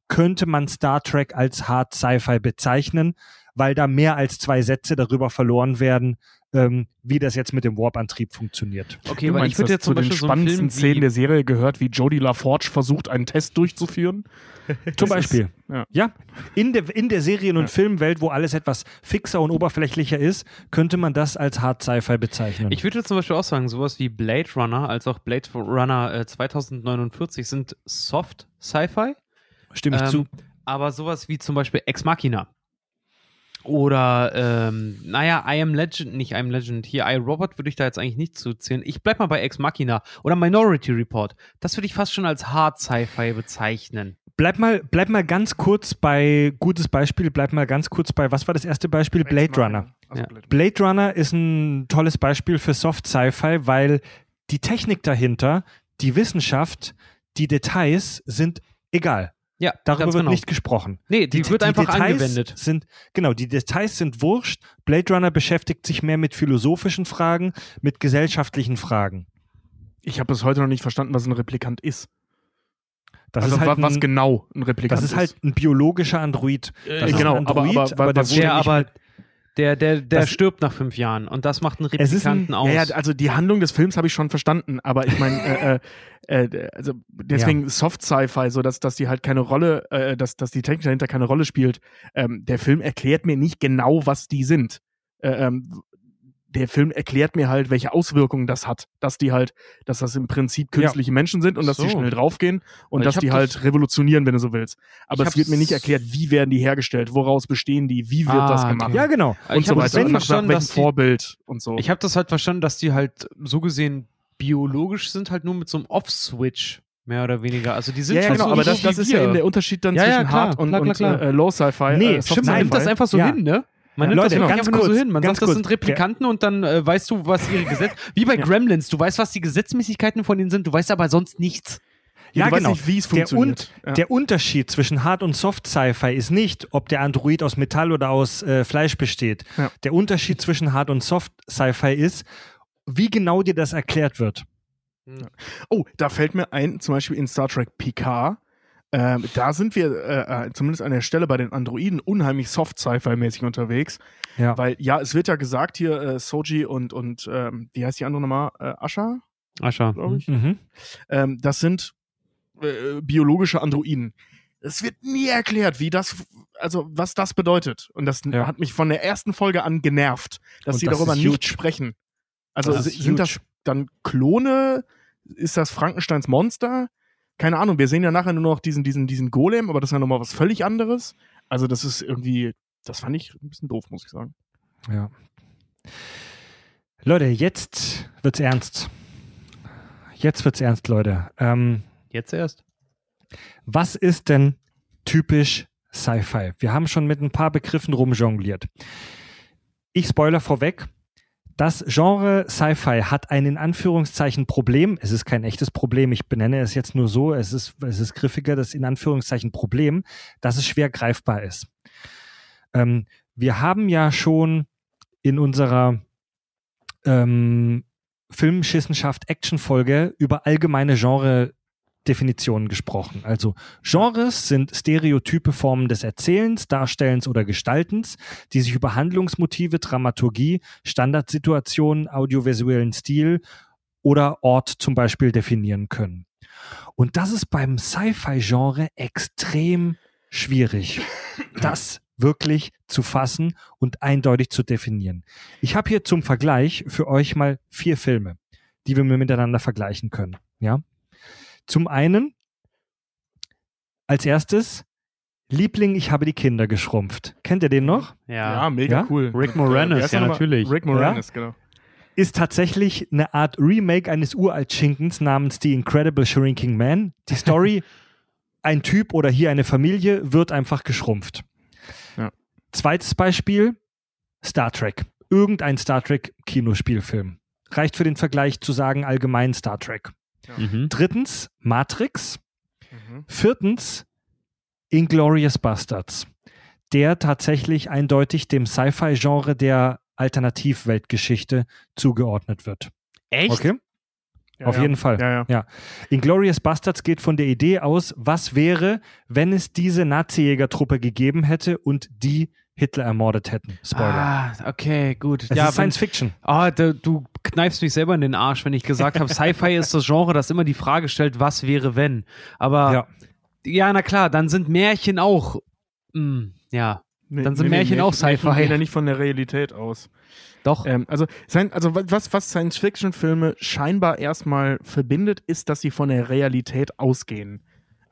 könnte 0.10 0.46
man 0.46 0.68
Star 0.68 1.02
Trek 1.02 1.36
als 1.36 1.70
Hard 1.70 1.94
Sci-Fi 1.94 2.40
bezeichnen, 2.40 3.14
weil 3.56 3.74
da 3.76 3.88
mehr 3.88 4.18
als 4.18 4.38
zwei 4.40 4.62
Sätze 4.62 4.96
darüber 4.96 5.30
verloren 5.30 5.80
werden, 5.80 6.18
ähm, 6.52 6.88
wie 7.04 7.20
das 7.20 7.36
jetzt 7.36 7.54
mit 7.54 7.64
dem 7.64 7.78
Warp-Antrieb 7.78 8.34
funktioniert. 8.34 9.00
Okay, 9.08 9.28
Du 9.28 9.34
weil 9.34 9.42
meinst, 9.42 9.54
ich 9.54 9.60
würde 9.60 9.74
jetzt 9.74 9.86
zum 9.86 9.96
zu 9.96 10.02
den 10.02 10.12
so 10.12 10.18
spannendsten 10.18 10.70
Film 10.70 10.80
Szenen 10.80 11.02
der 11.02 11.12
Serie 11.12 11.44
gehört, 11.44 11.80
wie 11.80 11.88
Jodie 11.88 12.18
LaForge 12.20 12.70
versucht, 12.72 13.08
einen 13.08 13.26
Test 13.28 13.58
durchzuführen. 13.58 14.24
Zum 14.98 15.10
Beispiel. 15.10 15.42
Ist, 15.42 15.50
ja. 15.70 15.84
Ja, 15.90 16.12
in 16.56 16.74
der, 16.74 16.96
in 16.96 17.10
der 17.10 17.22
Serien- 17.22 17.58
und 17.58 17.64
Ja. 17.64 17.68
Filmwelt, 17.68 18.22
wo 18.22 18.30
alles 18.30 18.54
etwas 18.54 18.84
fixer 19.04 19.42
und 19.42 19.52
oberflächlicher 19.52 20.18
ist, 20.18 20.46
könnte 20.72 20.98
man 20.98 21.14
das 21.14 21.38
als 21.38 21.60
Hard 21.60 21.84
Sci-Fi 21.84 22.18
bezeichnen. 22.18 22.72
Ich 22.72 22.84
würde 22.84 23.00
jetzt 23.00 23.08
zum 23.08 23.18
Beispiel 23.18 23.36
auch 23.36 23.44
sagen, 23.44 23.68
sowas 23.70 24.00
wie 24.00 24.10
Blade 24.10 24.50
Runner 24.56 24.90
als 24.90 25.08
auch 25.08 25.20
Blade 25.20 25.50
Runner 25.54 26.14
äh, 26.14 26.26
2049 26.26 27.48
sind 27.48 27.76
Soft 27.86 28.48
Sci-Fi. 28.62 29.14
Stimme 29.74 29.98
ich 29.98 30.02
Ähm, 30.04 30.10
zu. 30.10 30.26
Aber 30.66 30.92
sowas 30.92 31.28
wie 31.30 31.38
zum 31.38 31.56
Beispiel 31.56 31.82
Ex 31.86 32.04
Machina. 32.04 32.48
Oder, 33.64 34.32
ähm, 34.70 35.00
naja, 35.04 35.44
I 35.46 35.62
Am 35.62 35.74
Legend, 35.74 36.14
nicht 36.14 36.32
I 36.32 36.36
Am 36.36 36.50
Legend, 36.50 36.86
hier 36.86 37.06
I 37.08 37.16
Robot 37.16 37.58
würde 37.58 37.68
ich 37.70 37.76
da 37.76 37.84
jetzt 37.84 38.00
eigentlich 38.00 38.16
nicht 38.16 38.38
zuzählen. 38.38 38.82
Ich 38.86 39.04
bleib 39.04 39.20
mal 39.20 39.26
bei 39.28 39.42
Ex 39.42 39.60
Machina 39.60 40.02
oder 40.24 40.36
Minority 40.38 40.92
Report. 40.94 41.36
Das 41.60 41.76
würde 41.76 41.86
ich 41.86 41.94
fast 41.94 42.14
schon 42.14 42.26
als 42.26 42.48
Hard 42.48 42.80
Sci-Fi 42.80 43.34
bezeichnen. 43.34 44.16
Bleib 44.38 44.58
mal, 44.60 44.82
bleib 44.90 45.10
mal 45.10 45.26
ganz 45.26 45.58
kurz 45.58 45.94
bei, 45.94 46.54
gutes 46.60 46.88
Beispiel, 46.88 47.30
bleib 47.30 47.52
mal 47.52 47.68
ganz 47.68 47.90
kurz 47.90 48.14
bei, 48.14 48.32
was 48.32 48.48
war 48.48 48.54
das 48.54 48.64
erste 48.64 48.88
Beispiel? 48.88 49.26
Blade 49.26 49.54
Runner. 49.62 49.94
Also 50.08 50.22
Ja. 50.24 50.28
Blade 50.28 50.36
Runner. 50.36 50.48
Blade 50.48 50.84
Runner 50.84 51.16
ist 51.18 51.34
ein 51.34 51.88
tolles 51.90 52.18
Beispiel 52.18 52.58
für 52.60 52.74
Soft 52.74 53.06
Sci-Fi, 53.08 53.68
weil 53.68 54.00
die 54.52 54.60
Technik 54.60 55.04
dahinter, 55.04 55.66
die 56.00 56.16
Wissenschaft, 56.16 56.96
die 57.36 57.48
Details 57.48 58.24
sind 58.26 58.62
egal. 58.94 59.34
Ja, 59.62 59.74
Darüber 59.84 60.06
ganz 60.06 60.14
wird 60.14 60.22
genau. 60.22 60.32
nicht 60.32 60.48
gesprochen. 60.48 61.00
Nee, 61.10 61.28
die, 61.28 61.48
wird 61.50 61.64
einfach 61.64 61.84
Details 61.86 62.02
angewendet. 62.14 62.54
Sind, 62.56 62.88
genau, 63.14 63.34
die 63.34 63.48
Details 63.50 63.98
sind 63.98 64.22
wurscht. 64.22 64.64
Blade 64.86 65.14
Runner 65.14 65.32
beschäftigt 65.32 65.86
sich 65.86 66.02
mehr 66.02 66.18
mit 66.18 66.34
philosophischen 66.34 67.06
Fragen, 67.06 67.52
mit 67.82 68.00
gesellschaftlichen 68.00 68.78
Fragen. 68.78 69.28
Ich 70.02 70.20
habe 70.22 70.28
bis 70.34 70.46
heute 70.46 70.62
noch 70.62 70.68
nicht 70.68 70.82
verstanden, 70.82 71.14
was 71.14 71.26
ein 71.26 71.34
Replikant 71.34 71.82
ist. 71.82 72.08
Das 73.34 73.44
also 73.44 73.58
ist 73.58 73.60
halt 73.62 73.78
wa- 73.78 73.82
was 73.84 73.96
ein, 73.96 74.00
genau 74.00 74.48
ein 74.56 74.64
Replikant 74.64 74.98
das 74.98 75.04
ist 75.12 75.16
halt 75.16 75.36
ein 75.44 75.54
biologischer 75.54 76.20
Android. 76.22 76.72
Äh, 76.88 77.02
Das 77.02 77.12
ist 77.12 77.18
genau, 77.18 77.36
ein 77.36 77.46
aber- 77.46 77.62
Android, 77.62 77.78
aber- 77.92 78.04
aber, 78.04 78.14
der 78.14 78.24
was- 78.24 78.32
wurde 78.32 78.42
Der 78.42 78.54
nicht 78.56 78.66
aber, 78.68 78.78
mit- 78.80 78.88
der, 79.58 79.76
der, 79.76 80.02
der 80.02 80.22
Das- 80.22 80.30
stirbt 80.30 80.62
nach 80.62 80.72
fünf 80.74 80.98
Jahren 80.98 81.28
und 81.28 81.46
das 81.46 81.62
macht 81.62 81.80
einen 81.80 81.90
ist 81.90 81.94
ein- 81.94 82.00
Replikanten 82.06 82.54
aus. 82.54 82.68
Ja, 82.68 82.84
ja, 82.84 82.96
also 82.96 83.14
die 83.14 83.32
Handlung 83.32 83.60
des 83.60 83.72
Films 83.72 83.98
habe 83.98 84.08
ich 84.08 84.14
schon 84.14 84.30
verstanden, 84.30 84.80
aber 84.82 85.08
ich 85.08 85.20
meine, 85.20 85.42
äh, 85.44 85.80
äh, 86.28 86.44
äh, 86.46 86.70
also 86.74 86.94
deswegen 87.10 87.68
Soft 87.70 88.02
Sci-Fi, 88.02 88.50
so 88.52 88.62
dass, 88.62 88.80
dass 88.80 88.96
die 88.96 89.08
halt 89.08 89.24
keine 89.24 89.40
Rolle, 89.42 89.86
äh, 89.92 90.16
dass, 90.16 90.36
dass 90.36 90.52
die 90.52 90.62
Technik 90.62 90.84
dahinter 90.84 91.08
keine 91.08 91.26
Rolle 91.26 91.46
spielt. 91.46 91.80
Ähm, 92.16 92.46
der 92.46 92.60
Film 92.60 92.82
erklärt 92.82 93.26
mir 93.26 93.36
nicht 93.38 93.60
genau, 93.60 94.06
was 94.06 94.28
die 94.28 94.44
sind. 94.44 94.80
Äh, 95.22 95.32
ähm, 95.48 95.82
der 96.56 96.68
Film 96.68 96.90
erklärt 96.92 97.36
mir 97.36 97.48
halt, 97.48 97.70
welche 97.70 97.94
Auswirkungen 97.94 98.48
das 98.48 98.66
hat, 98.66 98.88
dass 99.00 99.18
die 99.20 99.32
halt, 99.32 99.54
dass 99.86 100.00
das 100.00 100.16
im 100.16 100.28
Prinzip 100.28 100.72
künstliche 100.72 101.12
Menschen 101.12 101.42
sind 101.44 101.58
und 101.60 101.68
dass 101.68 101.78
die 101.78 101.84
So. 101.84 101.90
schnell 101.90 102.10
draufgehen 102.10 102.64
und 102.90 103.06
dass 103.06 103.16
ich 103.16 103.20
die 103.22 103.32
halt 103.32 103.54
das- 103.56 103.64
revolutionieren, 103.64 104.26
wenn 104.26 104.34
du 104.34 104.40
so 104.40 104.52
willst. 104.52 104.78
Aber 105.08 105.24
Ich 105.24 105.30
es 105.30 105.38
wird 105.38 105.48
mir 105.50 105.58
nicht 105.58 105.72
erklärt, 105.72 106.02
wie 106.06 106.32
werden 106.32 106.50
die 106.50 106.58
hergestellt, 106.58 107.14
woraus 107.14 107.46
bestehen 107.46 107.88
die, 107.88 108.10
wie 108.10 108.26
wird 108.26 108.36
Ah, 108.36 108.48
das 108.48 108.62
okay. 108.64 108.72
gemacht 108.72 108.94
Ja, 108.96 109.06
genau. 109.06 109.38
Ich 109.50 109.56
und 109.58 109.66
so 109.68 109.76
hab 109.76 109.84
das 109.84 109.94
weiter. 109.94 110.02
so 110.02 110.06
Und 110.06 110.06
nach, 110.06 110.12
nach 110.14 110.20
verstanden, 110.22 110.50
welchem 110.50 110.66
die- 110.68 110.72
Vorbild 110.74 111.38
und 111.46 111.62
so. 111.62 111.78
Ich 111.78 111.90
habe 111.92 112.00
das 112.00 112.16
halt 112.16 112.30
verstanden, 112.30 112.62
dass 112.62 112.78
die 112.78 112.94
halt 112.94 113.30
so 113.44 113.60
gesehen 113.60 114.08
biologisch 114.40 115.12
sind, 115.12 115.32
halt 115.32 115.44
nur 115.44 115.54
mit 115.54 115.70
so 115.70 115.78
einem 115.78 115.86
Off-Switch, 115.88 116.82
mehr 117.06 117.24
oder 117.24 117.44
weniger. 117.44 117.74
Also 117.76 117.92
die 117.92 118.02
sind 118.02 118.16
ja, 118.16 118.22
ja, 118.22 118.28
schon 118.30 118.38
genau, 118.38 118.48
so 118.48 118.54
aber 118.54 118.64
so 118.64 118.72
das, 118.72 118.82
das 118.82 118.98
ist 118.98 119.12
ja 119.12 119.22
eben 119.24 119.34
der 119.34 119.46
Unterschied 119.46 119.84
dann 119.86 119.96
Ja, 119.96 120.04
ja, 120.06 120.10
zwischen 120.16 120.28
klar, 120.30 120.42
Hard 120.48 120.60
und, 120.60 120.70
klar, 120.70 120.82
klar, 120.82 120.90
und 121.12 121.18
klar. 121.18 121.22
Äh, 121.22 121.32
Low 121.32 121.52
Sci-Fi. 121.52 121.98
Nee, 121.98 122.16
äh, 122.16 122.22
stimmt, 122.22 122.46
Man 122.48 122.58
nimmt 122.60 122.74
das 122.74 122.88
einfach 122.88 123.08
so 123.08 123.18
Ja. 123.18 123.28
hin, 123.34 123.44
ne? 123.44 123.66
Man 124.00 124.10
Ja, 124.10 124.16
nimmt 124.16 124.24
Leute, 124.24 124.36
das 124.36 124.40
wirklich 124.40 124.50
ganz 124.58 124.60
einfach 124.68 124.72
nur 124.72 124.82
so 124.82 124.88
kurz, 124.88 125.00
hin. 125.00 125.12
Man 125.12 125.24
sagt, 125.24 125.34
das 125.34 125.40
kurz. 125.46 125.54
sind 125.54 125.70
Replikanten 125.70 126.26
und 126.26 126.42
dann 126.44 126.64
äh, 126.64 126.86
weißt 126.86 127.12
du, 127.12 127.26
was 127.26 127.50
ihre 127.52 127.66
Gesetze. 127.66 127.96
Wie 128.16 128.26
bei 128.26 128.36
Ja. 128.36 128.44
Gremlins, 128.44 128.88
du 128.90 128.98
weißt, 129.00 129.20
was 129.20 129.32
die 129.32 129.42
Gesetzmäßigkeiten 129.42 130.24
von 130.24 130.38
denen 130.38 130.50
sind, 130.50 130.66
du 130.66 130.74
weißt 130.74 130.90
aber 130.92 131.10
sonst 131.10 131.40
nichts. 131.40 131.80
Ja, 132.34 132.46
Ja, 132.48 132.56
genau. 132.58 132.70
nicht, 132.72 132.86
wie 132.88 132.98
es 133.00 133.08
Der, 133.10 133.28
funktioniert. 133.28 133.72
und, 133.82 133.88
ja. 133.88 133.94
der 133.94 134.12
Unterschied 134.12 134.70
zwischen 134.70 135.04
Hard- 135.04 135.24
und 135.24 135.36
Soft-Sci-Fi 135.36 136.14
ist 136.14 136.30
nicht, 136.30 136.68
ob 136.72 136.88
der 136.90 137.02
Android 137.02 137.42
aus 137.44 137.58
Metall 137.58 137.92
oder 137.92 138.10
aus 138.12 138.44
äh, 138.44 138.64
Fleisch 138.64 138.98
besteht. 138.98 139.44
Ja. 139.58 139.72
Der 139.84 139.94
Unterschied 139.94 140.40
zwischen 140.40 140.72
Hard- 140.74 140.90
und 140.92 141.04
Soft-Sci-Fi 141.04 141.94
ist, 141.94 142.26
wie 142.86 143.10
genau 143.10 143.42
dir 143.44 143.56
das 143.56 143.74
erklärt 143.74 144.20
wird. 144.20 144.44
oh, 145.70 145.86
da 145.98 146.10
fällt 146.10 146.36
mir 146.36 146.54
ein, 146.54 146.80
zum 146.80 146.94
Beispiel 146.96 147.18
in 147.18 147.28
Star 147.28 147.48
Trek 147.48 147.70
Picard, 147.78 148.38
ähm, 148.92 149.26
da 149.36 149.54
sind 149.54 149.76
wir 149.76 149.92
äh, 150.04 150.48
äh, 150.48 150.54
zumindest 150.54 150.82
an 150.82 150.92
der 150.92 151.02
Stelle 151.02 151.28
bei 151.28 151.38
den 151.38 151.52
Androiden 151.54 152.00
unheimlich 152.00 152.50
Soft-Sci-Fi-mäßig 152.50 153.44
unterwegs. 153.44 154.00
Ja. 154.38 154.58
Weil, 154.58 154.76
ja, 154.80 155.00
es 155.00 155.14
wird 155.14 155.28
ja 155.28 155.36
gesagt 155.36 155.78
hier, 155.78 156.02
äh, 156.02 156.20
Soji 156.20 156.66
und, 156.66 156.94
und 156.94 157.30
ähm, 157.32 157.70
wie 157.74 157.86
heißt 157.86 158.00
die 158.00 158.06
andere 158.06 158.22
nochmal? 158.22 158.52
Äh, 158.60 158.74
Asha, 158.78 159.20
Ascha. 159.62 159.92
glaube 159.92 160.18
ich. 160.18 160.28
Mhm. 160.28 160.58
Ähm, 161.10 161.38
das 161.42 161.60
sind 161.60 161.94
äh, 162.62 163.02
biologische 163.02 163.62
Androiden. 163.62 164.14
es 164.62 164.82
wird 164.84 164.96
nie 165.04 165.28
erklärt, 165.28 165.80
wie 165.80 165.90
das, 165.90 166.16
also 166.60 166.88
was 166.90 167.14
das 167.14 167.34
bedeutet. 167.34 167.90
Und 167.94 168.06
das 168.06 168.22
Ja. 168.26 168.48
hat 168.48 168.60
mich 168.60 168.74
von 168.74 168.90
der 168.90 169.04
ersten 169.04 169.34
Folge 169.34 169.64
an 169.64 169.82
genervt, 169.82 170.40
dass 170.66 170.76
Und 170.76 170.80
sie 170.80 170.86
das 170.88 170.98
darüber 170.98 171.16
nicht 171.16 171.46
sprechen. 171.46 171.96
Also 172.54 172.74
Das 172.74 172.86
sind 172.86 173.04
huge. 173.12 173.16
das 173.16 173.40
dann 173.64 173.88
Klone? 174.04 174.84
Ist 175.26 175.58
das 175.58 175.70
Frankensteins 175.70 176.28
Monster? 176.28 176.90
Keine 177.40 177.58
Ahnung, 177.58 177.80
wir 177.80 177.88
sehen 177.88 178.04
ja 178.04 178.12
nachher 178.12 178.34
nur 178.34 178.44
noch 178.44 178.60
diesen, 178.60 178.84
diesen, 178.84 179.08
diesen 179.08 179.32
Golem, 179.32 179.70
aber 179.70 179.80
das 179.80 179.88
ist 179.88 179.94
ja 179.94 180.00
nochmal 180.00 180.20
was 180.20 180.34
völlig 180.34 180.66
anderes. 180.66 181.16
Also 181.48 181.68
das 181.68 181.86
ist 181.86 182.02
irgendwie, 182.02 182.54
das 182.84 183.00
fand 183.00 183.16
ich 183.16 183.34
ein 183.42 183.50
bisschen 183.50 183.70
doof, 183.70 183.86
muss 183.90 184.04
ich 184.04 184.12
sagen. 184.12 184.36
Ja. 184.92 185.10
Leute, 187.04 187.26
jetzt 187.26 188.10
wird's 188.22 188.42
ernst. 188.42 188.90
Jetzt 190.16 190.44
wird's 190.44 190.60
ernst, 190.60 190.90
Leute. 190.90 191.32
Ähm, 191.38 191.84
Jetzt 192.10 192.34
erst. 192.34 192.66
was 193.66 193.96
ist 193.96 194.28
denn 194.28 194.56
typisch 195.06 195.66
Sci-Fi? 195.94 196.52
Wir 196.60 196.74
haben 196.74 196.88
schon 196.88 197.08
mit 197.08 197.22
ein 197.22 197.32
paar 197.32 197.52
Begriffen 197.52 197.94
rumjongliert. 197.94 198.66
Ich 199.94 200.08
spoiler 200.08 200.42
vorweg. 200.42 200.88
Das 201.60 201.84
Genre 201.86 202.46
Sci-Fi 202.48 203.02
hat 203.02 203.32
ein 203.32 203.46
in 203.46 203.58
Anführungszeichen 203.58 204.46
Problem. 204.46 204.98
Es 205.02 205.12
ist 205.12 205.26
kein 205.26 205.44
echtes 205.44 205.72
Problem. 205.72 206.14
Ich 206.14 206.30
benenne 206.30 206.62
es 206.62 206.74
jetzt 206.74 206.96
nur 206.96 207.10
so. 207.10 207.34
Es 207.34 207.52
ist, 207.52 207.76
es 207.86 208.00
ist 208.00 208.14
griffiger, 208.14 208.56
das 208.56 208.74
in 208.74 208.86
Anführungszeichen 208.86 209.52
Problem, 209.52 210.06
dass 210.40 210.56
es 210.56 210.66
schwer 210.66 210.90
greifbar 210.90 211.44
ist. 211.44 211.68
Ähm, 212.74 213.08
wir 213.36 213.60
haben 213.60 213.90
ja 213.90 214.10
schon 214.10 214.68
in 215.22 215.38
unserer 215.38 216.00
ähm, 217.04 217.84
Filmschissenschaft 218.32 219.30
Action-Folge 219.30 220.16
über 220.18 220.48
allgemeine 220.48 220.96
Genre-Definitionen 222.10 222.68
gesprochen. 222.68 223.22
Also 223.24 223.56
Genres 223.84 224.48
sind 224.48 224.76
stereotype 224.76 225.52
Formen 225.52 225.88
des 225.88 226.04
Erzählens, 226.04 226.68
Darstellens 226.68 227.28
oder 227.28 227.46
Gestaltens, 227.46 228.18
die 228.54 228.62
sich 228.62 228.74
über 228.74 228.96
Handlungsmotive, 228.96 229.80
Dramaturgie, 229.80 230.62
Standardsituationen, 230.84 232.08
audiovisuellen 232.08 232.94
Stil 232.94 233.42
oder 234.02 234.44
Ort 234.44 234.70
zum 234.70 234.96
Beispiel 234.96 235.32
definieren 235.32 235.90
können. 235.90 236.26
Und 236.96 237.18
das 237.18 237.32
ist 237.32 237.48
beim 237.48 237.78
Sci-Fi-Genre 237.78 238.90
extrem 238.96 239.98
schwierig, 240.30 241.02
das 241.62 242.02
wirklich 242.18 242.72
zu 242.88 243.02
fassen 243.02 243.56
und 243.78 244.02
eindeutig 244.02 244.50
zu 244.50 244.64
definieren. 244.64 245.24
Ich 245.62 245.76
habe 245.76 245.90
hier 245.90 246.04
zum 246.04 246.22
Vergleich 246.22 246.84
für 246.88 247.08
euch 247.08 247.36
mal 247.36 247.60
vier 247.70 247.96
Filme, 247.96 248.38
die 248.88 248.98
wir 248.98 249.06
miteinander 249.06 249.60
vergleichen 249.60 250.10
können. 250.10 250.36
Ja. 250.60 250.82
Zum 251.70 251.88
einen 251.88 252.34
als 254.08 254.26
erstes 254.26 254.86
Liebling, 255.52 255.94
ich 255.96 256.10
habe 256.10 256.26
die 256.26 256.34
Kinder 256.34 256.68
geschrumpft. 256.68 257.36
Kennt 257.44 257.62
ihr 257.62 257.70
den 257.70 257.86
noch? 257.86 258.16
Ja. 258.28 258.70
mega 258.72 259.02
Ja? 259.02 259.08
cool. 259.10 259.32
Rick 259.36 259.56
Moranis, 259.56 260.12
ja, 260.12 260.20
nochmal? 260.20 260.36
natürlich. 260.36 260.70
Rick 260.70 260.86
Moranis, 260.88 261.32
genau. 261.32 261.54
Ist 262.16 262.36
tatsächlich 262.36 263.08
eine 263.12 263.34
Art 263.36 263.58
Remake 263.60 264.12
eines 264.12 264.34
Uralt-Schinkens 264.34 265.22
namens 265.22 265.60
The 265.62 265.74
Incredible 265.74 266.26
Shrinking 266.26 266.76
Man. 266.76 267.14
Die 267.30 267.36
Story, 267.36 267.84
ein 268.64 268.82
Typ 268.82 269.14
oder 269.14 269.30
hier 269.30 269.52
eine 269.52 269.64
Familie 269.64 270.34
wird 270.34 270.52
einfach 270.52 270.84
geschrumpft. 270.84 271.44
Ja. 272.18 272.32
Zweites 272.72 273.14
Beispiel, 273.14 273.76
Star 274.44 274.72
Trek. 274.72 275.06
Irgendein 275.30 275.78
Star 275.78 276.04
Trek 276.04 276.34
Kinospielfilm. 276.48 277.38
Reicht 277.72 277.96
für 277.96 278.04
den 278.04 278.16
Vergleich 278.16 278.60
zu 278.60 278.74
sagen 278.74 279.06
allgemein 279.06 279.54
Star 279.54 279.80
Trek. 279.80 280.12
Mhm. 280.58 280.88
Drittens, 280.90 281.50
Matrix. 281.60 282.40
Mhm. 282.92 283.26
Viertens, 283.28 284.06
Inglorious 284.90 285.58
Bastards, 285.58 286.28
der 286.94 287.20
tatsächlich 287.20 287.90
eindeutig 287.90 288.48
dem 288.48 288.66
Sci-Fi-Genre 288.66 289.56
der 289.56 290.00
Alternativweltgeschichte 290.16 291.66
zugeordnet 291.96 292.66
wird. 292.66 292.90
Echt? 293.30 293.52
Okay? 293.52 293.74
Ja, 294.60 294.68
Auf 294.68 294.76
ja. 294.76 294.82
jeden 294.82 294.98
Fall. 294.98 295.20
Ja, 295.20 295.46
ja. 295.48 295.66
Inglorious 296.10 296.60
Bastards 296.60 297.04
geht 297.04 297.22
von 297.22 297.38
der 297.38 297.46
Idee 297.46 297.80
aus, 297.80 298.14
was 298.18 298.56
wäre, 298.56 299.00
wenn 299.30 299.54
es 299.54 299.72
diese 299.72 300.04
Nazi-Jägertruppe 300.04 301.00
gegeben 301.00 301.44
hätte 301.44 301.78
und 301.78 302.10
die 302.12 302.52
Hitler 302.80 303.04
ermordet 303.04 303.52
hätten. 303.52 303.78
Spoiler. 303.84 304.14
Ah, 304.16 304.54
okay, 304.66 305.16
gut. 305.16 305.44
es 305.44 305.50
ja, 305.50 305.68
ist 305.68 305.74
Science 305.76 305.98
Fiction. 305.98 306.34
Ah, 306.42 306.72
du, 306.72 306.94
du 306.96 307.24
kneifst 307.44 307.82
mich 307.82 307.94
selber 307.94 308.16
in 308.16 308.22
den 308.22 308.36
Arsch, 308.36 308.66
wenn 308.66 308.74
ich 308.74 308.84
gesagt 308.84 309.20
habe, 309.20 309.32
Sci-Fi 309.32 309.76
ist 309.76 309.94
das 309.94 310.06
Genre, 310.06 310.34
das 310.34 310.50
immer 310.50 310.64
die 310.64 310.74
Frage 310.74 311.10
stellt, 311.10 311.40
was 311.40 311.64
wäre 311.68 311.96
wenn. 311.96 312.24
Aber 312.58 312.94
Ja. 312.94 313.08
ja, 313.66 313.94
na 313.94 314.02
klar, 314.02 314.30
dann 314.30 314.50
sind 314.50 314.70
Märchen 314.70 315.20
auch. 315.20 315.58
Mh, 316.14 316.48
ja, 316.72 317.02
Nee, 317.32 317.44
Dann 317.44 317.56
sind 317.56 317.70
Märchen 317.70 318.00
auch 318.02 318.14
Sci-Fi. 318.14 318.48
Märchen 318.48 318.56
gehen 318.64 318.72
ja 318.72 318.78
nicht 318.80 318.92
von 318.92 319.06
der 319.06 319.20
Realität 319.20 319.72
aus. 319.72 320.10
doch. 320.64 320.88
Ähm, 320.88 321.06
also, 321.08 321.28
also 321.72 321.94
wa- 321.94 322.02
was, 322.08 322.34
was 322.34 322.50
Science-Fiction-Filme 322.50 323.54
scheinbar 323.60 324.18
erstmal 324.18 324.80
verbindet, 324.82 325.42
ist, 325.46 325.70
dass 325.70 325.82
sie 325.82 325.92
von 325.92 326.10
der 326.10 326.30
Realität 326.30 326.98
ausgehen. 327.00 327.62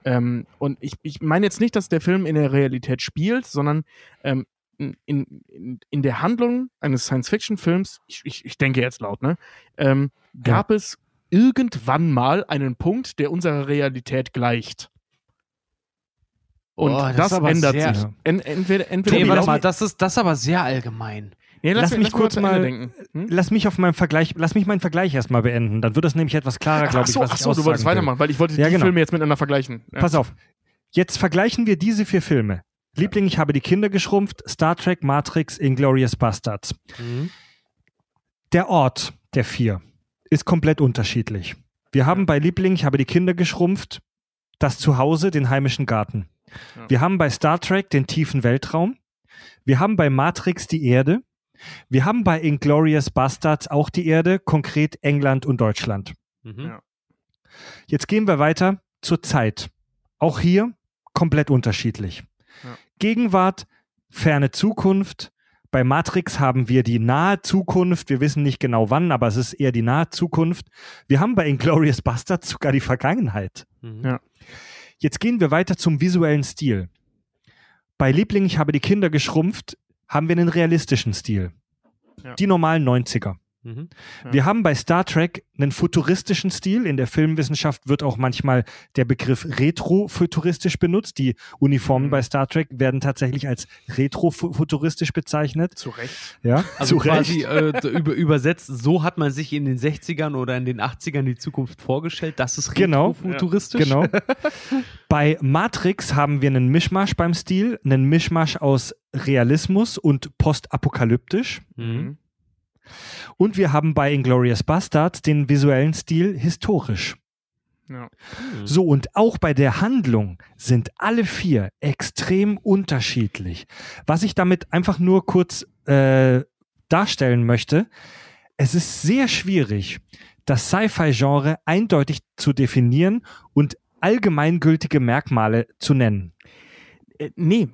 Ähm, 0.05 0.45
und 0.59 0.77
ich, 0.81 0.93
ich 1.01 1.19
meine 1.21 1.47
jetzt 1.47 1.59
nicht, 1.59 1.75
dass 1.75 1.89
der 1.89 1.99
Film 1.99 2.27
in 2.27 2.35
der 2.35 2.51
Realität 2.51 3.01
spielt, 3.01 3.47
sondern 3.47 3.83
ähm, 4.23 4.45
in, 4.77 4.95
in, 5.05 5.79
in 5.89 6.01
der 6.01 6.21
Handlung 6.21 6.69
eines 6.79 7.05
Science-Fiction-Films, 7.05 7.99
ich, 8.07 8.21
ich, 8.25 8.45
ich 8.45 8.57
denke 8.57 8.81
jetzt 8.81 9.01
laut, 9.01 9.21
ne, 9.21 9.37
ähm, 9.77 10.11
gab 10.43 10.71
es 10.71 10.97
irgendwann 11.29 12.11
mal 12.11 12.45
einen 12.45 12.75
Punkt, 12.75 13.19
der 13.19 13.31
unserer 13.31 13.67
Realität 13.67 14.33
gleicht. 14.33 14.89
Und 16.75 16.91
Boah, 16.91 17.11
das 17.11 17.29
das, 17.29 17.39
ändert 17.39 17.71
sehr- 17.73 17.95
sich. 17.95 18.05
En, 18.23 18.39
entweder, 18.39 18.91
entweder 18.91 19.17
nee, 19.17 19.23
warte 19.27 19.35
lass 19.39 19.45
mal, 19.47 19.59
das 19.59 19.81
ist, 19.81 20.01
das 20.01 20.17
aber 20.17 20.35
sehr 20.35 20.61
allgemein. 20.61 21.33
Nee, 21.63 21.73
Lass 21.73 21.97
mich 21.97 22.11
kurz 22.11 22.35
mal- 22.39 22.61
denken. 22.61 22.93
Hm? 23.13 23.27
Lass 23.29 23.49
mich 23.49 23.67
auf 23.67 23.79
meinem 23.79 23.95
Vergleich, 23.95 24.35
lass 24.37 24.53
mich 24.53 24.67
meinen 24.67 24.79
Vergleich 24.79 25.15
erstmal 25.15 25.41
beenden. 25.41 25.81
Dann 25.81 25.95
wird 25.95 26.05
das 26.05 26.13
nämlich 26.13 26.35
etwas 26.35 26.59
klarer, 26.59 26.87
glaube 26.87 27.07
ich, 27.07 27.13
so, 27.13 27.19
was 27.19 27.31
ach 27.31 27.35
ich 27.35 27.41
so 27.41 27.53
du 27.55 27.65
wolltest 27.65 27.83
will. 27.83 27.91
weitermachen, 27.91 28.19
weil 28.19 28.29
ich 28.29 28.37
wollte 28.39 28.53
Ja, 28.53 28.67
die 28.67 28.73
genau. 28.73 28.85
Filme 28.85 28.99
jetzt 28.99 29.11
miteinander 29.11 29.37
vergleichen. 29.37 29.81
Ja. 29.91 29.99
Pass 29.99 30.13
auf. 30.13 30.33
Jetzt 30.91 31.17
vergleichen 31.17 31.65
wir 31.65 31.75
diese 31.77 32.05
vier 32.05 32.21
Filme. 32.21 32.61
Liebling, 32.97 33.27
ich 33.27 33.37
habe 33.37 33.53
die 33.53 33.61
Kinder 33.61 33.89
geschrumpft, 33.89 34.43
Star 34.47 34.75
Trek, 34.75 35.03
Matrix, 35.03 35.57
Inglorious 35.57 36.15
Bastards. 36.15 36.75
Mhm. 36.97 37.29
Der 38.53 38.69
Ort 38.69 39.13
der 39.33 39.45
vier 39.45 39.81
ist 40.29 40.45
komplett 40.45 40.81
unterschiedlich. 40.81 41.55
Wir 41.91 42.05
haben 42.05 42.25
bei 42.25 42.39
Liebling, 42.39 42.73
ich 42.73 42.85
habe 42.85 42.97
die 42.97 43.05
Kinder 43.05 43.33
geschrumpft, 43.33 44.01
das 44.59 44.79
Zuhause, 44.79 45.31
den 45.31 45.49
heimischen 45.49 45.85
Garten. 45.85 46.27
Ja. 46.75 46.89
Wir 46.89 47.01
haben 47.01 47.17
bei 47.17 47.29
Star 47.29 47.59
Trek 47.59 47.89
den 47.89 48.07
tiefen 48.07 48.43
Weltraum. 48.43 48.97
Wir 49.63 49.79
haben 49.79 49.95
bei 49.95 50.09
Matrix 50.09 50.67
die 50.67 50.85
Erde. 50.85 51.21
Wir 51.89 52.05
haben 52.05 52.23
bei 52.23 52.39
Inglorious 52.39 53.09
Bastards 53.09 53.67
auch 53.67 53.89
die 53.89 54.07
Erde, 54.07 54.39
konkret 54.39 54.97
England 55.03 55.45
und 55.45 55.61
Deutschland. 55.61 56.13
Mhm. 56.43 56.65
Ja. 56.65 56.81
Jetzt 57.87 58.07
gehen 58.07 58.27
wir 58.27 58.39
weiter 58.39 58.81
zur 59.01 59.21
Zeit. 59.21 59.69
Auch 60.19 60.39
hier 60.39 60.73
komplett 61.13 61.49
unterschiedlich. 61.49 62.23
Gegenwart, 62.99 63.67
ferne 64.09 64.51
Zukunft. 64.51 65.31
Bei 65.69 65.83
Matrix 65.83 66.39
haben 66.39 66.69
wir 66.69 66.83
die 66.83 66.99
nahe 66.99 67.41
Zukunft. 67.41 68.09
Wir 68.09 68.21
wissen 68.21 68.41
nicht 68.43 68.59
genau 68.59 68.89
wann, 68.89 69.11
aber 69.11 69.27
es 69.27 69.35
ist 69.35 69.53
eher 69.53 69.71
die 69.71 69.81
nahe 69.81 70.09
Zukunft. 70.09 70.67
Wir 71.07 71.19
haben 71.19 71.35
bei 71.35 71.47
Inglorious 71.47 72.01
Bastards 72.01 72.49
sogar 72.49 72.71
die 72.71 72.79
Vergangenheit. 72.79 73.67
Mhm. 73.81 74.03
Ja. 74.03 74.19
Jetzt 74.99 75.19
gehen 75.19 75.39
wir 75.39 75.51
weiter 75.51 75.77
zum 75.77 76.01
visuellen 76.01 76.43
Stil. 76.43 76.89
Bei 77.97 78.11
Liebling, 78.11 78.45
ich 78.45 78.57
habe 78.57 78.71
die 78.71 78.79
Kinder 78.79 79.09
geschrumpft, 79.09 79.77
haben 80.07 80.29
wir 80.29 80.37
einen 80.37 80.49
realistischen 80.49 81.13
Stil. 81.13 81.51
Ja. 82.23 82.33
Die 82.35 82.47
normalen 82.47 82.87
90er. 82.87 83.35
Mhm. 83.67 83.89
Ja. 84.25 84.33
Wir 84.33 84.45
haben 84.45 84.63
bei 84.63 84.73
Star 84.75 85.03
Trek 85.05 85.43
einen 85.59 85.71
futuristischen 85.71 86.51
Stil. 86.51 86.85
In 86.85 86.95
der 86.97 87.07
Filmwissenschaft 87.07 87.87
wird 87.89 88.01
auch 88.03 88.15
manchmal 88.17 88.63
der 88.95 89.03
Begriff 89.05 89.45
retrofuturistisch 89.59 90.79
benutzt. 90.79 91.17
Die 91.17 91.35
Uniformen 91.59 92.05
Mhm. 92.07 92.11
bei 92.11 92.21
Star 92.21 92.47
Trek 92.47 92.67
werden 92.71 93.01
tatsächlich 93.01 93.47
als 93.47 93.67
retrofuturistisch 93.89 95.11
bezeichnet. 95.13 95.77
Zu 95.77 95.89
Recht. 95.89 96.39
Ja, 96.43 96.63
Also 96.77 96.95
zu 96.97 97.01
quasi 97.01 97.43
Recht. 97.43 97.83
äh, 97.85 97.89
über, 97.89 98.13
übersetzt, 98.13 98.67
so 98.67 99.03
hat 99.03 99.17
man 99.17 99.31
sich 99.31 99.51
in 99.53 99.65
den 99.65 99.77
60ern 99.77 100.35
oder 100.35 100.55
in 100.55 100.65
den 100.65 100.79
80ern 100.79 101.23
die 101.23 101.35
Zukunft 101.35 101.81
vorgestellt. 101.81 102.35
Das 102.39 102.57
ist 102.57 102.73
Genau. 102.73 103.13
futuristisch. 103.13 103.83
Genau. 103.83 104.05
Bei 105.09 105.37
Matrix 105.41 106.13
haben 106.15 106.41
wir 106.41 106.49
einen 106.49 106.67
Mischmasch 106.69 107.15
beim 107.15 107.33
Stil, 107.33 107.79
einen 107.83 108.05
Mischmasch 108.05 108.57
aus 108.57 108.93
Realismus 109.15 109.97
und 109.97 110.37
postapokalyptisch. 110.37 111.61
Mhm. 111.75 112.17
Und 113.37 113.57
wir 113.57 113.73
haben 113.73 113.93
bei 113.93 114.13
Inglorious 114.13 114.63
Bastards 114.63 115.21
den 115.21 115.49
visuellen 115.49 115.93
Stil 115.93 116.37
historisch. 116.37 117.15
Ja. 117.89 118.09
So, 118.65 118.85
und 118.85 119.15
auch 119.15 119.37
bei 119.37 119.53
der 119.53 119.79
Handlung 119.79 120.41
sind 120.57 120.89
alle 120.97 121.23
vier 121.23 121.69
extrem 121.79 122.57
unterschiedlich. 122.57 123.65
Was 124.05 124.23
ich 124.23 124.35
damit 124.35 124.71
einfach 124.73 124.99
nur 124.99 125.25
kurz 125.25 125.65
äh, 125.85 126.41
darstellen 126.89 127.45
möchte, 127.45 127.87
es 128.57 128.75
ist 128.75 129.01
sehr 129.03 129.27
schwierig, 129.27 129.99
das 130.45 130.67
Sci-Fi-Genre 130.69 131.59
eindeutig 131.65 132.19
zu 132.35 132.53
definieren 132.53 133.25
und 133.53 133.77
allgemeingültige 134.01 134.99
Merkmale 134.99 135.67
zu 135.79 135.93
nennen. 135.93 136.33
Äh, 137.17 137.31
nee. 137.35 137.69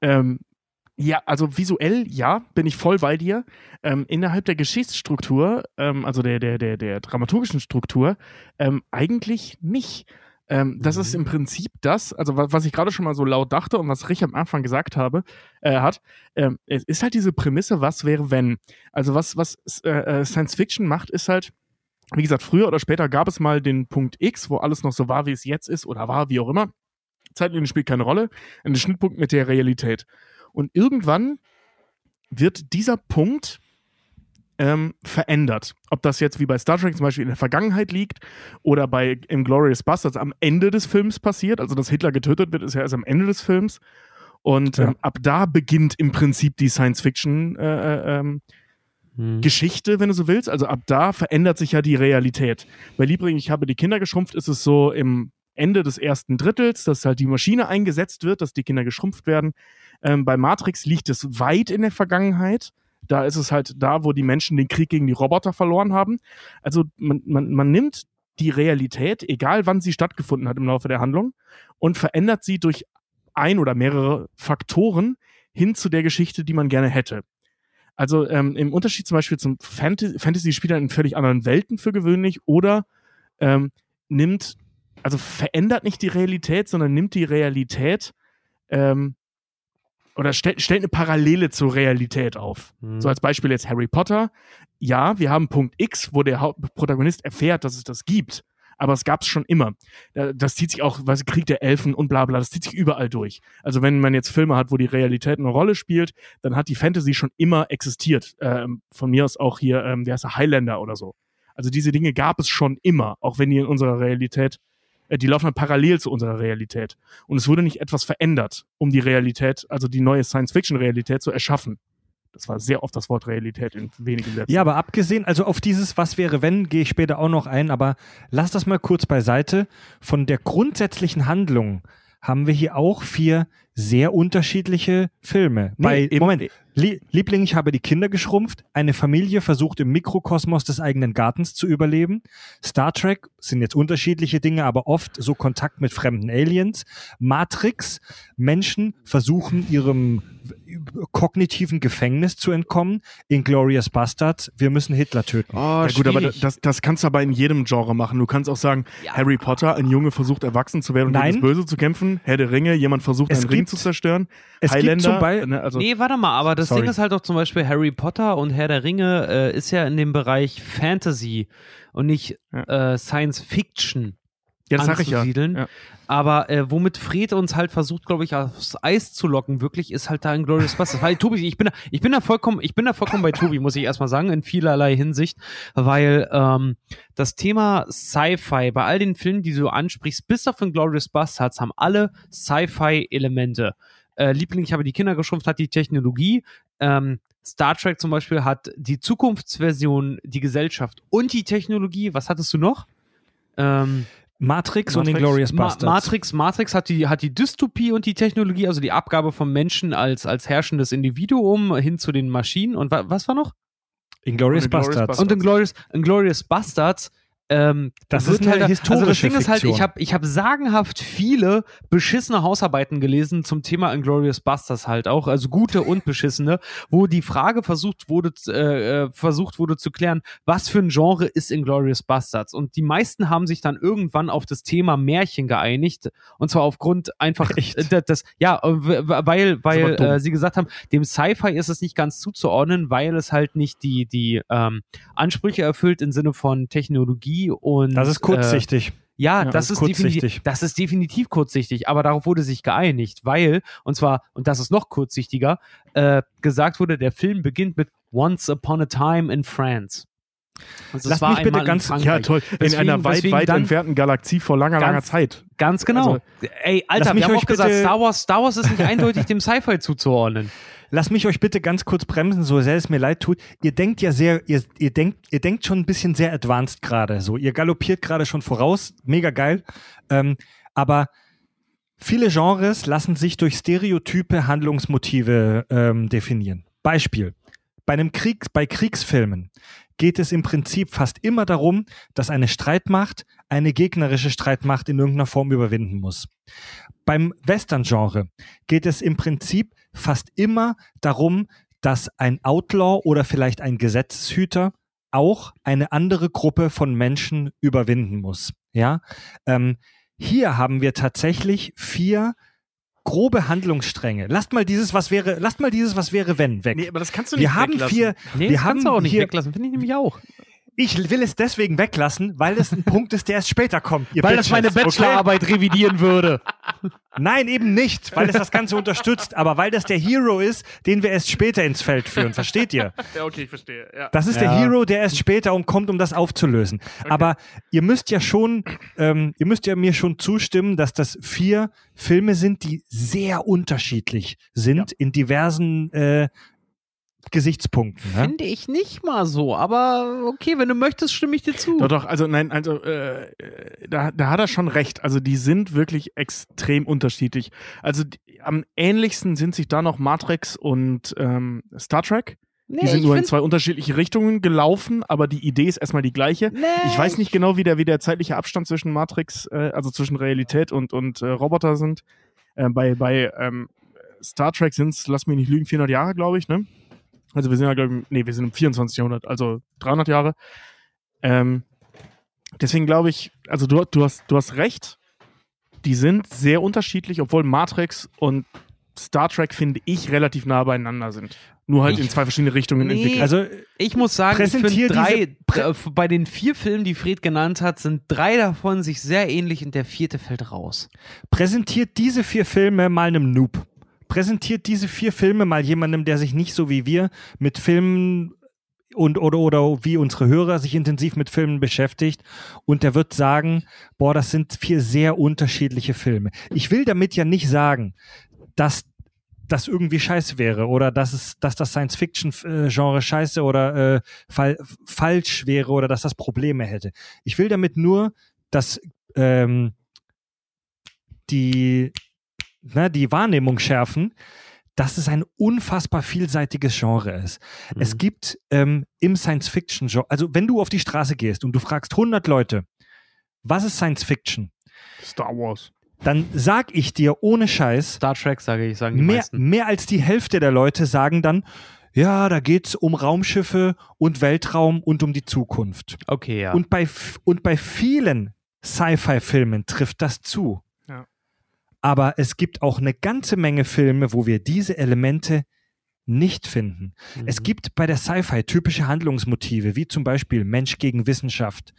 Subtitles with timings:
[0.00, 0.38] Ähm,
[1.00, 3.44] ja, also visuell, ja, bin ich voll bei dir.
[3.84, 8.16] Ähm, innerhalb der Geschichtsstruktur, ähm, also der, der, der, der dramaturgischen Struktur,
[8.58, 10.12] ähm, eigentlich nicht.
[10.48, 13.52] Ähm, das ist im Prinzip das, also was, was ich gerade schon mal so laut
[13.52, 15.22] dachte und was Rich am Anfang gesagt habe,
[15.60, 16.00] äh, hat,
[16.34, 18.56] ähm, es ist halt diese Prämisse, was wäre, wenn.
[18.90, 21.52] Also was, was äh, äh, Science Fiction macht, ist halt,
[22.12, 25.06] wie gesagt, früher oder später gab es mal den Punkt X, wo alles noch so
[25.06, 26.72] war, wie es jetzt ist oder war, wie auch immer.
[27.34, 28.30] Zeitlinie spielt keine Rolle.
[28.64, 30.06] Ein Schnittpunkt mit der Realität.
[30.58, 31.38] Und irgendwann
[32.30, 33.60] wird dieser Punkt
[34.58, 35.76] ähm, verändert.
[35.88, 38.18] Ob das jetzt wie bei Star Trek zum Beispiel in der Vergangenheit liegt
[38.64, 41.60] oder bei Inglorious Bastards am Ende des Films passiert.
[41.60, 43.78] Also, dass Hitler getötet wird, ist ja erst am Ende des Films.
[44.42, 44.88] Und Ja.
[44.88, 48.40] ähm, ab da beginnt im Prinzip die Science-Fiction äh, ähm,
[49.14, 49.40] Hm.
[49.40, 50.48] Geschichte, wenn du so willst.
[50.48, 52.66] Also ab da verändert sich ja die Realität.
[52.96, 56.84] Bei Liebling, ich habe die Kinder geschrumpft, ist es so im Ende des ersten Drittels,
[56.84, 59.52] dass halt die Maschine eingesetzt wird, dass die Kinder geschrumpft werden.
[60.02, 62.70] Ähm, bei Matrix liegt es weit in der Vergangenheit.
[63.02, 66.18] Da ist es halt da, wo die Menschen den Krieg gegen die Roboter verloren haben.
[66.62, 68.04] Also man, man, man nimmt
[68.38, 71.32] die Realität, egal wann sie stattgefunden hat im Laufe der Handlung,
[71.78, 72.84] und verändert sie durch
[73.34, 75.16] ein oder mehrere Faktoren
[75.52, 77.22] hin zu der Geschichte, die man gerne hätte.
[77.96, 81.78] Also ähm, im Unterschied zum Beispiel zum Fantasy, Fantasy spielt er in völlig anderen Welten
[81.78, 82.86] für gewöhnlich oder
[83.40, 83.72] ähm,
[84.08, 84.56] nimmt,
[85.08, 88.12] also verändert nicht die Realität, sondern nimmt die Realität
[88.70, 89.14] ähm,
[90.16, 92.74] oder stellt, stellt eine Parallele zur Realität auf.
[92.80, 93.00] Hm.
[93.00, 94.30] So als Beispiel jetzt Harry Potter.
[94.80, 98.42] Ja, wir haben Punkt X, wo der Hauptprotagonist erfährt, dass es das gibt.
[98.80, 99.72] Aber es gab es schon immer.
[100.14, 102.74] Da- Das zieht sich auch, was Krieg der Elfen und bla bla, das zieht sich
[102.74, 103.40] überall durch.
[103.62, 106.12] Also wenn man jetzt Filme hat, wo die Realität eine Rolle spielt,
[106.42, 108.34] dann hat die Fantasy schon immer existiert.
[108.40, 111.14] Ähm, von mir aus auch hier, ähm, der heißt der Highlander oder so.
[111.56, 114.58] Also diese Dinge gab es schon immer, auch wenn die in unserer Realität,
[115.10, 116.96] die laufen halt parallel zu unserer Realität.
[117.26, 121.78] Und es wurde nicht etwas verändert, um die Realität, also die neue Science-Fiction-Realität zu erschaffen.
[122.32, 124.52] Das war sehr oft das Wort Realität in wenigen Sätzen.
[124.52, 127.70] Ja, aber abgesehen, also auf dieses Was wäre wenn, gehe ich später auch noch ein,
[127.70, 127.96] aber
[128.30, 129.66] lass das mal kurz beiseite.
[130.00, 131.82] Von der grundsätzlichen Handlung
[132.20, 133.46] haben wir hier auch vier
[133.80, 135.72] sehr unterschiedliche Filme.
[135.76, 138.64] Nee, Bei, eben- Moment, Lie Liebling, ich habe die Kinder geschrumpft.
[138.72, 142.22] Eine Familie versucht im Mikrokosmos des eigenen Gartens zu überleben.
[142.64, 146.84] Star Trek sind jetzt unterschiedliche Dinge, aber oft so Kontakt mit fremden Aliens.
[147.18, 148.00] Matrix,
[148.36, 150.22] Menschen versuchen ihrem
[151.12, 153.00] kognitiven Gefängnis zu entkommen.
[153.28, 155.56] Inglorious Bastards, wir müssen Hitler töten.
[155.56, 158.18] Oh, Ja gut, aber das, das kannst du aber in jedem Genre machen.
[158.18, 159.14] Du kannst auch sagen, Ja.
[159.14, 161.32] Harry Potter, ein Junge versucht erwachsen zu werden und Nein.
[161.32, 162.20] gegen das Böse zu kämpfen.
[162.24, 164.28] Herr der Ringe, jemand versucht Es einen Ring zu zerstören.
[164.60, 166.82] es gibt Highlander, zum Beispiel- ne, also Nee, warte mal, aber das Sorry.
[166.82, 169.86] Ding ist halt auch zum Beispiel Harry Potter und Herr der Ringe äh, ist ja
[169.86, 171.48] in dem Bereich Fantasy
[171.92, 174.16] und nicht äh, Science Fiction
[174.70, 175.18] ja, das sag ich ja.
[175.18, 175.56] anzusiedeln.
[175.56, 175.68] ja.
[176.06, 180.08] Aber äh, womit Fred uns halt versucht, glaube ich, aufs Eis zu locken, wirklich, ist
[180.08, 181.02] halt da ein Glorious Bastards.
[181.02, 183.58] Weil Tobi, ich bin da, ich bin da vollkommen, ich bin da vollkommen bei Tobi,
[183.58, 185.36] muss ich erstmal sagen, in vielerlei Hinsicht,
[185.74, 186.76] weil ähm,
[187.14, 191.60] das Thema Sci-Fi bei all den Filmen, die du ansprichst, bis auf den Glorious Bastards,
[191.60, 193.74] haben alle Sci-Fi-Elemente.
[194.16, 196.42] Äh, Liebling, ich habe die Kinder geschrumpft, hat die Technologie.
[196.80, 202.14] Ähm, Star Trek zum Beispiel hat die Zukunftsversion, die Gesellschaft und die Technologie.
[202.14, 202.86] Was hattest du noch?
[203.56, 204.06] Ähm,
[204.38, 205.18] Matrix, und Matrix.
[205.18, 205.84] Inglorious Ma Bastards.
[205.84, 209.92] Matrix, Matrix hat die, hat die Dystopie und die Technologie, also die Abgabe vom Menschen
[209.92, 212.76] als, als herrschendes Individuum hin zu den Maschinen.
[212.76, 213.52] Und wa was war noch?
[214.22, 214.70] Inglorious Und.
[214.70, 215.18] Bastards.
[215.18, 217.10] Und Inglorious, Inglorious Bastards.
[217.50, 220.24] Ähm, Das ist eine halt, Also das historische Ding ist halt, ich habe ich hab
[220.24, 226.58] sagenhaft viele beschissene Hausarbeiten gelesen zum Thema Inglorious Bastards halt auch, also gute und beschissene,
[226.90, 231.26] wo die Frage versucht wurde, äh, äh, versucht wurde zu klären, was für ein Genre
[231.26, 232.52] ist Inglorious Bastards?
[232.52, 237.18] Und die meisten haben sich dann irgendwann auf das Thema Märchen geeinigt und zwar aufgrund
[237.18, 237.92] einfach Echt?
[237.92, 242.18] äh, das, ja, weil weil äh, sie gesagt haben, dem Sci-Fi ist es nicht ganz
[242.20, 244.82] zuzuordnen, weil es halt nicht die die ähm,
[245.14, 248.88] Ansprüche erfüllt im Sinne von Technologie und Das ist kurzsichtig.
[248.88, 252.62] Äh, ja, Ja, das, ist ist definitiv, das ist definitiv kurzsichtig, aber darauf wurde sich
[252.62, 255.58] geeinigt, weil, und zwar, und das ist noch kurzsichtiger,
[255.94, 260.04] äh, gesagt wurde, der Film beginnt mit Once Upon a Time in France.
[260.92, 262.42] Also Lass mich bitte in ganz- ja, toll.
[262.52, 265.44] In Deswegen- einer weit, weit entfernten Galaxie vor langer, langer Ganz- Zeit.
[265.56, 266.00] Ganz genau.
[266.14, 266.20] Also-
[266.64, 269.40] Ey, Alter, wir haben euch auch gesagt, Star Wars, Star Wars ist nicht eindeutig dem
[269.40, 270.50] Sci-Fi zuzuordnen.
[270.90, 273.38] Lass mich euch bitte ganz kurz bremsen, so sehr es mir leid tut.
[273.62, 277.20] Ihr denkt ja sehr, ihr, ihr denkt, ihr denkt schon ein bisschen sehr advanced gerade.
[277.20, 279.62] So, ihr galoppiert gerade schon voraus, mega geil.
[280.08, 280.36] Ähm,
[280.74, 281.08] aber
[281.98, 286.64] viele Genres lassen sich durch stereotype Handlungsmotive ähm, definieren.
[286.82, 287.34] Beispiel:
[287.84, 289.50] Bei einem Krieg, bei Kriegsfilmen
[289.98, 291.84] geht es im Prinzip fast immer darum,
[292.14, 296.28] dass eine Streitmacht eine gegnerische Streitmacht in irgendeiner Form überwinden muss.
[297.04, 298.28] Beim Western-Genre
[298.68, 301.46] geht es im Prinzip fast immer darum,
[301.80, 304.72] dass ein Outlaw oder vielleicht ein Gesetzeshüter
[305.10, 308.52] auch eine andere Gruppe von Menschen überwinden muss.
[308.72, 309.00] Ja,
[309.46, 309.76] ähm,
[310.18, 312.34] hier haben wir tatsächlich vier
[313.04, 314.26] grobe Handlungsstränge.
[314.28, 316.76] Lasst mal dieses, was wäre, lasst mal dieses, was wäre, wenn, weg.
[316.76, 317.96] Nee, aber das kannst du nicht wir haben weglassen.
[317.96, 320.18] vier, Nee, wir das haben kannst du auch nicht hier, weglassen, finde ich nämlich auch.
[320.76, 324.08] ich will es deswegen weglassen, weil es ein Punkt ist, der erst später kommt.
[324.12, 324.84] ihr Weil das meine Bitches, okay?
[324.84, 326.42] Bachelorarbeit revidieren würde.
[327.18, 331.02] Nein, eben nicht, weil es das Ganze unterstützt, aber weil das der Hero ist, den
[331.02, 332.32] wir erst später ins Feld führen.
[332.34, 332.92] Versteht ihr?
[333.14, 333.88] Ja, okay, ich verstehe.
[333.96, 334.08] Ja.
[334.12, 334.58] Das ist der Ja.
[334.58, 336.80] Hero, der erst später um kommt, um das aufzulösen.
[337.08, 337.36] Aber
[337.70, 338.64] ihr müsst ja schon,
[338.96, 344.36] ähm, ihr müsst ja mir schon zustimmen, dass das vier Filme sind, die sehr unterschiedlich
[344.54, 346.28] sind in diversen äh,
[347.30, 348.12] Gesichtspunkten.
[348.12, 348.22] Ne?
[348.22, 351.78] Finde ich nicht mal so, aber okay, wenn du möchtest, stimme ich dir zu.
[351.78, 353.30] Doch, doch, also nein, also äh,
[353.88, 355.04] da, da hat er schon recht.
[355.04, 357.50] Also die sind wirklich extrem unterschiedlich.
[357.82, 362.38] Also die, am ähnlichsten sind sich da noch Matrix und ähm, Star Trek.
[362.70, 366.12] Nee, Die sind nur in zwei unterschiedliche Richtungen gelaufen, aber die Idee ist erstmal die
[366.12, 366.50] gleiche.
[366.52, 369.90] Nee, Ich weiß nicht genau, wie der, wie der zeitliche Abstand zwischen Matrix, äh, also
[369.90, 372.02] zwischen Realität und, und äh, Roboter sind.
[372.56, 373.70] Äh, bei bei ähm,
[374.22, 376.66] Star Trek sind es, lass mich nicht lügen, 400 Jahre, glaube ich, ne?
[377.34, 378.96] Also wir sind ja, glaube ich, nee, wir sind im 24.
[378.96, 380.34] Jahrhundert, also 300 Jahre.
[381.22, 381.62] Ähm,
[382.60, 384.98] deswegen glaube ich, also du, du, hast, du hast recht,
[385.84, 388.46] die sind sehr unterschiedlich, obwohl Matrix und
[388.98, 391.36] Star Trek, finde ich, relativ nah beieinander sind.
[391.68, 392.94] Nur halt Ich- in zwei verschiedene Richtungen Nee.
[392.94, 393.20] entwickelt.
[393.22, 393.44] Also
[393.76, 397.20] Ich muss sagen, ich finde drei, diese Prä- äh, bei den vier Filmen, die Fred
[397.22, 400.88] genannt hat, sind drei davon sich sehr ähnlich und der vierte fällt raus.
[401.30, 403.66] präsentiert diese vier Filme mal einem Noob.
[404.08, 408.34] Präsentiert diese vier Filme mal jemandem, der sich nicht so wie wir mit Filmen
[408.94, 412.22] und oder oder wie unsere Hörer sich intensiv mit Filmen beschäftigt
[412.64, 413.64] und der wird sagen,
[413.98, 416.30] boah, das sind vier sehr unterschiedliche Filme.
[416.50, 417.94] Ich will damit ja nicht sagen,
[418.56, 418.84] dass
[419.46, 425.46] das irgendwie scheiße wäre oder dass es, dass das Science-Fiction-Genre scheiße oder äh, fal falsch
[425.46, 426.92] wäre oder dass das Probleme hätte.
[427.24, 428.12] Ich will damit nur,
[428.50, 428.80] dass
[429.16, 429.72] ähm,
[431.30, 431.92] die,
[432.62, 434.14] ne, die Wahrnehmung schärfen,
[434.76, 437.40] dass es ein unfassbar vielseitiges Genre ist.
[437.76, 441.92] Es gibt ähm, im Science-Fiction-Genre, also wenn du auf die Straße gehst und du fragst
[441.94, 442.62] 100 Leute,
[443.42, 444.52] was ist Science-Fiction?
[445.02, 445.72] Star Wars.
[446.04, 449.48] Dann sag ich dir ohne Scheiß, Star Trek, sage ich, sagen die mehr, meisten.
[449.48, 451.44] mehr als die Hälfte der Leute sagen dann,
[451.92, 455.96] ja, da geht's um Raumschiffe und Weltraum und um die Zukunft.
[456.06, 456.52] Okay, ja.
[456.52, 456.86] Und, bei,
[457.24, 458.32] und bei vielen
[458.64, 460.62] Sci-Fi-Filmen trifft das zu.
[461.88, 465.44] Aber es gibt auch eine ganze Menge Filme, wo wir diese Elemente
[466.04, 466.92] nicht finden.
[467.24, 467.44] Es Mhm.
[467.44, 471.72] gibt bei der Sci-Fi typische Handlungsmotive, wie zum Beispiel Mensch gegen Wissenschaft,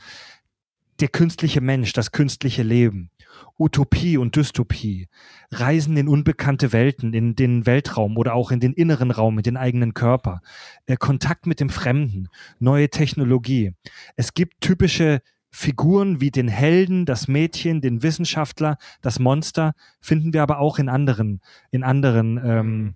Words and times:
der 1.00 1.10
künstliche 1.10 1.62
Mensch, 1.62 1.94
das 1.94 2.12
künstliche 2.12 2.64
Leben, 2.64 3.12
Utopie 3.60 4.18
und 4.18 4.36
Dystopie, 4.36 5.10
Reisen 5.52 5.96
in 5.96 6.08
unbekannte 6.08 6.74
Welten, 6.74 7.14
in 7.14 7.36
den 7.36 7.68
Weltraum 7.68 8.18
oder 8.18 8.34
auch 8.34 8.50
in 8.50 8.60
den 8.60 8.74
inneren 8.74 9.12
Raum, 9.12 9.38
in 9.38 9.44
den 9.44 9.58
eigenen 9.58 9.94
Körper, 9.94 10.42
äh, 10.88 10.98
Kontakt 10.98 11.46
mit 11.46 11.60
dem 11.60 11.70
Fremden, 11.70 12.30
neue 12.58 12.90
Technologie. 12.90 13.76
Es 14.16 14.34
gibt 14.34 14.62
typische 14.62 15.22
Figuren 15.52 16.22
wie 16.22 16.32
den 16.32 16.48
Helden, 16.48 17.06
das 17.06 17.28
Mädchen, 17.28 17.82
den 17.82 18.04
Wissenschaftler, 18.04 18.78
das 19.02 19.20
Monster, 19.20 19.74
finden 20.00 20.34
wir 20.34 20.44
aber 20.44 20.60
auch 20.60 20.80
in 20.80 20.90
anderen, 20.90 21.42
in 21.72 21.84
anderen, 21.84 22.40
ähm, 22.44 22.96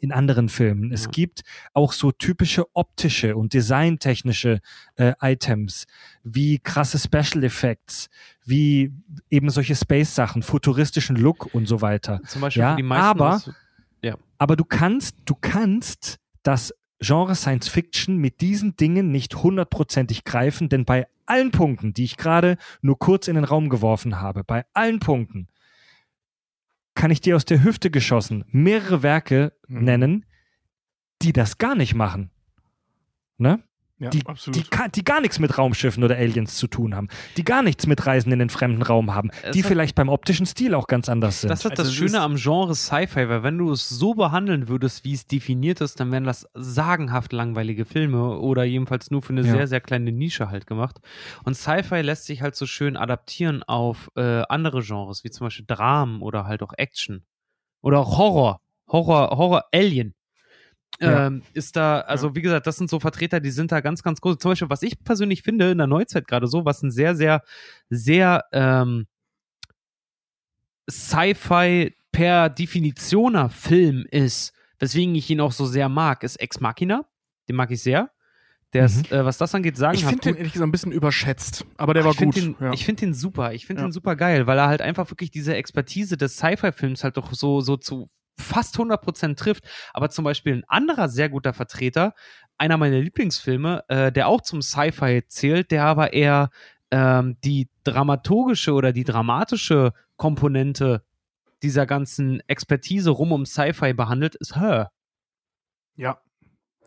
in 0.00 0.12
anderen 0.12 0.48
Filmen. 0.50 0.92
Es 0.92 1.04
Ja. 1.04 1.10
gibt 1.12 1.42
auch 1.72 1.92
so 1.92 2.12
typische 2.12 2.66
optische 2.74 3.36
und 3.36 3.54
designtechnische 3.54 4.60
äh, 4.96 5.14
Items, 5.22 5.86
wie 6.24 6.58
krasse 6.58 6.98
Special 6.98 7.42
Effects, 7.44 8.08
wie 8.44 8.92
eben 9.30 9.48
solche 9.50 9.74
Space-Sachen, 9.74 10.42
futuristischen 10.42 11.16
Look 11.16 11.54
und 11.54 11.66
so 11.66 11.80
weiter. 11.80 12.20
Zum 12.26 12.42
Beispiel 12.42 12.60
Ja, 12.62 12.76
die 12.76 12.82
meisten 12.82 13.04
aber- 13.20 13.36
ist- 13.36 13.50
Aber 14.36 14.56
du 14.56 14.64
kannst, 14.64 15.16
du 15.24 15.34
kannst 15.40 16.18
das 16.42 16.74
Genre 17.00 17.34
Science 17.34 17.68
Fiction 17.68 18.16
mit 18.18 18.40
diesen 18.42 18.76
Dingen 18.76 19.10
nicht 19.10 19.36
hundertprozentig 19.36 20.24
greifen, 20.24 20.68
denn 20.68 20.84
bei 20.84 21.06
allen 21.26 21.50
Punkten, 21.50 21.94
die 21.94 22.04
ich 22.04 22.16
gerade 22.16 22.56
nur 22.82 22.98
kurz 22.98 23.28
in 23.28 23.34
den 23.34 23.44
Raum 23.44 23.68
geworfen 23.68 24.20
habe, 24.20 24.44
bei 24.44 24.64
allen 24.72 25.00
Punkten 25.00 25.48
kann 26.94 27.10
ich 27.10 27.20
dir 27.20 27.36
aus 27.36 27.44
der 27.44 27.62
Hüfte 27.64 27.90
geschossen 27.90 28.44
mehrere 28.48 29.02
Werke 29.02 29.52
Mhm. 29.66 29.84
nennen, 29.84 30.26
die 31.22 31.32
das 31.32 31.58
gar 31.58 31.74
nicht 31.74 31.94
machen. 31.94 32.30
Ne? 33.36 33.62
Ja, 34.00 34.10
Die, 34.10 34.26
absolut. 34.26 34.56
die, 34.56 34.90
die 34.92 35.04
gar 35.04 35.20
nichts 35.20 35.38
mit 35.38 35.56
Raumschiffen 35.56 36.02
oder 36.02 36.16
Aliens 36.16 36.56
zu 36.56 36.66
tun 36.66 36.96
haben, 36.96 37.06
die 37.36 37.44
gar 37.44 37.62
nichts 37.62 37.86
mit 37.86 38.04
Reisen 38.04 38.32
in 38.32 38.40
den 38.40 38.50
fremden 38.50 38.82
Raum 38.82 39.14
haben, 39.14 39.30
Es 39.44 39.52
die 39.52 39.62
hat- 39.62 39.68
vielleicht 39.68 39.94
beim 39.94 40.08
optischen 40.08 40.46
Stil 40.46 40.74
auch 40.74 40.88
ganz 40.88 41.08
anders 41.08 41.40
sind. 41.42 41.48
Das 41.50 41.60
ist 41.60 41.66
Also 41.70 41.76
das 41.84 41.94
Schöne 41.94 42.08
ist- 42.08 42.14
am 42.16 42.34
Genre 42.34 42.74
Sci-Fi, 42.74 43.28
weil 43.28 43.44
wenn 43.44 43.56
du 43.56 43.70
es 43.70 43.88
so 43.88 44.14
behandeln 44.14 44.66
würdest, 44.66 45.04
wie 45.04 45.12
es 45.14 45.28
definiert 45.28 45.80
ist, 45.80 46.00
dann 46.00 46.10
wären 46.10 46.24
das 46.24 46.44
sagenhaft 46.54 47.32
langweilige 47.32 47.84
Filme 47.84 48.36
oder 48.40 48.64
jedenfalls 48.64 49.12
nur 49.12 49.22
für 49.22 49.32
eine 49.32 49.42
Ja. 49.42 49.52
sehr, 49.52 49.68
sehr 49.68 49.80
kleine 49.80 50.10
Nische 50.10 50.50
halt 50.50 50.66
gemacht. 50.66 50.98
Und 51.44 51.54
Sci-Fi 51.54 52.00
lässt 52.00 52.24
sich 52.26 52.42
halt 52.42 52.56
so 52.56 52.66
schön 52.66 52.96
adaptieren 52.96 53.62
auf 53.62 54.10
äh, 54.16 54.42
andere 54.48 54.82
Genres, 54.82 55.22
wie 55.22 55.30
zum 55.30 55.46
Beispiel 55.46 55.66
Dramen 55.68 56.20
oder 56.20 56.46
halt 56.46 56.64
auch 56.64 56.72
Action. 56.76 57.24
Oder 57.80 58.00
auch 58.00 58.18
Horror. 58.18 58.60
Horror, 58.88 59.30
Horror 59.38 59.64
Alien. 59.72 60.14
Ja. 61.00 61.26
Ähm, 61.26 61.42
ist 61.54 61.76
da, 61.76 62.00
also 62.00 62.34
wie 62.36 62.42
gesagt, 62.42 62.66
das 62.66 62.76
sind 62.76 62.88
so 62.88 63.00
Vertreter, 63.00 63.40
die 63.40 63.50
sind 63.50 63.72
da 63.72 63.80
ganz, 63.80 64.02
ganz 64.02 64.20
groß. 64.20 64.38
Zum 64.38 64.52
Beispiel, 64.52 64.70
was 64.70 64.82
ich 64.82 65.02
persönlich 65.02 65.42
finde 65.42 65.70
in 65.70 65.78
der 65.78 65.86
Neuzeit 65.86 66.28
gerade 66.28 66.46
so, 66.46 66.64
was 66.64 66.82
ein 66.82 66.90
sehr, 66.90 67.16
sehr, 67.16 67.42
sehr 67.90 68.44
ähm, 68.52 69.06
Sci-Fi 70.88 71.94
per 72.12 72.48
Definitioner 72.48 73.48
Film 73.48 74.06
ist, 74.10 74.52
weswegen 74.78 75.14
ich 75.14 75.28
ihn 75.30 75.40
auch 75.40 75.52
so 75.52 75.66
sehr 75.66 75.88
mag, 75.88 76.22
ist 76.22 76.36
Ex 76.36 76.60
Machina. 76.60 77.04
Den 77.48 77.56
mag 77.56 77.70
ich 77.70 77.82
sehr. 77.82 78.10
Der 78.72 78.86
ist, 78.86 79.12
äh, 79.12 79.24
was 79.24 79.38
das 79.38 79.54
angeht, 79.54 79.76
sagen 79.76 79.94
ich 79.94 80.04
finde 80.04 80.22
den 80.22 80.34
ehrlich 80.36 80.52
gesagt 80.52 80.68
ein 80.68 80.72
bisschen 80.72 80.90
überschätzt, 80.90 81.64
aber 81.76 81.94
der 81.94 82.02
Ach, 82.02 82.06
war 82.06 82.12
ich 82.12 82.18
gut. 82.18 82.36
Den, 82.36 82.56
ja. 82.60 82.72
Ich 82.72 82.84
finde 82.84 83.00
den 83.00 83.14
super. 83.14 83.52
Ich 83.52 83.66
finde 83.66 83.82
Ja. 83.82 83.88
den 83.88 83.92
super 83.92 84.16
geil, 84.16 84.48
weil 84.48 84.58
er 84.58 84.66
halt 84.66 84.82
einfach 84.82 85.08
wirklich 85.10 85.30
diese 85.30 85.54
Expertise 85.54 86.16
des 86.16 86.36
Sci-Fi-Films 86.36 87.04
halt 87.04 87.16
doch 87.16 87.32
so, 87.32 87.60
so 87.60 87.76
zu 87.76 88.10
fast 88.38 88.76
100% 88.76 89.36
trifft. 89.36 89.64
Aber 89.92 90.10
zum 90.10 90.24
Beispiel 90.24 90.54
ein 90.54 90.64
anderer 90.66 91.08
sehr 91.08 91.28
guter 91.28 91.52
Vertreter 91.52 92.14
einer 92.58 92.76
meiner 92.76 93.00
Lieblingsfilme, 93.00 93.84
äh, 93.88 94.12
der 94.12 94.28
auch 94.28 94.40
zum 94.40 94.62
Sci-Fi 94.62 95.24
zählt, 95.26 95.70
der 95.70 95.84
aber 95.84 96.12
eher 96.12 96.50
ähm, 96.90 97.36
die 97.42 97.68
dramaturgische 97.82 98.72
oder 98.72 98.92
die 98.92 99.04
dramatische 99.04 99.92
Komponente 100.16 101.02
dieser 101.62 101.86
ganzen 101.86 102.40
Expertise 102.46 103.10
rum 103.10 103.32
um 103.32 103.46
Sci-Fi 103.46 103.94
behandelt, 103.94 104.34
ist 104.36 104.56
Her. 104.56 104.92
Ja. 105.96 106.18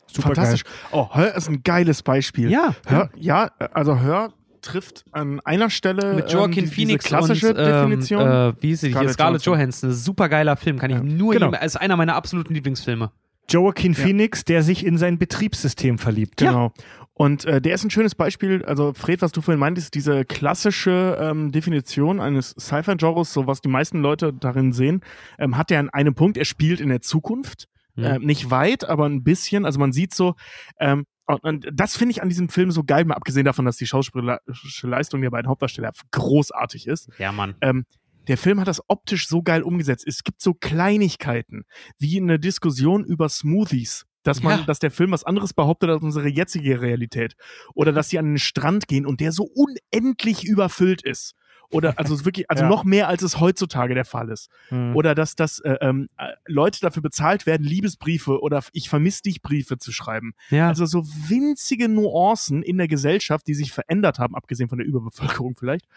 Super 0.08 0.28
Fantastisch. 0.30 0.64
Oh, 0.92 1.10
Hör 1.14 1.36
ist 1.36 1.50
ein 1.50 1.64
geiles 1.64 2.02
Beispiel. 2.02 2.50
Ja. 2.50 2.76
Hör, 2.86 3.10
ja, 3.16 3.52
also 3.74 4.00
Hör 4.00 4.34
trifft 4.62 5.06
an 5.12 5.40
einer 5.42 5.70
Stelle 5.70 6.14
Mit 6.16 6.32
Joaquin 6.32 6.64
ähm, 6.66 6.70
die, 6.70 6.76
Phoenix 6.76 7.04
diese 7.06 7.16
klassische 7.16 7.50
und, 7.50 7.58
ähm, 7.60 7.66
Definition. 7.66 8.22
Äh, 8.28 8.54
wie 8.62 8.68
hieß 8.70 8.82
sie? 8.82 8.88
Hier 8.88 8.94
Scarlett 8.96 9.14
Scarlett 9.14 9.42
Johansson. 9.44 9.92
Super 9.94 10.30
geiler 10.30 10.56
Film. 10.58 10.78
Kann 10.80 10.90
ich 10.92 10.98
Ja. 10.98 11.04
nur 11.04 11.34
Genau. 11.34 11.52
jedem, 11.52 11.66
ist 11.66 11.76
einer 11.76 11.96
meiner 11.98 12.16
absoluten 12.16 12.54
Lieblingsfilme. 12.54 13.12
Joaquin 13.50 13.94
Ja. 13.94 14.00
Phoenix, 14.04 14.44
der 14.44 14.62
sich 14.64 14.86
in 14.86 14.98
sein 14.98 15.18
Betriebssystem 15.18 15.98
verliebt. 15.98 16.38
Genau. 16.38 16.74
Und 17.14 17.46
äh, 17.46 17.60
der 17.62 17.74
ist 17.74 17.84
ein 17.84 17.90
schönes 17.90 18.14
Beispiel, 18.14 18.64
also 18.66 18.94
Fred, 18.94 19.22
was 19.24 19.32
du 19.32 19.42
vorhin 19.42 19.60
meintest, 19.60 19.96
diese 19.96 20.24
klassische 20.24 21.18
ähm, 21.20 21.52
Definition 21.52 22.20
eines 22.20 22.52
Sci-Fi-Genres, 22.60 23.34
so 23.34 23.48
was 23.48 23.62
die 23.62 23.70
meisten 23.70 24.02
Leute 24.02 24.34
darin 24.34 24.72
sehen, 24.72 25.02
ähm, 25.40 25.58
hat 25.58 25.72
er 25.72 25.80
an 25.80 25.90
einem 25.90 26.14
Punkt, 26.14 26.38
er 26.38 26.46
spielt 26.46 26.80
in 26.80 26.90
der 26.90 27.02
Zukunft. 27.02 27.68
Mhm. 27.96 28.04
Ähm, 28.04 28.22
nicht 28.24 28.52
weit, 28.52 28.88
aber 28.88 29.08
ein 29.08 29.24
bisschen. 29.24 29.66
Also 29.66 29.80
man 29.80 29.92
sieht 29.94 30.14
so, 30.14 30.36
ähm, 30.80 31.06
und, 31.28 31.68
das 31.74 31.96
finde 31.98 32.12
ich 32.12 32.22
an 32.22 32.30
diesem 32.30 32.50
Film 32.50 32.72
so 32.72 32.84
geil, 32.84 33.06
mal 33.06 33.16
abgesehen 33.16 33.46
davon, 33.46 33.66
dass 33.66 33.78
die 33.78 33.86
schauspielerische 33.88 34.88
Leistung 34.88 35.22
der 35.22 35.30
beiden 35.30 35.50
Hauptdarsteller 35.50 35.92
großartig 36.12 36.88
ist. 36.88 37.10
Ja, 37.20 37.32
Mann. 37.32 37.56
Ähm, 37.62 37.86
der 38.28 38.38
Film 38.38 38.60
hat 38.60 38.68
das 38.68 38.82
optisch 38.88 39.28
so 39.28 39.42
geil 39.42 39.64
umgesetzt. 39.64 40.06
Es 40.08 40.24
gibt 40.24 40.42
so 40.42 40.54
Kleinigkeiten, 40.54 41.64
wie 41.98 42.20
eine 42.20 42.40
Diskussion 42.40 43.04
über 43.06 43.30
Smoothies. 43.30 44.06
Dass 44.24 44.44
man, 44.44 44.60
Ja. 44.60 44.66
dass 44.66 44.80
der 44.80 44.92
Film 44.92 45.12
was 45.12 45.24
anderes 45.24 45.54
behauptet 45.54 45.90
als 45.90 46.04
unsere 46.04 46.28
jetzige 46.28 46.82
Realität. 46.82 47.36
Oder 47.74 47.94
dass 47.94 48.10
sie 48.10 48.20
an 48.20 48.26
den 48.26 48.38
Strand 48.40 48.90
gehen 48.90 49.06
und 49.06 49.22
der 49.22 49.32
so 49.32 49.44
unendlich 49.44 50.44
überfüllt 50.46 51.02
ist. 51.02 51.34
Oder 51.70 52.00
also 52.00 52.24
wirklich, 52.24 52.50
also 52.50 52.64
Ja. 52.64 52.70
noch 52.70 52.84
mehr 52.86 53.08
als 53.10 53.22
es 53.24 53.40
heutzutage 53.40 53.94
der 53.94 54.06
Fall 54.06 54.30
ist. 54.30 54.50
Mhm. 54.70 54.96
Oder 54.96 55.16
dass, 55.16 55.36
dass 55.36 55.60
äh, 55.60 55.78
ähm, 55.82 56.08
äh, 56.18 56.30
Leute 56.46 56.80
dafür 56.80 57.02
bezahlt 57.02 57.46
werden, 57.46 57.64
Liebesbriefe 57.66 58.42
oder 58.42 58.64
ich 58.72 58.90
vermiss 58.90 59.22
dich 59.22 59.42
Briefe 59.42 59.78
zu 59.78 59.92
schreiben. 59.92 60.34
Ja. 60.50 60.70
Also 60.70 60.86
so 60.86 61.04
winzige 61.28 61.90
Nuancen 61.90 62.64
in 62.64 62.78
der 62.78 62.88
Gesellschaft, 62.88 63.48
die 63.48 63.54
sich 63.54 63.74
verändert 63.74 64.18
haben, 64.20 64.36
abgesehen 64.36 64.70
von 64.70 64.78
der 64.78 64.88
Überbevölkerung 64.88 65.56
vielleicht, 65.58 65.88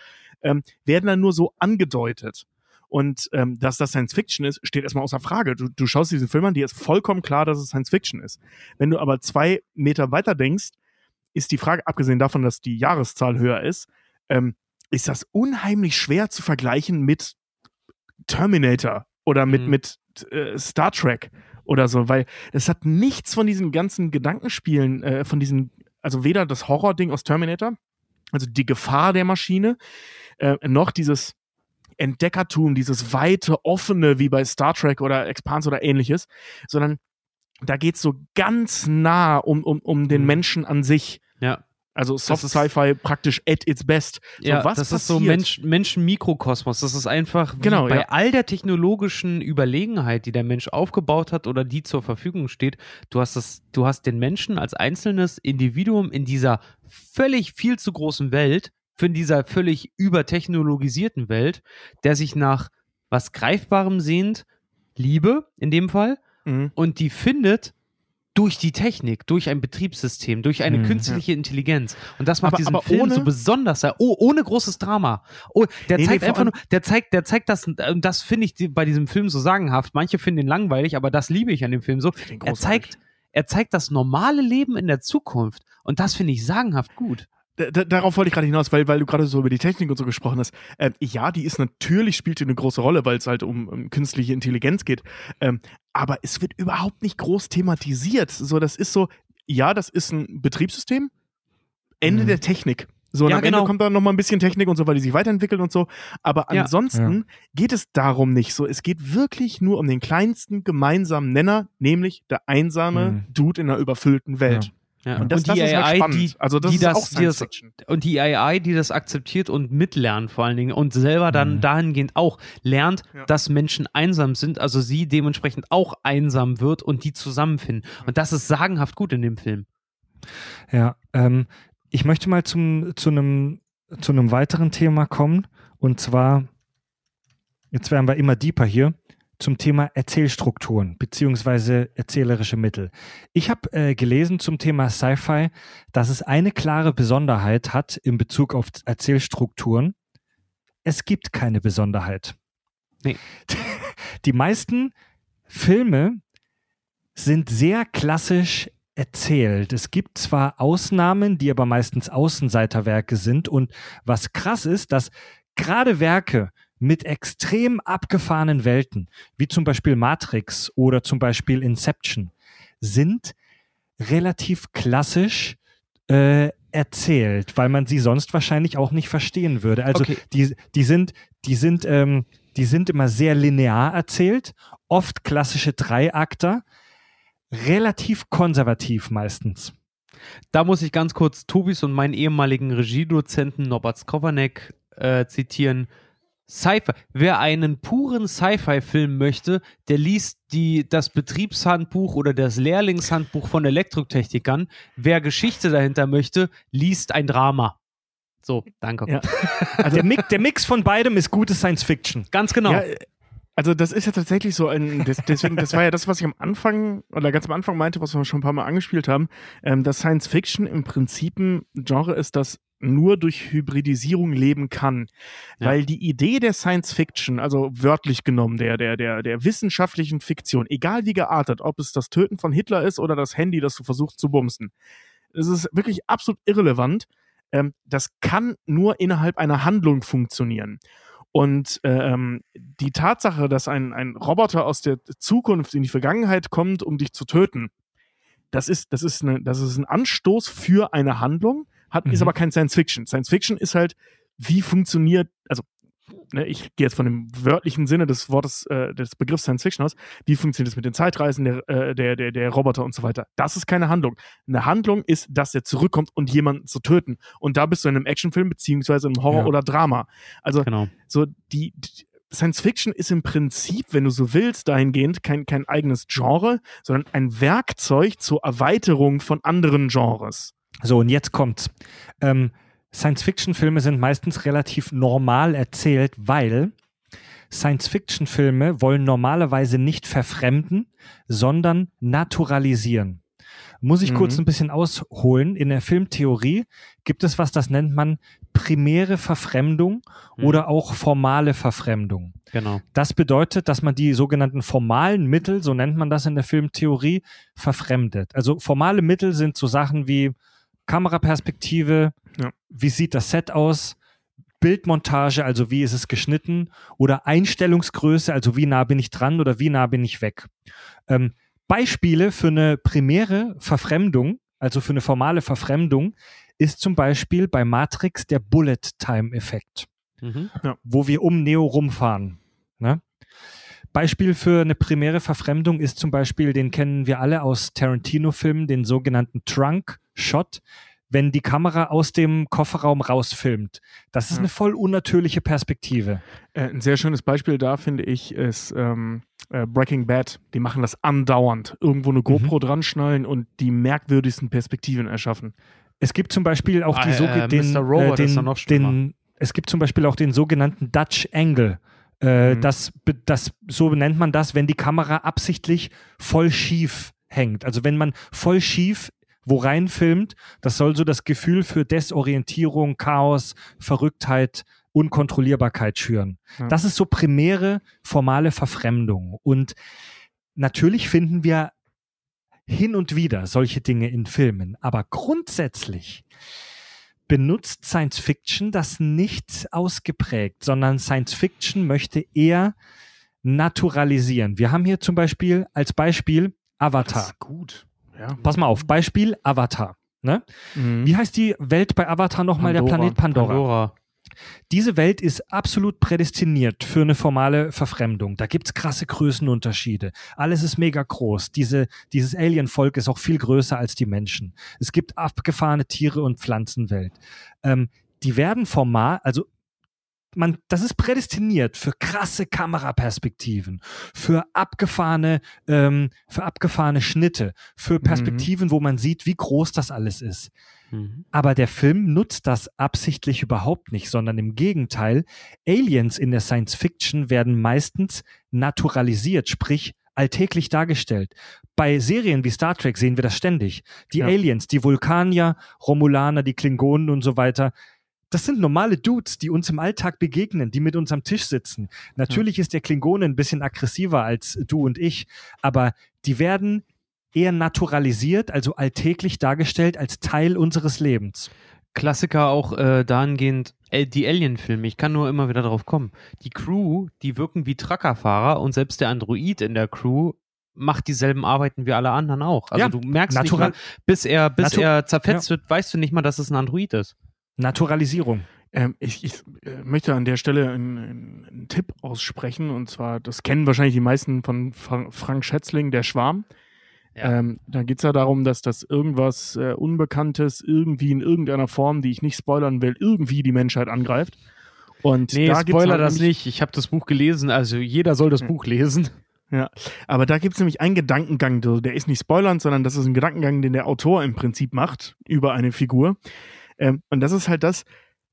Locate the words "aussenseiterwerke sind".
162.08-163.48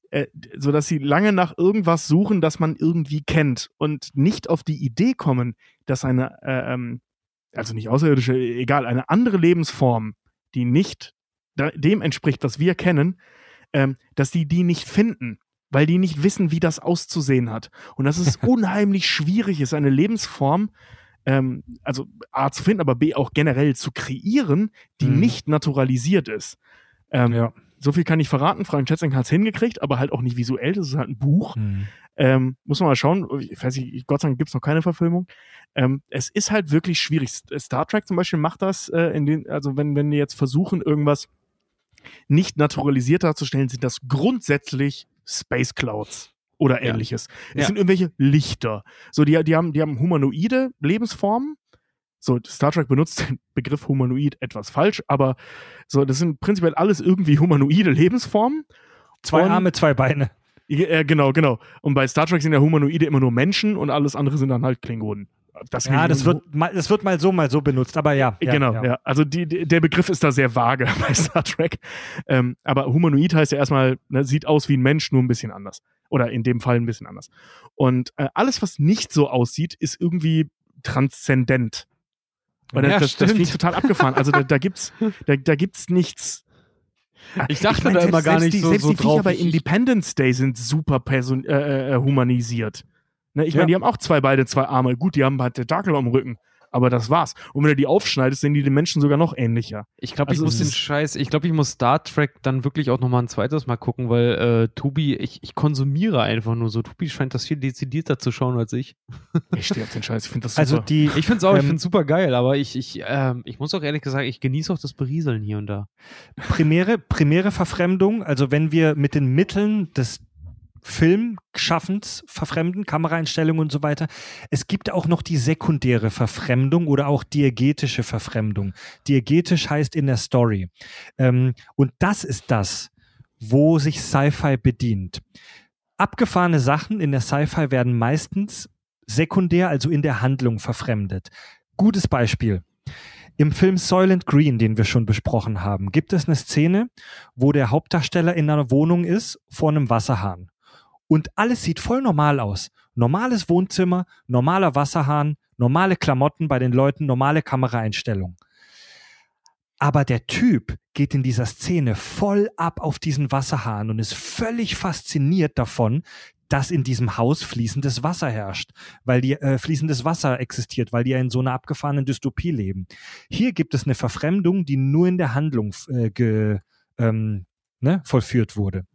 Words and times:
äh, 0.09 0.25
so 0.57 0.71
dass 0.71 0.87
sie 0.87 0.97
lange 0.97 1.33
nach 1.33 1.53
irgendwas 1.57 2.07
suchen, 2.07 2.41
das 2.41 2.59
man 2.59 2.75
irgendwie 2.75 3.21
kennt 3.21 3.69
und 3.77 4.09
nicht 4.13 4.49
auf 4.49 4.63
die 4.63 4.83
Idee 4.83 5.13
kommen, 5.13 5.55
dass 5.85 6.03
eine, 6.05 6.37
äh, 6.41 6.73
ähm, 6.73 7.01
also 7.53 7.73
nicht 7.75 7.89
außerirdische, 7.89 8.35
egal, 8.35 8.85
eine 8.87 9.09
andere 9.09 9.37
Lebensform, 9.37 10.15
die 10.55 10.65
nicht 10.65 11.13
dem 11.75 12.01
entspricht, 12.01 12.43
was 12.43 12.57
wir 12.59 12.75
kennen, 12.75 13.19
ähm, 13.73 13.97
dass 14.15 14.31
die 14.31 14.47
die 14.47 14.63
nicht 14.63 14.87
finden, 14.87 15.39
weil 15.69 15.85
die 15.85 15.97
nicht 15.97 16.23
wissen, 16.23 16.51
wie 16.51 16.59
das 16.59 16.79
auszusehen 16.79 17.49
hat. 17.51 17.69
Und 17.95 18.05
dass 18.05 18.17
es 18.19 18.37
unheimlich 18.37 19.07
schwierig 19.09 19.59
ist, 19.59 19.73
eine 19.73 19.89
Lebensform, 19.89 20.69
ähm, 21.25 21.63
also 21.83 22.07
A 22.31 22.51
zu 22.51 22.63
finden, 22.63 22.79
aber 22.81 22.95
B 22.95 23.13
auch 23.15 23.31
generell 23.33 23.75
zu 23.75 23.91
kreieren, 23.91 24.71
die 25.01 25.07
Mhm. 25.09 25.19
nicht 25.19 25.47
naturalisiert 25.49 26.29
ist. 26.29 26.57
Ähm, 27.11 27.33
Ja. 27.33 27.53
So 27.79 27.91
viel 27.91 28.03
kann 28.03 28.19
ich 28.19 28.27
verraten. 28.29 28.65
Frank 28.65 28.87
Schätzing 28.89 29.13
hat 29.15 29.25
es 29.25 29.29
hingekriegt, 29.29 29.81
aber 29.81 29.99
halt 29.99 30.11
auch 30.11 30.21
nicht 30.21 30.35
visuell. 30.37 30.73
Das 30.73 30.87
ist 30.87 30.95
halt 30.97 31.09
ein 31.09 31.17
Buch. 31.17 31.55
Hm. 31.55 31.87
Ähm, 32.15 32.57
muss 32.65 32.79
man 32.79 32.89
mal 32.89 32.95
schauen. 32.95 33.27
Ich 33.39 33.63
weiß 33.63 33.77
nicht, 33.77 34.07
Gott 34.07 34.21
sei 34.21 34.29
Dank 34.29 34.39
gibt 34.39 34.49
es 34.49 34.53
noch 34.55 34.61
keine 34.61 34.81
Verfilmung. 34.81 35.27
Ähm, 35.75 36.01
es 36.09 36.29
ist 36.29 36.49
halt 36.49 36.71
wirklich 36.71 36.99
schwierig. 36.99 37.29
Star 37.59 37.85
Trek 37.85 38.07
zum 38.07 38.17
Beispiel 38.17 38.39
macht 38.39 38.63
das, 38.63 38.89
äh, 38.89 39.15
in 39.15 39.27
den, 39.27 39.47
also 39.49 39.77
wenn, 39.77 39.95
wenn 39.95 40.09
die 40.09 40.17
jetzt 40.17 40.33
versuchen, 40.33 40.81
irgendwas 40.81 41.27
nicht 42.27 42.57
naturalisiert 42.57 43.23
darzustellen, 43.23 43.69
sind 43.69 43.83
das 43.83 43.99
grundsätzlich 44.07 45.07
Space 45.25 45.75
Clouds 45.75 46.33
oder 46.57 46.83
Ja. 46.83 46.91
ähnliches. 46.91 47.27
Es 47.53 47.61
Ja. 47.61 47.65
sind 47.67 47.75
irgendwelche 47.75 48.11
Lichter. 48.17 48.83
So, 49.11 49.23
die, 49.25 49.43
die, 49.43 49.55
haben, 49.55 49.73
die 49.73 49.81
haben 49.81 49.99
humanoide 49.99 50.71
Lebensformen. 50.79 51.55
So, 52.27 52.39
Star 52.45 52.73
Trek 52.73 52.89
benutzt 52.89 53.21
den 53.21 53.39
Begriff 53.55 53.87
humanoid 53.87 54.35
etwas 54.41 54.69
falsch, 54.69 55.01
aber 55.07 55.37
so, 55.87 56.03
das 56.03 56.19
sind 56.19 56.41
prinzipiell 56.41 56.75
alles 56.75 56.99
irgendwie 56.99 57.39
humanoide 57.39 57.89
Lebensformen. 57.91 58.65
Zwei 59.23 59.43
Und- 59.43 59.51
Arme, 59.51 59.71
zwei 59.71 59.93
Beine. 59.93 60.29
Ja, 60.67 60.87
äh, 60.89 61.05
genau, 61.05 61.31
genau. 61.31 61.59
Und 61.81 61.93
bei 61.93 62.05
Star 62.05 62.25
Trek 62.27 62.41
sind 62.41 62.51
ja 62.51 62.59
Humanoide 62.59 63.05
immer 63.05 63.21
nur 63.21 63.31
Menschen 63.31 63.77
und 63.77 63.89
alles 63.89 64.17
andere 64.17 64.37
sind 64.37 64.49
dann 64.49 64.65
halt 64.65 64.81
Klingonen. 64.81 65.29
Das 65.71 65.85
Ja, 65.85 66.05
das 66.09 66.25
wird, 66.25 66.53
mal, 66.53 66.69
das 66.73 66.89
wird 66.89 67.05
mal 67.05 67.17
so, 67.17 67.31
mal 67.31 67.49
so 67.49 67.61
benutzt, 67.61 67.95
aber 67.95 68.11
ja. 68.11 68.37
ja 68.41 68.51
genau, 68.51 68.73
ja. 68.83 68.99
Also 69.05 69.23
die, 69.23 69.45
die, 69.47 69.65
der 69.65 69.79
Begriff 69.79 70.09
ist 70.09 70.21
da 70.21 70.33
sehr 70.33 70.53
vage 70.53 70.85
bei 71.07 71.13
Star 71.13 71.45
Trek. 71.45 71.79
Ähm, 72.27 72.57
aber 72.65 72.87
Humanoid 72.87 73.33
heißt 73.35 73.53
ja 73.53 73.57
erstmal, 73.57 73.99
ne, 74.09 74.25
sieht 74.25 74.45
aus 74.45 74.67
wie 74.67 74.75
ein 74.75 74.81
Mensch, 74.81 75.13
nur 75.13 75.23
ein 75.23 75.29
bisschen 75.29 75.51
anders. 75.51 75.81
Oder 76.09 76.29
in 76.31 76.43
dem 76.43 76.59
Fall 76.59 76.75
ein 76.75 76.85
bisschen 76.85 77.07
anders. 77.07 77.29
Und 77.75 78.11
äh, 78.17 78.27
alles, 78.33 78.61
was 78.61 78.79
nicht 78.79 79.13
so 79.13 79.29
aussieht, 79.29 79.75
ist 79.79 79.99
irgendwie 80.01 80.49
transzendent. 80.83 81.87
Weil 82.73 82.83
Ja, 82.85 82.99
das, 82.99 83.15
das, 83.17 83.29
das 83.31 83.39
ich 83.39 83.51
total 83.51 83.75
abgefahren. 83.75 84.13
Also 84.15 84.31
da, 84.31 84.43
da 84.43 84.57
gibt's, 84.59 84.91
da, 85.25 85.35
da 85.35 85.55
gibt's 85.55 85.89
nichts. 85.89 86.43
Ich 87.49 87.59
dachte 87.59 87.83
mein, 87.83 87.93
da 87.93 88.01
selbst, 88.01 88.13
immer 88.13 88.21
gar 88.21 88.39
nicht 88.39 88.53
die, 88.53 88.59
so, 88.59 88.69
Selbst 88.69 88.83
so 88.83 88.89
die 88.91 88.95
Viecher 88.97 89.09
drauf. 89.09 89.23
bei 89.23 89.33
Ich- 89.33 89.39
ich- 89.39 89.45
Independence 89.47 90.15
Day 90.15 90.33
sind 90.33 90.57
super 90.57 90.99
person 90.99 91.45
äh, 91.45 91.93
äh, 91.93 91.95
humanisiert. 91.97 92.83
Ne, 93.33 93.45
ich 93.45 93.53
Ja. 93.53 93.59
meine, 93.59 93.67
die 93.67 93.75
haben 93.75 93.83
auch 93.83 93.97
zwei 93.97 94.21
Beine, 94.21 94.45
zwei 94.45 94.63
Arme. 94.65 94.95
Gut, 94.95 95.15
die 95.15 95.23
haben 95.23 95.41
halt 95.41 95.55
Tentakel 95.55 95.95
am 95.95 96.07
Rücken. 96.07 96.37
Aber 96.71 96.89
das 96.89 97.09
war's. 97.09 97.33
Und 97.53 97.63
wenn 97.63 97.69
du 97.69 97.75
die 97.75 97.87
aufschneidest, 97.87 98.41
sehen 98.41 98.53
die 98.53 98.63
den 98.63 98.73
Menschen 98.73 99.01
sogar 99.01 99.17
noch 99.17 99.33
ähnlicher. 99.35 99.85
Ich 99.97 100.13
glaube, 100.13 100.29
Also 100.29 100.43
ich 100.43 100.45
muss 100.45 100.57
den 100.57 100.71
Scheiß, 100.71 101.15
ich 101.15 101.29
glaube, 101.29 101.47
ich 101.47 101.53
muss 101.53 101.71
Star 101.71 102.03
Trek 102.03 102.35
dann 102.41 102.63
wirklich 102.63 102.89
auch 102.89 102.99
nochmal 102.99 103.23
ein 103.23 103.27
zweites 103.27 103.67
Mal 103.67 103.77
gucken, 103.77 104.09
weil 104.09 104.33
äh, 104.33 104.67
Tubi, 104.75 105.15
ich, 105.15 105.41
ich 105.43 105.55
konsumiere 105.55 106.21
einfach 106.21 106.55
nur 106.55 106.69
so. 106.69 106.81
Tubi 106.81 107.09
scheint 107.09 107.33
das 107.33 107.45
viel 107.45 107.57
dezidierter 107.57 108.19
zu 108.19 108.31
schauen 108.31 108.57
als 108.57 108.73
ich. 108.73 108.95
Ich 109.55 109.67
stehe 109.67 109.83
auf 109.85 109.91
den 109.93 110.03
Scheiß. 110.03 110.25
Ich 110.25 110.31
finde 110.31 110.45
das 110.45 110.53
super. 110.55 110.61
Also 110.61 110.79
die, 110.79 111.09
Ich 111.15 111.25
finde 111.25 111.37
es 111.37 111.43
auch, 111.43 111.53
ich 111.53 111.59
Ähm, 111.61 111.67
finde 111.67 111.81
super 111.81 112.03
geil, 112.03 112.35
aber 112.35 112.57
ich, 112.57 112.75
ich, 112.75 113.01
ähm, 113.07 113.41
ich 113.45 113.59
muss 113.59 113.73
auch 113.73 113.81
ehrlich 113.81 114.01
gesagt, 114.01 114.25
ich 114.25 114.39
genieße 114.39 114.71
auch 114.73 114.79
das 114.79 114.93
Berieseln 114.93 115.41
hier 115.43 115.57
und 115.57 115.67
da. 115.67 115.87
primäre, 116.49 116.97
primäre 116.97 117.51
Verfremdung, 117.51 118.23
also 118.23 118.51
wenn 118.51 118.71
wir 118.71 118.95
mit 118.95 119.15
den 119.15 119.27
Mitteln 119.27 119.91
des 119.93 120.19
Filmschaffens 120.87 122.23
verfremden, 122.27 122.85
Kameraeinstellungen 122.85 123.59
und 123.59 123.71
so 123.73 123.83
weiter. 123.83 124.07
Es 124.51 124.67
gibt 124.67 124.89
auch 124.89 125.05
noch 125.05 125.21
die 125.21 125.35
sekundäre 125.35 126.09
Verfremdung 126.09 126.87
oder 126.87 127.07
auch 127.07 127.25
diegetische 127.25 128.03
Verfremdung. 128.03 128.73
Diegetisch 129.05 129.69
heißt 129.69 129.97
in 129.97 130.07
der 130.07 130.15
Story. 130.15 130.69
Ähm, 131.17 131.55
und 131.75 131.91
das 131.99 132.23
ist 132.23 132.45
das, 132.47 132.89
wo 133.37 133.79
sich 133.79 134.01
Sci-Fi 134.01 134.55
bedient. 134.55 135.21
Abgefahrene 135.97 136.61
Sachen 136.61 137.01
in 137.01 137.11
der 137.11 137.21
Sci-Fi 137.21 137.69
werden 137.69 137.97
meistens 137.97 138.69
sekundär, 139.05 139.67
also 139.67 139.89
in 139.89 140.01
der 140.01 140.21
Handlung 140.21 140.57
verfremdet. 140.57 141.29
Gutes 141.75 142.07
Beispiel. 142.07 142.63
Im 143.35 143.51
Film 143.51 143.77
Soylent 143.77 144.25
Green, 144.25 144.57
den 144.57 144.77
wir 144.77 144.85
schon 144.85 145.05
besprochen 145.05 145.61
haben, 145.61 145.91
gibt 145.91 146.13
es 146.13 146.27
eine 146.27 146.35
Szene, 146.35 146.89
wo 147.35 147.51
der 147.51 147.71
Hauptdarsteller 147.71 148.33
in 148.35 148.49
einer 148.49 148.71
Wohnung 148.71 149.03
ist 149.03 149.37
vor 149.49 149.69
einem 149.69 149.89
Wasserhahn. 149.89 150.49
Und 151.07 151.29
alles 151.35 151.63
sieht 151.63 151.79
voll 151.79 152.01
normal 152.01 152.39
aus. 152.39 152.69
Normales 152.95 153.47
Wohnzimmer, 153.49 154.05
normaler 154.27 154.75
Wasserhahn, 154.75 155.37
normale 155.57 155.95
Klamotten 155.95 156.47
bei 156.47 156.59
den 156.59 156.71
Leuten, 156.71 157.05
normale 157.05 157.41
Kameraeinstellung. 157.41 158.35
Aber 159.79 160.03
der 160.05 160.25
Typ 160.25 160.75
geht 160.93 161.13
in 161.13 161.21
dieser 161.21 161.45
Szene 161.45 161.95
voll 161.95 162.49
ab 162.57 162.81
auf 162.81 162.97
diesen 162.97 163.31
Wasserhahn 163.31 163.91
und 163.91 163.99
ist 163.99 164.15
völlig 164.15 164.75
fasziniert 164.75 165.57
davon, 165.59 166.01
dass 166.49 166.71
in 166.71 166.83
diesem 166.83 167.17
Haus 167.17 167.43
fließendes 167.43 168.03
Wasser 168.03 168.29
herrscht, 168.29 168.71
weil 169.03 169.21
die 169.21 169.33
äh, 169.33 169.57
fließendes 169.57 170.05
Wasser 170.05 170.39
existiert, 170.39 170.93
weil 170.93 171.03
die 171.03 171.11
ja 171.11 171.19
in 171.19 171.29
so 171.29 171.39
einer 171.39 171.51
abgefahrenen 171.51 172.05
Dystopie 172.05 172.51
leben. 172.51 172.87
Hier 173.29 173.51
gibt 173.53 173.73
es 173.73 173.83
eine 173.83 173.95
Verfremdung, 173.95 174.65
die 174.65 174.77
nur 174.77 175.07
in 175.07 175.17
der 175.17 175.35
Handlung 175.35 175.75
äh, 175.89 176.09
ge, 176.09 176.59
ähm, 176.97 177.45
ne, 177.81 178.01
vollführt 178.05 178.55
wurde. 178.55 178.85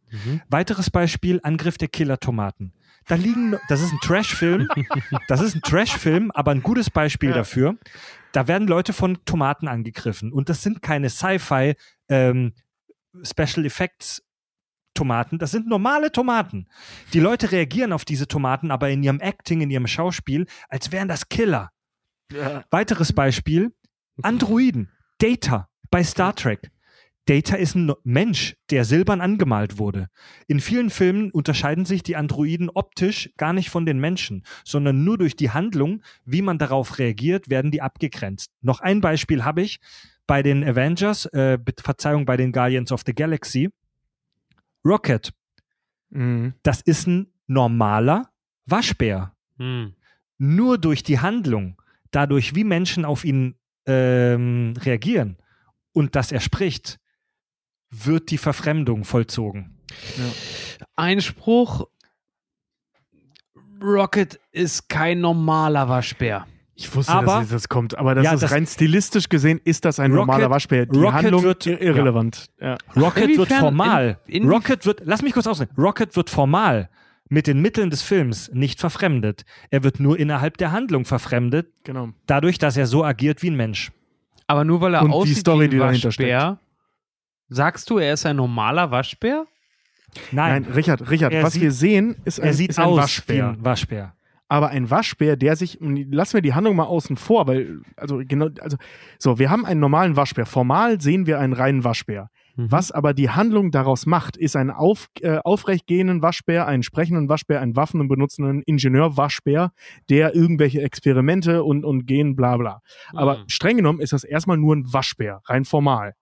Weiteres 0.48 0.90
Beispiel, 0.90 1.40
Angriff 1.42 1.78
der 1.78 1.88
Killer-Tomaten. 1.88 2.72
Da 3.06 3.16
liegen, 3.16 3.56
das 3.68 3.80
ist 3.80 3.92
ein 3.92 3.98
Trash-Film, 4.02 4.68
das 5.28 5.40
ist 5.40 5.56
ein 5.56 5.62
Trash-Film, 5.62 6.30
aber 6.32 6.52
ein 6.52 6.62
gutes 6.62 6.88
Beispiel 6.90 7.30
Ja. 7.30 7.36
dafür. 7.36 7.76
Da 8.32 8.46
werden 8.48 8.68
Leute 8.68 8.92
von 8.92 9.18
Tomaten 9.24 9.68
angegriffen 9.68 10.32
und 10.32 10.48
das 10.48 10.62
sind 10.62 10.82
keine 10.82 11.10
Sci-Fi 11.10 11.74
ähm, 12.08 12.52
Special 13.22 13.66
Effects 13.66 14.22
Tomaten, 14.94 15.38
das 15.38 15.50
sind 15.50 15.66
normale 15.68 16.12
Tomaten. 16.12 16.66
Die 17.14 17.20
Leute 17.20 17.50
reagieren 17.50 17.92
auf 17.94 18.04
diese 18.04 18.28
Tomaten 18.28 18.70
aber 18.70 18.90
in 18.90 19.02
ihrem 19.02 19.20
Acting, 19.20 19.62
in 19.62 19.70
ihrem 19.70 19.86
Schauspiel, 19.86 20.46
als 20.68 20.92
wären 20.92 21.08
das 21.08 21.28
Killer. 21.28 21.70
Weiteres 22.70 23.12
Beispiel, 23.12 23.74
Androiden, 24.22 24.90
Data 25.18 25.68
bei 25.90 26.04
Star 26.04 26.34
Trek. 26.34 26.70
Data 27.26 27.54
ist 27.56 27.76
ein 27.76 27.92
Mensch, 28.02 28.56
der 28.70 28.84
silbern 28.84 29.20
angemalt 29.20 29.78
wurde. 29.78 30.08
In 30.48 30.58
vielen 30.58 30.90
Filmen 30.90 31.30
unterscheiden 31.30 31.84
sich 31.84 32.02
die 32.02 32.16
Androiden 32.16 32.68
optisch 32.68 33.30
gar 33.36 33.52
nicht 33.52 33.70
von 33.70 33.86
den 33.86 34.00
Menschen, 34.00 34.44
sondern 34.64 35.04
nur 35.04 35.18
durch 35.18 35.36
die 35.36 35.50
Handlung, 35.50 36.02
wie 36.24 36.42
man 36.42 36.58
darauf 36.58 36.98
reagiert, 36.98 37.48
werden 37.48 37.70
die 37.70 37.80
abgegrenzt. 37.80 38.50
Noch 38.60 38.80
ein 38.80 39.00
Beispiel 39.00 39.44
habe 39.44 39.62
ich 39.62 39.78
bei 40.26 40.42
den 40.42 40.64
Avengers, 40.64 41.26
äh, 41.26 41.58
Verzeihung, 41.80 42.24
bei 42.24 42.36
den 42.36 42.50
Guardians 42.52 42.90
of 42.90 43.02
the 43.06 43.14
Galaxy. 43.14 43.70
Rocket, 44.84 45.32
Mhm. 46.10 46.54
das 46.62 46.80
ist 46.82 47.06
ein 47.06 47.28
normaler 47.46 48.30
Waschbär 48.66 49.34
Hm. 49.58 49.94
nur 50.38 50.78
durch 50.78 51.02
die 51.02 51.20
Handlung, 51.20 51.80
dadurch, 52.10 52.54
wie 52.54 52.64
Menschen 52.64 53.04
auf 53.04 53.24
ihn 53.24 53.54
ähm, 53.86 54.74
reagieren 54.78 55.36
und 55.92 56.14
dass 56.14 56.30
er 56.32 56.40
spricht, 56.40 56.98
wird 57.92 58.30
die 58.30 58.38
Verfremdung 58.38 59.04
vollzogen. 59.04 59.76
Einspruch: 60.96 61.86
Rocket 63.80 64.38
ist 64.52 64.88
kein 64.88 65.20
normaler 65.20 65.88
Waschbär. 65.88 66.46
Ich 66.74 66.94
wusste, 66.94 67.12
Aber- 67.12 67.40
dass 67.40 67.50
das 67.50 67.68
kommt, 67.68 67.96
aber 67.98 68.14
das 68.14 68.24
Ja, 68.24 68.32
ist 68.32 68.42
das- 68.42 68.52
rein 68.52 68.66
stilistisch 68.66 69.28
gesehen, 69.28 69.60
ist 69.64 69.84
das 69.84 70.00
ein 70.00 70.10
Rocket- 70.12 70.26
normaler 70.26 70.50
Waschbär. 70.50 70.86
Die 70.86 70.98
Rocket 70.98 71.12
Handlung 71.14 71.42
wird- 71.42 71.66
ir 71.66 71.80
irrelevant. 71.80 72.46
Ja. 72.60 72.76
Rocket 72.96 73.28
wird 73.28 73.30
Inwiefern- 73.50 73.60
formal, 73.60 74.18
in- 74.26 74.44
in- 74.44 74.48
Rocket 74.48 74.86
wird, 74.86 75.02
lass 75.04 75.22
mich 75.22 75.32
kurz 75.34 75.46
ausreden, 75.46 75.72
Rocket 75.76 76.16
wird 76.16 76.30
formal 76.30 76.88
mit 77.28 77.46
den 77.46 77.60
Mitteln 77.60 77.90
des 77.90 78.02
Films 78.02 78.50
nicht 78.52 78.80
verfremdet. 78.80 79.44
Er 79.70 79.84
wird 79.84 80.00
nur 80.00 80.18
innerhalb 80.18 80.56
der 80.56 80.72
Handlung 80.72 81.04
verfremdet, 81.04 81.68
Genau. 81.84 82.08
dadurch, 82.26 82.58
dass 82.58 82.76
er 82.76 82.86
so 82.86 83.04
agiert 83.04 83.42
wie 83.42 83.50
ein 83.50 83.56
Mensch. 83.56 83.92
Aber 84.46 84.64
nur 84.64 84.80
weil 84.80 84.94
er 84.94 85.02
Und 85.02 85.10
die 85.10 85.14
aussieht 85.14 85.36
Story, 85.38 85.60
wie 85.60 85.64
ein 85.64 85.70
die 85.70 85.78
dahinter 85.78 86.08
Waschbär, 86.08 86.58
sagst 87.54 87.88
du, 87.90 87.98
er 87.98 88.14
ist 88.14 88.26
ein 88.26 88.36
normaler 88.36 88.90
Waschbär? 88.90 89.46
Nein, 90.30 90.62
Nein, 90.64 90.72
Richard, 90.74 91.10
Richard, 91.10 91.32
Er 91.32 91.42
was 91.42 91.54
sieht- 91.54 91.62
wir 91.62 91.72
sehen, 91.72 92.16
ist 92.24 92.38
ein, 92.40 92.46
er 92.46 92.52
sieht 92.54 92.70
ist 92.70 92.78
ein 92.78 92.84
aus 92.86 92.98
Waschbär. 92.98 93.36
wie 93.36 93.40
ein 93.58 93.64
Waschbär. 93.64 94.12
aber 94.48 94.68
ein 94.68 94.90
Waschbär, 94.90 95.36
der 95.36 95.56
sich, 95.56 95.78
lassen 95.80 96.34
wir 96.34 96.42
die 96.42 96.52
Handlung 96.52 96.76
mal 96.76 96.84
außen 96.84 97.16
vor, 97.16 97.46
weil, 97.46 97.80
also 97.96 98.20
genau, 98.22 98.48
also, 98.60 98.76
so, 99.18 99.38
wir 99.38 99.48
haben 99.48 99.64
einen 99.64 99.80
normalen 99.80 100.14
Waschbär. 100.16 100.44
Formal 100.44 101.00
sehen 101.00 101.26
wir 101.26 101.38
einen 101.40 101.54
reinen 101.54 101.84
Waschbär. 101.84 102.28
Mhm. 102.56 102.70
Was 102.70 102.90
aber 102.92 103.14
die 103.14 103.30
Handlung 103.30 103.70
daraus 103.70 104.04
macht, 104.04 104.36
ist 104.36 104.54
einen 104.56 104.70
auf, 104.70 105.06
äh, 105.22 105.38
aufrecht 105.38 105.86
gehenden 105.86 106.20
Waschbär, 106.20 106.66
einen 106.66 106.82
sprechenden 106.82 107.30
Waschbär, 107.30 107.62
einen 107.62 107.76
Waffen- 107.76 107.98
und 108.02 108.08
benutzenden 108.08 108.60
Ingenieur-Waschbär, 108.66 109.72
der 110.10 110.34
irgendwelche 110.34 110.82
Experimente 110.82 111.64
und, 111.64 111.86
und 111.86 112.04
gehen, 112.06 112.36
bla 112.36 112.58
bla. 112.58 112.82
Aber 113.14 113.38
Mhm. 113.38 113.48
streng 113.48 113.76
genommen 113.78 114.00
ist 114.00 114.12
das 114.12 114.22
erstmal 114.24 114.58
nur 114.58 114.76
ein 114.76 114.92
Waschbär, 114.92 115.40
rein 115.46 115.64
formal. 115.64 116.12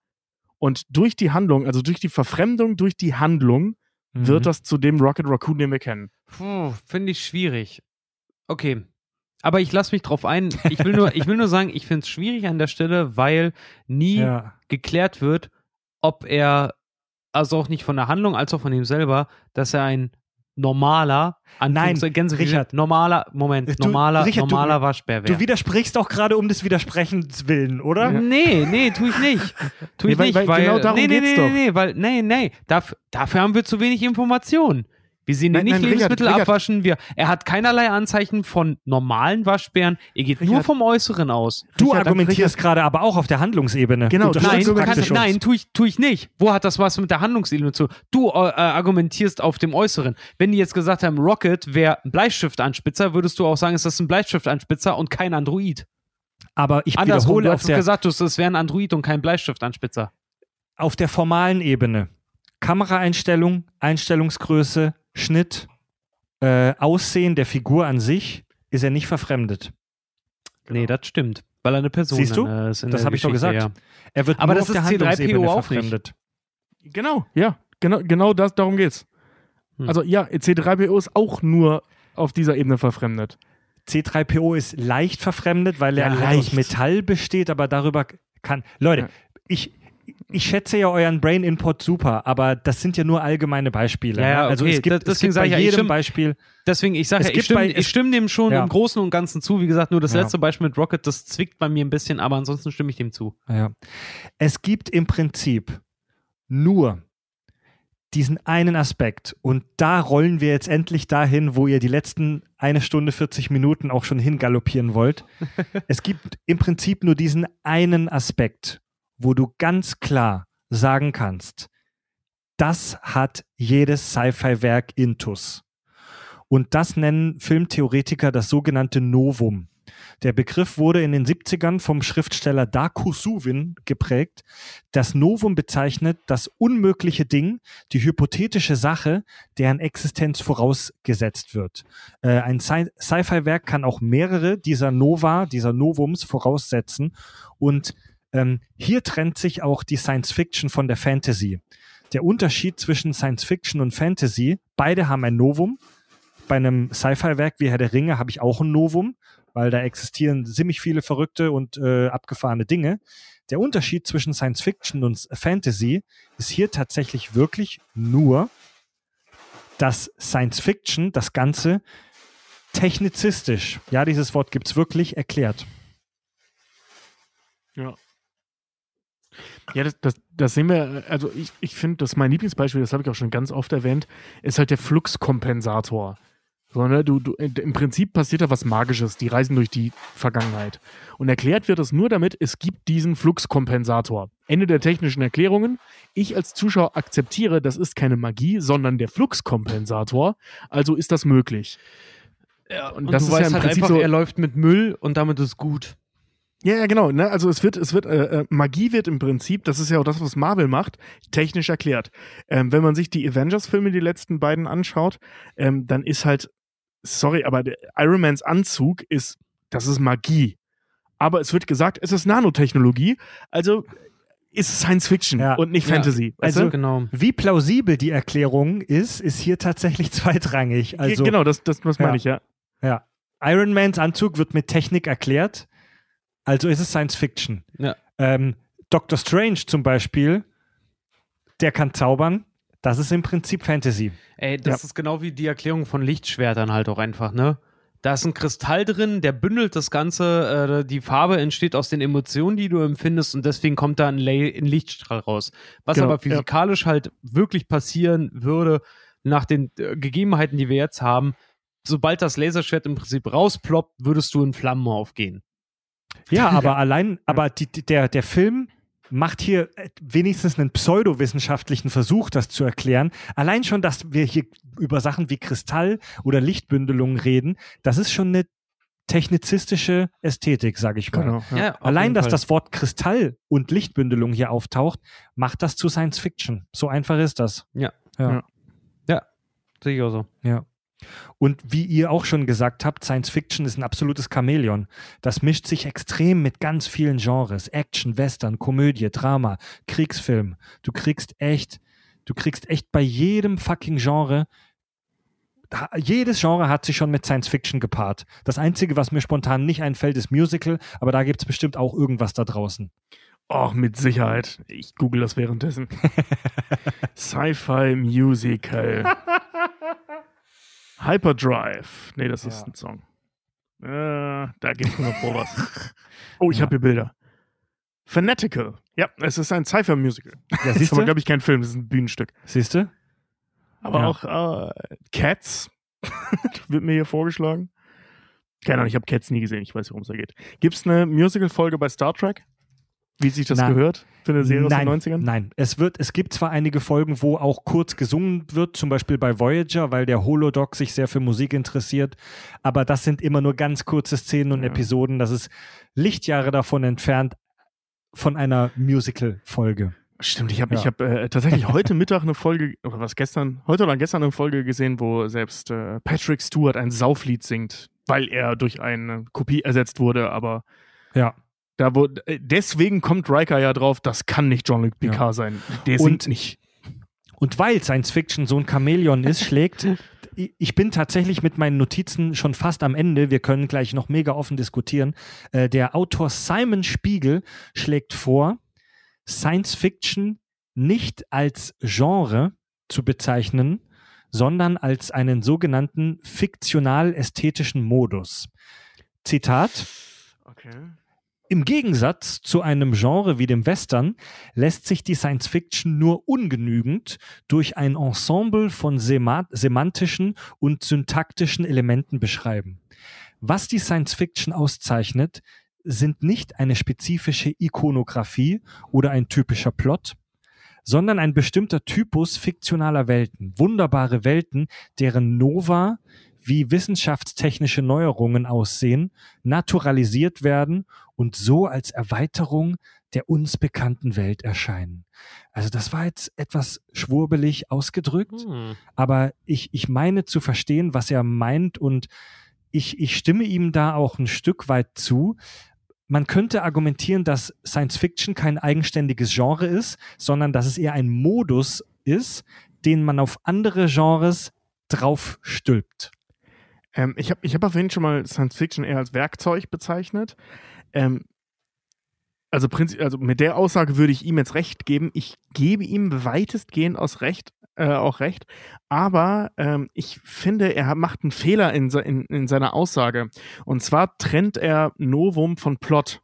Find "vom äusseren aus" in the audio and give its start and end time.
40.65-41.63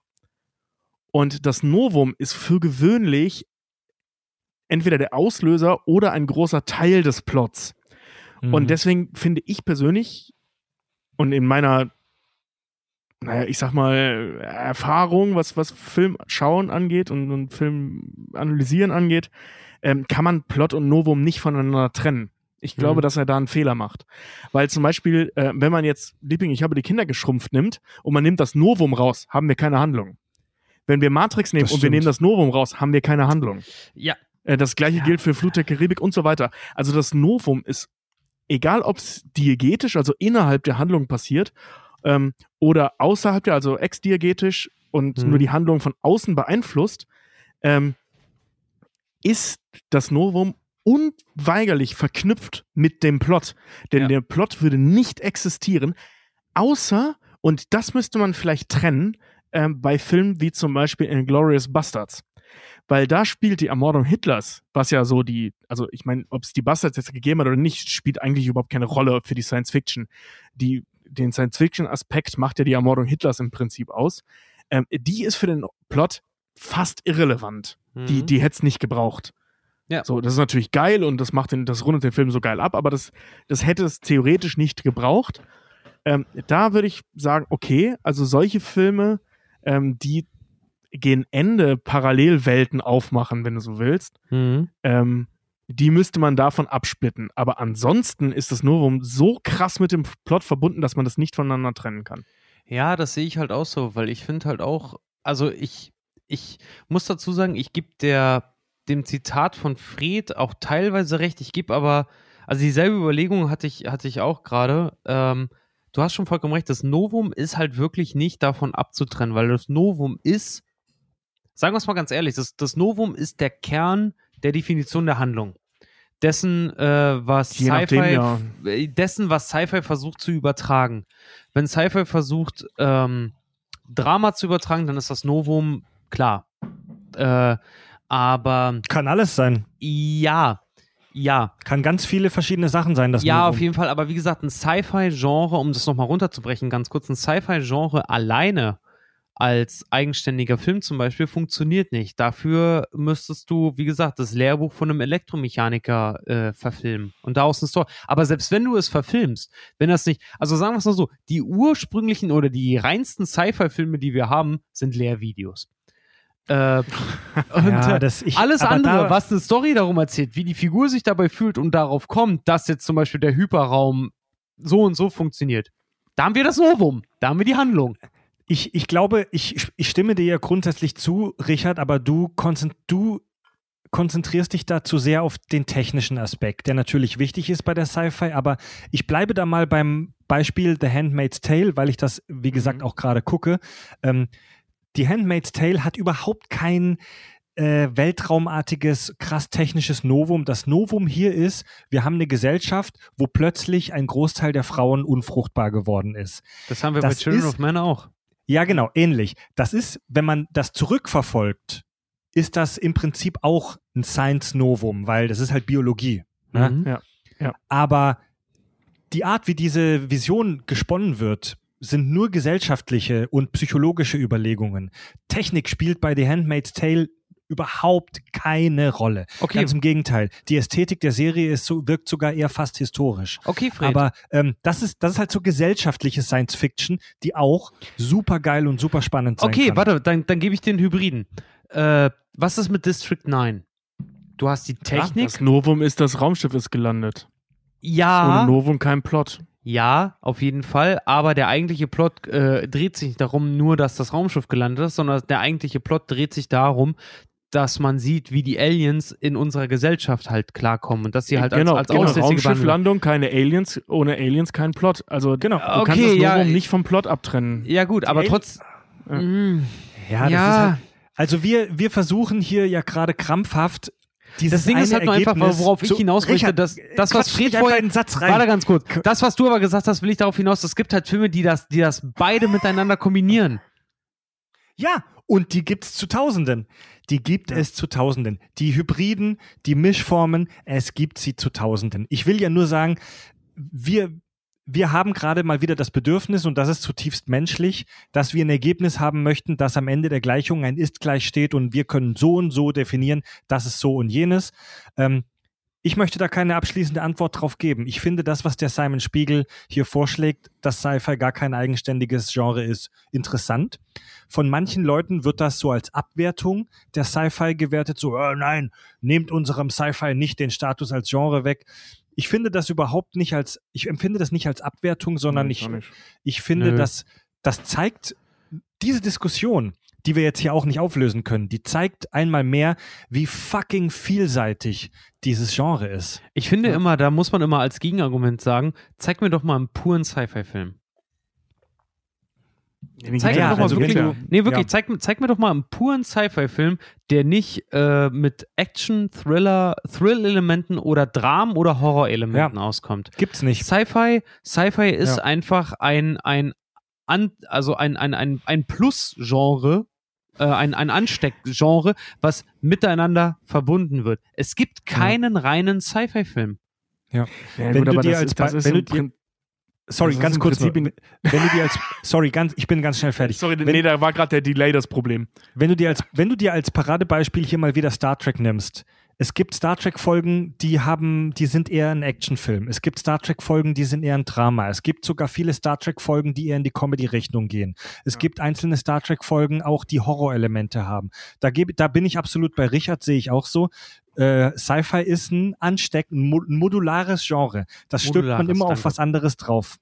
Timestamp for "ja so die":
64.92-65.54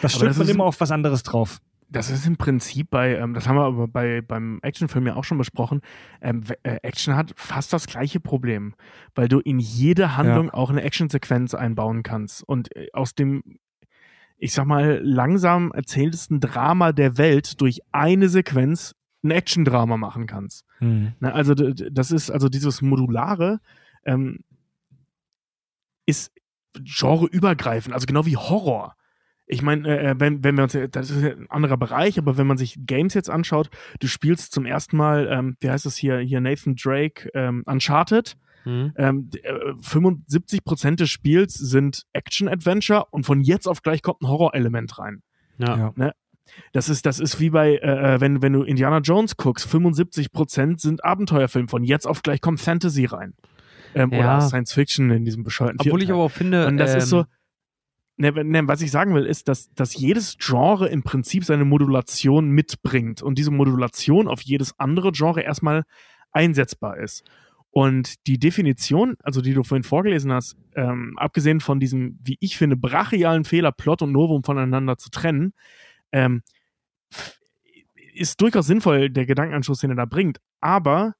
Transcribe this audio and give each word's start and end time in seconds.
Das 0.00 0.14
stülpt 0.14 0.38
man 0.38 0.48
immer 0.48 0.64
auf 0.64 0.80
was 0.80 0.90
anderes 0.90 1.22
drauf. 1.22 1.58
Das 1.92 2.10
ist 2.10 2.26
im 2.26 2.36
Prinzip 2.36 2.88
bei, 2.90 3.16
ähm, 3.16 3.34
das 3.34 3.46
haben 3.46 3.56
wir 3.56 3.64
aber 3.64 3.86
bei, 3.86 4.22
beim 4.22 4.58
Actionfilm 4.62 5.06
ja 5.06 5.14
auch 5.14 5.24
schon 5.24 5.38
besprochen, 5.38 5.80
ähm, 6.20 6.42
äh, 6.62 6.76
Action 6.82 7.14
hat 7.16 7.32
fast 7.36 7.72
das 7.72 7.86
gleiche 7.86 8.18
Problem, 8.18 8.74
weil 9.14 9.28
du 9.28 9.40
in 9.40 9.58
jede 9.58 10.16
Handlung 10.16 10.48
auch 10.50 10.70
eine 10.70 10.82
Actionsequenz 10.82 11.54
einbauen 11.54 12.02
kannst. 12.02 12.42
Und 12.42 12.74
äh, 12.74 12.88
aus 12.92 13.14
dem, 13.14 13.42
ich 14.38 14.54
sag 14.54 14.64
mal, 14.64 15.00
langsam 15.04 15.70
erzähltesten 15.72 16.40
Drama 16.40 16.92
der 16.92 17.18
Welt 17.18 17.60
durch 17.60 17.80
eine 17.92 18.28
Sequenz 18.28 18.94
ein 19.22 19.30
Action-Drama 19.30 19.96
machen 19.98 20.26
kannst. 20.26 20.64
Hm. 20.78 21.12
Na, 21.20 21.30
also 21.32 21.54
d- 21.54 21.74
d- 21.74 21.90
das 21.92 22.10
ist 22.10 22.30
also 22.30 22.48
dieses 22.48 22.82
Modulare, 22.82 23.60
ähm, 24.04 24.40
ist 26.06 26.32
genreübergreifend, 26.74 27.94
also 27.94 28.06
genau 28.06 28.26
wie 28.26 28.36
Horror. 28.36 28.96
Ich 29.46 29.60
meine, 29.62 29.98
äh, 30.00 30.14
wenn, 30.18 30.42
wenn 30.44 30.56
wir 30.56 30.62
uns, 30.64 30.76
das 30.92 31.10
ist 31.10 31.22
ein 31.24 31.50
anderer 31.50 31.76
Bereich, 31.76 32.18
aber 32.18 32.38
wenn 32.38 32.46
man 32.46 32.56
sich 32.58 32.78
Games 32.86 33.12
jetzt 33.14 33.28
anschaut, 33.28 33.68
du 34.00 34.06
spielst 34.06 34.52
zum 34.52 34.64
ersten 34.64 34.96
Mal, 34.96 35.28
ähm, 35.30 35.56
wie 35.60 35.68
heißt 35.70 35.84
das 35.84 35.96
hier, 35.96 36.18
hier 36.18 36.40
Nathan 36.40 36.74
Drake, 36.76 37.28
ähm, 37.34 37.62
Uncharted. 37.66 38.36
Mhm. 38.64 38.92
Ähm, 38.96 39.28
d- 39.30 39.40
äh, 39.40 39.74
75% 39.80 40.94
des 40.96 41.10
Spiels 41.10 41.54
sind 41.54 42.04
Action-Adventure 42.12 43.06
und 43.10 43.26
von 43.26 43.40
jetzt 43.40 43.66
auf 43.66 43.82
gleich 43.82 44.02
kommt 44.02 44.22
ein 44.22 44.28
Horrorelement 44.28 44.98
rein. 44.98 45.22
Ja. 45.58 45.92
Ja. 45.96 46.12
Das 46.72 46.88
ist, 46.88 47.04
das 47.06 47.18
ist 47.18 47.40
wie 47.40 47.50
bei, 47.50 47.76
äh, 47.76 48.14
äh, 48.14 48.20
wenn, 48.20 48.40
wenn 48.42 48.52
du 48.52 48.62
Indiana 48.62 48.98
Jones 48.98 49.36
guckst, 49.36 49.66
75% 49.66 50.80
sind 50.80 51.04
Abenteuerfilm, 51.04 51.68
von 51.68 51.82
jetzt 51.84 52.06
auf 52.06 52.22
gleich 52.22 52.40
kommt 52.40 52.60
Fantasy 52.60 53.04
rein. 53.06 53.34
Ähm, 53.94 54.10
Ja. 54.12 54.18
Oder 54.18 54.40
Science 54.42 54.72
Fiction 54.72 55.10
in 55.10 55.24
diesem 55.24 55.42
bescheuerten 55.44 55.78
Obwohl 55.80 55.92
vierten 55.98 56.04
ich 56.04 56.10
aber 56.12 56.22
auch 56.22 56.30
finde, 56.30 56.66
Und 56.66 56.76
das 56.76 56.92
ähm, 56.92 56.98
ist 56.98 57.08
so. 57.08 57.24
Ne, 58.16 58.30
ne, 58.44 58.68
was 58.68 58.82
ich 58.82 58.90
sagen 58.90 59.14
will, 59.14 59.24
ist, 59.24 59.48
dass, 59.48 59.72
dass 59.72 59.96
jedes 59.96 60.36
Genre 60.38 60.88
im 60.88 61.02
Prinzip 61.02 61.44
seine 61.44 61.64
Modulation 61.64 62.50
mitbringt 62.50 63.22
und 63.22 63.38
diese 63.38 63.50
Modulation 63.50 64.28
auf 64.28 64.42
jedes 64.42 64.78
andere 64.78 65.12
Genre 65.12 65.40
erstmal 65.40 65.84
einsetzbar 66.30 66.98
ist. 66.98 67.24
Und 67.70 68.26
die 68.26 68.38
Definition, 68.38 69.16
also 69.22 69.40
die 69.40 69.54
du 69.54 69.62
vorhin 69.64 69.82
vorgelesen 69.82 70.30
hast, 70.30 70.56
ähm, 70.76 71.14
abgesehen 71.16 71.60
von 71.60 71.80
diesem, 71.80 72.18
wie 72.22 72.36
ich 72.38 72.58
finde, 72.58 72.76
brachialen 72.76 73.44
Fehler, 73.44 73.72
Plot 73.72 74.02
und 74.02 74.12
Novum 74.12 74.44
voneinander 74.44 74.98
zu 74.98 75.08
trennen, 75.08 75.54
ähm, 76.12 76.42
ist 78.12 78.42
durchaus 78.42 78.66
sinnvoll, 78.66 79.08
der 79.08 79.24
Gedankenanschluss, 79.24 79.80
den 79.80 79.90
er 79.90 79.96
da 79.96 80.04
bringt. 80.04 80.38
Aber 80.60 81.14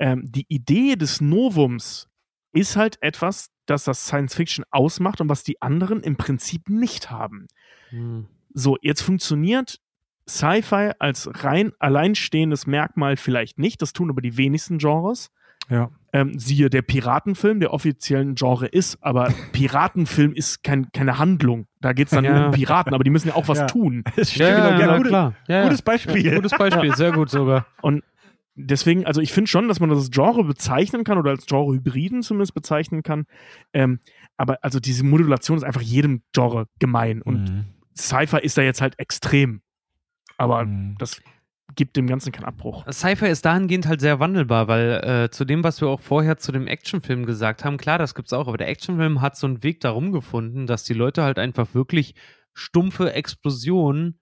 ähm, 0.00 0.24
die 0.24 0.46
Idee 0.48 0.96
des 0.96 1.20
Novums 1.20 2.08
ist 2.52 2.74
halt 2.74 2.98
etwas, 3.00 3.51
das 3.66 3.84
das 3.84 4.06
Science 4.06 4.34
Fiction 4.34 4.64
ausmacht 4.70 5.20
und 5.20 5.28
was 5.28 5.44
die 5.44 5.60
anderen 5.62 6.00
im 6.02 6.16
Prinzip 6.16 6.68
nicht 6.68 7.10
haben. 7.10 7.46
hm. 7.90 8.26
So, 8.54 8.76
jetzt 8.82 9.00
funktioniert 9.00 9.78
Sci-Fi 10.28 10.92
als 10.98 11.28
rein 11.42 11.72
alleinstehendes 11.78 12.66
Merkmal 12.66 13.16
vielleicht 13.16 13.58
nicht. 13.58 13.80
Das 13.82 13.92
tun 13.94 14.10
aber 14.10 14.20
die 14.20 14.36
wenigsten 14.36 14.76
Genres. 14.78 15.30
Ja. 15.70 15.90
Ähm, 16.12 16.38
siehe 16.38 16.68
der 16.68 16.82
Piratenfilm, 16.82 17.60
der 17.60 17.72
offiziell 17.72 18.20
ein 18.20 18.34
Genre 18.34 18.66
ist, 18.66 18.98
aber 19.00 19.32
Piratenfilm 19.52 20.34
ist 20.34 20.62
kein, 20.62 20.92
keine 20.92 21.18
Handlung. 21.18 21.66
Da 21.80 21.92
geht 21.94 22.08
es 22.08 22.10
dann 22.10 22.24
Ja. 22.24 22.46
um 22.46 22.50
Piraten, 22.52 22.92
aber 22.92 23.04
die 23.04 23.10
müssen 23.10 23.28
ja 23.28 23.34
auch 23.34 23.48
was 23.48 23.58
Ja. 23.60 23.66
tun. 23.66 24.04
Das 24.16 24.34
Ja, 24.36 24.48
ja, 24.48 24.78
ja, 24.78 24.96
gute, 24.98 25.08
klar. 25.08 25.34
Ja, 25.48 25.56
ja. 25.56 25.62
gutes 25.64 25.80
Beispiel. 25.82 26.34
Gutes 26.34 26.52
Beispiel, 26.52 26.94
sehr 26.94 27.12
gut 27.12 27.30
sogar. 27.30 27.66
Deswegen, 28.54 29.06
also 29.06 29.20
ich 29.20 29.32
finde 29.32 29.48
schon, 29.48 29.68
dass 29.68 29.80
man 29.80 29.88
das 29.88 29.98
als 29.98 30.10
Genre 30.10 30.44
bezeichnen 30.44 31.04
kann 31.04 31.16
oder 31.18 31.30
als 31.30 31.46
Genre-Hybriden 31.46 32.22
zumindest 32.22 32.54
bezeichnen 32.54 33.02
kann. 33.02 33.24
Ähm, 33.72 34.00
aber 34.36 34.58
also 34.62 34.78
diese 34.78 35.04
Modulation 35.04 35.56
ist 35.56 35.64
einfach 35.64 35.80
jedem 35.80 36.22
Genre 36.32 36.66
gemein. 36.78 37.22
Und 37.22 37.50
Mhm. 37.50 37.64
Sci-Fi 37.96 38.38
ist 38.42 38.58
da 38.58 38.62
jetzt 38.62 38.82
halt 38.82 38.98
extrem. 38.98 39.62
Aber 40.36 40.64
Mhm. 40.66 40.96
das 40.98 41.22
gibt 41.74 41.96
dem 41.96 42.06
Ganzen 42.06 42.32
keinen 42.32 42.44
Abbruch. 42.44 42.84
Sci-Fi 42.90 43.26
ist 43.28 43.46
dahingehend 43.46 43.86
halt 43.86 44.02
sehr 44.02 44.20
wandelbar, 44.20 44.68
weil 44.68 45.02
äh, 45.02 45.30
zu 45.30 45.46
dem, 45.46 45.64
was 45.64 45.80
wir 45.80 45.88
auch 45.88 46.00
vorher 46.00 46.36
zu 46.36 46.52
dem 46.52 46.66
Actionfilm 46.66 47.24
gesagt 47.24 47.64
haben, 47.64 47.78
klar, 47.78 47.96
das 47.96 48.14
gibt's 48.14 48.34
auch, 48.34 48.48
aber 48.48 48.58
der 48.58 48.68
Actionfilm 48.68 49.22
hat 49.22 49.36
so 49.36 49.46
einen 49.46 49.62
Weg 49.62 49.80
darum 49.80 50.12
gefunden, 50.12 50.66
dass 50.66 50.84
die 50.84 50.92
Leute 50.92 51.22
halt 51.22 51.38
einfach 51.38 51.72
wirklich 51.74 52.14
stumpfe 52.52 53.14
Explosionen, 53.14 54.18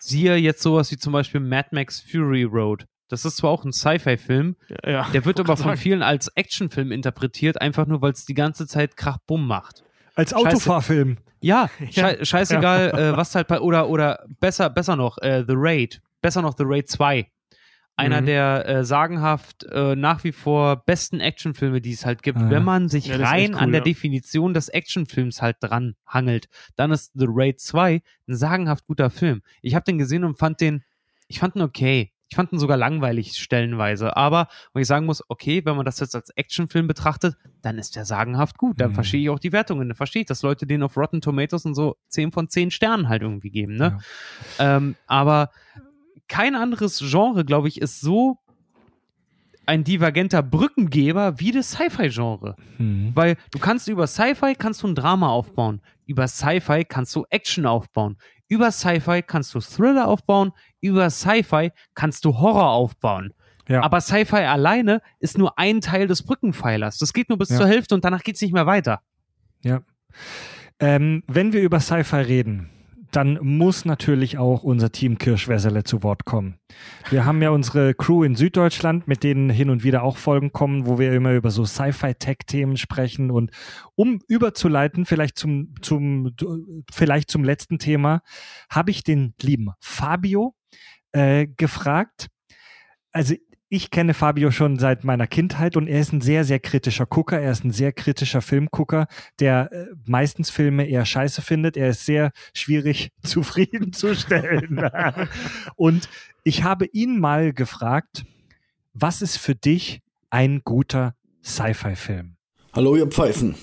siehe 0.00 0.36
jetzt 0.36 0.62
sowas 0.62 0.90
wie 0.90 0.96
zum 0.96 1.12
Beispiel 1.12 1.40
Mad 1.40 1.68
Max 1.72 2.00
Fury 2.00 2.44
Road. 2.44 2.86
Das 3.14 3.24
ist 3.24 3.36
zwar 3.38 3.50
auch 3.50 3.64
ein 3.64 3.72
Sci-Fi-Film, 3.72 4.56
Ja, 4.84 5.08
der 5.12 5.24
wird 5.24 5.38
aber 5.40 5.56
von 5.56 5.64
sagen. 5.68 5.78
vielen 5.78 6.02
als 6.02 6.28
Actionfilm 6.28 6.92
interpretiert, 6.92 7.60
einfach 7.60 7.86
nur, 7.86 8.02
weil 8.02 8.12
es 8.12 8.24
die 8.26 8.34
ganze 8.34 8.66
Zeit 8.66 8.96
Krach-Bumm 8.96 9.46
macht. 9.46 9.82
Als 10.14 10.32
Autofahrfilm. 10.32 11.18
Ja, 11.40 11.68
Ja. 11.90 11.90
schei 11.90 12.24
scheißegal, 12.24 12.90
äh, 12.90 13.16
was 13.16 13.34
halt 13.34 13.48
bei, 13.48 13.60
oder, 13.60 13.88
oder 13.88 14.24
besser, 14.40 14.70
besser 14.70 14.96
noch, 14.96 15.18
äh, 15.18 15.44
The 15.46 15.54
Raid, 15.56 16.00
besser 16.22 16.42
noch 16.42 16.54
The 16.56 16.64
Raid 16.66 16.88
2. 16.88 17.26
Einer 17.96 18.22
Mhm. 18.22 18.26
der 18.26 18.68
äh, 18.68 18.84
sagenhaft 18.84 19.62
äh, 19.70 19.94
nach 19.94 20.24
wie 20.24 20.32
vor 20.32 20.82
besten 20.84 21.20
Actionfilme, 21.20 21.80
die 21.80 21.92
es 21.92 22.04
halt 22.04 22.24
gibt. 22.24 22.38
Ah, 22.38 22.44
ja. 22.46 22.50
Wenn 22.50 22.64
man 22.64 22.88
sich 22.88 23.06
Ja, 23.06 23.16
rein 23.18 23.54
cool, 23.54 23.60
an 23.60 23.70
der 23.70 23.82
ja. 23.82 23.84
Definition 23.84 24.52
des 24.52 24.68
Actionfilms 24.68 25.40
halt 25.40 25.58
dran 25.60 25.94
hangelt, 26.08 26.48
dann 26.74 26.90
ist 26.90 27.12
The 27.14 27.26
Raid 27.28 27.60
2 27.60 28.02
ein 28.28 28.34
sagenhaft 28.36 28.86
guter 28.88 29.10
Film. 29.10 29.42
Ich 29.62 29.76
habe 29.76 29.84
den 29.84 29.98
gesehen 29.98 30.24
und 30.24 30.38
fand 30.38 30.60
den, 30.60 30.82
ich 31.28 31.38
fand 31.38 31.54
ihn 31.54 31.62
okay. 31.62 32.10
Ich 32.30 32.36
fand 32.36 32.52
ihn 32.52 32.58
sogar 32.58 32.76
langweilig 32.76 33.36
stellenweise. 33.36 34.16
Aber, 34.16 34.48
wo 34.72 34.80
ich 34.80 34.86
sagen 34.86 35.06
muss, 35.06 35.22
okay, 35.28 35.64
wenn 35.64 35.76
man 35.76 35.84
das 35.84 36.00
jetzt 36.00 36.14
als 36.14 36.30
Actionfilm 36.30 36.86
betrachtet, 36.86 37.36
dann 37.62 37.78
ist 37.78 37.96
der 37.96 38.04
sagenhaft 38.04 38.56
gut. 38.58 38.80
Dann 38.80 38.90
Mhm. 38.90 38.94
verstehe 38.94 39.20
ich 39.22 39.28
auch 39.30 39.38
die 39.38 39.52
Wertungen. 39.52 39.88
Dann 39.88 39.96
verstehe 39.96 40.22
ich, 40.22 40.26
dass 40.26 40.42
Leute 40.42 40.66
den 40.66 40.82
auf 40.82 40.96
Rotten 40.96 41.20
Tomatoes 41.20 41.64
und 41.66 41.74
so 41.74 41.96
10 42.08 42.32
von 42.32 42.48
10 42.48 42.70
Sternen 42.70 43.08
halt 43.08 43.22
irgendwie 43.22 43.50
geben. 43.50 43.76
Ne? 43.76 43.98
Ähm, 44.58 44.96
aber 45.06 45.50
kein 46.28 46.54
anderes 46.54 46.98
Genre, 47.00 47.44
glaube 47.44 47.68
ich, 47.68 47.80
ist 47.80 48.00
so 48.00 48.38
ein 49.66 49.82
divergenter 49.84 50.42
Brückengeber 50.42 51.40
wie 51.40 51.50
das 51.52 51.70
Sci-Fi-Genre. 51.72 52.54
Mhm. 52.78 53.12
Weil 53.14 53.36
du 53.50 53.58
kannst 53.58 53.88
über 53.88 54.06
Sci-Fi 54.06 54.54
kannst 54.58 54.82
du 54.82 54.88
ein 54.88 54.94
Drama 54.94 55.28
aufbauen. 55.28 55.80
Über 56.06 56.28
Sci-Fi 56.28 56.84
kannst 56.84 57.14
du 57.16 57.24
Action 57.30 57.64
aufbauen. 57.64 58.16
Über 58.48 58.70
Sci-Fi 58.70 59.22
kannst 59.22 59.54
du 59.54 59.60
Thriller 59.60 60.06
aufbauen. 60.08 60.52
Über 60.80 61.08
Sci-Fi 61.10 61.72
kannst 61.94 62.24
du 62.24 62.38
Horror 62.38 62.70
aufbauen. 62.70 63.32
Ja. 63.68 63.82
Aber 63.82 64.00
Sci-Fi 64.00 64.36
alleine 64.44 65.00
ist 65.20 65.38
nur 65.38 65.58
ein 65.58 65.80
Teil 65.80 66.06
des 66.06 66.22
Brückenpfeilers. 66.22 66.98
Das 66.98 67.12
geht 67.12 67.30
nur 67.30 67.38
bis 67.38 67.48
Ja. 67.50 67.56
zur 67.58 67.66
Hälfte 67.66 67.94
und 67.94 68.04
danach 68.04 68.22
geht 68.22 68.34
es 68.36 68.42
nicht 68.42 68.52
mehr 68.52 68.66
weiter. 68.66 69.00
Ja. 69.62 69.80
Ähm, 70.78 71.22
wenn 71.26 71.52
wir 71.52 71.62
über 71.62 71.80
Sci-Fi 71.80 72.16
reden, 72.16 72.70
dann 73.14 73.38
muss 73.40 73.84
natürlich 73.84 74.38
auch 74.38 74.62
unser 74.62 74.90
Team 74.90 75.18
Kirschwässerle 75.18 75.84
zu 75.84 76.02
Wort 76.02 76.24
kommen. 76.24 76.58
Wir 77.10 77.24
haben 77.24 77.40
ja 77.42 77.50
unsere 77.50 77.94
Crew 77.94 78.24
in 78.24 78.34
Süddeutschland, 78.34 79.06
mit 79.06 79.22
denen 79.22 79.50
hin 79.50 79.70
und 79.70 79.84
wieder 79.84 80.02
auch 80.02 80.16
Folgen 80.16 80.52
kommen, 80.52 80.86
wo 80.86 80.98
wir 80.98 81.12
immer 81.12 81.32
über 81.32 81.50
so 81.50 81.64
Sci-Fi-Tech-Themen 81.64 82.76
sprechen. 82.76 83.30
Und 83.30 83.50
um 83.94 84.20
überzuleiten, 84.26 85.06
vielleicht 85.06 85.38
zum, 85.38 85.74
zum, 85.80 86.34
vielleicht 86.92 87.30
zum 87.30 87.44
letzten 87.44 87.78
Thema, 87.78 88.22
habe 88.68 88.90
ich 88.90 89.04
den 89.04 89.34
lieben 89.40 89.70
Fabio 89.80 90.54
äh, 91.12 91.46
gefragt. 91.46 92.28
Also 93.12 93.34
ich 93.68 93.90
kenne 93.90 94.14
Fabio 94.14 94.50
schon 94.50 94.78
seit 94.78 95.04
meiner 95.04 95.26
Kindheit 95.26 95.76
und 95.76 95.88
er 95.88 96.00
ist 96.00 96.12
ein 96.12 96.20
sehr, 96.20 96.44
sehr 96.44 96.60
kritischer 96.60 97.06
Gucker. 97.06 97.40
Er 97.40 97.50
ist 97.50 97.64
ein 97.64 97.72
sehr 97.72 97.92
kritischer 97.92 98.42
Filmgucker, 98.42 99.06
der 99.40 99.72
äh, 99.72 99.86
meistens 100.06 100.50
Filme 100.50 100.86
eher 100.86 101.04
scheiße 101.04 101.42
findet. 101.42 101.76
Er 101.76 101.88
ist 101.88 102.06
sehr 102.06 102.32
schwierig 102.52 103.10
zufriedenzustellen. 103.22 104.88
und 105.76 106.08
ich 106.44 106.62
habe 106.62 106.86
ihn 106.86 107.18
mal 107.18 107.52
gefragt, 107.52 108.24
was 108.92 109.22
ist 109.22 109.38
für 109.38 109.54
dich 109.54 110.02
ein 110.30 110.62
guter 110.64 111.14
Sci-Fi-Film? 111.42 112.36
Hallo, 112.74 112.96
ihr 112.96 113.06
Pfeifen. 113.06 113.54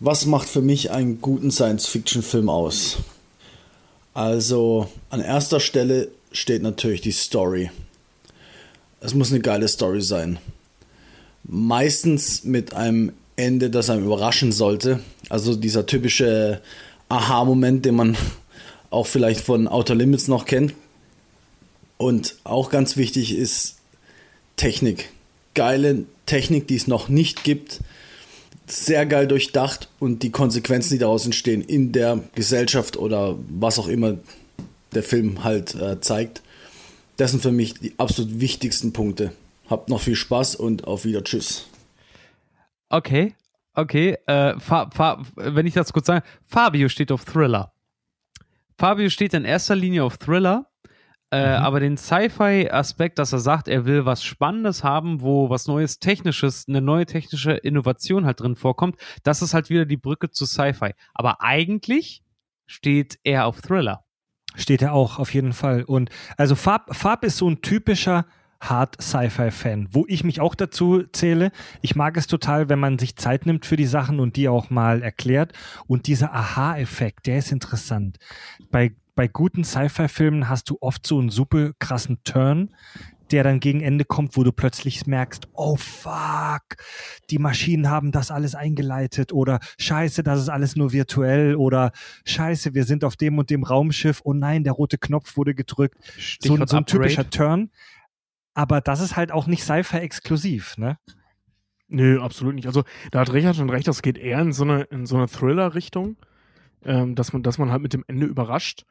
Was 0.00 0.26
macht 0.26 0.48
für 0.48 0.62
mich 0.62 0.90
einen 0.90 1.20
guten 1.20 1.50
Science-Fiction-Film 1.50 2.48
aus? 2.48 2.98
Also, 4.12 4.90
an 5.10 5.20
erster 5.20 5.58
Stelle 5.58 6.08
steht 6.30 6.62
natürlich 6.62 7.00
die 7.00 7.12
Story. 7.12 7.70
Es 9.04 9.12
muss 9.12 9.30
eine 9.30 9.40
geile 9.40 9.68
Story 9.68 10.00
sein. 10.00 10.38
Meistens 11.42 12.42
mit 12.42 12.72
einem 12.72 13.12
Ende, 13.36 13.68
das 13.68 13.90
einem 13.90 14.06
überraschen 14.06 14.50
sollte. 14.50 15.00
Also 15.28 15.54
dieser 15.56 15.84
typische 15.84 16.62
Aha-Moment, 17.10 17.84
den 17.84 17.96
man 17.96 18.16
auch 18.90 19.06
vielleicht 19.06 19.42
von 19.42 19.68
Outer 19.68 19.94
Limits 19.94 20.26
noch 20.26 20.46
kennt. 20.46 20.72
Und 21.98 22.36
auch 22.44 22.70
ganz 22.70 22.96
wichtig 22.96 23.36
ist 23.36 23.76
Technik. 24.56 25.10
Geile 25.52 26.04
Technik, 26.24 26.66
die 26.66 26.76
es 26.76 26.86
noch 26.86 27.10
nicht 27.10 27.44
gibt. 27.44 27.80
Sehr 28.66 29.04
geil 29.04 29.28
durchdacht 29.28 29.90
und 30.00 30.22
die 30.22 30.30
Konsequenzen, 30.30 30.94
die 30.94 30.98
daraus 30.98 31.26
entstehen 31.26 31.60
in 31.60 31.92
der 31.92 32.20
Gesellschaft 32.34 32.96
oder 32.96 33.36
was 33.50 33.78
auch 33.78 33.88
immer 33.88 34.16
der 34.94 35.02
Film 35.02 35.44
halt 35.44 35.74
äh, 35.74 36.00
zeigt. 36.00 36.40
Das 37.16 37.30
sind 37.30 37.42
für 37.42 37.52
mich 37.52 37.74
die 37.74 37.98
absolut 37.98 38.40
wichtigsten 38.40 38.92
Punkte. 38.92 39.32
Habt 39.68 39.88
noch 39.88 40.00
viel 40.00 40.16
Spaß 40.16 40.56
und 40.56 40.86
auf 40.86 41.04
wieder. 41.04 41.22
Tschüss. 41.22 41.66
Okay, 42.88 43.34
okay. 43.74 44.18
Äh, 44.26 44.58
Fa 44.58 44.90
Fa 44.90 45.22
wenn 45.36 45.66
ich 45.66 45.74
das 45.74 45.92
kurz 45.92 46.06
sage, 46.06 46.24
Fabio 46.44 46.88
steht 46.88 47.12
auf 47.12 47.24
Thriller. 47.24 47.72
Fabio 48.78 49.08
steht 49.08 49.34
in 49.34 49.44
erster 49.44 49.76
Linie 49.76 50.04
auf 50.04 50.18
Thriller, 50.18 50.66
äh, 51.30 51.36
aber 51.36 51.80
den 51.80 51.96
Sci-Fi-Aspekt, 51.96 53.18
dass 53.18 53.32
er 53.32 53.38
sagt, 53.38 53.68
er 53.68 53.86
will 53.86 54.04
was 54.04 54.22
Spannendes 54.22 54.84
haben, 54.84 55.20
wo 55.20 55.48
was 55.50 55.66
Neues 55.66 55.98
Technisches, 55.98 56.66
eine 56.68 56.80
neue 56.80 57.06
technische 57.06 57.52
Innovation 57.52 58.26
halt 58.26 58.40
drin 58.40 58.56
vorkommt, 58.56 58.96
das 59.22 59.42
ist 59.42 59.54
halt 59.54 59.70
wieder 59.70 59.84
die 59.84 59.96
Brücke 59.96 60.30
zu 60.30 60.46
Sci-Fi. 60.46 60.92
Aber 61.14 61.40
eigentlich 61.40 62.22
steht 62.66 63.18
er 63.24 63.46
auf 63.46 63.60
Thriller. 63.60 64.03
Steht 64.54 64.82
er 64.82 64.92
auch, 64.92 65.18
auf 65.18 65.34
jeden 65.34 65.52
Fall. 65.52 65.82
Und 65.82 66.10
also 66.36 66.54
Farb, 66.54 66.94
Farb 66.94 67.24
ist 67.24 67.38
so 67.38 67.48
ein 67.48 67.60
typischer 67.60 68.24
Hard 68.60 69.00
Sci-Fi-Fan, 69.00 69.88
wo 69.92 70.04
ich 70.08 70.24
mich 70.24 70.40
auch 70.40 70.54
dazu 70.54 71.02
zähle. 71.12 71.50
Ich 71.82 71.96
mag 71.96 72.16
es 72.16 72.26
total, 72.26 72.68
wenn 72.68 72.78
man 72.78 72.98
sich 72.98 73.16
Zeit 73.16 73.46
nimmt 73.46 73.66
für 73.66 73.76
die 73.76 73.86
Sachen 73.86 74.20
und 74.20 74.36
die 74.36 74.48
auch 74.48 74.70
mal 74.70 75.02
erklärt. 75.02 75.52
Und 75.86 76.06
dieser 76.06 76.32
Aha-Effekt, 76.32 77.26
der 77.26 77.38
ist 77.38 77.52
interessant. 77.52 78.18
Bei, 78.70 78.94
bei 79.14 79.28
guten 79.28 79.64
Sci-Fi-Filmen 79.64 80.48
hast 80.48 80.70
du 80.70 80.78
oft 80.80 81.06
so 81.06 81.18
einen 81.18 81.30
super 81.30 81.72
krassen 81.78 82.18
Turn, 82.24 82.70
der 83.30 83.42
dann 83.42 83.60
gegen 83.60 83.80
Ende 83.80 84.04
kommt, 84.04 84.36
wo 84.36 84.42
du 84.42 84.52
plötzlich 84.52 85.06
merkst, 85.06 85.48
oh 85.54 85.76
fuck, 85.76 86.76
die 87.30 87.38
Maschinen 87.38 87.90
haben 87.90 88.12
das 88.12 88.30
alles 88.30 88.54
eingeleitet 88.54 89.32
oder 89.32 89.60
scheiße, 89.78 90.22
das 90.22 90.40
ist 90.40 90.48
alles 90.48 90.76
nur 90.76 90.92
virtuell 90.92 91.56
oder 91.56 91.92
scheiße, 92.24 92.74
wir 92.74 92.84
sind 92.84 93.04
auf 93.04 93.16
dem 93.16 93.38
und 93.38 93.50
dem 93.50 93.62
Raumschiff, 93.62 94.20
oh 94.24 94.32
nein, 94.32 94.64
der 94.64 94.72
rote 94.72 94.98
Knopf 94.98 95.36
wurde 95.36 95.54
gedrückt. 95.54 95.96
So, 96.40 96.56
so 96.66 96.76
ein 96.76 96.86
typischer 96.86 97.28
Turn. 97.30 97.70
Aber 98.54 98.80
das 98.80 99.00
ist 99.00 99.16
halt 99.16 99.32
auch 99.32 99.46
nicht 99.46 99.64
Sci-Fi 99.64 99.98
exklusiv, 99.98 100.76
ne? 100.78 100.98
Nö, 101.88 102.20
absolut 102.20 102.54
nicht. 102.54 102.66
Also 102.66 102.84
da 103.10 103.20
hat 103.20 103.32
Richard 103.32 103.56
schon 103.56 103.70
recht, 103.70 103.88
das 103.88 104.00
geht 104.00 104.16
eher 104.16 104.40
in 104.40 104.52
so 104.52 104.64
eine, 104.64 104.82
in 104.82 105.06
so 105.06 105.16
eine 105.16 105.28
Thriller-Richtung, 105.28 106.16
ähm, 106.84 107.14
dass, 107.14 107.32
man, 107.32 107.42
dass 107.42 107.58
man 107.58 107.70
halt 107.70 107.82
mit 107.82 107.92
dem 107.92 108.04
Ende 108.06 108.26
überrascht. 108.26 108.84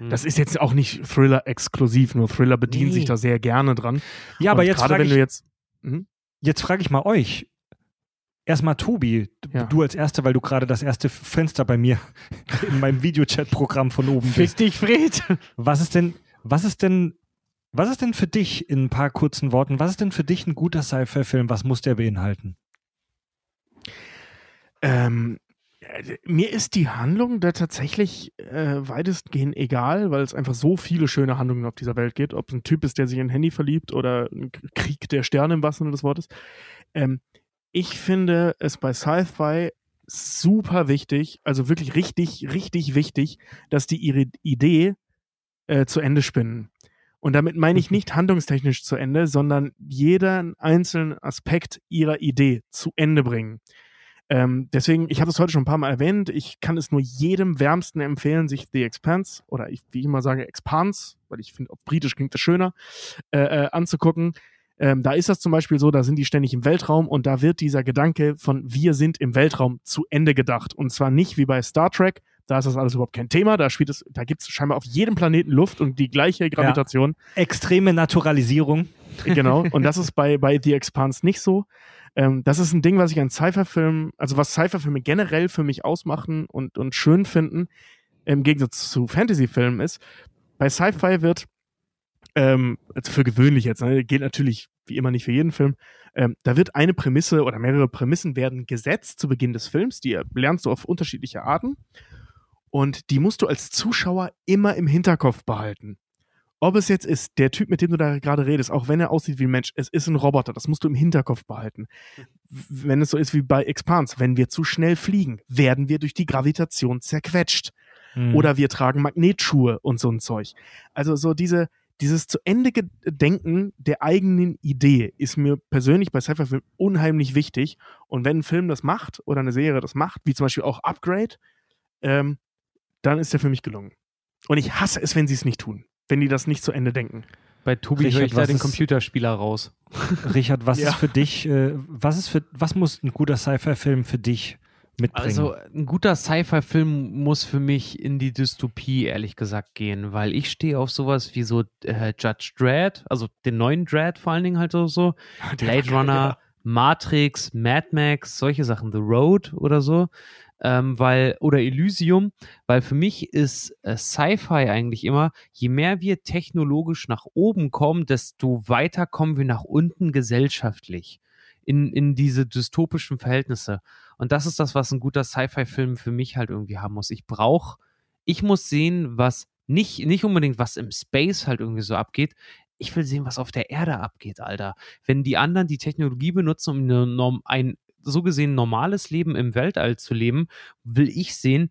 Hm. 0.00 0.10
Das 0.10 0.24
ist 0.24 0.38
jetzt 0.38 0.60
auch 0.60 0.72
nicht 0.72 1.04
Thriller-exklusiv, 1.04 2.14
nur 2.14 2.28
Thriller 2.28 2.56
bedient 2.56 2.88
Nee. 2.88 2.94
sich 2.94 3.04
da 3.04 3.16
sehr 3.16 3.38
gerne 3.38 3.74
dran. 3.74 4.02
Ja, 4.38 4.52
aber 4.52 4.62
Und 4.62 4.66
jetzt 4.68 4.82
frage 4.82 5.04
ich, 5.04 5.12
jetzt. 5.12 5.44
Mhm. 5.82 6.06
jetzt 6.40 6.62
frage 6.62 6.82
ich 6.82 6.90
mal 6.90 7.02
euch. 7.02 7.46
Erstmal 8.46 8.74
Tobi, 8.74 9.28
Ja. 9.52 9.64
du 9.64 9.82
als 9.82 9.94
Erster, 9.94 10.24
weil 10.24 10.32
du 10.32 10.40
gerade 10.40 10.66
das 10.66 10.82
erste 10.82 11.08
Fenster 11.08 11.64
bei 11.64 11.76
mir 11.76 12.00
in 12.68 12.80
meinem 12.80 13.02
Videochat-Programm 13.02 13.90
von 13.90 14.08
oben 14.08 14.32
bist. 14.34 14.58
dich, 14.58 14.76
Fred. 14.76 15.22
Was 15.56 15.80
ist 15.80 15.94
denn, 15.94 16.14
was 16.42 16.64
ist 16.64 16.82
denn, 16.82 17.14
was 17.72 17.90
ist 17.90 18.00
denn 18.00 18.14
für 18.14 18.26
dich 18.26 18.68
in 18.70 18.84
ein 18.84 18.88
paar 18.88 19.10
kurzen 19.10 19.52
Worten, 19.52 19.78
was 19.78 19.90
ist 19.92 20.00
denn 20.00 20.10
für 20.10 20.24
dich 20.24 20.46
ein 20.46 20.54
guter 20.56 20.82
Sci-Fi-Film? 20.82 21.48
Was 21.50 21.62
muss 21.62 21.82
der 21.82 21.94
beinhalten? 21.94 22.56
Ähm, 24.82 25.36
äh, 25.36 25.49
mir 26.24 26.50
ist 26.50 26.74
die 26.74 26.88
Handlung 26.88 27.40
da 27.40 27.52
tatsächlich 27.52 28.32
äh, 28.38 28.76
weitestgehend 28.76 29.56
egal, 29.56 30.10
weil 30.10 30.22
es 30.22 30.34
einfach 30.34 30.54
so 30.54 30.76
viele 30.76 31.08
schöne 31.08 31.38
Handlungen 31.38 31.64
auf 31.64 31.74
dieser 31.74 31.96
Welt 31.96 32.14
gibt. 32.14 32.34
Ob 32.34 32.50
es 32.50 32.54
ein 32.54 32.62
Typ 32.62 32.84
ist, 32.84 32.98
der 32.98 33.06
sich 33.06 33.18
in 33.18 33.26
ein 33.26 33.30
Handy 33.30 33.50
verliebt 33.50 33.92
oder 33.92 34.28
ein 34.32 34.50
Krieg 34.74 35.08
der 35.08 35.22
Sterne 35.22 35.54
im 35.54 35.62
wahrsten 35.62 35.84
Sinne 35.84 35.92
des 35.92 36.04
Wortes. 36.04 36.28
Ähm, 36.94 37.20
ich 37.72 37.98
finde 37.98 38.56
es 38.58 38.76
bei 38.78 38.92
Sci-Fi 38.92 39.70
super 40.06 40.88
wichtig, 40.88 41.40
also 41.44 41.68
wirklich 41.68 41.94
richtig, 41.94 42.52
richtig 42.52 42.94
wichtig, 42.94 43.38
dass 43.68 43.86
die 43.86 43.96
ihre 43.96 44.26
Idee 44.42 44.94
äh, 45.68 45.86
zu 45.86 46.00
Ende 46.00 46.22
spinnen. 46.22 46.70
Und 47.20 47.34
damit 47.34 47.54
meine 47.54 47.78
ich 47.78 47.90
nicht 47.90 48.16
handlungstechnisch 48.16 48.82
zu 48.82 48.96
Ende, 48.96 49.26
sondern 49.26 49.72
jeden 49.78 50.58
einzelnen 50.58 51.18
Aspekt 51.18 51.80
ihrer 51.88 52.20
Idee 52.20 52.62
zu 52.70 52.92
Ende 52.96 53.22
bringen. 53.22 53.60
Ähm, 54.32 54.68
deswegen, 54.72 55.06
ich 55.10 55.20
habe 55.20 55.30
es 55.30 55.40
heute 55.40 55.50
schon 55.50 55.62
ein 55.62 55.66
paar 55.66 55.76
Mal 55.76 55.90
erwähnt, 55.90 56.30
ich 56.30 56.60
kann 56.60 56.76
es 56.76 56.92
nur 56.92 57.00
jedem 57.00 57.58
wärmsten 57.58 58.00
empfehlen, 58.00 58.46
sich 58.46 58.68
The 58.72 58.84
Expanse 58.84 59.42
oder 59.48 59.70
ich, 59.70 59.82
wie 59.90 59.98
ich 59.98 60.04
immer 60.04 60.22
sage, 60.22 60.46
Expanse, 60.46 61.16
weil 61.28 61.40
ich 61.40 61.52
finde, 61.52 61.72
auf 61.72 61.78
Britisch 61.84 62.14
klingt 62.14 62.32
das 62.32 62.40
schöner, 62.40 62.72
äh, 63.32 63.40
äh, 63.40 63.70
anzugucken. 63.72 64.34
Ähm, 64.78 65.02
da 65.02 65.12
ist 65.12 65.28
das 65.28 65.40
zum 65.40 65.50
Beispiel 65.50 65.80
so, 65.80 65.90
da 65.90 66.04
sind 66.04 66.14
die 66.14 66.24
ständig 66.24 66.54
im 66.54 66.64
Weltraum 66.64 67.08
und 67.08 67.26
da 67.26 67.42
wird 67.42 67.60
dieser 67.60 67.82
Gedanke 67.82 68.36
von 68.38 68.62
wir 68.64 68.94
sind 68.94 69.20
im 69.20 69.34
Weltraum 69.34 69.80
zu 69.82 70.06
Ende 70.10 70.32
gedacht. 70.32 70.74
Und 70.74 70.90
zwar 70.90 71.10
nicht 71.10 71.36
wie 71.36 71.44
bei 71.44 71.60
Star 71.60 71.90
Trek, 71.90 72.22
da 72.50 72.58
ist 72.58 72.64
das 72.64 72.76
alles 72.76 72.94
überhaupt 72.94 73.12
kein 73.12 73.28
Thema, 73.28 73.56
da 73.56 73.70
spielt 73.70 73.90
es, 73.90 74.04
da 74.10 74.24
gibt 74.24 74.42
es 74.42 74.48
scheinbar 74.48 74.76
auf 74.76 74.84
jedem 74.84 75.14
Planeten 75.14 75.52
Luft 75.52 75.80
und 75.80 76.00
die 76.00 76.08
gleiche 76.08 76.50
Gravitation. 76.50 77.14
Extreme 77.36 77.92
Naturalisierung. 77.92 78.88
Genau. 79.24 79.64
Und 79.72 79.82
das 79.82 79.96
ist 79.96 80.12
bei, 80.12 80.36
bei 80.38 80.58
The 80.62 80.74
Expanse 80.74 81.24
nicht 81.24 81.40
so. 81.40 81.66
Ähm, 82.16 82.42
das 82.42 82.58
ist 82.58 82.72
ein 82.72 82.82
Ding, 82.82 82.98
was 82.98 83.12
ich 83.12 83.20
an 83.20 83.30
Sci-Fi-Filmen, 83.30 84.10
also 84.16 84.36
was 84.36 84.52
Sci-Fi-Filme 84.52 85.00
generell 85.00 85.48
für 85.48 85.62
mich 85.62 85.84
ausmachen 85.84 86.46
und, 86.46 86.76
und 86.76 86.94
schön 86.94 87.24
finden, 87.24 87.68
im 88.24 88.42
Gegensatz 88.42 88.90
zu 88.90 89.06
Fantasy-Filmen 89.06 89.80
ist. 89.80 90.00
Bei 90.58 90.68
Sci-Fi 90.68 91.22
wird, 91.22 91.44
ähm, 92.34 92.78
also 92.94 93.12
für 93.12 93.24
gewöhnlich 93.24 93.64
jetzt, 93.64 93.82
ne, 93.82 94.04
geht 94.04 94.22
natürlich 94.22 94.68
wie 94.86 94.96
immer 94.96 95.12
nicht 95.12 95.24
für 95.24 95.32
jeden 95.32 95.52
Film, 95.52 95.76
ähm, 96.16 96.34
da 96.42 96.56
wird 96.56 96.74
eine 96.74 96.94
Prämisse 96.94 97.44
oder 97.44 97.60
mehrere 97.60 97.86
Prämissen 97.86 98.34
werden 98.34 98.66
gesetzt 98.66 99.20
zu 99.20 99.28
Beginn 99.28 99.52
des 99.52 99.68
Films, 99.68 100.00
die 100.00 100.18
lernst 100.34 100.66
du 100.66 100.72
auf 100.72 100.84
unterschiedliche 100.84 101.44
Arten. 101.44 101.76
Und 102.70 103.10
die 103.10 103.18
musst 103.18 103.42
du 103.42 103.46
als 103.46 103.70
Zuschauer 103.70 104.32
immer 104.46 104.74
im 104.76 104.86
Hinterkopf 104.86 105.44
behalten 105.44 105.98
ob 106.60 106.76
es 106.76 106.88
jetzt 106.88 107.06
ist, 107.06 107.38
der 107.38 107.50
Typ, 107.50 107.70
mit 107.70 107.80
dem 107.80 107.90
du 107.90 107.96
da 107.96 108.18
gerade 108.18 108.44
redest, 108.44 108.70
auch 108.70 108.86
wenn 108.86 109.00
er 109.00 109.10
aussieht 109.10 109.38
wie 109.38 109.44
ein 109.44 109.50
Mensch, 109.50 109.72
es 109.76 109.88
ist 109.88 110.06
ein 110.06 110.16
Roboter, 110.16 110.52
das 110.52 110.68
musst 110.68 110.84
du 110.84 110.88
im 110.88 110.94
Hinterkopf 110.94 111.44
behalten. 111.46 111.88
Wenn 112.50 113.00
es 113.00 113.10
so 113.10 113.16
ist 113.16 113.32
wie 113.32 113.40
bei 113.40 113.64
Expanse, 113.64 114.16
wenn 114.18 114.36
wir 114.36 114.50
zu 114.50 114.62
schnell 114.62 114.94
fliegen, 114.94 115.40
werden 115.48 115.88
wir 115.88 115.98
durch 115.98 116.12
die 116.12 116.26
Gravitation 116.26 117.00
zerquetscht. 117.00 117.70
Mhm. 118.14 118.34
Oder 118.34 118.58
wir 118.58 118.68
tragen 118.68 119.00
Magnetschuhe 119.00 119.78
und 119.80 119.98
so 119.98 120.10
ein 120.10 120.20
Zeug. 120.20 120.52
Also 120.92 121.16
so 121.16 121.32
diese, 121.32 121.68
dieses 122.02 122.26
zu 122.26 122.38
Ende 122.44 122.72
Denken 123.06 123.72
der 123.78 124.02
eigenen 124.02 124.58
Idee 124.60 125.14
ist 125.16 125.38
mir 125.38 125.56
persönlich 125.56 126.12
bei 126.12 126.20
Sci-Fi-Filmen 126.20 126.64
unheimlich 126.76 127.34
wichtig. 127.34 127.78
Und 128.06 128.26
wenn 128.26 128.40
ein 128.40 128.42
Film 128.42 128.68
das 128.68 128.82
macht 128.82 129.22
oder 129.24 129.40
eine 129.40 129.52
Serie 129.52 129.80
das 129.80 129.94
macht, 129.94 130.20
wie 130.24 130.34
zum 130.34 130.44
Beispiel 130.44 130.64
auch 130.64 130.80
Upgrade, 130.80 131.36
ähm, 132.02 132.36
dann 133.02 133.18
ist 133.18 133.32
der 133.32 133.40
für 133.40 133.48
mich 133.48 133.62
gelungen. 133.62 133.92
Und 134.48 134.58
ich 134.58 134.72
hasse 134.80 135.00
es, 135.02 135.14
wenn 135.16 135.26
sie 135.26 135.34
es 135.34 135.44
nicht 135.44 135.60
tun. 135.60 135.84
Wenn 136.08 136.20
die 136.20 136.28
das 136.28 136.46
nicht 136.46 136.62
zu 136.64 136.72
Ende 136.72 136.92
denken. 136.92 137.24
Bei 137.64 137.76
Tobi 137.76 138.04
Richard, 138.04 138.20
höre 138.20 138.26
ich 138.26 138.32
da 138.32 138.46
den 138.46 138.58
Computerspieler 138.58 139.30
raus. 139.30 139.72
Richard, 140.34 140.66
was 140.66 140.78
Ja. 140.80 140.88
ist 140.90 140.94
für 140.96 141.08
dich, 141.08 141.46
äh, 141.46 141.72
was 141.74 142.16
ist 142.18 142.28
für, 142.28 142.42
was 142.52 142.74
muss 142.74 143.02
ein 143.02 143.12
guter 143.12 143.36
Sci-Fi-Film 143.36 144.04
für 144.04 144.18
dich 144.18 144.58
mitbringen? 144.98 145.26
Also 145.26 145.54
ein 145.74 145.84
guter 145.84 146.16
Sci-Fi-Film 146.16 147.22
muss 147.22 147.44
für 147.44 147.60
mich 147.60 148.00
in 148.02 148.18
die 148.18 148.32
Dystopie, 148.32 149.04
ehrlich 149.06 149.36
gesagt, 149.36 149.74
gehen, 149.74 150.12
weil 150.12 150.34
ich 150.34 150.50
stehe 150.50 150.78
auf 150.78 150.90
sowas 150.90 151.34
wie 151.34 151.42
so 151.42 151.64
äh, 151.84 152.14
Judge 152.18 152.52
Dredd, 152.56 153.04
also 153.10 153.28
den 153.44 153.58
neuen 153.58 153.84
Dredd 153.84 154.18
vor 154.18 154.32
allen 154.32 154.44
Dingen 154.44 154.58
halt 154.58 154.72
so, 154.72 154.86
so 154.86 155.14
Blade 155.58 155.90
Runner, 155.90 156.38
Matrix, 156.62 157.52
Mad 157.52 157.88
Max, 157.92 158.38
solche 158.38 158.64
Sachen, 158.64 158.90
The 158.90 158.98
Road 158.98 159.52
oder 159.54 159.80
so, 159.82 160.08
ähm, 160.60 160.98
weil, 160.98 161.36
oder 161.40 161.58
Elysium, 161.58 162.32
weil 162.66 162.82
für 162.82 162.94
mich 162.94 163.32
ist 163.32 163.76
äh, 163.82 163.96
Sci-Fi 163.96 164.68
eigentlich 164.68 165.04
immer, 165.04 165.32
je 165.52 165.68
mehr 165.68 166.00
wir 166.00 166.22
technologisch 166.22 167.08
nach 167.08 167.26
oben 167.34 167.70
kommen, 167.70 168.06
desto 168.06 168.62
weiter 168.68 169.06
kommen 169.06 169.36
wir 169.36 169.44
nach 169.44 169.64
unten 169.64 170.12
gesellschaftlich 170.12 171.20
in, 171.64 171.92
in 171.92 172.14
diese 172.14 172.46
dystopischen 172.46 173.18
Verhältnisse. 173.18 173.80
Und 174.18 174.32
das 174.32 174.46
ist 174.46 174.60
das, 174.60 174.74
was 174.74 174.92
ein 174.92 175.00
guter 175.00 175.24
Sci-Fi-Film 175.24 175.96
für 175.96 176.10
mich 176.10 176.36
halt 176.36 176.50
irgendwie 176.50 176.78
haben 176.78 176.94
muss. 176.94 177.10
Ich 177.10 177.26
brauche, 177.26 177.78
ich 178.24 178.42
muss 178.42 178.68
sehen, 178.68 179.16
was 179.16 179.46
nicht, 179.66 180.04
nicht 180.04 180.24
unbedingt, 180.24 180.58
was 180.58 180.76
im 180.76 180.90
Space 180.90 181.46
halt 181.46 181.60
irgendwie 181.60 181.82
so 181.82 181.94
abgeht. 181.94 182.34
Ich 182.76 182.94
will 182.96 183.04
sehen, 183.04 183.24
was 183.24 183.38
auf 183.38 183.52
der 183.52 183.70
Erde 183.70 184.00
abgeht, 184.00 184.40
Alter. 184.40 184.74
Wenn 185.04 185.22
die 185.22 185.36
anderen 185.36 185.68
die 185.68 185.78
Technologie 185.78 186.32
benutzen, 186.32 186.90
um 186.90 187.40
ein 187.44 187.76
so 188.02 188.22
gesehen 188.22 188.54
normales 188.54 189.10
Leben 189.10 189.36
im 189.36 189.54
Weltall 189.54 189.96
zu 189.96 190.14
leben, 190.14 190.48
will 190.84 191.08
ich 191.08 191.36
sehen, 191.36 191.70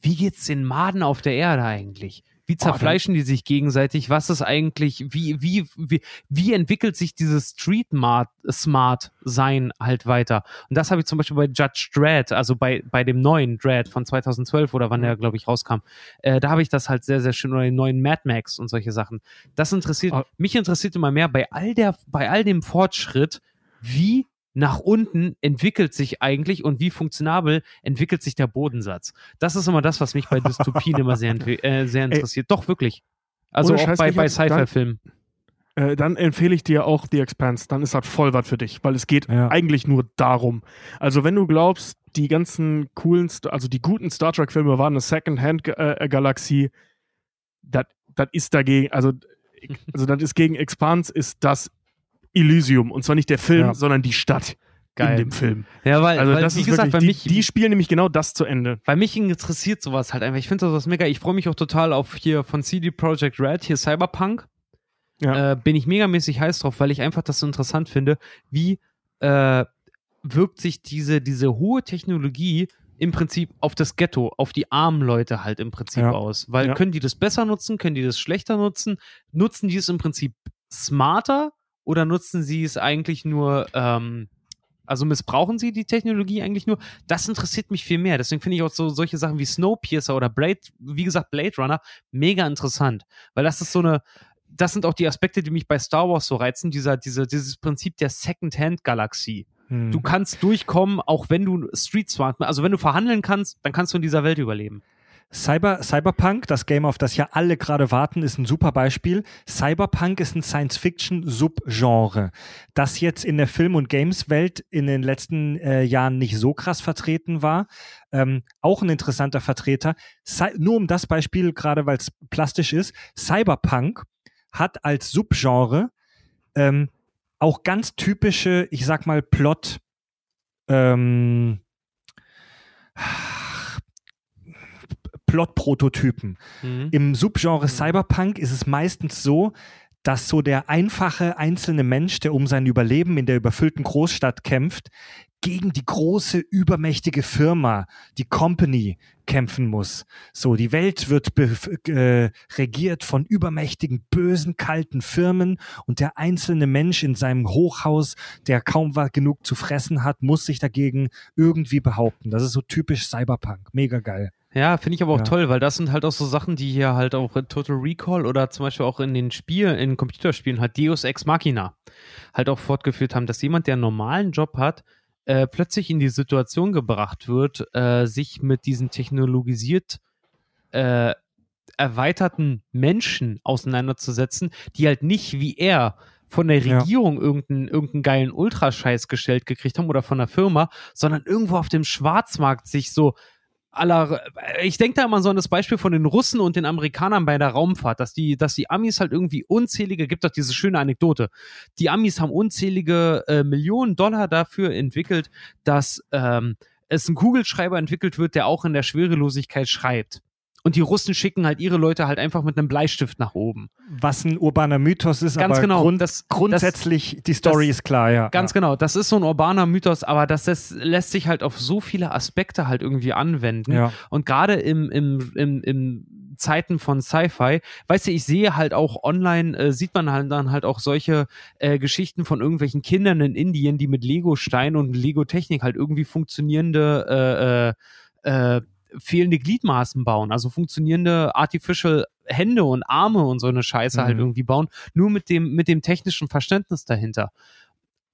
wie 0.00 0.16
geht's 0.16 0.46
den 0.46 0.64
Maden 0.64 1.02
auf 1.02 1.22
der 1.22 1.34
Erde 1.34 1.64
eigentlich? 1.64 2.22
Wie 2.48 2.56
zerfleischen 2.56 3.12
die 3.12 3.22
sich 3.22 3.42
gegenseitig? 3.42 4.08
Was 4.08 4.30
ist 4.30 4.40
eigentlich, 4.40 5.04
wie, 5.10 5.42
wie, 5.42 5.66
wie, 5.76 6.00
wie 6.28 6.52
entwickelt 6.52 6.94
sich 6.94 7.12
dieses 7.12 7.50
Street 7.50 7.88
Smart 8.48 9.10
Sein 9.22 9.72
halt 9.80 10.06
weiter? 10.06 10.44
Und 10.70 10.78
das 10.78 10.92
habe 10.92 11.00
ich 11.00 11.06
zum 11.08 11.18
Beispiel 11.18 11.36
bei 11.36 11.46
Judge 11.46 11.88
Dredd, 11.92 12.30
also 12.30 12.54
bei, 12.54 12.84
bei 12.88 13.02
dem 13.02 13.20
neuen 13.20 13.58
Dredd 13.58 13.88
von 13.88 14.06
2012 14.06 14.74
oder 14.74 14.90
wann 14.90 15.02
der, 15.02 15.16
glaube 15.16 15.36
ich, 15.36 15.48
rauskam. 15.48 15.78
Äh, 16.22 16.38
da 16.38 16.50
habe 16.50 16.62
ich 16.62 16.68
das 16.68 16.88
halt 16.88 17.02
sehr, 17.02 17.20
sehr 17.20 17.32
schön, 17.32 17.52
oder 17.52 17.62
den 17.62 17.74
neuen 17.74 18.00
Mad 18.00 18.22
Max 18.24 18.60
und 18.60 18.68
solche 18.68 18.92
Sachen. 18.92 19.20
Das 19.56 19.72
interessiert, 19.72 20.12
Ah. 20.12 20.24
mich 20.38 20.54
interessiert 20.54 20.94
immer 20.94 21.10
mehr 21.10 21.28
bei 21.28 21.50
all 21.50 21.74
der, 21.74 21.96
bei 22.06 22.30
all 22.30 22.44
dem 22.44 22.62
Fortschritt, 22.62 23.42
wie 23.80 24.24
nach 24.56 24.78
unten 24.78 25.36
entwickelt 25.42 25.92
sich 25.92 26.22
eigentlich 26.22 26.64
und 26.64 26.80
wie 26.80 26.88
funktionabel 26.90 27.62
entwickelt 27.82 28.22
sich 28.22 28.34
der 28.34 28.46
Bodensatz. 28.46 29.12
Das 29.38 29.54
ist 29.54 29.68
immer 29.68 29.82
das, 29.82 30.00
was 30.00 30.14
mich 30.14 30.28
bei 30.28 30.40
Dystopien 30.40 30.98
immer 30.98 31.16
sehr, 31.16 31.34
äh, 31.64 31.86
sehr 31.86 32.04
interessiert. 32.10 32.50
Doch, 32.50 32.66
wirklich. 32.66 33.02
Also 33.50 33.74
auch 33.74 33.78
Scheiß, 33.78 33.98
bei, 33.98 34.10
bei 34.12 34.24
dann- 34.24 34.28
Sci-Fi-Filmen. 34.30 35.00
Äh, 35.74 35.94
dann 35.94 36.16
empfehle 36.16 36.54
ich 36.54 36.64
dir 36.64 36.86
auch 36.86 37.06
The 37.10 37.20
Expanse. 37.20 37.68
Dann 37.68 37.82
ist 37.82 37.92
das 37.92 38.06
voll 38.06 38.32
was 38.32 38.48
für 38.48 38.56
dich, 38.56 38.82
weil 38.82 38.94
es 38.94 39.06
geht 39.06 39.28
Ja. 39.28 39.48
eigentlich 39.50 39.86
nur 39.86 40.08
darum. 40.16 40.62
Also 41.00 41.22
wenn 41.22 41.34
du 41.34 41.46
glaubst, 41.46 41.98
die 42.16 42.28
ganzen 42.28 42.88
coolen, 42.94 43.30
also 43.50 43.68
die 43.68 43.82
guten 43.82 44.10
Star 44.10 44.32
Trek-Filme 44.32 44.78
waren 44.78 44.94
eine 44.94 45.00
Second-Hand-Galaxie, 45.02 46.70
das 47.62 47.84
ist 48.32 48.54
dagegen, 48.54 48.90
also, 48.90 49.12
also 49.92 50.06
das 50.06 50.22
ist 50.22 50.34
gegen 50.34 50.54
Expanse, 50.54 51.12
ist 51.12 51.44
das 51.44 51.70
Elysium. 52.36 52.90
Und 52.90 53.02
zwar 53.04 53.14
nicht 53.16 53.30
der 53.30 53.38
Film, 53.38 53.66
Ja. 53.68 53.74
sondern 53.74 54.02
die 54.02 54.12
Stadt 54.12 54.56
Geil. 54.94 55.12
in 55.12 55.16
dem 55.16 55.32
Film. 55.32 55.64
Ja, 55.84 56.02
weil, 56.02 56.18
Also 56.18 56.32
weil 56.32 56.42
das 56.42 56.56
wie 56.56 56.60
ist 56.60 56.66
gesagt, 56.66 56.90
bei 56.92 57.00
wirklich, 57.00 57.16
mich, 57.16 57.22
die, 57.24 57.28
die 57.30 57.42
spielen 57.42 57.70
nämlich 57.70 57.88
genau 57.88 58.08
das 58.08 58.32
zu 58.34 58.44
Ende. 58.44 58.78
bei 58.86 58.96
mich 58.96 59.16
interessiert 59.16 59.82
sowas 59.82 60.12
halt 60.14 60.22
einfach. 60.22 60.38
Ich 60.38 60.48
finde 60.48 60.66
sowas 60.66 60.86
mega. 60.86 61.06
Ich 61.06 61.18
freue 61.18 61.34
mich 61.34 61.48
auch 61.48 61.54
total 61.54 61.92
auf 61.92 62.14
hier 62.14 62.44
von 62.44 62.62
CD 62.62 62.90
Projekt 62.90 63.40
Red, 63.40 63.64
hier 63.64 63.76
Cyberpunk. 63.76 64.46
Ja. 65.20 65.52
äh, 65.52 65.56
bin 65.56 65.74
ich 65.76 65.86
megamäßig 65.86 66.40
heiß 66.40 66.58
drauf, 66.58 66.78
weil 66.78 66.90
ich 66.90 67.00
einfach 67.00 67.22
das 67.22 67.40
so 67.40 67.46
interessant 67.46 67.88
finde, 67.88 68.18
wie 68.50 68.78
äh, 69.20 69.64
wirkt 70.22 70.60
sich 70.60 70.82
diese, 70.82 71.22
diese 71.22 71.56
hohe 71.56 71.82
Technologie 71.82 72.68
im 72.98 73.12
Prinzip 73.12 73.50
auf 73.60 73.74
das 73.74 73.96
Ghetto, 73.96 74.32
auf 74.36 74.52
die 74.52 74.70
armen 74.72 75.00
Leute 75.00 75.42
halt 75.44 75.58
im 75.60 75.70
Prinzip 75.70 76.02
Ja. 76.02 76.10
aus. 76.12 76.46
Weil 76.50 76.66
Ja. 76.68 76.74
können 76.74 76.92
die 76.92 77.00
das 77.00 77.14
besser 77.14 77.44
nutzen, 77.46 77.78
können 77.78 77.94
die 77.94 78.02
das 78.02 78.18
schlechter 78.18 78.56
nutzen? 78.58 78.98
Nutzen 79.32 79.68
die 79.68 79.76
es 79.76 79.88
im 79.88 79.96
Prinzip 79.98 80.32
smarter 80.70 81.52
oder 81.86 82.04
nutzen 82.04 82.42
sie 82.42 82.64
es 82.64 82.76
eigentlich 82.76 83.24
nur, 83.24 83.66
ähm, 83.72 84.28
also 84.84 85.04
missbrauchen 85.04 85.58
sie 85.58 85.72
die 85.72 85.84
Technologie 85.84 86.42
eigentlich 86.42 86.66
nur? 86.66 86.78
Das 87.06 87.28
interessiert 87.28 87.70
mich 87.70 87.84
viel 87.84 87.98
mehr. 87.98 88.18
Deswegen 88.18 88.42
finde 88.42 88.56
ich 88.56 88.62
auch 88.62 88.70
so 88.70 88.88
solche 88.88 89.18
Sachen 89.18 89.38
wie 89.38 89.44
Snowpiercer 89.44 90.14
oder 90.14 90.28
Blade, 90.28 90.60
wie 90.78 91.04
gesagt, 91.04 91.30
Blade 91.30 91.56
Runner, 91.56 91.80
mega 92.10 92.46
interessant. 92.46 93.04
Weil 93.34 93.44
das 93.44 93.60
ist 93.60 93.72
so 93.72 93.78
eine, 93.78 94.02
das 94.48 94.72
sind 94.72 94.84
auch 94.84 94.94
die 94.94 95.06
Aspekte, 95.06 95.42
die 95.42 95.50
mich 95.50 95.68
bei 95.68 95.78
Star 95.78 96.08
Wars 96.08 96.26
so 96.26 96.36
reizen, 96.36 96.70
dieser, 96.70 96.96
diese, 96.96 97.26
dieses 97.26 97.56
Prinzip 97.56 97.96
der 97.98 98.10
Second-Hand-Galaxie. 98.10 99.46
Hm. 99.68 99.92
Du 99.92 100.00
kannst 100.00 100.42
durchkommen, 100.42 101.00
auch 101.00 101.26
wenn 101.30 101.44
du 101.44 101.68
Street 101.72 102.10
Smart, 102.10 102.40
also 102.40 102.64
wenn 102.64 102.72
du 102.72 102.78
verhandeln 102.78 103.22
kannst, 103.22 103.58
dann 103.62 103.72
kannst 103.72 103.92
du 103.92 103.98
in 103.98 104.02
dieser 104.02 104.24
Welt 104.24 104.38
überleben. 104.38 104.82
Cyber, 105.32 105.82
Cyberpunk, 105.82 106.46
das 106.46 106.66
Game, 106.66 106.86
auf 106.86 106.98
das 106.98 107.16
ja 107.16 107.28
alle 107.32 107.56
gerade 107.56 107.90
warten, 107.90 108.22
ist 108.22 108.38
ein 108.38 108.46
super 108.46 108.72
Beispiel. 108.72 109.24
Cyberpunk 109.48 110.20
ist 110.20 110.36
ein 110.36 110.42
Science-Fiction-Subgenre, 110.42 112.30
das 112.74 113.00
jetzt 113.00 113.24
in 113.24 113.36
der 113.36 113.48
Film- 113.48 113.74
und 113.74 113.88
Games-Welt 113.88 114.64
in 114.70 114.86
den 114.86 115.02
letzten 115.02 115.56
äh, 115.58 115.82
Jahren 115.82 116.18
nicht 116.18 116.38
so 116.38 116.54
krass 116.54 116.80
vertreten 116.80 117.42
war. 117.42 117.66
Ähm, 118.12 118.44
auch 118.60 118.82
ein 118.82 118.88
interessanter 118.88 119.40
Vertreter. 119.40 119.94
Cy 120.24 120.52
nur 120.58 120.76
um 120.76 120.86
das 120.86 121.06
Beispiel, 121.06 121.52
gerade 121.52 121.86
weil 121.86 121.98
es 121.98 122.12
plastisch 122.30 122.72
ist, 122.72 122.94
Cyberpunk 123.18 124.04
hat 124.52 124.84
als 124.84 125.10
Subgenre 125.10 125.90
ähm, 126.54 126.88
auch 127.38 127.62
ganz 127.62 127.96
typische, 127.96 128.68
ich 128.70 128.86
sag 128.86 129.06
mal, 129.06 129.22
Plot, 129.22 129.80
ähm, 130.68 131.60
Plot-Prototypen. 135.36 136.38
Mhm. 136.62 136.88
Im 136.92 137.14
Subgenre 137.14 137.68
Cyberpunk 137.68 138.38
ist 138.38 138.52
es 138.52 138.66
meistens 138.66 139.22
so, 139.22 139.52
dass 140.02 140.28
so 140.28 140.40
der 140.40 140.70
einfache 140.70 141.36
einzelne 141.36 141.82
Mensch, 141.82 142.20
der 142.20 142.32
um 142.32 142.46
sein 142.46 142.64
Überleben 142.64 143.18
in 143.18 143.26
der 143.26 143.36
überfüllten 143.36 143.82
Großstadt 143.82 144.44
kämpft, 144.44 144.88
gegen 145.42 145.72
die 145.72 145.84
große, 145.84 146.38
übermächtige 146.38 147.22
Firma, 147.22 147.86
die 148.16 148.24
Company, 148.24 148.98
kämpfen 149.26 149.66
muss. 149.66 150.06
So, 150.32 150.56
die 150.56 150.72
Welt 150.72 151.10
wird 151.10 151.36
äh, 151.88 152.30
regiert 152.56 153.04
von 153.04 153.24
übermächtigen, 153.24 154.06
bösen, 154.10 154.56
kalten 154.56 155.02
Firmen 155.02 155.58
und 155.86 156.00
der 156.00 156.16
einzelne 156.16 156.66
Mensch 156.66 157.02
in 157.02 157.14
seinem 157.14 157.48
Hochhaus, 157.48 158.14
der 158.46 158.60
kaum 158.60 158.92
genug 159.12 159.44
zu 159.44 159.54
fressen 159.54 160.04
hat, 160.04 160.22
muss 160.22 160.46
sich 160.46 160.60
dagegen 160.60 161.08
irgendwie 161.34 161.80
behaupten. 161.80 162.30
Das 162.30 162.42
ist 162.42 162.52
so 162.52 162.62
typisch 162.62 163.08
Cyberpunk. 163.08 163.68
Mega 163.72 164.00
geil. 164.00 164.30
Ja, 164.54 164.78
finde 164.78 164.94
ich 164.94 165.02
aber 165.02 165.12
auch 165.12 165.18
Ja. 165.18 165.24
toll, 165.24 165.48
weil 165.48 165.60
das 165.60 165.76
sind 165.76 165.92
halt 165.92 166.04
auch 166.04 166.12
so 166.12 166.24
Sachen, 166.24 166.56
die 166.56 166.70
hier 166.72 166.94
halt 166.94 167.14
auch 167.14 167.36
in 167.36 167.48
Total 167.48 167.76
Recall 167.76 168.24
oder 168.26 168.48
zum 168.48 168.64
Beispiel 168.64 168.86
auch 168.86 169.00
in 169.00 169.12
den 169.12 169.30
Spielen, 169.30 169.76
in 169.76 169.96
Computerspielen 169.96 170.60
halt 170.60 170.78
Deus 170.78 171.04
Ex 171.04 171.26
Machina 171.26 171.76
halt 172.32 172.48
auch 172.48 172.58
fortgeführt 172.58 173.14
haben, 173.14 173.26
dass 173.26 173.42
jemand, 173.42 173.66
der 173.66 173.74
einen 173.74 173.82
normalen 173.82 174.30
Job 174.30 174.56
hat, 174.56 174.84
äh, 175.26 175.46
plötzlich 175.46 175.90
in 175.90 175.98
die 175.98 176.08
Situation 176.08 176.72
gebracht 176.72 177.28
wird, 177.28 177.66
äh, 177.74 178.06
sich 178.06 178.40
mit 178.40 178.64
diesen 178.66 178.90
technologisiert 178.90 179.98
äh, 180.72 181.14
erweiterten 181.76 182.62
Menschen 182.72 183.40
auseinanderzusetzen, 183.44 184.50
die 184.76 184.86
halt 184.86 185.02
nicht 185.02 185.34
wie 185.40 185.56
er 185.58 185.96
von 186.28 186.48
der 186.48 186.58
Ja. 186.60 186.78
Regierung 186.80 187.20
irgendeinen, 187.20 187.68
irgendeinen 187.68 188.02
geilen 188.02 188.30
Ultrascheiß 188.32 189.08
gestellt 189.08 189.46
gekriegt 189.46 189.78
haben 189.78 189.88
oder 189.88 190.02
von 190.02 190.18
der 190.18 190.28
Firma, 190.28 190.70
sondern 190.94 191.22
irgendwo 191.26 191.56
auf 191.56 191.68
dem 191.68 191.84
Schwarzmarkt 191.84 192.66
sich 192.68 192.92
so 192.92 193.14
aller, 193.76 194.22
ich 194.62 194.78
denke 194.78 194.94
da 194.94 195.04
immer 195.04 195.22
so 195.22 195.30
an 195.30 195.36
das 195.36 195.48
Beispiel 195.48 195.78
von 195.78 195.92
den 195.92 196.06
Russen 196.06 196.40
und 196.40 196.56
den 196.56 196.64
Amerikanern 196.64 197.26
bei 197.26 197.38
der 197.38 197.48
Raumfahrt, 197.48 198.00
dass 198.00 198.12
die, 198.12 198.36
dass 198.36 198.54
die 198.54 198.70
Amis 198.70 199.00
halt 199.00 199.12
irgendwie 199.12 199.44
unzählige, 199.44 200.06
gibt 200.06 200.24
doch 200.24 200.30
diese 200.30 200.54
schöne 200.54 200.78
Anekdote, 200.78 201.28
die 201.78 201.90
Amis 201.90 202.20
haben 202.20 202.30
unzählige 202.30 203.24
äh, 203.28 203.44
Millionen 203.44 203.96
Dollar 203.96 204.28
dafür 204.28 204.72
entwickelt, 204.72 205.30
dass 205.64 206.02
ähm, 206.12 206.56
es 206.88 207.08
ein 207.08 207.14
Kugelschreiber 207.14 207.78
entwickelt 207.78 208.18
wird, 208.18 208.34
der 208.34 208.46
auch 208.46 208.64
in 208.64 208.72
der 208.72 208.82
Schwerelosigkeit 208.82 209.68
schreibt. 209.68 210.22
Und 210.66 210.74
die 210.74 210.80
Russen 210.80 211.14
schicken 211.14 211.46
halt 211.46 211.60
ihre 211.60 211.76
Leute 211.76 212.08
halt 212.08 212.18
einfach 212.18 212.42
mit 212.42 212.58
einem 212.58 212.66
Bleistift 212.66 213.20
nach 213.20 213.36
oben. 213.36 213.70
Was 213.88 214.24
ein 214.24 214.36
urbaner 214.36 214.80
Mythos 214.80 215.22
ist, 215.22 215.38
Ganz 215.38 215.52
aber 215.52 215.60
genau. 215.60 215.82
Grund, 215.82 216.00
das, 216.00 216.26
grundsätzlich, 216.26 217.22
die 217.24 217.34
Story 217.34 217.68
das- 217.68 217.76
ist 217.76 217.84
klar, 217.84 218.10
ja. 218.10 218.30
Ganz 218.30 218.52
genau, 218.52 218.74
das 218.74 218.96
ist 218.96 219.10
so 219.10 219.14
ein 219.14 219.22
urbaner 219.22 219.64
Mythos, 219.66 220.02
aber 220.02 220.26
das, 220.26 220.42
das 220.42 220.72
lässt 220.72 221.12
sich 221.12 221.28
halt 221.28 221.44
auf 221.44 221.56
so 221.56 221.80
viele 221.80 222.10
Aspekte 222.10 222.66
halt 222.66 222.82
irgendwie 222.82 223.12
anwenden. 223.12 223.74
Ja. 223.74 223.92
Und 224.10 224.26
gerade 224.26 224.54
im, 224.54 224.90
im, 224.90 225.30
im, 225.36 225.62
im 225.62 226.06
Zeiten 226.36 226.80
von 226.80 227.00
Sci-Fi, 227.00 227.60
weißt 227.86 228.08
du, 228.08 228.10
ich 228.10 228.24
sehe 228.24 228.56
halt 228.56 228.74
auch 228.74 229.04
online, 229.04 229.56
äh, 229.56 229.72
sieht 229.72 229.94
man 229.94 230.10
halt 230.10 230.32
dann 230.32 230.50
halt 230.50 230.64
auch 230.64 230.80
solche 230.80 231.28
äh, 231.60 231.78
Geschichten 231.78 232.24
von 232.24 232.40
irgendwelchen 232.40 232.82
Kindern 232.82 233.20
in 233.20 233.36
Indien, 233.36 233.78
die 233.78 233.86
mit 233.86 234.02
Lego-Stein 234.02 234.74
und 234.74 234.96
Lego-Technik 234.96 235.62
halt 235.62 235.76
irgendwie 235.76 236.04
funktionierende 236.04 237.74
äh, 238.24 238.28
äh, 238.28 238.56
äh, 238.56 238.60
fehlende 238.98 239.38
Gliedmaßen 239.38 240.04
bauen, 240.04 240.32
also 240.32 240.50
funktionierende 240.50 241.34
Artificial 241.34 242.06
Hände 242.24 242.64
und 242.64 242.82
Arme 242.84 243.24
und 243.24 243.38
so 243.38 243.46
eine 243.46 243.62
Scheiße 243.62 244.02
halt 244.02 244.14
Mhm. 244.16 244.20
irgendwie 244.20 244.42
bauen, 244.42 244.68
nur 244.94 245.10
mit 245.10 245.28
dem, 245.28 245.54
mit 245.54 245.68
dem 245.68 245.82
technischen 245.82 246.28
Verständnis 246.28 246.84
dahinter. 246.84 247.30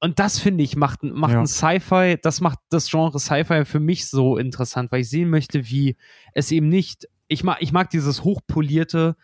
Und 0.01 0.19
das 0.19 0.39
finde 0.39 0.65
ich 0.65 0.75
macht, 0.77 1.03
macht 1.03 1.33
Ja. 1.33 1.41
ein 1.41 1.47
Sci-Fi, 1.47 2.19
das 2.21 2.41
macht 2.41 2.59
das 2.71 2.91
Genre 2.91 3.19
Sci-Fi 3.21 3.65
für 3.65 3.81
mich 3.81 4.07
so 4.09 4.37
interessant, 4.37 4.91
weil 4.93 5.03
ich 5.03 5.09
sehen 5.09 5.31
möchte, 5.31 5.69
wie 5.71 5.97
es 6.35 6.51
eben 6.51 6.69
nicht, 6.69 7.09
ich 7.29 7.45
mag, 7.45 7.59
ich 7.61 7.73
mag 7.73 7.89
dieses 7.91 8.25
hochpolierte, 8.25 9.17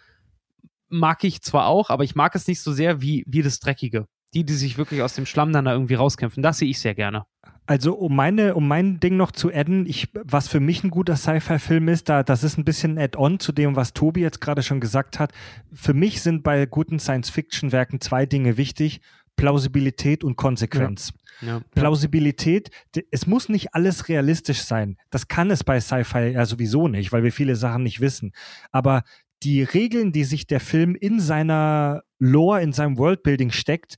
mag 0.89 1.25
ich 1.25 1.43
zwar 1.43 1.67
auch, 1.67 1.91
aber 1.91 2.05
ich 2.05 2.15
mag 2.15 2.35
es 2.35 2.47
nicht 2.47 2.61
so 2.63 2.73
sehr 2.73 3.03
wie, 3.03 3.25
wie 3.27 3.43
das 3.43 3.61
Dreckige. 3.61 4.07
Die, 4.35 4.45
die 4.45 4.55
sich 4.55 4.79
wirklich 4.79 5.03
aus 5.03 5.15
dem 5.15 5.27
Schlamm 5.27 5.53
dann 5.53 5.65
da 5.65 5.73
irgendwie 5.73 5.95
rauskämpfen, 5.95 6.43
das 6.43 6.59
sehe 6.59 6.69
ich 6.69 6.79
sehr 6.81 6.95
gerne. 6.95 7.25
Also 7.69 7.95
um 7.95 8.17
meine, 8.17 8.55
um 8.55 8.67
mein 8.67 8.99
Ding 8.99 9.19
noch 9.19 9.31
zu 9.31 9.53
adden, 9.53 9.85
ich, 9.85 10.09
was 10.15 10.49
für 10.49 10.59
mich 10.59 10.83
ein 10.85 10.91
guter 10.91 11.17
Sci-Fi-Film 11.17 11.89
ist, 11.89 12.09
da, 12.09 12.23
das 12.23 12.43
ist 12.43 12.57
ein 12.57 12.65
bisschen 12.65 12.95
ein 12.95 13.05
Add-on 13.05 13.41
zu 13.41 13.53
dem, 13.53 13.77
was 13.77 13.93
Tobi 13.93 14.23
jetzt 14.23 14.41
gerade 14.41 14.63
schon 14.63 14.81
gesagt 14.81 15.19
hat. 15.19 15.33
Für 15.75 15.93
mich 15.93 16.23
sind 16.23 16.43
bei 16.43 16.65
guten 16.65 16.99
Science-Fiction-Werken 16.99 18.01
zwei 18.01 18.25
Dinge 18.25 18.57
wichtig: 18.57 19.03
Plausibilität 19.37 20.25
und 20.25 20.37
Konsequenz. 20.37 21.13
Ja. 21.43 21.61
Plausibilität, 21.75 22.71
d- 22.97 23.05
es 23.11 23.27
muss 23.27 23.51
nicht 23.51 23.75
alles 23.75 24.09
realistisch 24.09 24.63
sein. 24.63 24.97
Das 25.11 25.29
kann 25.29 25.51
es 25.51 25.63
bei 25.63 25.79
Sci-Fi 25.79 26.33
ja 26.33 26.47
sowieso 26.47 26.89
nicht, 26.89 27.13
weil 27.13 27.23
wir 27.23 27.33
viele 27.33 27.55
Sachen 27.55 27.83
nicht 27.83 28.01
wissen. 28.01 28.33
Aber 28.73 29.03
die 29.43 29.63
Regeln, 29.63 30.11
die 30.11 30.25
sich 30.25 30.47
der 30.47 30.61
Film 30.61 30.95
in 30.95 31.21
seiner 31.21 32.03
Lore, 32.19 32.63
in 32.63 32.73
seinem 32.73 32.97
Worldbuilding 32.97 33.51
steckt, 33.53 33.97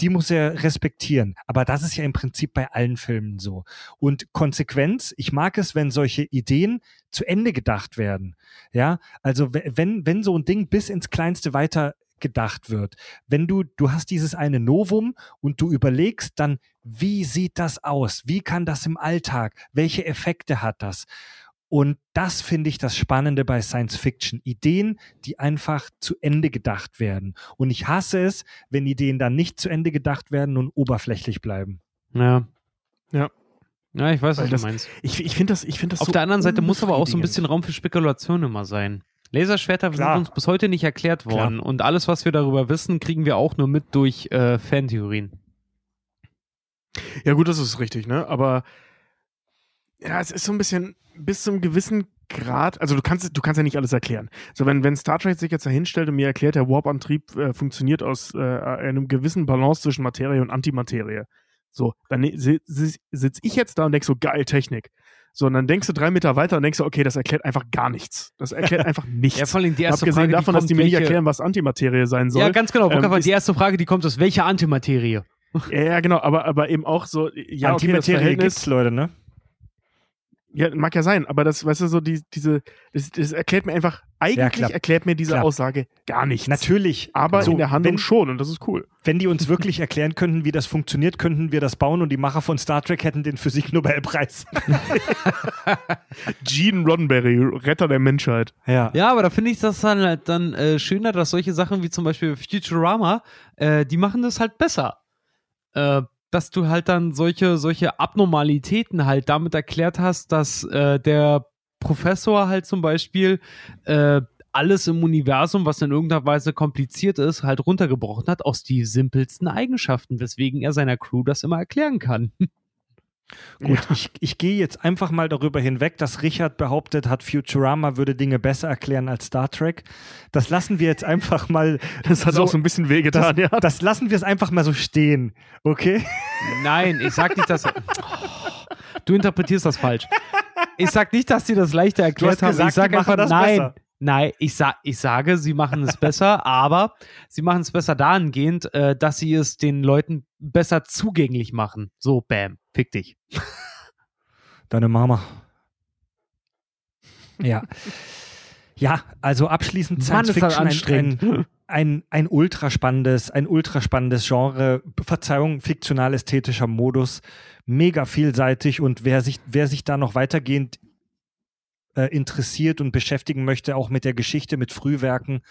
die 0.00 0.08
muss 0.08 0.30
er 0.30 0.62
respektieren. 0.62 1.34
Aber 1.46 1.64
das 1.64 1.82
ist 1.82 1.96
ja 1.96 2.04
im 2.04 2.12
Prinzip 2.12 2.54
bei 2.54 2.70
allen 2.70 2.96
Filmen 2.96 3.38
so. 3.38 3.64
Und 3.98 4.32
Konsequenz, 4.32 5.14
ich 5.16 5.32
mag 5.32 5.58
es, 5.58 5.74
wenn 5.74 5.90
solche 5.90 6.22
Ideen 6.24 6.80
zu 7.10 7.26
Ende 7.26 7.52
gedacht 7.52 7.98
werden. 7.98 8.36
Ja, 8.72 8.98
also 9.22 9.54
we- 9.54 9.70
wenn, 9.74 10.06
wenn 10.06 10.22
so 10.22 10.36
ein 10.38 10.44
Ding 10.44 10.68
bis 10.68 10.88
ins 10.90 11.10
Kleinste 11.10 11.52
weiter 11.54 11.94
gedacht 12.20 12.68
wird. 12.70 12.96
Wenn 13.28 13.46
du, 13.46 13.62
du 13.62 13.92
hast 13.92 14.10
dieses 14.10 14.34
eine 14.34 14.58
Novum 14.60 15.14
und 15.40 15.60
du 15.60 15.70
überlegst 15.70 16.32
dann, 16.36 16.58
wie 16.82 17.24
sieht 17.24 17.58
das 17.58 17.82
aus? 17.84 18.22
Wie 18.26 18.40
kann 18.40 18.66
das 18.66 18.86
im 18.86 18.96
Alltag? 18.96 19.54
Welche 19.72 20.04
Effekte 20.04 20.60
hat 20.62 20.82
das? 20.82 21.04
Und 21.70 21.98
das 22.14 22.40
finde 22.40 22.70
ich 22.70 22.78
das 22.78 22.96
Spannende 22.96 23.44
bei 23.44 23.60
Science 23.60 23.96
Fiction. 23.96 24.40
Ideen, 24.44 24.98
die 25.24 25.38
einfach 25.38 25.90
zu 26.00 26.14
Ende 26.22 26.48
gedacht 26.50 26.98
werden. 26.98 27.34
Und 27.56 27.70
ich 27.70 27.86
hasse 27.88 28.20
es, 28.20 28.44
wenn 28.70 28.86
Ideen 28.86 29.18
dann 29.18 29.34
nicht 29.34 29.60
zu 29.60 29.68
Ende 29.68 29.92
gedacht 29.92 30.30
werden 30.32 30.56
und 30.56 30.70
oberflächlich 30.74 31.42
bleiben. 31.42 31.80
Ja. 32.14 32.46
Ja. 33.12 33.28
Ja, 33.94 34.12
ich 34.12 34.22
weiß, 34.22 34.38
Weil 34.38 34.44
was 34.44 34.50
das- 34.50 34.60
du 34.62 34.66
meinst. 34.66 34.88
Ich, 35.02 35.24
ich 35.24 35.34
finde 35.34 35.52
das, 35.52 35.64
ich 35.64 35.78
find 35.78 35.92
das 35.92 36.00
Auf 36.00 36.06
so 36.06 36.12
der 36.12 36.22
anderen 36.22 36.42
Seite 36.42 36.62
muss 36.62 36.82
aber 36.82 36.96
auch 36.96 37.06
so 37.06 37.16
ein 37.18 37.20
bisschen 37.20 37.44
Raum 37.44 37.62
für 37.62 37.72
Spekulation 37.72 38.42
immer 38.42 38.64
sein. 38.64 39.02
Laserschwerter 39.30 39.90
Klar. 39.90 40.14
sind 40.16 40.26
uns 40.28 40.34
bis 40.34 40.46
heute 40.46 40.68
nicht 40.70 40.84
erklärt 40.84 41.26
worden 41.26 41.60
und 41.60 41.82
alles, 41.82 42.08
was 42.08 42.24
wir 42.24 42.32
darüber 42.32 42.68
wissen, 42.70 42.98
kriegen 43.00 43.26
wir 43.26 43.36
auch 43.36 43.56
nur 43.58 43.66
mit 43.68 43.94
durch 43.94 44.28
äh, 44.30 44.58
Fantheorien. 44.58 45.32
Ja, 47.24 47.34
gut, 47.34 47.48
das 47.48 47.58
ist 47.58 47.78
richtig, 47.78 48.06
ne? 48.06 48.26
Aber 48.26 48.64
ja, 50.00 50.20
es 50.20 50.30
ist 50.30 50.44
so 50.44 50.52
ein 50.52 50.58
bisschen 50.58 50.94
bis 51.16 51.42
zum 51.42 51.60
gewissen 51.60 52.06
Grad, 52.28 52.80
also 52.80 52.94
du 52.94 53.00
kannst, 53.02 53.34
du 53.36 53.40
kannst 53.40 53.56
ja 53.56 53.62
nicht 53.62 53.76
alles 53.76 53.92
erklären. 53.92 54.28
So, 54.54 54.66
wenn, 54.66 54.84
wenn 54.84 54.94
Star 54.96 55.18
Trek 55.18 55.38
sich 55.38 55.50
jetzt 55.50 55.64
da 55.64 55.70
hinstellt 55.70 56.08
und 56.10 56.16
mir 56.16 56.26
erklärt, 56.26 56.54
der 56.56 56.68
Warp-Antrieb 56.68 57.34
äh, 57.36 57.54
funktioniert 57.54 58.02
aus 58.02 58.34
äh, 58.34 58.38
einem 58.38 59.08
gewissen 59.08 59.46
Balance 59.46 59.80
zwischen 59.82 60.02
Materie 60.02 60.42
und 60.42 60.50
Antimaterie. 60.50 61.22
So, 61.70 61.94
dann 62.10 62.20
ne- 62.20 62.36
si- 62.36 62.60
si- 62.66 62.98
sitze 63.10 63.40
ich 63.42 63.56
jetzt 63.56 63.78
da 63.78 63.86
und 63.86 63.92
denke 63.92 64.04
so, 64.06 64.14
geil, 64.14 64.44
Technik. 64.44 64.90
So, 65.32 65.46
und 65.46 65.54
dann 65.54 65.66
denkst 65.66 65.86
du 65.86 65.92
drei 65.94 66.10
Meter 66.10 66.36
weiter 66.36 66.56
und 66.58 66.62
denkst 66.64 66.78
du, 66.78 66.84
okay, 66.84 67.02
das 67.02 67.16
erklärt 67.16 67.44
einfach 67.44 67.64
gar 67.70 67.88
nichts. 67.90 68.32
Das 68.38 68.52
erklärt 68.52 68.84
einfach 68.86 69.06
nichts. 69.06 69.38
Ja, 69.40 69.46
vor 69.46 69.60
allem 69.60 69.74
die 69.74 69.84
erste 69.84 70.02
Abgesehen 70.02 70.14
Frage, 70.14 70.28
die 70.28 70.32
davon, 70.32 70.54
dass 70.54 70.62
kommt, 70.62 70.70
die 70.70 70.74
mir 70.74 70.84
nicht 70.84 70.92
welche- 70.92 71.04
erklären, 71.04 71.24
was 71.24 71.40
Antimaterie 71.40 72.06
sein 72.06 72.30
soll. 72.30 72.42
Ja, 72.42 72.50
ganz 72.50 72.72
genau. 72.72 72.90
Ähm, 72.90 73.10
ist- 73.14 73.24
die 73.26 73.30
erste 73.30 73.54
Frage, 73.54 73.76
die 73.78 73.84
kommt, 73.86 74.04
ist, 74.04 74.18
welche 74.20 74.44
Antimaterie? 74.44 75.22
Ja, 75.70 75.82
ja, 75.82 76.00
genau, 76.00 76.20
aber, 76.20 76.44
aber 76.44 76.68
eben 76.68 76.84
auch 76.84 77.06
so, 77.06 77.30
ja, 77.34 77.72
okay, 77.72 77.86
das 77.86 78.06
Antimaterie 78.06 78.16
Verhältnis, 78.16 78.54
gibt's, 78.56 78.66
Leute, 78.66 78.90
ne? 78.90 79.08
Ja, 80.50 80.74
mag 80.74 80.94
ja 80.94 81.02
sein, 81.02 81.26
aber 81.26 81.44
das, 81.44 81.64
weißt 81.64 81.82
du, 81.82 81.88
so 81.88 82.00
die, 82.00 82.22
diese, 82.34 82.62
das, 82.92 83.10
das 83.10 83.32
erklärt 83.32 83.66
mir 83.66 83.74
einfach, 83.74 84.02
eigentlich 84.18 84.52
klar. 84.52 84.70
erklärt 84.70 85.06
mir 85.06 85.14
diese 85.14 85.32
Klar. 85.32 85.44
Aussage 85.44 85.86
gar 86.06 86.26
nichts. 86.26 86.48
Natürlich. 86.48 87.10
Aber 87.12 87.42
So, 87.42 87.52
in 87.52 87.58
der 87.58 87.70
Handlung 87.70 87.94
wenn, 87.94 87.98
schon 87.98 88.30
und 88.30 88.38
das 88.38 88.48
ist 88.48 88.66
cool. 88.66 88.86
wenn 89.04 89.18
die 89.18 89.26
uns 89.28 89.46
wirklich 89.46 89.78
erklären 89.78 90.14
könnten, 90.16 90.44
wie 90.44 90.50
das 90.50 90.66
funktioniert, 90.66 91.18
könnten 91.18 91.52
wir 91.52 91.60
das 91.60 91.76
bauen 91.76 92.02
und 92.02 92.08
die 92.08 92.16
Macher 92.16 92.40
von 92.42 92.58
Star 92.58 92.82
Trek 92.82 93.04
hätten 93.04 93.22
den 93.22 93.36
Physiknobelpreis. 93.36 94.46
Gene 96.42 96.84
Roddenberry, 96.84 97.38
Retter 97.38 97.88
der 97.88 97.98
Menschheit. 97.98 98.54
ja. 98.66 98.90
Ja, 98.94 99.12
aber 99.12 99.22
da 99.22 99.30
finde 99.30 99.50
ich 99.50 99.60
das 99.60 99.80
dann 99.80 100.00
halt 100.00 100.28
dann 100.28 100.54
äh, 100.54 100.78
schöner, 100.78 101.12
dass 101.12 101.30
solche 101.30 101.52
Sachen 101.52 101.82
wie 101.82 101.90
zum 101.90 102.04
Beispiel 102.04 102.36
Futurama, 102.36 103.22
äh, 103.56 103.84
die 103.86 103.96
machen 103.96 104.22
das 104.22 104.40
halt 104.40 104.58
besser. 104.58 104.98
Äh, 105.74 106.02
dass 106.30 106.50
du 106.50 106.68
halt 106.68 106.88
dann 106.88 107.12
solche, 107.12 107.58
solche 107.58 107.98
Abnormalitäten 108.00 109.06
halt 109.06 109.28
damit 109.28 109.54
erklärt 109.54 109.98
hast, 109.98 110.32
dass 110.32 110.64
äh, 110.64 111.00
der 111.00 111.46
Professor 111.80 112.48
halt 112.48 112.66
zum 112.66 112.82
Beispiel 112.82 113.40
äh, 113.84 114.20
alles 114.52 114.86
im 114.86 115.02
Universum, 115.04 115.66
was 115.66 115.80
in 115.82 115.92
irgendeiner 115.92 116.26
Weise 116.26 116.52
kompliziert 116.52 117.18
ist, 117.18 117.42
halt 117.42 117.64
runtergebrochen 117.66 118.26
hat 118.26 118.44
aus 118.44 118.64
die 118.64 118.84
simpelsten 118.84 119.46
Eigenschaften, 119.46 120.20
weswegen 120.20 120.62
er 120.62 120.72
seiner 120.72 120.96
Crew 120.96 121.22
das 121.22 121.42
immer 121.42 121.58
erklären 121.58 121.98
kann. 121.98 122.32
Gut, 123.62 123.80
ich, 123.90 124.10
ich 124.20 124.38
gehe 124.38 124.56
jetzt 124.56 124.84
einfach 124.84 125.10
mal 125.10 125.28
darüber 125.28 125.60
hinweg, 125.60 125.98
dass 125.98 126.22
Richard 126.22 126.56
behauptet 126.56 127.08
hat, 127.08 127.22
Futurama 127.22 127.96
würde 127.96 128.14
Dinge 128.14 128.38
besser 128.38 128.68
erklären 128.68 129.08
als 129.08 129.26
Star 129.26 129.50
Trek. 129.50 129.84
Das 130.32 130.48
lassen 130.48 130.78
wir 130.78 130.86
jetzt 130.86 131.04
einfach 131.04 131.48
mal. 131.48 131.78
Das 132.08 132.24
hat 132.24 132.34
so, 132.34 132.44
auch 132.44 132.48
so 132.48 132.56
ein 132.56 132.62
bisschen 132.62 132.84
das, 132.84 132.90
wehgetan, 132.90 133.36
ja. 133.36 133.48
das 133.48 133.82
lassen 133.82 134.08
wir 134.08 134.16
es 134.16 134.22
einfach 134.22 134.50
mal 134.50 134.64
so 134.64 134.72
stehen, 134.72 135.34
okay? 135.62 136.02
Nein, 136.62 137.00
ich 137.04 137.12
sag 137.12 137.36
nicht, 137.36 137.50
dass. 137.50 137.64
Du 139.04 139.14
interpretierst 139.14 139.64
das 139.64 139.78
falsch. 139.78 140.06
Ich 140.76 140.90
sag 140.90 141.12
nicht, 141.12 141.30
dass 141.30 141.46
sie 141.46 141.54
das 141.54 141.72
leichter 141.72 142.02
erklärt 142.02 142.42
haben. 142.42 142.50
gesagt, 142.50 142.68
ich 142.68 142.74
sag 142.74 142.90
die 142.90 142.98
einfach, 142.98 143.16
nein. 143.16 143.56
besser. 143.56 143.74
Nein, 144.00 144.32
ich, 144.38 144.54
sa 144.54 144.76
ich 144.84 144.98
sage, 144.98 145.38
sie 145.38 145.54
machen 145.54 145.82
es 145.82 145.96
besser, 145.96 146.46
aber 146.46 146.94
sie 147.28 147.42
machen 147.42 147.62
es 147.62 147.72
besser 147.72 147.94
dahingehend, 147.94 148.72
äh, 148.74 148.96
dass 148.96 149.18
sie 149.18 149.34
es 149.34 149.56
den 149.56 149.82
Leuten 149.82 150.26
besser 150.38 150.84
zugänglich 150.84 151.52
machen. 151.52 151.90
So, 151.98 152.20
bam, 152.20 152.58
fick 152.72 152.92
dich. 152.92 153.16
Deine 154.68 154.88
Mama. 154.88 155.22
Ja. 157.42 157.62
Ja, 158.76 159.02
also 159.20 159.48
abschließend 159.48 159.98
Mann, 159.98 160.24
Science 160.24 160.38
das 160.38 160.56
Fiction 160.56 161.18
ein, 161.18 161.18
ein, 161.18 161.46
ein, 161.66 162.02
ein 162.10 162.26
ultraspannendes, 162.28 163.30
ein 163.30 163.48
ultraspannendes 163.48 164.28
Genre, 164.28 164.82
Verzeihung, 165.04 165.60
fiktional-ästhetischer 165.60 166.68
Modus, 166.68 167.20
mega 167.66 168.04
vielseitig 168.04 168.80
und 168.80 169.04
wer 169.04 169.20
sich, 169.20 169.40
wer 169.46 169.66
sich 169.66 169.82
da 169.82 169.96
noch 169.96 170.14
weitergehend 170.14 170.78
äh, 171.98 172.06
interessiert 172.06 172.80
und 172.80 172.92
beschäftigen 172.92 173.44
möchte, 173.44 173.76
auch 173.76 173.90
mit 173.90 174.04
der 174.04 174.14
Geschichte, 174.14 174.56
mit 174.56 174.72
Frühwerken, 174.72 175.42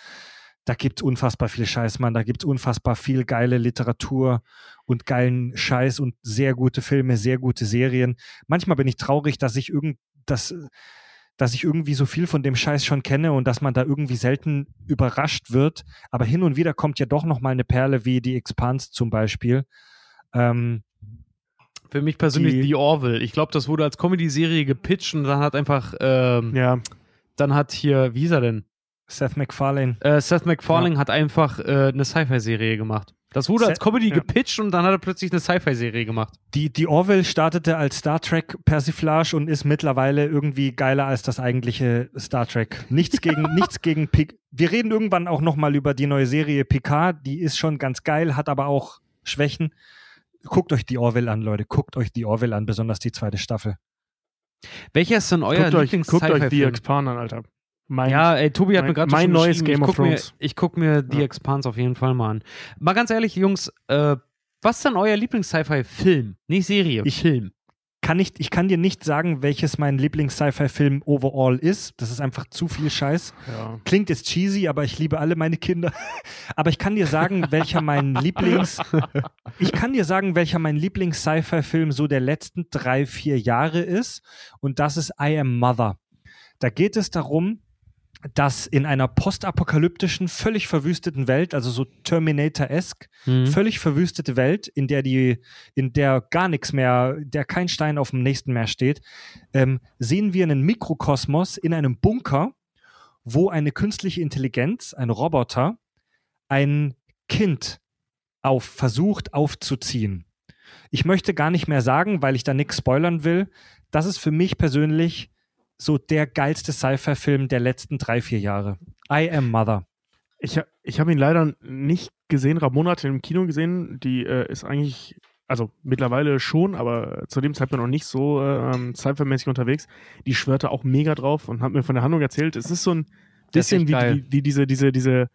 da 0.68 0.74
gibt's 0.74 1.02
unfassbar 1.02 1.48
viel 1.48 1.66
Scheiß, 1.66 2.00
Mann. 2.00 2.14
Da 2.14 2.24
gibt's 2.24 2.44
unfassbar 2.44 2.98
viel 2.98 3.24
geile 3.24 3.58
Literatur 3.58 4.42
und 4.86 5.06
geilen 5.06 5.56
Scheiß 5.56 6.02
und 6.02 6.16
sehr 6.22 6.56
gute 6.56 6.82
Filme, 6.82 7.16
sehr 7.16 7.38
gute 7.38 7.66
Serien. 7.66 8.18
Manchmal 8.48 8.76
bin 8.76 8.88
ich 8.88 8.98
traurig, 8.98 9.38
dass 9.38 9.56
ich 9.56 9.70
irgend, 9.70 9.98
dass, 10.26 10.54
dass 11.38 11.54
ich 11.54 11.64
irgendwie 11.64 11.94
so 11.94 12.06
viel 12.06 12.28
von 12.28 12.44
dem 12.44 12.58
Scheiß 12.58 12.84
schon 12.84 13.02
kenne 13.02 13.32
und 13.32 13.48
dass 13.48 13.62
man 13.62 13.74
da 13.74 13.84
irgendwie 13.84 14.18
selten 14.18 14.68
überrascht 14.86 15.52
wird. 15.52 15.86
Aber 16.12 16.26
hin 16.26 16.44
und 16.44 16.58
wieder 16.58 16.74
kommt 16.74 17.00
ja 17.00 17.06
doch 17.06 17.24
noch 17.24 17.40
mal 17.40 17.52
eine 17.52 17.64
Perle 17.64 18.04
wie 18.04 18.20
die 18.20 18.36
Expanse 18.36 18.92
zum 18.92 19.10
Beispiel. 19.10 19.64
Ähm, 20.34 20.84
Für 21.90 22.02
mich 22.02 22.18
persönlich 22.18 22.54
Die- 22.54 22.64
The 22.64 22.76
Orville. 22.76 23.20
Ich 23.20 23.32
glaube, 23.32 23.52
das 23.52 23.68
wurde 23.68 23.84
als 23.84 23.98
Comedy-Serie 23.98 24.66
gepitcht 24.66 25.14
und 25.16 25.24
dann 25.24 25.40
hat 25.40 25.56
einfach, 25.56 25.94
ähm, 26.00 26.56
Ja, 26.56 26.80
dann 27.36 27.54
hat 27.54 27.72
hier, 27.72 28.14
wie 28.14 28.22
hieß 28.22 28.32
er 28.32 28.42
denn? 28.42 28.64
Seth 29.08 29.38
MacFarlane. 29.38 29.96
Äh, 30.02 30.20
Seth 30.20 30.46
MacFarlane 30.46 30.98
hat 30.98 31.10
einfach 31.10 31.60
äh, 31.60 31.92
eine 31.94 32.04
Sci-Fi-Serie 32.04 32.76
gemacht. 32.78 33.14
Das 33.32 33.48
wurde 33.50 33.66
Seth- 33.66 33.70
als 33.70 33.80
Comedy 33.80 34.10
ja. 34.10 34.16
gepitcht 34.16 34.60
und 34.60 34.72
dann 34.72 34.84
hat 34.84 34.92
er 34.92 34.98
plötzlich 34.98 35.32
eine 35.32 35.40
Sci-Fi-Serie 35.40 36.06
gemacht. 36.06 36.34
Die, 36.56 36.72
die 36.72 36.88
Orville 36.88 37.24
startete 37.24 37.78
als 37.78 37.98
Star 38.00 38.20
Trek 38.20 38.58
Persiflage 38.66 39.36
und 39.38 39.48
ist 39.50 39.64
mittlerweile 39.64 40.26
irgendwie 40.26 40.72
geiler 40.74 41.06
als 41.06 41.22
das 41.24 41.40
eigentliche 41.40 42.10
Star 42.18 42.48
Trek. 42.48 42.86
Nichts 42.90 43.22
gegen, 43.22 43.44
nichts 43.56 43.82
gegen 43.82 44.08
Pic. 44.10 44.38
Wir 44.52 44.72
reden 44.72 44.92
irgendwann 44.92 45.28
auch 45.30 45.40
nochmal 45.42 45.76
über 45.76 45.94
die 45.94 46.08
neue 46.08 46.26
Serie 46.26 46.66
Picard. 46.66 47.18
Die 47.26 47.40
ist 47.40 47.58
schon 47.58 47.78
ganz 47.78 48.04
geil, 48.04 48.36
hat 48.36 48.50
aber 48.50 48.66
auch 48.68 49.00
Schwächen. 49.24 49.74
Guckt 50.46 50.72
euch 50.74 50.86
die 50.86 50.98
Orville 50.98 51.30
an, 51.32 51.42
Leute. 51.42 51.66
Guckt 51.66 51.98
euch 51.98 52.12
die 52.12 52.26
Orville 52.26 52.56
an, 52.56 52.66
besonders 52.66 53.00
die 53.00 53.12
zweite 53.12 53.38
Staffel. 53.38 53.76
Welcher 54.94 55.18
ist 55.18 55.32
denn 55.32 55.44
euer 55.44 55.66
guckt 55.72 55.76
euch, 55.76 55.92
guckt 55.92 56.04
euch 56.04 56.20
The 56.20 56.26
Lieblings-Sci-Fi-Film? 56.28 56.70
Expander 56.70 57.12
an, 57.12 57.18
Alter. 57.18 57.44
Mein, 57.90 58.10
Ja, 58.10 58.36
ey, 58.36 58.52
Tobi 58.52 58.76
hat 58.78 58.84
mein- 58.84 58.90
mir 58.90 58.94
gerade 58.96 59.12
mein 59.12 59.24
schon 59.26 59.32
neues 59.32 59.64
Game 59.64 59.76
ich 59.76 59.82
of 59.82 59.88
guck 59.96 60.00
mir, 60.00 60.06
Thrones. 60.16 60.34
Ich 60.40 60.56
gucke 60.56 60.80
mir 60.80 61.06
The 61.10 61.20
Ja. 61.20 61.24
Expanse 61.24 61.70
auf 61.70 61.78
jeden 61.78 61.96
Fall 61.96 62.14
mal 62.14 62.32
an. 62.32 62.44
Mal 62.80 62.94
ganz 62.94 63.10
ehrlich, 63.12 63.36
Jungs, 63.36 63.72
äh, 63.88 64.16
was 64.62 64.78
ist 64.78 64.86
denn 64.86 64.98
euer 64.98 65.16
Lieblings-Sci-Fi-Film? 65.16 66.36
Nicht 66.48 66.66
Serie, 66.66 67.04
Ich- 67.06 67.22
Film. 67.22 67.52
Kann 68.08 68.16
nicht, 68.16 68.40
ich 68.40 68.52
kann 68.52 68.70
dir 68.70 68.78
nicht 68.78 69.04
sagen, 69.04 69.44
welches 69.44 69.78
mein 69.78 69.98
Lieblings-Sci-Fi-Film 69.98 71.04
overall 71.06 71.58
ist. 71.58 71.94
Das 71.98 72.10
ist 72.10 72.22
einfach 72.22 72.46
zu 72.50 72.70
viel 72.70 72.90
Scheiß. 72.90 73.34
ja. 73.50 73.82
Klingt 73.84 74.08
jetzt 74.08 74.28
cheesy, 74.28 74.70
aber 74.70 74.86
ich 74.86 74.98
liebe 74.98 75.20
alle 75.20 75.36
meine 75.36 75.58
Kinder. 75.58 75.92
Aber 76.56 76.70
ich 76.70 76.78
kann 76.78 76.96
dir 76.96 77.06
sagen, 77.06 77.48
welcher 77.50 77.82
mein 77.82 78.16
Lieblings, 78.16 78.80
ich 79.60 79.74
kann 79.74 79.92
dir 79.92 80.06
sagen, 80.06 80.36
welcher 80.36 80.58
mein 80.58 80.78
Lieblings-Sci-Fi-Film 80.78 81.92
so 81.92 82.08
der 82.08 82.22
letzten 82.22 82.68
drei, 82.72 83.06
vier 83.06 83.38
Jahre 83.42 83.82
ist. 83.82 84.22
Und 84.62 84.80
das 84.80 84.96
ist 84.96 85.12
I 85.22 85.38
Am 85.38 85.60
Mother. 85.60 86.00
Da 86.60 86.70
geht 86.70 86.96
es 86.96 87.12
darum, 87.12 87.60
dass 88.34 88.66
in 88.66 88.86
einer 88.86 89.08
postapokalyptischen, 89.08 90.28
völlig 90.28 90.68
verwüsteten 90.68 91.28
Welt, 91.28 91.54
also 91.54 91.70
so 91.70 91.86
Terminator-esque, 92.04 93.08
Mhm. 93.26 93.48
völlig 93.48 93.80
verwüstete 93.80 94.36
Welt, 94.36 94.68
in 94.68 94.88
der 94.88 95.04
die, 95.04 95.38
in 95.76 95.94
der 95.94 96.22
gar 96.22 96.50
nichts 96.50 96.74
mehr, 96.74 97.16
der 97.20 97.46
kein 97.46 97.68
Stein 97.68 97.98
auf 97.98 98.10
dem 98.12 98.24
nächsten 98.24 98.54
mehr 98.54 98.68
steht, 98.68 99.02
ähm, 99.54 99.80
sehen 100.00 100.34
wir 100.34 100.44
einen 100.44 100.62
Mikrokosmos 100.62 101.58
in 101.58 101.74
einem 101.74 102.00
Bunker, 102.00 102.54
wo 103.24 103.50
eine 103.50 103.72
künstliche 103.72 104.22
Intelligenz, 104.22 104.94
ein 104.94 105.10
Roboter, 105.10 105.78
ein 106.50 106.96
Kind 107.30 107.80
auf, 108.42 108.64
versucht 108.64 109.34
aufzuziehen. 109.34 110.26
Ich 110.90 111.06
möchte 111.06 111.34
gar 111.34 111.52
nicht 111.52 111.68
mehr 111.68 111.82
sagen, 111.82 112.22
weil 112.22 112.36
ich 112.36 112.44
da 112.44 112.54
nichts 112.54 112.78
spoilern 112.78 113.24
will. 113.24 113.50
Das 113.92 114.06
ist 114.06 114.18
für 114.18 114.32
mich 114.32 114.58
persönlich 114.58 115.30
so 115.78 115.98
der 115.98 116.28
geilste 116.28 116.72
Sci-Fi-Film 116.72 117.48
der 117.48 117.60
letzten 117.60 117.98
drei, 117.98 118.22
vier 118.22 118.40
Jahre. 118.40 118.78
I 119.12 119.30
Am 119.32 119.50
Mother. 119.50 119.86
Ich, 120.40 120.60
ich 120.84 121.00
habe 121.00 121.12
ihn 121.12 121.18
leider 121.18 121.54
nicht 121.62 122.12
gesehen. 122.28 122.58
Ramona 122.58 122.92
hat 122.92 123.04
ihn 123.04 123.16
im 123.16 123.22
Kino 123.22 123.46
gesehen. 123.46 124.00
Die 124.02 124.26
äh, 124.26 124.52
ist 124.52 124.64
eigentlich, 124.64 125.20
also 125.48 125.72
mittlerweile 125.84 126.40
schon, 126.40 126.76
aber 126.76 127.24
zu 127.28 127.42
dem 127.42 127.54
Zeitpunkt 127.54 127.82
noch 127.82 127.90
nicht 127.90 128.06
so 128.06 128.42
ähm, 128.42 128.94
Sci-Fi-mäßig 128.96 129.48
unterwegs. 129.48 129.88
Die 130.26 130.36
schwörte 130.36 130.72
auch 130.72 130.84
mega 130.84 131.16
drauf 131.16 131.48
und 131.48 131.62
hat 131.62 131.72
mir 131.72 131.84
von 131.84 131.96
der 131.96 132.04
Handlung 132.04 132.22
erzählt. 132.22 132.56
Es 132.56 132.70
ist 132.70 132.84
so 132.84 132.94
ein 132.94 133.06
bisschen 133.52 133.88
wie, 133.88 133.94
wie, 133.94 134.32
wie 134.32 134.42
diese, 134.42 134.68
diese, 134.68 134.92
diese 134.92 135.30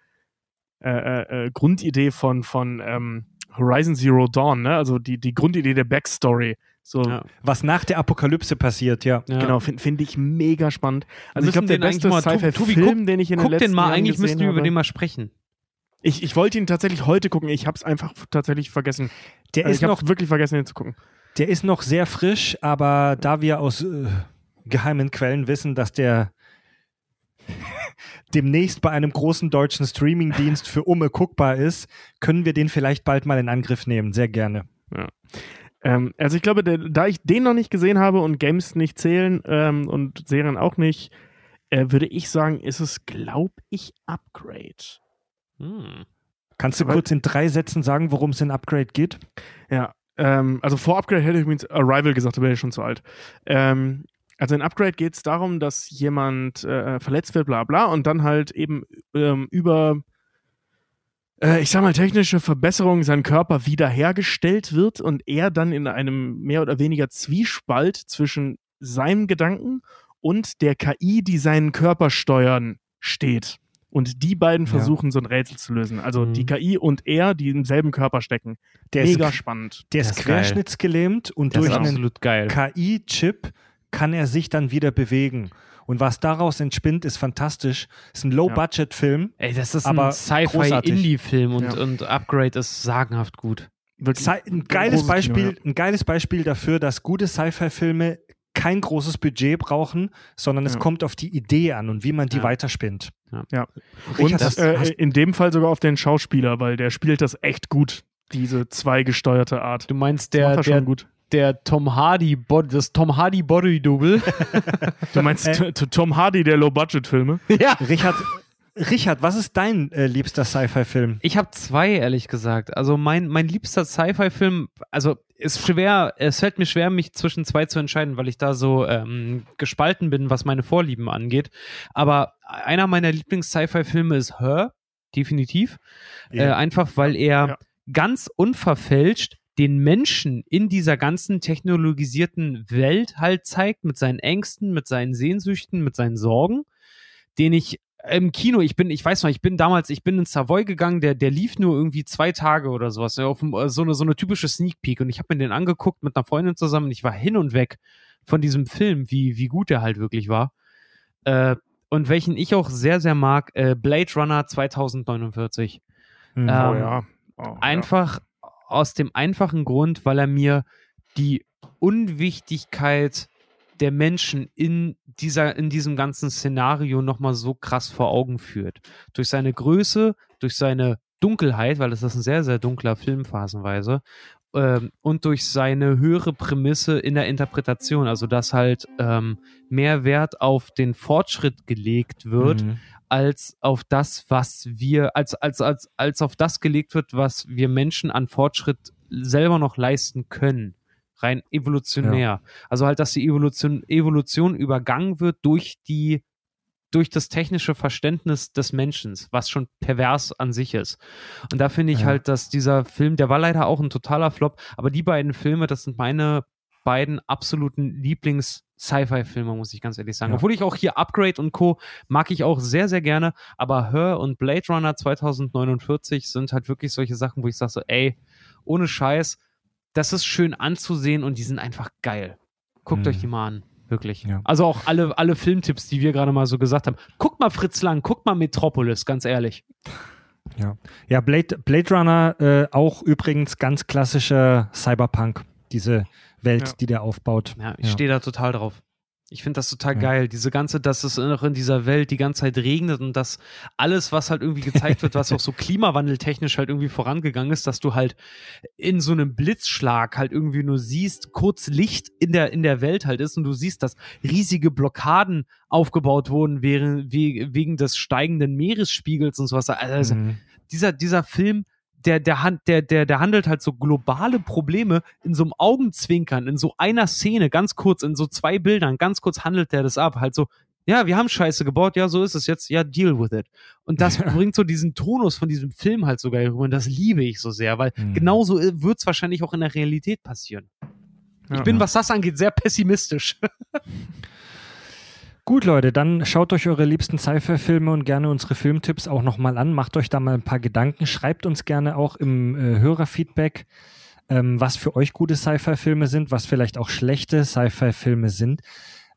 äh, 0.81 0.91
äh, 0.91 1.47
äh, 1.47 1.51
Grundidee 1.53 2.11
von, 2.11 2.43
von 2.43 2.83
ähm, 2.85 3.27
Horizon 3.57 3.95
Zero 3.95 4.27
Dawn, 4.27 4.63
ne? 4.63 4.75
Also 4.75 4.99
die, 4.99 5.19
die 5.19 5.35
Grundidee 5.35 5.75
der 5.75 5.85
Backstory. 5.85 6.57
So, 6.83 7.03
Ja. 7.03 7.25
Was 7.43 7.63
nach 7.63 7.85
der 7.85 7.99
Apokalypse 7.99 8.57
passiert, 8.57 9.05
ja. 9.05 9.23
Ja. 9.29 9.39
Genau, 9.39 9.61
finde 9.61 9.83
find 9.83 10.01
ich 10.01 10.17
mega 10.19 10.71
spannend. 10.71 11.07
Also 11.33 11.49
ich 11.49 11.53
glaube, 11.53 11.69
der 11.69 11.79
beste 11.79 12.11
Sci-Fi-Film, 12.11 13.07
den 13.07 13.21
ich 13.21 13.31
in 13.31 13.39
den 13.39 13.43
Guck 13.43 13.53
letzten 13.53 13.69
den 13.71 13.75
mal, 13.75 13.83
Jahren 13.85 13.93
eigentlich 13.95 14.19
müssten 14.19 14.41
wir 14.41 14.51
über 14.51 14.63
den 14.63 14.75
mal 14.75 14.85
sprechen. 14.85 15.31
Ich, 16.03 16.25
ich 16.25 16.35
wollte 16.35 16.59
ihn 16.59 16.67
tatsächlich 16.67 17.07
heute 17.07 17.29
gucken. 17.29 17.49
Ich 17.49 17.67
habe 17.67 17.77
es 17.77 17.85
einfach 17.85 18.13
tatsächlich 18.31 18.71
vergessen. 18.71 19.11
Der 19.55 19.67
Also 19.67 19.75
ist 19.77 19.83
ich 19.83 19.89
noch 19.89 20.09
wirklich 20.09 20.29
vergessen, 20.29 20.57
ihn 20.59 20.67
zu 20.67 20.75
gucken. 20.75 20.97
Der 21.39 21.49
ist 21.49 21.63
noch 21.63 21.83
sehr 21.83 22.07
frisch, 22.07 22.59
aber 22.61 23.17
da 23.19 23.41
wir 23.41 23.61
aus 23.61 23.83
äh, 23.83 24.07
geheimen 24.67 25.13
Quellen 25.13 25.47
wissen, 25.47 25.77
dass 25.77 25.93
der 25.93 26.33
demnächst 28.35 28.81
bei 28.81 28.91
einem 28.91 29.13
großen 29.13 29.51
deutschen 29.51 29.87
Streamingdienst 29.87 30.69
für 30.69 30.83
Umme 30.85 31.09
guckbar 31.11 31.57
ist, 31.57 31.89
können 32.21 32.45
wir 32.45 32.53
den 32.53 32.69
vielleicht 32.69 33.05
bald 33.05 33.25
mal 33.25 33.39
in 33.39 33.49
Angriff 33.49 33.87
nehmen. 33.87 34.13
Sehr 34.13 34.29
gerne. 34.29 34.65
Ähm, 35.85 36.13
also 36.19 36.37
ich 36.37 36.43
glaube, 36.43 36.63
der, 36.63 36.79
da 36.79 37.07
ich 37.07 37.23
den 37.23 37.43
noch 37.43 37.55
nicht 37.55 37.71
gesehen 37.71 37.99
habe 37.99 38.21
und 38.21 38.39
Games 38.39 38.75
nicht 38.75 38.99
zählen 38.99 39.43
ähm, 39.47 39.89
und 39.89 40.27
Serien 40.29 40.57
auch 40.57 40.77
nicht, 40.77 41.13
äh, 41.71 41.87
würde 41.89 42.07
ich 42.07 42.29
sagen, 42.31 42.61
ist 42.61 42.81
es, 42.81 43.05
glaube 43.07 43.55
ich, 43.71 43.93
Upgrade. 44.07 45.01
Hm. 45.59 46.05
Kannst 46.59 46.81
du 46.81 46.87
Weil- 46.87 46.95
kurz 46.95 47.11
in 47.11 47.23
drei 47.23 47.49
Sätzen 47.49 47.83
sagen, 47.83 48.13
worum 48.13 48.31
es 48.31 48.41
in 48.41 48.51
Upgrade 48.51 48.87
geht? 48.93 49.19
Ja, 49.71 49.93
ähm, 50.17 50.61
also 50.63 50.77
vor 50.77 50.99
Upgrade 50.99 51.23
hätte 51.23 51.39
ich 51.39 51.43
übrigens 51.43 51.65
Arrival 51.71 52.15
gesagt, 52.15 52.37
da 52.37 52.43
wäre 52.43 52.53
ich 52.53 52.61
schon 52.61 52.73
zu 52.73 52.83
alt. 52.83 53.03
Ähm, 53.47 54.05
Also 54.39 54.55
in 54.57 54.63
Upgrade 54.63 54.93
geht 54.93 55.15
es 55.15 55.23
darum, 55.23 55.61
dass 55.61 55.89
jemand 55.91 56.65
äh, 56.65 56.99
verletzt 57.01 57.35
wird, 57.35 57.47
bla 57.47 57.63
bla, 57.65 57.85
und 57.87 58.07
dann 58.07 58.23
halt 58.25 58.51
eben 58.51 58.83
ähm, 59.15 59.47
über, 59.53 60.01
äh, 61.43 61.61
ich 61.61 61.71
sag 61.71 61.83
mal, 61.83 61.93
technische 61.93 62.41
Verbesserungen 62.41 63.03
sein 63.05 63.23
Körper 63.23 63.67
wiederhergestellt 63.67 64.73
wird 64.73 65.01
und 65.01 65.23
er 65.27 65.51
dann 65.51 65.73
in 65.73 65.87
einem 65.87 66.39
mehr 66.41 66.63
oder 66.63 66.79
weniger 66.79 67.09
Zwiespalt 67.09 67.97
zwischen 67.97 68.59
seinem 68.81 69.27
Gedanken 69.27 69.83
und 70.21 70.61
der 70.63 70.75
KI, 70.75 71.23
die 71.23 71.39
seinen 71.39 71.73
Körper 71.73 72.11
steuern, 72.11 72.77
steht. 73.01 73.57
Und 73.91 74.23
die 74.23 74.35
beiden 74.35 74.67
Ja. 74.67 74.71
versuchen, 74.73 75.11
so 75.11 75.19
ein 75.19 75.27
Rätsel 75.27 75.59
zu 75.59 75.75
lösen. 75.75 76.01
Also 76.01 76.25
Mhm. 76.25 76.33
die 76.33 76.47
KI 76.47 76.79
und 76.79 77.07
er, 77.07 77.35
die 77.35 77.49
im 77.51 77.65
selben 77.65 77.91
Körper 77.91 78.23
stecken. 78.23 78.57
Der 78.95 79.05
Mega 79.05 79.29
ist, 79.29 79.35
spannend. 79.35 79.83
der 79.93 80.01
ist 80.01 80.17
querschnittsgelähmt 80.17 81.31
und 81.31 81.55
Das 81.55 81.65
durch 81.65 81.77
einen. 81.77 82.49
KI-Chip 82.49 83.53
kann 83.91 84.15
er 84.15 84.27
sich 84.27 84.49
dann 84.49 84.71
wieder 84.71 84.91
bewegen. 84.93 85.51
Und 85.87 86.01
was 86.01 86.21
daraus 86.21 86.61
entspinnt, 86.61 87.05
ist 87.05 87.17
fantastisch. 87.17 87.87
Ist 88.15 88.25
ein 88.25 88.33
Low-Budget-Film. 88.33 89.33
Ey, 89.39 89.53
das 89.53 89.75
ist 89.75 89.87
Aber 89.87 90.07
ein. 90.07 90.13
Sci-Fi-Indie-Film 90.13 91.55
und, 91.55 91.65
Ja. 91.75 91.83
und 91.83 92.03
Upgrade 92.03 92.59
ist 92.59 92.83
sagenhaft 92.83 93.37
gut. 93.37 93.69
Wirklich. 93.99 94.29
Ein 94.29 94.65
geiles, 94.65 95.07
Beispiel, 95.07 95.55
Kino, 95.55 95.61
ein 95.71 95.75
geiles 95.75 96.05
Beispiel 96.05 96.43
dafür, 96.45 96.79
dass 96.81 97.03
gute 97.03 97.29
Sci-Fi-Filme 97.29 98.19
kein 98.55 98.81
großes 98.81 99.17
Budget 99.19 99.59
brauchen, 99.61 100.11
sondern 100.37 100.67
es 100.67 100.75
Ja. 100.75 100.79
kommt 100.81 101.05
auf 101.05 101.17
die 101.17 101.35
Idee 101.35 101.73
an 101.73 101.89
und 101.89 102.05
wie 102.05 102.13
man 102.13 102.29
die 102.29 102.39
Ja. 102.39 102.43
weiterspinnt. 102.43 103.11
Ja. 103.51 103.67
Richard, 104.19 104.21
Und 104.21 104.43
hast- 104.43 104.59
äh, 104.59 104.93
in 104.99 105.11
dem 105.11 105.33
Fall 105.35 105.53
sogar 105.53 105.71
auf 105.71 105.81
den 105.81 105.97
Schauspieler, 105.97 106.61
weil 106.61 106.77
der 106.77 106.91
spielt 106.91 107.23
das 107.23 107.37
echt 107.41 107.71
gut, 107.71 108.03
diese 108.33 108.69
zweigesteuerte 108.69 109.63
Art. 109.63 109.91
Du 109.91 109.95
meinst 109.95 110.35
Das 110.35 110.39
der, 110.39 110.49
er 110.49 110.63
schon 110.65 110.73
der, 110.73 110.83
gut. 110.83 111.09
Der 111.33 111.63
Tom 111.65 111.95
Hardy, 111.97 112.37
Bod 112.37 112.73
das 112.73 112.93
Tom 112.93 113.17
Hardy 113.17 113.43
Body 113.43 113.81
Double. 113.81 114.21
Du 115.15 115.23
meinst 115.23 115.47
Äh. 115.47 115.73
Tom 115.73 116.17
Hardy 116.17 116.45
der 116.45 116.57
Low-Budget-Filme? 116.57 117.41
ja. 117.49 117.73
Richard, 117.89 118.15
Richard, 118.77 119.21
was 119.23 119.37
ist 119.37 119.57
dein 119.57 119.93
äh, 119.93 120.07
liebster 120.07 120.45
Sci-Fi-Film? 120.45 121.19
Ich 121.23 121.37
habe 121.37 121.51
zwei, 121.51 121.91
ehrlich 121.93 122.29
gesagt. 122.29 122.77
Also 122.77 122.97
mein, 122.97 123.29
mein 123.29 123.47
liebster 123.49 123.85
Sci-Fi-Film, 123.85 124.69
also 124.91 125.17
ist 125.37 125.67
schwer, 125.67 126.15
es 126.19 126.41
fällt 126.41 126.59
mir 126.59 126.67
schwer, 126.67 126.89
mich 126.89 127.13
zwischen 127.13 127.45
zwei 127.45 127.67
zu 127.67 127.79
entscheiden, 127.81 128.17
weil 128.17 128.29
ich 128.29 128.39
da 128.39 128.55
so 128.55 128.87
ähm, 128.87 129.45
gespalten 129.59 130.09
bin, 130.09 130.31
was 130.31 130.45
meine 130.45 130.63
Vorlieben 130.63 131.09
angeht. 131.11 131.51
Aber 131.93 132.35
einer 132.47 132.87
meiner 132.87 133.11
Lieblings-Sci-Fi-Filme 133.13 134.17
ist 134.17 134.39
Her, 134.41 134.73
definitiv. 135.17 135.77
Äh, 136.31 136.45
einfach 136.47 136.91
weil 136.95 137.17
er 137.17 137.49
Ja. 137.49 137.59
ganz 137.93 138.31
unverfälscht 138.37 139.37
den 139.59 139.79
Menschen 139.79 140.45
in 140.49 140.69
dieser 140.69 140.97
ganzen 140.97 141.41
technologisierten 141.41 142.65
Welt 142.71 143.19
halt 143.19 143.47
zeigt, 143.47 143.85
mit 143.85 143.97
seinen 143.99 144.19
Ängsten, 144.19 144.73
mit 144.73 144.87
seinen 144.87 145.15
Sehnsüchten, 145.15 145.83
mit 145.85 145.95
seinen 145.95 146.17
Sorgen, 146.17 146.63
den 147.39 147.53
ich 147.53 147.81
im 148.11 148.33
Kino, 148.33 148.61
ich 148.61 148.75
bin, 148.75 148.91
ich 148.91 149.05
weiß 149.05 149.23
noch, 149.23 149.31
ich 149.31 149.41
bin 149.41 149.57
damals, 149.57 149.89
ich 149.89 150.03
bin 150.03 150.19
in 150.19 150.27
Savoy 150.27 150.65
gegangen, 150.65 151.01
der, 151.01 151.15
der 151.15 151.31
lief 151.31 151.59
nur 151.59 151.77
irgendwie 151.77 152.05
zwei 152.05 152.33
Tage 152.33 152.71
oder 152.71 152.91
sowas, 152.91 153.17
ja, 153.17 153.27
auf 153.27 153.43
äh, 153.43 153.69
so, 153.69 153.83
eine, 153.83 153.95
so 153.95 154.03
eine 154.03 154.17
typische 154.17 154.49
Sneak 154.49 154.81
Peek 154.83 155.01
und 155.01 155.09
ich 155.09 155.19
habe 155.19 155.29
mir 155.31 155.39
den 155.39 155.53
angeguckt 155.53 156.03
mit 156.03 156.17
einer 156.17 156.25
Freundin 156.25 156.57
zusammen 156.57 156.87
und 156.87 156.93
ich 156.93 157.05
war 157.05 157.13
hin 157.13 157.37
und 157.37 157.53
weg 157.53 157.79
von 158.25 158.41
diesem 158.41 158.67
Film, 158.67 159.11
wie, 159.11 159.37
wie 159.37 159.47
gut 159.47 159.71
der 159.71 159.83
halt 159.83 159.99
wirklich 159.99 160.29
war. 160.29 160.53
Äh, 161.25 161.57
und 161.91 162.09
welchen 162.09 162.37
ich 162.37 162.55
auch 162.55 162.71
sehr, 162.71 163.01
sehr 163.01 163.15
mag, 163.15 163.51
äh, 163.55 163.77
Blade 163.77 164.11
Runner 164.17 164.47
2049. 164.47 165.83
Hm. 166.35 166.49
Ähm, 166.49 166.49
oh 166.49 166.75
ja. 166.75 167.03
Oh, 167.37 167.43
ja. 167.43 168.23
Aus 168.73 168.95
dem 168.95 169.11
einfachen 169.15 169.65
Grund, 169.65 170.05
weil 170.05 170.19
er 170.19 170.27
mir 170.27 170.65
die 171.17 171.45
Unwichtigkeit 171.79 173.29
der 173.81 173.91
Menschen 173.91 174.49
in 174.55 174.97
dieser, 175.05 175.57
in 175.57 175.69
diesem 175.69 175.97
ganzen 175.97 176.31
Szenario 176.31 177.03
nochmal 177.03 177.35
so 177.35 177.55
krass 177.55 177.91
vor 177.91 178.09
Augen 178.09 178.39
führt. 178.39 178.79
Durch 179.13 179.29
seine 179.29 179.53
Größe, 179.53 180.15
durch 180.39 180.57
seine 180.57 180.99
Dunkelheit, 181.21 181.79
weil 181.79 181.93
es 181.93 182.03
ist 182.03 182.15
ein 182.15 182.23
sehr, 182.23 182.45
sehr 182.45 182.59
dunkler 182.59 182.97
Film 182.97 183.25
phasenweise, 183.25 184.03
ähm, 184.55 184.91
und 185.01 185.25
durch 185.25 185.49
seine 185.49 185.99
höhere 185.99 186.33
Prämisse 186.33 186.99
in 186.99 187.15
der 187.15 187.27
Interpretation, 187.27 188.07
also 188.07 188.27
dass 188.27 188.53
halt 188.53 188.87
ähm, 188.99 189.39
mehr 189.69 190.05
Wert 190.05 190.41
auf 190.41 190.71
den 190.71 190.95
Fortschritt 190.95 191.67
gelegt 191.67 192.31
wird, 192.31 192.63
Mhm. 192.63 192.79
als 193.09 193.57
auf 193.61 193.85
das, 193.85 194.25
was 194.29 194.67
wir, 194.71 195.17
als, 195.17 195.35
als, 195.35 195.61
als, 195.61 195.91
als 195.97 196.23
auf 196.23 196.37
das 196.37 196.61
gelegt 196.61 196.95
wird, 196.95 197.13
was 197.15 197.47
wir 197.49 197.69
Menschen 197.69 198.11
an 198.11 198.27
Fortschritt 198.27 198.93
selber 199.11 199.59
noch 199.59 199.77
leisten 199.77 200.29
können. 200.29 200.75
Rein 201.19 201.43
evolutionär. 201.51 202.41
Also 202.69 202.87
halt, 202.87 202.99
dass 202.99 203.13
die 203.13 203.25
Evolution, 203.27 203.85
Evolution 203.87 204.57
übergangen 204.57 205.21
wird 205.21 205.37
durch 205.43 205.77
die, 205.87 206.25
durch 206.93 207.11
das 207.11 207.29
technische 207.29 207.75
Verständnis 207.75 208.53
des 208.53 208.73
Menschen, 208.73 209.15
was 209.33 209.51
schon 209.51 209.67
pervers 209.81 210.33
an 210.39 210.53
sich 210.53 210.75
ist. 210.75 210.99
Und 211.51 211.59
da 211.59 211.69
finde 211.69 211.93
ich 211.93 212.01
Ja. 212.01 212.07
halt, 212.07 212.29
dass 212.29 212.49
dieser 212.49 212.85
Film, 212.85 213.17
der 213.17 213.29
war 213.29 213.39
leider 213.41 213.67
auch 213.67 213.81
ein 213.81 213.91
totaler 213.91 214.31
Flop, 214.31 214.61
aber 214.77 214.91
die 214.91 215.03
beiden 215.03 215.35
Filme, 215.35 215.67
das 215.67 215.83
sind 215.83 215.99
meine 215.99 216.45
beiden 216.85 217.21
absoluten 217.29 218.03
Lieblings-Sci-Fi-Filme, 218.03 219.55
muss 219.55 219.73
ich 219.73 219.81
ganz 219.81 219.99
ehrlich 219.99 220.17
sagen. 220.17 220.33
Ja. 220.33 220.37
Obwohl 220.37 220.53
ich 220.53 220.63
auch 220.63 220.75
hier 220.75 220.99
Upgrade 220.99 221.41
und 221.41 221.53
Co. 221.53 221.79
mag 222.09 222.31
ich 222.31 222.43
auch 222.45 222.59
sehr, 222.61 222.89
sehr 222.89 223.01
gerne, 223.01 223.33
aber 223.57 223.93
Her 223.93 224.19
und 224.19 224.39
Blade 224.39 224.67
Runner 224.69 224.95
2049 224.97 226.29
sind 226.31 226.53
halt 226.53 226.69
wirklich 226.69 226.93
solche 226.93 227.15
Sachen, 227.17 227.43
wo 227.43 227.49
ich 227.49 227.57
sage 227.57 227.71
so, 227.73 227.83
ey, 227.87 228.19
ohne 228.65 228.89
Scheiß, 228.89 229.39
das 229.93 230.13
ist 230.13 230.25
schön 230.25 230.55
anzusehen 230.55 231.23
und 231.25 231.39
die 231.39 231.43
sind 231.43 231.59
einfach 231.59 231.91
geil. 232.03 232.39
Guckt 232.85 233.03
Mhm. 233.03 233.09
euch 233.11 233.19
die 233.21 233.27
mal 233.29 233.47
an. 233.47 233.65
Wirklich. 233.93 234.25
Ja. 234.25 234.41
Also 234.45 234.65
auch 234.65 234.87
alle, 234.87 235.17
alle 235.19 235.37
Filmtipps, 235.37 235.87
die 235.87 236.01
wir 236.01 236.13
gerade 236.13 236.33
mal 236.33 236.47
so 236.47 236.59
gesagt 236.59 236.87
haben. 236.87 236.97
Guckt 237.19 237.39
mal 237.41 237.51
Fritz 237.51 237.83
Lang, 237.83 238.01
guckt 238.03 238.25
mal 238.25 238.35
Metropolis, 238.35 239.05
ganz 239.05 239.27
ehrlich. 239.27 239.65
Ja, 240.57 240.77
ja 241.09 241.21
Blade, 241.21 241.59
Blade 241.59 241.95
Runner 241.95 242.37
äh, 242.41 242.67
auch 242.73 243.03
übrigens 243.03 243.59
ganz 243.59 243.87
klassischer 243.87 244.71
Cyberpunk, 244.75 245.45
diese 245.73 246.05
Welt, 246.41 246.69
Ja. 246.69 246.75
die 246.81 246.87
der 246.87 247.03
aufbaut. 247.03 247.55
Ja, 247.61 247.75
ich 247.77 247.87
Ja. 247.87 247.93
stehe 247.93 248.09
da 248.09 248.19
total 248.21 248.53
drauf. 248.53 248.83
Ich 249.33 249.43
finde 249.43 249.59
das 249.59 249.71
total 249.71 249.95
Ja. 249.95 250.01
geil. 250.01 250.29
Diese 250.29 250.51
ganze, 250.51 250.81
dass 250.81 251.05
es 251.05 251.17
noch 251.17 251.43
in 251.43 251.55
dieser 251.55 251.87
Welt 251.87 252.11
die 252.11 252.17
ganze 252.17 252.43
Zeit 252.43 252.59
regnet 252.59 253.01
und 253.01 253.15
dass 253.17 253.39
alles, 253.77 254.13
was 254.13 254.31
halt 254.31 254.43
irgendwie 254.43 254.61
gezeigt 254.61 255.03
wird, 255.03 255.15
was 255.15 255.33
auch 255.33 255.41
so 255.41 255.53
klimawandeltechnisch 255.57 256.59
halt 256.59 256.69
irgendwie 256.69 256.89
vorangegangen 256.89 257.53
ist, 257.53 257.67
dass 257.67 257.81
du 257.81 257.95
halt 257.95 258.15
in 258.77 259.01
so 259.01 259.13
einem 259.13 259.35
Blitzschlag 259.35 260.17
halt 260.19 260.33
irgendwie 260.33 260.63
nur 260.63 260.79
siehst, 260.79 261.33
kurz 261.33 261.69
Licht 261.69 262.11
in 262.21 262.33
der, 262.33 262.53
in 262.53 262.63
der 262.63 262.81
Welt 262.81 263.07
halt 263.07 263.21
ist 263.21 263.37
und 263.37 263.45
du 263.45 263.53
siehst, 263.53 263.83
dass 263.83 263.97
riesige 264.23 264.71
Blockaden 264.71 265.47
aufgebaut 265.69 266.29
wurden 266.31 266.61
wegen, 266.63 267.11
wegen 267.11 267.77
des 267.77 267.97
steigenden 267.97 268.55
Meeresspiegels 268.57 269.39
und 269.39 269.47
sowas. 269.47 269.69
Also, 269.71 270.15
Mhm. 270.15 270.37
dieser, 270.71 270.93
dieser 270.93 271.23
Film, 271.23 271.65
der, 272.05 272.21
der, 272.21 272.43
hand- 272.43 272.61
der, 272.67 272.83
der, 272.83 273.07
der 273.07 273.21
handelt 273.21 273.47
halt 273.47 273.63
so 273.63 273.73
globale 273.73 274.39
Probleme 274.41 275.03
in 275.25 275.35
so 275.35 275.43
einem 275.45 275.53
Augenzwinkern, 275.59 276.47
in 276.49 276.57
so 276.57 276.75
einer 276.79 277.07
Szene, 277.07 277.51
ganz 277.51 277.75
kurz, 277.75 278.03
in 278.03 278.15
so 278.17 278.27
zwei 278.27 278.59
Bildern, 278.59 278.97
ganz 278.99 279.21
kurz 279.21 279.41
handelt 279.45 279.73
der 279.73 279.83
das 279.83 279.99
ab. 279.99 280.17
Halt 280.17 280.35
so, 280.35 280.47
ja, 280.85 281.07
wir 281.07 281.17
haben 281.17 281.29
Scheiße 281.29 281.65
gebaut, 281.65 281.95
ja, 281.97 282.09
so 282.09 282.25
ist 282.25 282.35
es 282.35 282.47
jetzt, 282.49 282.69
ja, 282.69 282.83
deal 282.83 283.19
with 283.19 283.31
it. 283.33 283.47
Und 283.85 284.01
das 284.01 284.19
bringt 284.19 284.55
so 284.57 284.65
diesen 284.65 284.95
Tonus 284.95 285.37
von 285.37 285.49
diesem 285.49 285.71
Film 285.71 286.07
halt 286.07 286.19
sogar 286.21 286.43
rüber 286.43 286.59
und 286.65 286.71
das 286.73 286.87
liebe 286.87 287.25
ich 287.25 287.41
so 287.41 287.51
sehr, 287.53 287.79
weil 287.79 287.93
Mhm. 287.97 288.15
genauso 288.15 288.59
wird 288.61 288.99
es 288.99 289.07
wahrscheinlich 289.07 289.43
auch 289.45 289.53
in 289.55 289.61
der 289.61 289.75
Realität 289.75 290.23
passieren. 290.23 290.69
Ich 291.51 291.57
Ja. 291.59 291.63
bin, 291.63 291.79
was 291.79 291.93
das 291.93 292.11
angeht, 292.11 292.37
sehr 292.39 292.51
pessimistisch. 292.51 293.39
Gut, 295.45 295.65
Leute, 295.65 295.91
dann 295.91 296.25
schaut 296.25 296.53
euch 296.53 296.69
eure 296.69 296.85
liebsten 296.85 297.19
Sci-Fi-Filme 297.19 297.91
und 297.91 298.05
gerne 298.05 298.31
unsere 298.31 298.55
Filmtipps 298.55 299.09
auch 299.09 299.23
nochmal 299.23 299.59
an. 299.59 299.73
Macht 299.73 299.97
euch 299.97 300.09
da 300.09 300.21
mal 300.21 300.35
ein 300.35 300.43
paar 300.43 300.61
Gedanken. 300.61 301.05
Schreibt 301.05 301.47
uns 301.47 301.65
gerne 301.65 301.97
auch 301.97 302.15
im 302.15 302.55
äh, 302.55 302.79
Hörerfeedback, 302.79 303.67
ähm, 304.29 304.61
was 304.61 304.77
für 304.77 304.95
euch 304.95 305.13
gute 305.13 305.35
Sci-Fi-Filme 305.35 306.07
sind, 306.07 306.31
was 306.31 306.47
vielleicht 306.47 306.79
auch 306.79 306.89
schlechte 306.89 307.45
Sci-Fi-Filme 307.45 308.29
sind. 308.29 308.61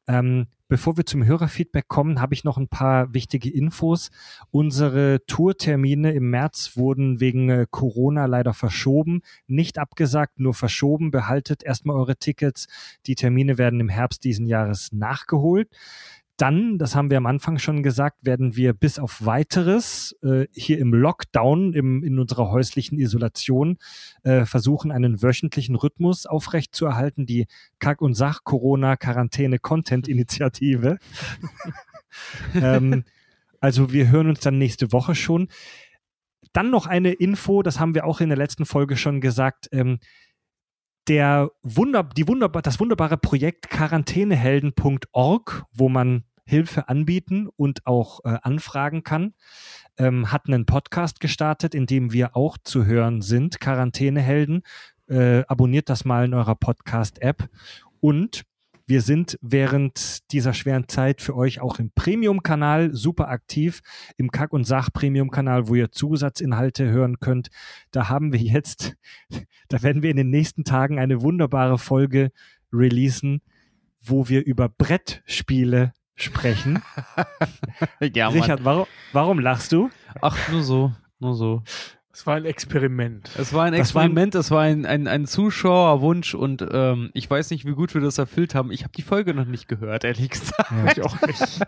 Ähm, 0.08 0.48
bevor 0.68 0.98
wir 0.98 1.06
zum 1.06 1.26
Hörerfeedback 1.26 1.88
kommen, 1.88 2.22
habe 2.22 2.34
ich 2.34 2.44
noch 2.44 2.58
ein 2.58 2.68
paar 2.68 3.14
wichtige 3.14 3.50
Infos. 3.50 4.12
Unsere 4.52 5.26
Tourtermine 5.26 6.12
im 6.12 6.30
März 6.30 6.74
wurden 6.76 7.20
wegen 7.20 7.50
äh, 7.50 7.66
Corona 7.70 8.26
leider 8.26 8.54
verschoben. 8.54 9.22
Nicht 9.48 9.80
abgesagt, 9.80 10.40
nur 10.40 10.54
verschoben. 10.54 11.12
Behaltet 11.12 11.64
erstmal 11.64 11.96
eure 11.96 12.18
Tickets. 12.18 12.68
Die 13.08 13.16
Termine 13.16 13.58
werden 13.58 13.80
im 13.80 13.90
Herbst 13.90 14.24
diesen 14.24 14.46
Jahres 14.46 14.92
nachgeholt. 14.92 15.70
Dann, 16.38 16.78
das 16.78 16.96
haben 16.96 17.10
wir 17.10 17.18
am 17.18 17.26
Anfang 17.28 17.60
schon 17.60 17.82
gesagt, 17.82 18.26
werden 18.26 18.58
wir 18.58 18.74
bis 18.74 19.00
auf 19.00 19.26
weiteres 19.26 20.18
äh, 20.22 20.48
hier 20.52 20.80
im 20.80 20.94
Lockdown, 20.94 21.72
im, 21.74 22.04
in 22.04 22.20
unserer 22.20 22.52
häuslichen 22.52 23.00
Isolation, 23.00 23.78
äh, 24.24 24.44
versuchen, 24.46 24.92
einen 24.92 25.22
wöchentlichen 25.22 25.76
Rhythmus 25.76 26.26
aufrechtzuerhalten. 26.26 27.26
Die 27.26 27.48
Kack- 27.80 28.02
und 28.02 28.16
Sach-Corona-Quarantäne-Content-Initiative. 28.16 30.98
ähm, 32.56 33.06
also 33.62 33.94
wir 33.94 34.10
hören 34.10 34.28
uns 34.28 34.42
dann 34.42 34.58
nächste 34.58 34.92
Woche 34.92 35.16
schon. 35.16 35.48
Dann 36.52 36.70
noch 36.70 36.86
eine 36.86 37.14
Info, 37.14 37.64
das 37.64 37.80
haben 37.80 37.96
wir 37.96 38.06
auch 38.06 38.20
in 38.22 38.30
der 38.30 38.38
letzten 38.38 38.66
Folge 38.66 38.98
schon 38.98 39.22
gesagt. 39.22 39.70
Ähm, 39.72 40.00
der 41.08 41.52
Wunder, 41.62 42.04
die 42.04 42.28
wunderbar, 42.28 42.62
das 42.62 42.80
wunderbare 42.80 43.18
Projekt 43.18 43.70
quarantänehelden.org, 43.70 45.66
wo 45.72 45.90
man 45.90 46.24
Hilfe 46.46 46.90
anbieten 46.90 47.50
und 47.56 47.86
auch 47.88 48.24
äh, 48.24 48.38
anfragen 48.42 49.04
kann, 49.04 49.34
ähm, 49.98 50.32
hat 50.32 50.48
einen 50.48 50.66
Podcast 50.66 51.20
gestartet, 51.20 51.74
in 51.74 51.88
dem 51.88 52.14
wir 52.14 52.36
auch 52.36 52.58
zu 52.64 52.86
hören 52.86 53.22
sind. 53.22 53.60
Quarantänehelden. 53.60 54.62
Äh, 55.08 55.44
abonniert 55.48 55.90
das 55.90 56.06
mal 56.06 56.26
in 56.26 56.34
eurer 56.34 56.56
Podcast-App. 56.56 57.50
Und 58.00 58.44
wir 58.88 59.02
sind 59.02 59.38
während 59.42 60.32
dieser 60.32 60.54
schweren 60.54 60.88
Zeit 60.88 61.22
für 61.22 61.36
euch 61.36 61.60
auch 61.60 61.80
im 61.80 61.92
Premium-Kanal 61.96 62.94
super 62.94 63.30
aktiv, 63.30 63.82
im 64.18 64.32
Kack- 64.32 64.54
und 64.54 64.66
Sach-Premium-Kanal, 64.66 65.68
wo 65.68 65.76
ihr 65.76 65.92
Zusatzinhalte 65.92 66.90
hören 66.90 67.20
könnt. 67.20 67.50
Da 67.92 68.10
haben 68.10 68.32
wir 68.32 68.40
jetzt, 68.40 68.96
da 69.70 69.82
werden 69.82 70.04
wir 70.04 70.12
in 70.12 70.18
den 70.18 70.30
nächsten 70.30 70.64
Tagen 70.64 71.00
eine 71.00 71.22
wunderbare 71.22 71.78
Folge 71.78 72.32
releasen, 72.72 73.42
wo 74.02 74.30
wir 74.30 74.46
über 74.46 74.70
Brettspiele 74.70 75.94
sprechen. 76.16 76.82
ja, 78.14 78.30
Richard, 78.30 78.64
warum, 78.64 78.86
warum 79.14 79.40
lachst 79.40 79.72
du? 79.72 79.90
Ach, 80.22 80.38
nur 80.50 80.64
so, 80.64 80.94
nur 81.20 81.36
so. 81.36 81.64
Es 82.16 82.26
war 82.26 82.36
ein 82.36 82.46
Experiment. 82.46 83.30
Es 83.38 83.52
war 83.52 83.66
ein 83.66 83.74
Experiment, 83.74 84.36
es 84.36 84.50
war 84.50 84.62
ein, 84.62 84.86
ein, 84.86 85.06
ein 85.06 85.28
Zuschauerwunsch 85.28 86.34
und 86.34 86.66
ähm, 86.72 87.10
ich 87.14 87.30
weiß 87.30 87.50
nicht, 87.50 87.66
wie 87.66 87.74
gut 87.74 87.94
wir 87.94 88.00
das 88.00 88.18
erfüllt 88.18 88.56
haben. 88.56 88.72
Ich 88.72 88.84
habe 88.84 88.94
die 88.96 89.02
Folge 89.02 89.34
noch 89.34 89.44
nicht 89.44 89.68
gehört, 89.68 90.06
ehrlich 90.06 90.30
gesagt. 90.30 90.72
Ich 90.96 91.04
auch 91.04 91.20
nicht. 91.28 91.60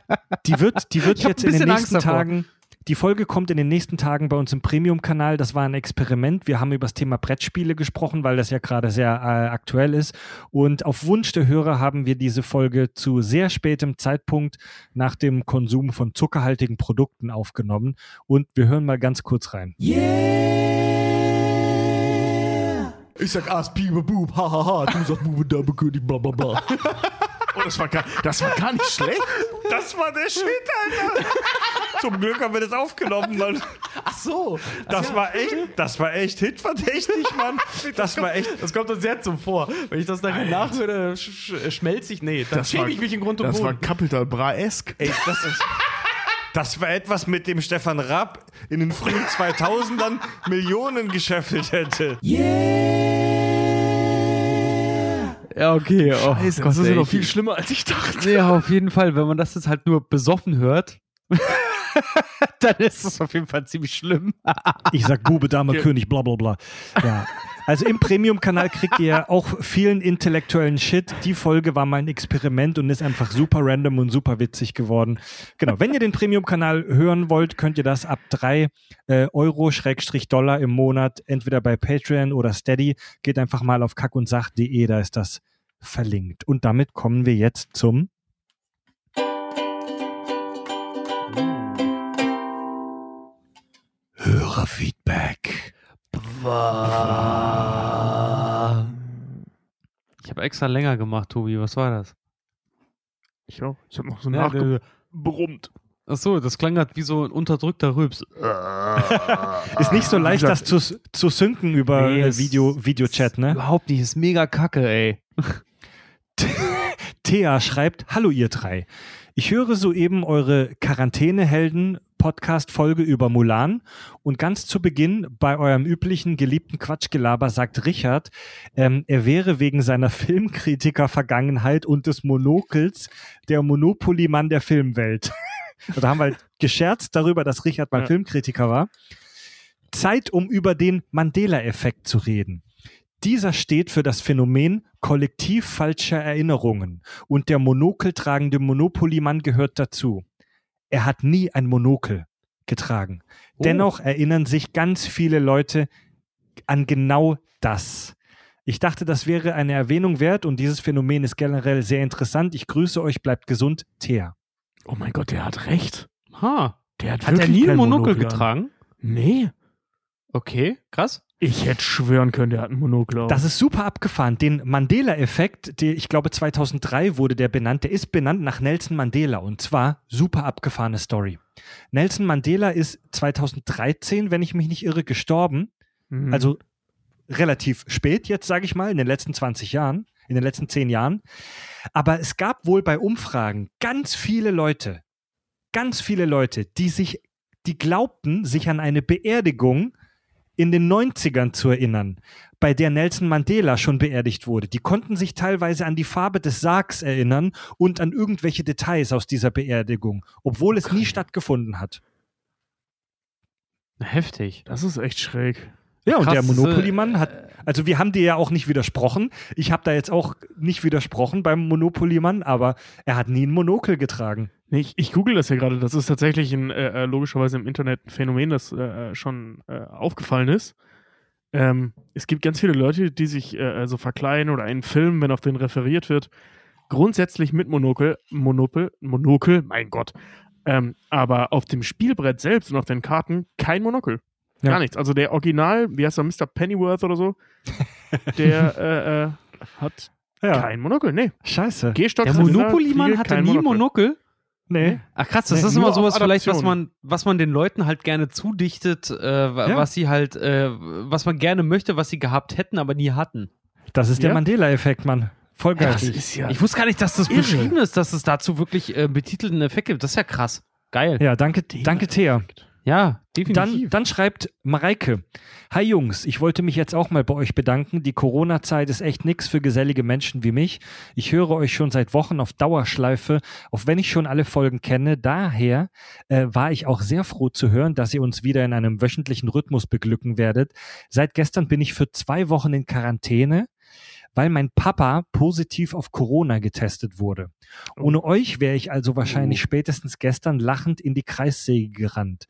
Die 0.46 0.58
wird, 0.62 0.94
die 0.94 1.04
wird 1.06 1.20
Ich 1.20 1.26
jetzt 1.26 1.44
in 1.44 1.52
den 1.52 1.68
nächsten. 1.68 2.00
Tagen. 2.00 2.46
Die 2.88 2.96
Folge 2.96 3.26
kommt 3.26 3.52
in 3.52 3.58
den 3.58 3.68
nächsten 3.68 3.98
Tagen 3.98 4.30
bei 4.30 4.38
uns 4.38 4.54
im 4.54 4.62
Premium-Kanal. 4.62 5.36
Das 5.36 5.54
war 5.54 5.66
ein 5.66 5.74
Experiment. 5.74 6.48
Wir 6.48 6.62
haben 6.62 6.72
über 6.72 6.86
das 6.86 6.94
Thema 6.94 7.18
Brettspiele 7.18 7.76
gesprochen, 7.76 8.24
weil 8.24 8.38
das 8.38 8.50
ja 8.50 8.60
gerade 8.60 8.92
sehr 8.92 9.10
äh, 9.10 9.50
aktuell 9.50 9.94
ist. 9.94 10.18
Und 10.52 10.86
auf 10.86 11.06
Wunsch 11.06 11.34
der 11.34 11.48
Hörer 11.48 11.82
haben 11.82 12.06
wir 12.06 12.16
diese 12.16 12.44
Folge 12.44 12.94
zu 12.94 13.22
sehr 13.22 13.50
spätem 13.50 13.98
Zeitpunkt 13.98 14.56
nach 14.94 15.16
dem 15.16 15.46
Konsum 15.46 15.92
von 15.92 16.16
zuckerhaltigen 16.16 16.78
Produkten 16.78 17.30
aufgenommen. 17.30 17.98
Und 18.26 18.48
wir 18.56 18.70
hören 18.70 18.86
mal 18.86 18.98
ganz 18.98 19.22
kurz 19.22 19.54
rein. 19.54 19.76
Ich 23.20 23.32
sag 23.32 23.52
Ass, 23.52 23.74
Biber, 23.74 24.02
Bub, 24.02 24.34
hahaha, 24.34 24.86
du 24.86 25.04
sagst 25.04 25.26
Bube, 25.26 25.46
da 25.46 25.62
König, 25.74 26.08
bla 26.08 26.20
bla 26.20 26.32
bla. 26.32 26.64
Oh, 27.58 27.62
das 27.66 27.78
war 27.80 27.88
gar, 27.88 28.06
das 28.24 28.42
war 28.42 28.52
gar 28.52 28.72
nicht 28.72 28.86
schlecht. 28.86 29.22
Das 29.70 29.98
war 29.98 30.14
der 30.14 30.30
Shit, 30.30 30.46
Alter. 30.46 31.26
Zum 32.02 32.20
Glück 32.20 32.40
haben 32.42 32.54
wir 32.54 32.62
das 32.62 32.72
aufgenommen, 32.74 33.38
Mann. 33.38 33.62
Ach 34.04 34.18
so, 34.18 34.60
Das 34.90 35.14
war 35.16 35.34
echt, 35.34 35.56
das 35.76 36.00
war 36.00 36.14
echt 36.14 36.40
hitverdächtig, 36.40 37.26
Mann. 37.36 37.58
Das 37.96 38.18
war 38.22 38.36
echt. 38.36 38.50
das 38.62 38.72
kommt 38.74 38.90
uns 38.92 39.02
sehr 39.02 39.22
zum 39.22 39.40
Vor. 39.40 39.68
Wenn 39.90 40.00
ich 40.00 40.06
das 40.06 40.22
nachher 40.22 40.46
nachhöre, 40.46 41.16
sch 41.18 41.30
sch 41.32 41.74
schmelze 41.74 42.14
ich. 42.14 42.22
Nee, 42.22 42.46
dann 42.50 42.60
Das 42.60 42.70
schäme 42.72 42.84
war- 42.84 42.90
ich 42.90 43.00
mich 43.00 43.14
in 43.14 43.22
Grund 43.22 43.42
und 43.42 43.48
Das 43.48 43.62
war 43.64 43.72
Boden. 43.74 43.82
Capital 43.82 44.26
Bra-esk. 44.26 44.94
Ey, 44.98 45.12
das 45.26 45.44
ist. 45.44 45.62
Das 46.54 46.80
war 46.82 46.90
etwas, 46.90 47.28
mit 47.28 47.46
dem 47.48 47.62
Stefan 47.62 48.00
Raab 48.00 48.44
in 48.70 48.80
den 48.80 48.92
frühen 48.92 49.26
2000ern 49.28 50.20
Millionen 50.48 51.08
gescheffelt 51.10 51.72
hätte. 51.72 52.18
Ja, 55.56 55.74
okay. 55.74 56.14
Oh, 56.14 56.36
Scheiße, 56.36 56.62
Gott, 56.62 56.70
das 56.72 56.78
ist 56.80 56.88
ja 56.88 56.96
noch 56.96 57.08
viel 57.08 57.24
schlimmer, 57.24 57.56
als 57.58 57.70
ich 57.72 57.84
dachte. 57.84 58.32
Ja, 58.32 58.50
auf 58.56 58.70
jeden 58.70 58.92
Fall. 58.92 59.16
Wenn 59.16 59.26
man 59.28 59.38
das 59.38 59.56
jetzt 59.56 59.68
halt 59.68 59.88
nur 59.88 60.08
besoffen 60.08 60.58
hört, 60.58 61.00
dann 62.60 62.76
ist 62.78 63.06
das 63.06 63.22
auf 63.22 63.34
jeden 63.34 63.48
Fall 63.48 63.66
ziemlich 63.68 63.94
schlimm. 63.94 64.34
Ich 64.92 65.06
sag 65.06 65.24
Bube, 65.24 65.50
Dame, 65.50 65.76
Ja. 65.76 65.82
König, 65.82 66.08
bla 66.08 66.22
bla 66.22 66.36
bla. 66.36 66.58
Ja. 67.04 67.26
Also 67.66 67.86
im 67.86 68.00
Premium-Kanal 68.00 68.70
kriegt 68.70 69.00
ihr 69.00 69.30
auch 69.30 69.46
vielen 69.62 70.00
intellektuellen 70.00 70.78
Shit. 70.78 71.14
Die 71.26 71.34
Folge 71.34 71.76
war 71.76 71.86
mal 71.86 71.98
ein 71.98 72.08
Experiment 72.08 72.80
und 72.80 72.90
ist 72.90 73.02
einfach 73.02 73.32
super 73.32 73.60
random 73.62 74.00
und 74.00 74.10
super 74.10 74.40
witzig 74.40 74.74
geworden. 74.74 75.20
Genau. 75.58 75.78
Wenn 75.80 75.94
ihr 75.94 76.00
den 76.00 76.14
Premium-Kanal 76.14 76.86
hören 76.86 77.30
wollt, 77.30 77.58
könnt 77.58 77.78
ihr 77.78 77.84
das 77.84 78.06
ab 78.06 78.20
drei 78.30 78.70
äh, 79.08 79.28
Euro 79.34 79.72
Schrägstrich 79.72 80.30
Dollar 80.30 80.60
im 80.62 80.70
Monat 80.70 81.22
entweder 81.26 81.60
bei 81.60 81.76
Patreon 81.76 82.32
oder 82.32 82.54
Steady. 82.54 82.96
Geht 83.22 83.38
einfach 83.38 83.62
mal 83.62 83.84
auf 83.84 83.96
kackundsach.de, 83.96 84.88
da 84.88 85.02
ist 85.02 85.18
das 85.18 85.42
verlinkt. 85.80 86.48
Und 86.48 86.64
damit 86.64 86.94
kommen 86.94 87.26
wir 87.26 87.36
jetzt 87.36 87.70
zum 87.74 88.10
Hörerfeedback. 94.58 95.76
Ich 100.24 100.30
habe 100.32 100.42
extra 100.42 100.66
länger 100.66 100.98
gemacht, 100.98 101.30
Tobi. 101.30 101.60
Was 101.60 101.78
war 101.78 101.92
das? 101.92 102.16
Ich 103.46 103.62
auch. 103.62 103.78
Ich 103.88 104.00
habe 104.00 104.08
noch 104.10 104.20
so 104.20 104.32
Ja, 104.32 104.48
nachgebrummt. 104.50 105.72
Ach 106.08 106.18
so, 106.18 106.40
das 106.40 106.58
klang 106.58 106.78
halt 106.78 106.96
wie 106.96 107.04
so 107.04 107.26
ein 107.26 107.32
unterdrückter 107.32 107.96
Rülps. 107.96 108.24
Ist 109.80 109.92
nicht 109.92 110.08
so 110.08 110.18
leicht, 110.18 110.42
das 110.44 110.64
zu, 110.64 110.80
zu 110.80 111.30
synken 111.30 111.76
über 111.76 112.10
Nee, 112.10 112.36
Video, 112.38 112.84
Videochat, 112.84 113.38
ne? 113.38 113.52
Überhaupt 113.52 113.90
nicht. 113.90 114.00
Ist 114.00 114.16
mega 114.16 114.48
kacke, 114.48 114.88
ey. 114.88 115.22
Thea 117.24 117.60
schreibt, 117.60 118.08
hallo 118.08 118.32
ihr 118.32 118.50
drei. 118.50 118.88
Ich 119.40 119.52
höre 119.52 119.76
soeben 119.76 120.24
eure 120.24 120.74
Quarantänehelden-Podcast-Folge 120.82 123.04
über 123.04 123.30
Mulan 123.30 123.84
und 124.24 124.40
ganz 124.40 124.66
zu 124.66 124.82
Beginn 124.82 125.28
bei 125.38 125.60
eurem 125.60 125.86
üblichen 125.86 126.38
geliebten 126.38 126.80
Quatschgelaber 126.80 127.52
sagt 127.52 127.86
Richard, 127.86 128.32
ähm, 128.76 129.04
er 129.06 129.28
wäre 129.28 129.60
wegen 129.60 129.84
seiner 129.84 130.10
Filmkritiker-Vergangenheit 130.10 131.86
und 131.86 132.08
des 132.08 132.24
Monokels 132.24 133.12
der 133.48 133.62
Monopoly-Mann 133.62 134.50
der 134.50 134.62
Filmwelt. 134.62 135.32
da 135.96 136.08
haben 136.10 136.18
wir 136.18 136.24
halt 136.24 136.44
gescherzt 136.58 137.16
darüber, 137.16 137.44
dass 137.44 137.64
Richard 137.64 137.92
mal 137.92 138.02
Ja. 138.02 138.08
Filmkritiker 138.08 138.72
war. 138.72 138.90
Zeit, 139.92 140.32
um 140.32 140.50
über 140.50 140.74
den 140.74 141.04
Mandela-Effekt 141.12 142.08
zu 142.08 142.18
reden. 142.18 142.64
Dieser 143.24 143.52
steht 143.54 143.90
für 143.90 144.04
das 144.04 144.22
Phänomen 144.22 144.86
kollektiv 145.00 145.66
falscher 145.66 146.22
Erinnerungen 146.22 147.02
und 147.28 147.50
der 147.50 147.60
monokeltragende 147.60 148.60
Monopoly-Mann 148.60 149.42
gehört 149.42 149.80
dazu. 149.80 150.24
Er 150.90 151.06
hat 151.06 151.24
nie 151.24 151.52
ein 151.54 151.66
Monokel 151.66 152.26
getragen. 152.68 153.22
Oh. 153.58 153.64
Dennoch 153.64 154.00
erinnern 154.00 154.46
sich 154.46 154.72
ganz 154.74 155.08
viele 155.08 155.40
Leute 155.40 155.88
an 156.68 156.86
genau 156.86 157.38
das. 157.60 158.14
Ich 158.66 158.80
dachte, 158.80 159.06
das 159.06 159.26
wäre 159.28 159.54
eine 159.56 159.74
Erwähnung 159.74 160.20
wert 160.20 160.46
und 160.46 160.60
dieses 160.60 160.80
Phänomen 160.80 161.24
ist 161.24 161.38
generell 161.38 161.82
sehr 161.84 162.04
interessant. 162.04 162.54
Ich 162.54 162.68
grüße 162.68 163.02
euch, 163.02 163.22
bleibt 163.22 163.48
gesund, 163.48 163.86
Thea. 164.00 164.36
Oh 164.86 164.96
mein 164.98 165.14
Gott, 165.14 165.32
der 165.32 165.46
hat 165.46 165.68
recht. 165.68 166.08
Ha. 166.42 166.80
Der 167.02 167.14
hat, 167.14 167.28
Hat 167.28 167.34
er 167.36 167.40
wirklich 167.48 167.64
nie 167.64 167.70
ein 167.70 167.78
Monokel 167.78 168.14
an. 168.14 168.20
getragen? 168.20 168.72
Nee. 169.00 169.50
Okay, 170.34 170.78
krass. 170.92 171.24
Ich 171.40 171.66
hätte 171.68 171.84
schwören 171.84 172.32
können, 172.32 172.50
der 172.50 172.62
hat 172.62 172.72
ein 172.72 172.80
Monokel. 172.80 173.20
auf. 173.20 173.30
Das 173.30 173.44
ist 173.44 173.60
super 173.60 173.86
abgefahren. 173.86 174.40
Den 174.40 174.62
Mandela-Effekt, 174.66 175.82
ich 175.82 176.10
glaube 176.10 176.32
2003 176.32 177.18
wurde 177.18 177.36
der 177.36 177.48
benannt, 177.48 177.84
der 177.84 177.92
ist 177.92 178.12
benannt 178.12 178.42
nach 178.42 178.60
Nelson 178.60 178.98
Mandela 178.98 179.38
und 179.38 179.62
zwar 179.62 180.04
super 180.08 180.46
abgefahrene 180.46 180.98
Story. 180.98 181.38
Nelson 181.92 182.26
Mandela 182.26 182.72
ist 182.72 183.00
2013, 183.12 184.32
wenn 184.32 184.42
ich 184.42 184.56
mich 184.56 184.68
nicht 184.68 184.84
irre, 184.84 185.04
gestorben. 185.04 185.72
Mhm. 186.10 186.34
Also 186.34 186.58
relativ 187.30 187.86
spät 187.88 188.28
jetzt, 188.28 188.48
sage 188.48 188.66
ich 188.66 188.74
mal, 188.74 188.90
in 188.90 188.98
den 188.98 189.08
letzten 189.08 189.34
20 189.34 189.74
Jahren, 189.74 190.08
in 190.28 190.36
den 190.36 190.44
letzten 190.44 190.68
10 190.70 190.90
Jahren. 190.90 191.22
Aber 191.94 192.20
es 192.20 192.38
gab 192.38 192.66
wohl 192.66 192.82
bei 192.82 192.98
Umfragen 192.98 193.70
ganz 193.80 194.16
viele 194.16 194.50
Leute, 194.50 195.04
ganz 195.72 196.02
viele 196.02 196.26
Leute, 196.26 196.66
die 196.66 196.90
sich, 196.90 197.22
die 197.68 197.78
glaubten, 197.78 198.44
sich 198.44 198.70
an 198.70 198.80
eine 198.80 199.04
Beerdigung 199.04 199.96
in 200.58 200.72
den 200.72 200.92
90ern 200.92 201.54
zu 201.54 201.70
erinnern, 201.70 202.20
bei 202.60 202.74
der 202.74 202.90
Nelson 202.90 203.30
Mandela 203.30 203.78
schon 203.78 204.00
beerdigt 204.00 204.48
wurde. 204.48 204.68
Die 204.68 204.80
konnten 204.80 205.16
sich 205.16 205.36
teilweise 205.36 205.86
an 205.86 205.96
die 205.96 206.04
Farbe 206.04 206.42
des 206.42 206.60
Sargs 206.60 207.04
erinnern 207.04 207.54
und 207.78 208.02
an 208.02 208.12
irgendwelche 208.12 208.64
Details 208.64 209.14
aus 209.14 209.28
dieser 209.28 209.52
Beerdigung, 209.52 210.26
obwohl 210.44 210.78
es 210.78 210.92
nie 210.92 211.06
stattgefunden 211.06 211.80
hat. 211.80 212.02
Heftig. 214.00 214.64
das 214.66 214.84
ist 214.84 214.98
echt 214.98 215.20
schräg. 215.20 215.72
Ja, 216.08 216.18
und 216.18 216.24
Krass, 216.24 216.34
der 216.34 216.42
das, 216.42 216.56
Monopoly-Mann 216.56 217.16
äh, 217.16 217.18
hat, 217.18 217.50
also 217.66 217.86
wir 217.86 218.00
haben 218.00 218.14
dir 218.14 218.22
ja 218.22 218.36
auch 218.36 218.50
nicht 218.50 218.70
widersprochen. 218.70 219.30
Ich 219.56 219.74
habe 219.74 219.84
da 219.84 219.92
jetzt 219.92 220.10
auch 220.10 220.36
nicht 220.58 220.86
widersprochen 220.86 221.44
beim 221.44 221.68
Monopoly-Mann, 221.68 222.44
aber 222.44 222.76
er 223.06 223.18
hat 223.18 223.28
nie 223.28 223.46
ein 223.46 223.52
Monokel 223.52 223.98
getragen. 223.98 224.50
Nee, 224.70 224.80
ich, 224.80 224.94
ich 224.96 225.12
google 225.12 225.36
das 225.36 225.50
ja 225.50 225.58
gerade. 225.58 225.80
Das 225.80 225.94
ist 225.94 226.06
tatsächlich 226.06 226.54
ein, 226.54 226.72
äh, 226.72 227.04
äh, 227.04 227.06
logischerweise 227.06 227.58
im 227.58 227.68
Internet 227.68 228.06
ein 228.06 228.10
Phänomen, 228.10 228.50
das 228.50 228.72
äh, 228.72 229.10
äh, 229.10 229.16
schon 229.16 229.64
äh, 229.68 229.80
aufgefallen 229.80 230.48
ist. 230.48 230.76
Ähm, 231.52 231.94
es 232.14 232.26
gibt 232.26 232.42
ganz 232.42 232.60
viele 232.62 232.74
Leute, 232.74 233.12
die 233.12 233.28
sich 233.28 233.58
äh, 233.58 233.84
äh, 233.84 233.88
so 233.88 233.98
verkleiden 233.98 234.50
oder 234.50 234.64
einen 234.64 234.84
Film, 234.84 235.22
wenn 235.22 235.32
auf 235.32 235.42
den 235.42 235.58
referiert 235.58 236.10
wird, 236.10 236.30
grundsätzlich 236.88 237.52
mit 237.52 237.68
Monokel, 237.68 238.18
Monopel, 238.30 238.92
Monokel, 239.02 239.62
mein 239.62 239.90
Gott. 239.90 240.14
Ähm, 240.66 240.96
aber 241.10 241.52
auf 241.52 241.66
dem 241.66 241.84
Spielbrett 241.84 242.40
selbst 242.40 242.72
und 242.72 242.78
auf 242.78 242.86
den 242.86 243.02
Karten 243.02 243.46
kein 243.58 243.84
Monokel. 243.84 244.22
Ja. 244.62 244.72
Gar 244.72 244.80
nichts. 244.80 244.98
Also 244.98 245.14
der 245.14 245.32
Original, 245.32 245.88
wie 245.92 246.06
heißt 246.06 246.18
er, 246.18 246.24
Mr. 246.24 246.46
Pennyworth 246.52 247.04
oder 247.04 247.16
so, 247.16 247.36
der 248.38 248.78
äh, 248.78 249.24
äh, 249.24 249.30
hat 249.80 250.12
Ja, 250.42 250.62
kein 250.62 250.80
Monokel. 250.80 251.14
Nee, 251.14 251.32
scheiße. 251.44 251.94
Gehstock 251.94 252.26
Der 252.26 252.34
Monopoly-Mann 252.34 253.18
hatte 253.18 253.42
nie 253.42 253.58
Monokel. 253.60 254.18
Nee. 254.70 255.00
Ach 255.16 255.28
krass, 255.28 255.46
das 255.46 255.62
Nee, 255.62 255.68
ist 255.70 255.76
immer 255.78 255.94
sowas 255.94 256.18
vielleicht, 256.18 256.46
was 256.48 256.62
man, 256.62 256.92
was 257.02 257.24
man 257.24 257.38
den 257.38 257.52
Leuten 257.52 257.86
halt 257.86 258.04
gerne 258.04 258.28
zudichtet, 258.28 259.10
äh, 259.10 259.46
Ja. 259.48 259.78
was 259.78 259.94
sie 259.94 260.10
halt, 260.10 260.36
äh, 260.36 260.70
was 260.70 261.26
man 261.26 261.38
gerne 261.40 261.64
möchte, 261.64 261.96
was 261.96 262.10
sie 262.10 262.20
gehabt 262.20 262.58
hätten, 262.58 262.78
aber 262.78 262.94
nie 262.94 263.12
hatten. 263.12 263.50
Das 263.94 264.10
ist 264.10 264.22
der? 264.24 264.34
Mandela-Effekt, 264.34 265.06
Mann. 265.06 265.32
Voll 265.54 265.76
geil. 265.76 265.94
Das 265.94 266.04
ist 266.04 266.36
ja. 266.36 266.50
Ich 266.50 266.62
wusste 266.62 266.78
gar 266.78 266.86
nicht, 266.86 267.02
dass 267.02 267.16
das 267.16 267.30
Irre. 267.30 267.38
beschrieben 267.40 267.78
ist, 267.78 267.96
dass 267.98 268.12
es 268.14 268.24
dazu 268.24 268.58
wirklich 268.58 268.96
äh, 268.96 269.08
betitelten 269.08 269.62
Effekt 269.62 269.88
gibt. 269.88 270.04
Das 270.04 270.12
ist 270.12 270.16
ja 270.18 270.24
krass. 270.24 270.64
Geil. 270.92 271.18
ja, 271.22 271.36
danke, 271.36 271.64
danke, 271.64 272.08
Thea. 272.08 272.42
Ja, 272.88 273.22
Dann, 273.36 273.46
definitiv. 273.46 273.90
dann 273.90 274.06
schreibt 274.06 274.50
Mareike, 274.64 275.22
Hi 275.74 275.84
Jungs, 275.84 276.24
ich 276.24 276.40
wollte 276.40 276.62
mich 276.64 276.78
jetzt 276.78 276.96
auch 276.96 277.10
mal 277.10 277.26
bei 277.26 277.34
euch 277.34 277.54
bedanken. 277.54 278.02
Die 278.02 278.14
Corona-Zeit 278.14 278.90
ist 278.90 279.02
echt 279.02 279.26
nix 279.26 279.50
für 279.50 279.60
gesellige 279.60 280.04
Menschen 280.04 280.46
wie 280.46 280.54
mich. 280.54 280.80
Ich 281.14 281.34
höre 281.34 281.50
euch 281.50 281.74
schon 281.74 281.92
seit 281.92 282.14
Wochen 282.14 282.40
auf 282.40 282.54
Dauerschleife, 282.54 283.42
auch 283.74 283.82
wenn 283.88 284.00
ich 284.00 284.10
schon 284.10 284.26
alle 284.26 284.46
Folgen 284.46 284.80
kenne. 284.80 285.18
Daher 285.18 285.90
äh, 286.30 286.46
war 286.48 286.72
ich 286.72 286.88
auch 286.88 287.02
sehr 287.02 287.26
froh 287.26 287.50
zu 287.50 287.72
hören, 287.72 287.94
dass 287.94 288.14
ihr 288.14 288.22
uns 288.22 288.44
wieder 288.44 288.64
in 288.64 288.72
einem 288.72 289.02
wöchentlichen 289.02 289.50
Rhythmus 289.50 289.86
beglücken 289.86 290.38
werdet. 290.38 290.72
Seit 291.10 291.34
gestern 291.34 291.68
bin 291.68 291.82
ich 291.82 291.94
für 291.94 292.10
zwei 292.12 292.48
Wochen 292.48 292.74
in 292.74 292.86
Quarantäne, 292.86 293.66
weil 294.36 294.50
mein 294.50 294.70
Papa 294.72 295.24
positiv 295.32 295.94
auf 295.94 296.12
Corona 296.12 296.60
getestet 296.60 297.20
wurde. 297.20 297.50
Ohne 297.98 298.24
euch 298.24 298.60
wäre 298.60 298.76
ich 298.76 298.92
also 298.92 299.16
wahrscheinlich 299.16 299.60
spätestens 299.62 300.20
gestern 300.20 300.60
lachend 300.60 301.02
in 301.02 301.14
die 301.14 301.24
Kreissäge 301.24 301.90
gerannt. 301.90 302.48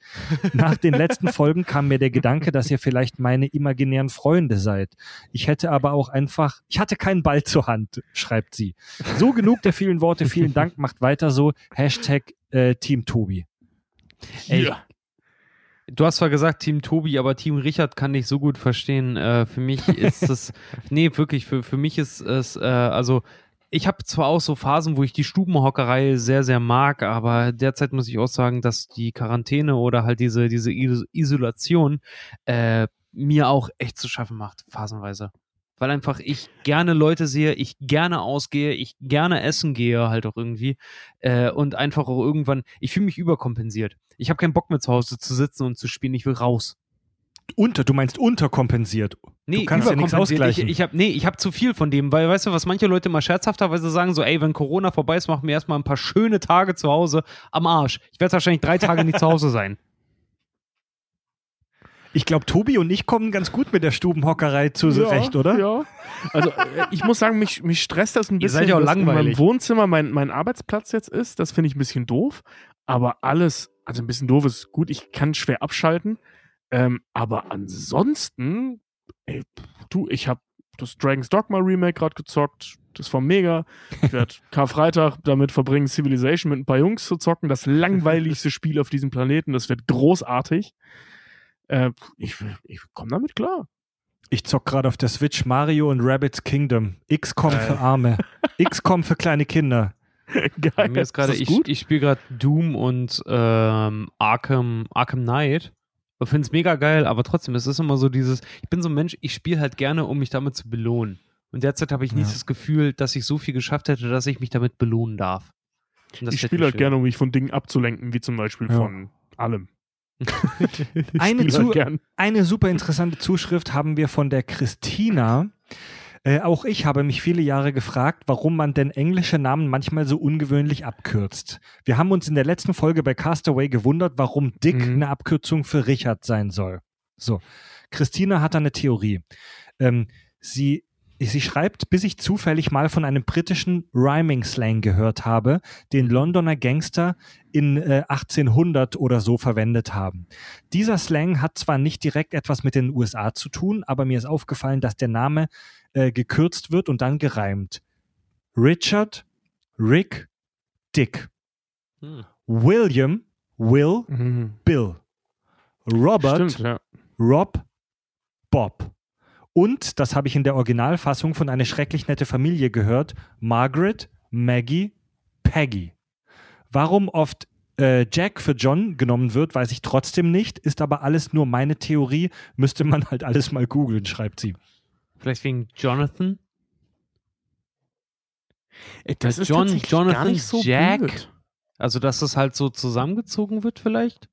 Nach 0.54 0.76
den 0.78 0.94
letzten 0.94 1.30
Folgen 1.30 1.66
kam 1.66 1.88
mir 1.88 2.00
der 2.00 2.12
Gedanke, 2.12 2.52
dass 2.52 2.70
ihr 2.70 2.80
vielleicht 2.80 3.20
meine 3.20 3.48
imaginären 3.48 4.10
Freunde 4.10 4.58
seid. 4.58 4.94
Ich 5.32 5.48
hätte 5.48 5.72
aber 5.72 5.94
auch 5.94 6.10
einfach, 6.10 6.62
ich 6.68 6.80
hatte 6.80 6.96
keinen 6.96 7.24
Ball 7.24 7.44
zur 7.44 7.68
Hand, 7.68 8.02
schreibt 8.14 8.56
sie. 8.56 8.76
So 9.18 9.32
genug 9.32 9.62
der 9.62 9.74
vielen 9.74 10.02
Worte, 10.02 10.28
vielen 10.28 10.54
Dank, 10.54 10.78
macht 10.78 11.02
weiter 11.02 11.32
so. 11.32 11.54
Hashtag 11.74 12.34
äh, 12.52 12.76
Team 12.76 13.06
Tobi. 13.06 13.46
Ey, 14.48 14.66
Ja. 14.66 14.87
Du 15.90 16.06
hast 16.06 16.18
zwar 16.18 16.30
gesagt 16.30 16.62
Team 16.62 16.82
Tobi, 16.82 17.18
aber 17.18 17.36
Team 17.36 17.58
Richard 17.58 17.96
kann 17.96 18.14
ich 18.14 18.28
so 18.28 18.40
gut 18.40 18.58
verstehen. 18.58 19.16
Äh, 19.16 19.46
für 19.46 19.62
mich 19.62 19.88
ist 19.88 20.24
es, 20.30 20.52
nee, 20.90 21.10
wirklich, 21.16 21.46
für, 21.46 21.64
für 21.64 21.78
mich 21.78 21.98
ist 21.98 22.20
es, 22.20 22.58
äh, 22.58 22.60
also 22.66 23.22
ich 23.70 23.88
habe 23.88 24.04
zwar 24.04 24.28
auch 24.28 24.42
so 24.42 24.56
Phasen, 24.56 24.98
wo 24.98 25.04
ich 25.04 25.14
die 25.14 25.24
Stubenhockerei 25.24 26.16
sehr, 26.18 26.44
sehr 26.44 26.60
mag, 26.60 27.04
aber 27.04 27.52
derzeit 27.52 27.94
muss 27.94 28.08
ich 28.08 28.18
auch 28.18 28.28
sagen, 28.28 28.62
dass 28.62 28.88
die 28.88 29.12
Quarantäne 29.12 29.76
oder 29.76 30.04
halt 30.04 30.20
diese, 30.20 30.48
diese 30.50 30.74
Is- 30.74 31.06
Isolation 31.14 32.00
äh, 32.46 32.88
mir 33.14 33.48
auch 33.50 33.70
echt 33.78 33.98
zu 33.98 34.08
schaffen 34.10 34.38
macht, 34.38 34.64
phasenweise. 34.70 35.32
Weil 35.78 35.92
einfach 35.92 36.20
ich 36.20 36.50
gerne 36.64 36.94
Leute 36.94 37.28
sehe, 37.28 37.54
ich 37.54 37.78
gerne 37.80 38.22
ausgehe, 38.22 38.74
ich 38.74 38.96
gerne 39.00 39.42
essen 39.42 39.74
gehe 39.74 40.10
halt 40.10 40.26
auch 40.26 40.36
irgendwie 40.36 40.78
äh, 41.20 41.52
und 41.52 41.76
einfach 41.76 42.08
auch 42.08 42.24
irgendwann, 42.24 42.64
ich 42.80 42.92
fühle 42.92 43.06
mich 43.06 43.18
überkompensiert. 43.18 43.96
Ich 44.18 44.30
habe 44.30 44.38
keinen 44.38 44.54
Bock 44.54 44.70
mehr 44.70 44.80
zu 44.80 44.92
Hause 44.92 45.18
zu 45.18 45.36
sitzen 45.36 45.64
und 45.64 45.78
zu 45.78 45.88
spielen, 45.88 46.14
ich 46.14 46.26
will 46.26 46.34
raus. 46.34 46.78
Unter, 47.56 47.84
du 47.84 47.94
meinst 47.94 48.18
unterkompensiert. 48.18 49.18
Nee, 49.46 49.60
du 49.60 49.66
kannst 49.66 49.90
ja 49.90 49.96
nichts 49.96 50.14
ausgleichen. 50.14 50.68
Ich, 50.68 50.74
ich 50.74 50.82
habe 50.82 50.98
nee, 50.98 51.08
ich 51.08 51.26
habe 51.26 51.38
zu 51.38 51.52
viel 51.52 51.74
von 51.74 51.90
dem, 51.90 52.12
weil 52.12 52.28
weißt 52.28 52.48
du, 52.48 52.52
was 52.52 52.66
manche 52.66 52.88
Leute 52.88 53.08
mal 53.08 53.22
scherzhafterweise 53.22 53.90
sagen, 53.90 54.14
so 54.14 54.22
ey, 54.22 54.42
wenn 54.42 54.52
Corona 54.52 54.92
vorbei 54.92 55.16
ist, 55.16 55.28
machen 55.28 55.48
wir 55.48 55.54
erstmal 55.54 55.80
ein 55.80 55.86
paar 55.86 55.96
schöne 55.96 56.42
Tage 56.42 56.76
zu 56.76 56.90
Hause 56.90 57.24
am 57.52 57.66
Arsch. 57.66 58.00
Ich 58.12 58.20
werde 58.20 58.34
wahrscheinlich 58.34 58.62
drei 58.62 58.78
Tage 58.78 59.06
nicht 59.06 59.20
zu 59.20 59.26
Hause 59.26 59.50
sein. 59.50 59.78
Ich 62.18 62.26
glaube, 62.26 62.48
Tobi 62.48 62.80
und 62.80 62.90
ich 62.90 63.06
kommen 63.06 63.32
ganz 63.32 63.52
gut 63.52 63.72
mit 63.72 63.84
der 63.84 63.92
Stubenhockerei 63.92 64.70
zurecht, 64.70 65.36
oder? 65.36 65.60
Ja. 65.60 65.86
Also 66.34 66.50
äh, 66.50 66.88
ich 66.90 67.04
muss 67.04 67.20
sagen, 67.20 67.38
mich, 67.38 67.62
mich 67.62 67.84
stresst 67.84 68.16
das 68.16 68.32
ein 68.32 68.38
Ihr 68.38 68.48
bisschen, 68.48 68.62
seid 68.62 68.70
ja 68.70 68.78
auch 68.78 68.82
langweilig. 68.82 69.38
meinem 69.38 69.38
Wohnzimmer 69.38 69.86
mein, 69.86 70.10
mein 70.10 70.32
Arbeitsplatz 70.32 70.92
jetzt 70.94 71.10
ist. 71.10 71.40
Das 71.40 71.52
finde 71.52 71.68
ich 71.68 71.76
ein 71.76 71.78
bisschen 71.78 72.08
doof. 72.08 72.42
Aber 72.88 73.18
alles, 73.24 73.70
also 73.86 74.02
ein 74.02 74.08
bisschen 74.08 74.28
doof 74.28 74.46
ist 74.46 74.72
gut, 74.72 74.90
ich 74.90 75.12
kann 75.12 75.36
schwer 75.36 75.62
abschalten. 75.62 76.18
Ähm, 76.72 77.02
aber 77.14 77.52
ansonsten, 77.52 78.82
ey, 79.28 79.44
du, 79.92 80.08
ich 80.10 80.28
habe 80.28 80.42
das 80.80 80.98
Dragon's 80.98 81.30
Dogma 81.30 81.60
Remake 81.60 82.00
gerade 82.00 82.16
gezockt. 82.16 82.78
Das 82.96 83.14
war 83.14 83.22
mega. 83.22 83.64
Ich 84.02 84.12
werde 84.12 84.34
Karfreitag 84.52 85.18
damit 85.24 85.52
verbringen, 85.52 85.86
Civilization 85.86 86.50
mit 86.50 86.62
ein 86.62 86.66
paar 86.66 86.80
Jungs 86.80 87.06
zu 87.06 87.18
zocken. 87.18 87.48
Das 87.48 87.66
langweiligste 87.68 88.50
Spiel 88.50 88.80
auf 88.80 88.90
diesem 88.90 89.12
Planeten. 89.12 89.54
Das 89.54 89.70
wird 89.70 89.86
großartig. 89.86 90.74
Äh, 91.68 91.92
ich 92.18 92.36
ich 92.64 92.80
komme 92.94 93.12
damit 93.12 93.36
klar. 93.36 93.68
Ich 94.30 94.44
zock 94.44 94.66
gerade 94.66 94.88
auf 94.88 94.98
der 94.98 95.10
Switch 95.10 95.46
Mario 95.46 95.90
und 95.90 96.02
Rabbit's 96.02 96.44
Kingdom. 96.44 96.96
XCOM 97.14 97.52
für 97.52 97.80
Arme. 97.80 98.18
XCOM 98.64 99.04
für 99.04 99.16
kleine 99.16 99.46
Kinder. 99.46 99.94
Geil. 100.60 100.72
Bei 100.76 100.90
mir 100.90 101.02
ist 101.02 101.14
gerade, 101.14 101.34
ich, 101.34 101.48
gut? 101.48 101.70
ich 101.70 101.80
spiele 101.80 102.02
gerade 102.02 102.22
Doom 102.30 102.76
und 102.76 103.24
ähm, 103.26 104.10
Arkham, 104.20 104.86
Arkham 104.92 105.22
Knight. 105.24 105.72
Ich 106.22 106.28
finde 106.30 106.46
es 106.46 106.52
mega 106.52 106.76
geil, 106.76 107.06
aber 107.06 107.24
trotzdem, 107.24 107.56
es 107.56 107.68
ist 107.68 107.80
immer 107.80 107.96
so 107.96 108.10
dieses, 108.10 108.42
ich 108.62 108.70
bin 108.70 108.82
so 108.82 108.90
ein 108.90 108.96
Mensch, 108.96 109.16
ich 109.22 109.34
spiele 109.34 109.62
halt 109.62 109.78
gerne, 109.78 110.04
um 110.06 110.18
mich 110.18 110.30
damit 110.30 110.56
zu 110.56 110.70
belohnen. 110.70 111.20
Und 111.52 111.64
derzeit 111.64 111.94
habe 111.94 112.04
ich 112.04 112.12
nicht 112.14 112.28
Ja. 112.28 112.34
das 112.34 112.46
Gefühl, 112.46 112.92
dass 112.92 113.16
ich 113.16 113.24
so 113.24 113.38
viel 113.38 113.54
geschafft 113.54 113.88
hätte, 113.88 114.10
dass 114.10 114.26
ich 114.28 114.42
mich 114.42 114.50
damit 114.50 114.78
belohnen 114.78 115.16
darf. 115.16 115.54
Ich 116.20 116.42
spiele 116.42 116.66
halt 116.66 116.74
schwer. 116.74 116.80
gerne, 116.80 116.96
um 116.98 117.04
mich 117.04 117.16
von 117.16 117.32
Dingen 117.32 117.52
abzulenken, 117.52 118.14
wie 118.14 118.20
zum 118.20 118.36
Beispiel 118.36 118.68
Ja. 118.70 118.76
von 118.76 119.10
allem. 119.38 119.70
Eine, 121.20 121.48
zu, 121.48 121.72
eine 122.16 122.44
super 122.44 122.70
interessante 122.70 123.18
Zuschrift 123.18 123.74
haben 123.74 123.98
wir 123.98 124.08
von 124.08 124.30
der 124.30 124.44
Christina. 124.44 125.50
Äh, 126.24 126.42
auch 126.42 126.66
ich 126.66 126.86
habe 126.86 127.04
mich 127.04 127.22
viele 127.22 127.42
Jahre 127.42 127.72
gefragt, 127.72 128.24
warum 128.28 128.56
man 128.56 128.74
denn 128.74 128.92
englische 128.92 129.38
Namen 129.38 129.68
manchmal 129.68 130.06
so 130.06 130.18
ungewöhnlich 130.18 130.86
abkürzt. 130.86 131.60
Wir 131.86 131.98
haben 131.98 132.12
uns 132.12 132.28
in 132.28 132.36
der 132.36 132.44
letzten 132.46 132.74
Folge 132.74 133.04
bei 133.04 133.14
Castaway 133.14 133.70
gewundert, 133.70 134.14
warum 134.18 134.54
Dick 134.64 134.76
Mhm. 134.86 134.94
eine 134.96 135.10
Abkürzung 135.10 135.64
für 135.64 135.88
Richard 135.88 136.26
sein 136.26 136.50
soll. 136.50 136.82
So, 137.16 137.40
Christina 137.92 138.42
hat 138.42 138.56
da 138.56 138.58
eine 138.58 138.72
Theorie. 138.72 139.22
Ähm, 139.80 140.08
sie, 140.40 140.84
sie 141.20 141.42
schreibt, 141.42 141.90
bis 141.90 142.04
ich 142.04 142.18
zufällig 142.18 142.72
mal 142.72 142.90
von 142.90 143.06
einem 143.06 143.24
britischen 143.24 143.88
Rhyming-Slang 143.94 144.82
gehört 144.82 145.26
habe, 145.26 145.62
den 145.94 146.08
Londoner 146.10 146.56
Gangster 146.56 147.16
in 147.58 147.78
äh, 147.78 148.04
1800 148.08 148.96
oder 148.96 149.20
so 149.20 149.38
verwendet 149.38 149.94
haben. 149.94 150.28
Dieser 150.74 150.98
Slang 150.98 151.42
hat 151.42 151.58
zwar 151.58 151.78
nicht 151.78 152.04
direkt 152.04 152.34
etwas 152.34 152.64
mit 152.64 152.76
den 152.76 152.92
USA 152.96 153.34
zu 153.34 153.50
tun, 153.50 153.84
aber 153.86 154.06
mir 154.06 154.18
ist 154.18 154.26
aufgefallen, 154.26 154.80
dass 154.82 154.96
der 154.96 155.08
Name 155.08 155.48
äh, 155.94 156.12
gekürzt 156.12 156.72
wird 156.72 156.90
und 156.90 157.02
dann 157.02 157.18
gereimt. 157.18 157.82
Richard, 158.56 159.26
Rick, 159.80 160.28
Dick. 160.96 161.30
Hm. 162.02 162.24
William, 162.46 163.24
Will, 163.58 164.04
Mhm. 164.08 164.54
Bill. 164.64 164.96
Robert, 165.92 166.52
Stimmt, 166.52 166.60
ja. 166.60 166.80
Rob, 167.20 167.64
Bob. 168.52 168.92
Und, 169.54 170.00
das 170.00 170.16
habe 170.16 170.28
ich 170.28 170.36
in 170.36 170.44
der 170.44 170.56
Originalfassung 170.56 171.34
von 171.34 171.50
einer 171.50 171.66
schrecklich 171.66 172.08
nette 172.08 172.28
Familie 172.28 172.70
gehört, 172.70 173.16
Margaret, 173.40 174.10
Maggie, 174.30 174.94
Peggy. 175.42 175.94
Warum 176.72 177.10
oft 177.10 177.48
äh, 177.80 178.06
Jack 178.12 178.42
für 178.42 178.54
John 178.54 178.98
genommen 178.98 179.34
wird, 179.34 179.56
weiß 179.56 179.72
ich 179.72 179.82
trotzdem 179.82 180.32
nicht, 180.32 180.60
ist 180.60 180.82
aber 180.82 181.04
alles 181.04 181.34
nur 181.34 181.46
meine 181.46 181.76
Theorie, 181.76 182.30
müsste 182.56 182.84
man 182.84 183.06
halt 183.06 183.24
alles 183.24 183.52
mal 183.52 183.68
googeln, 183.68 184.06
schreibt 184.06 184.40
sie. 184.40 184.56
Vielleicht 185.18 185.44
wegen 185.44 185.68
Jonathan? 185.76 186.40
Ey, 189.04 189.16
das 189.18 189.40
ist 189.40 189.48
John, 189.50 189.60
tatsächlich 189.60 189.92
Jonathan, 189.92 190.24
gar 190.24 190.32
nicht 190.32 190.44
so 190.44 190.62
Jack. 190.62 191.00
blöd. 191.00 191.34
Also, 191.80 192.00
dass 192.00 192.22
es 192.22 192.36
halt 192.38 192.56
so 192.56 192.70
zusammengezogen 192.70 193.64
wird, 193.64 193.80
vielleicht? 193.80 194.30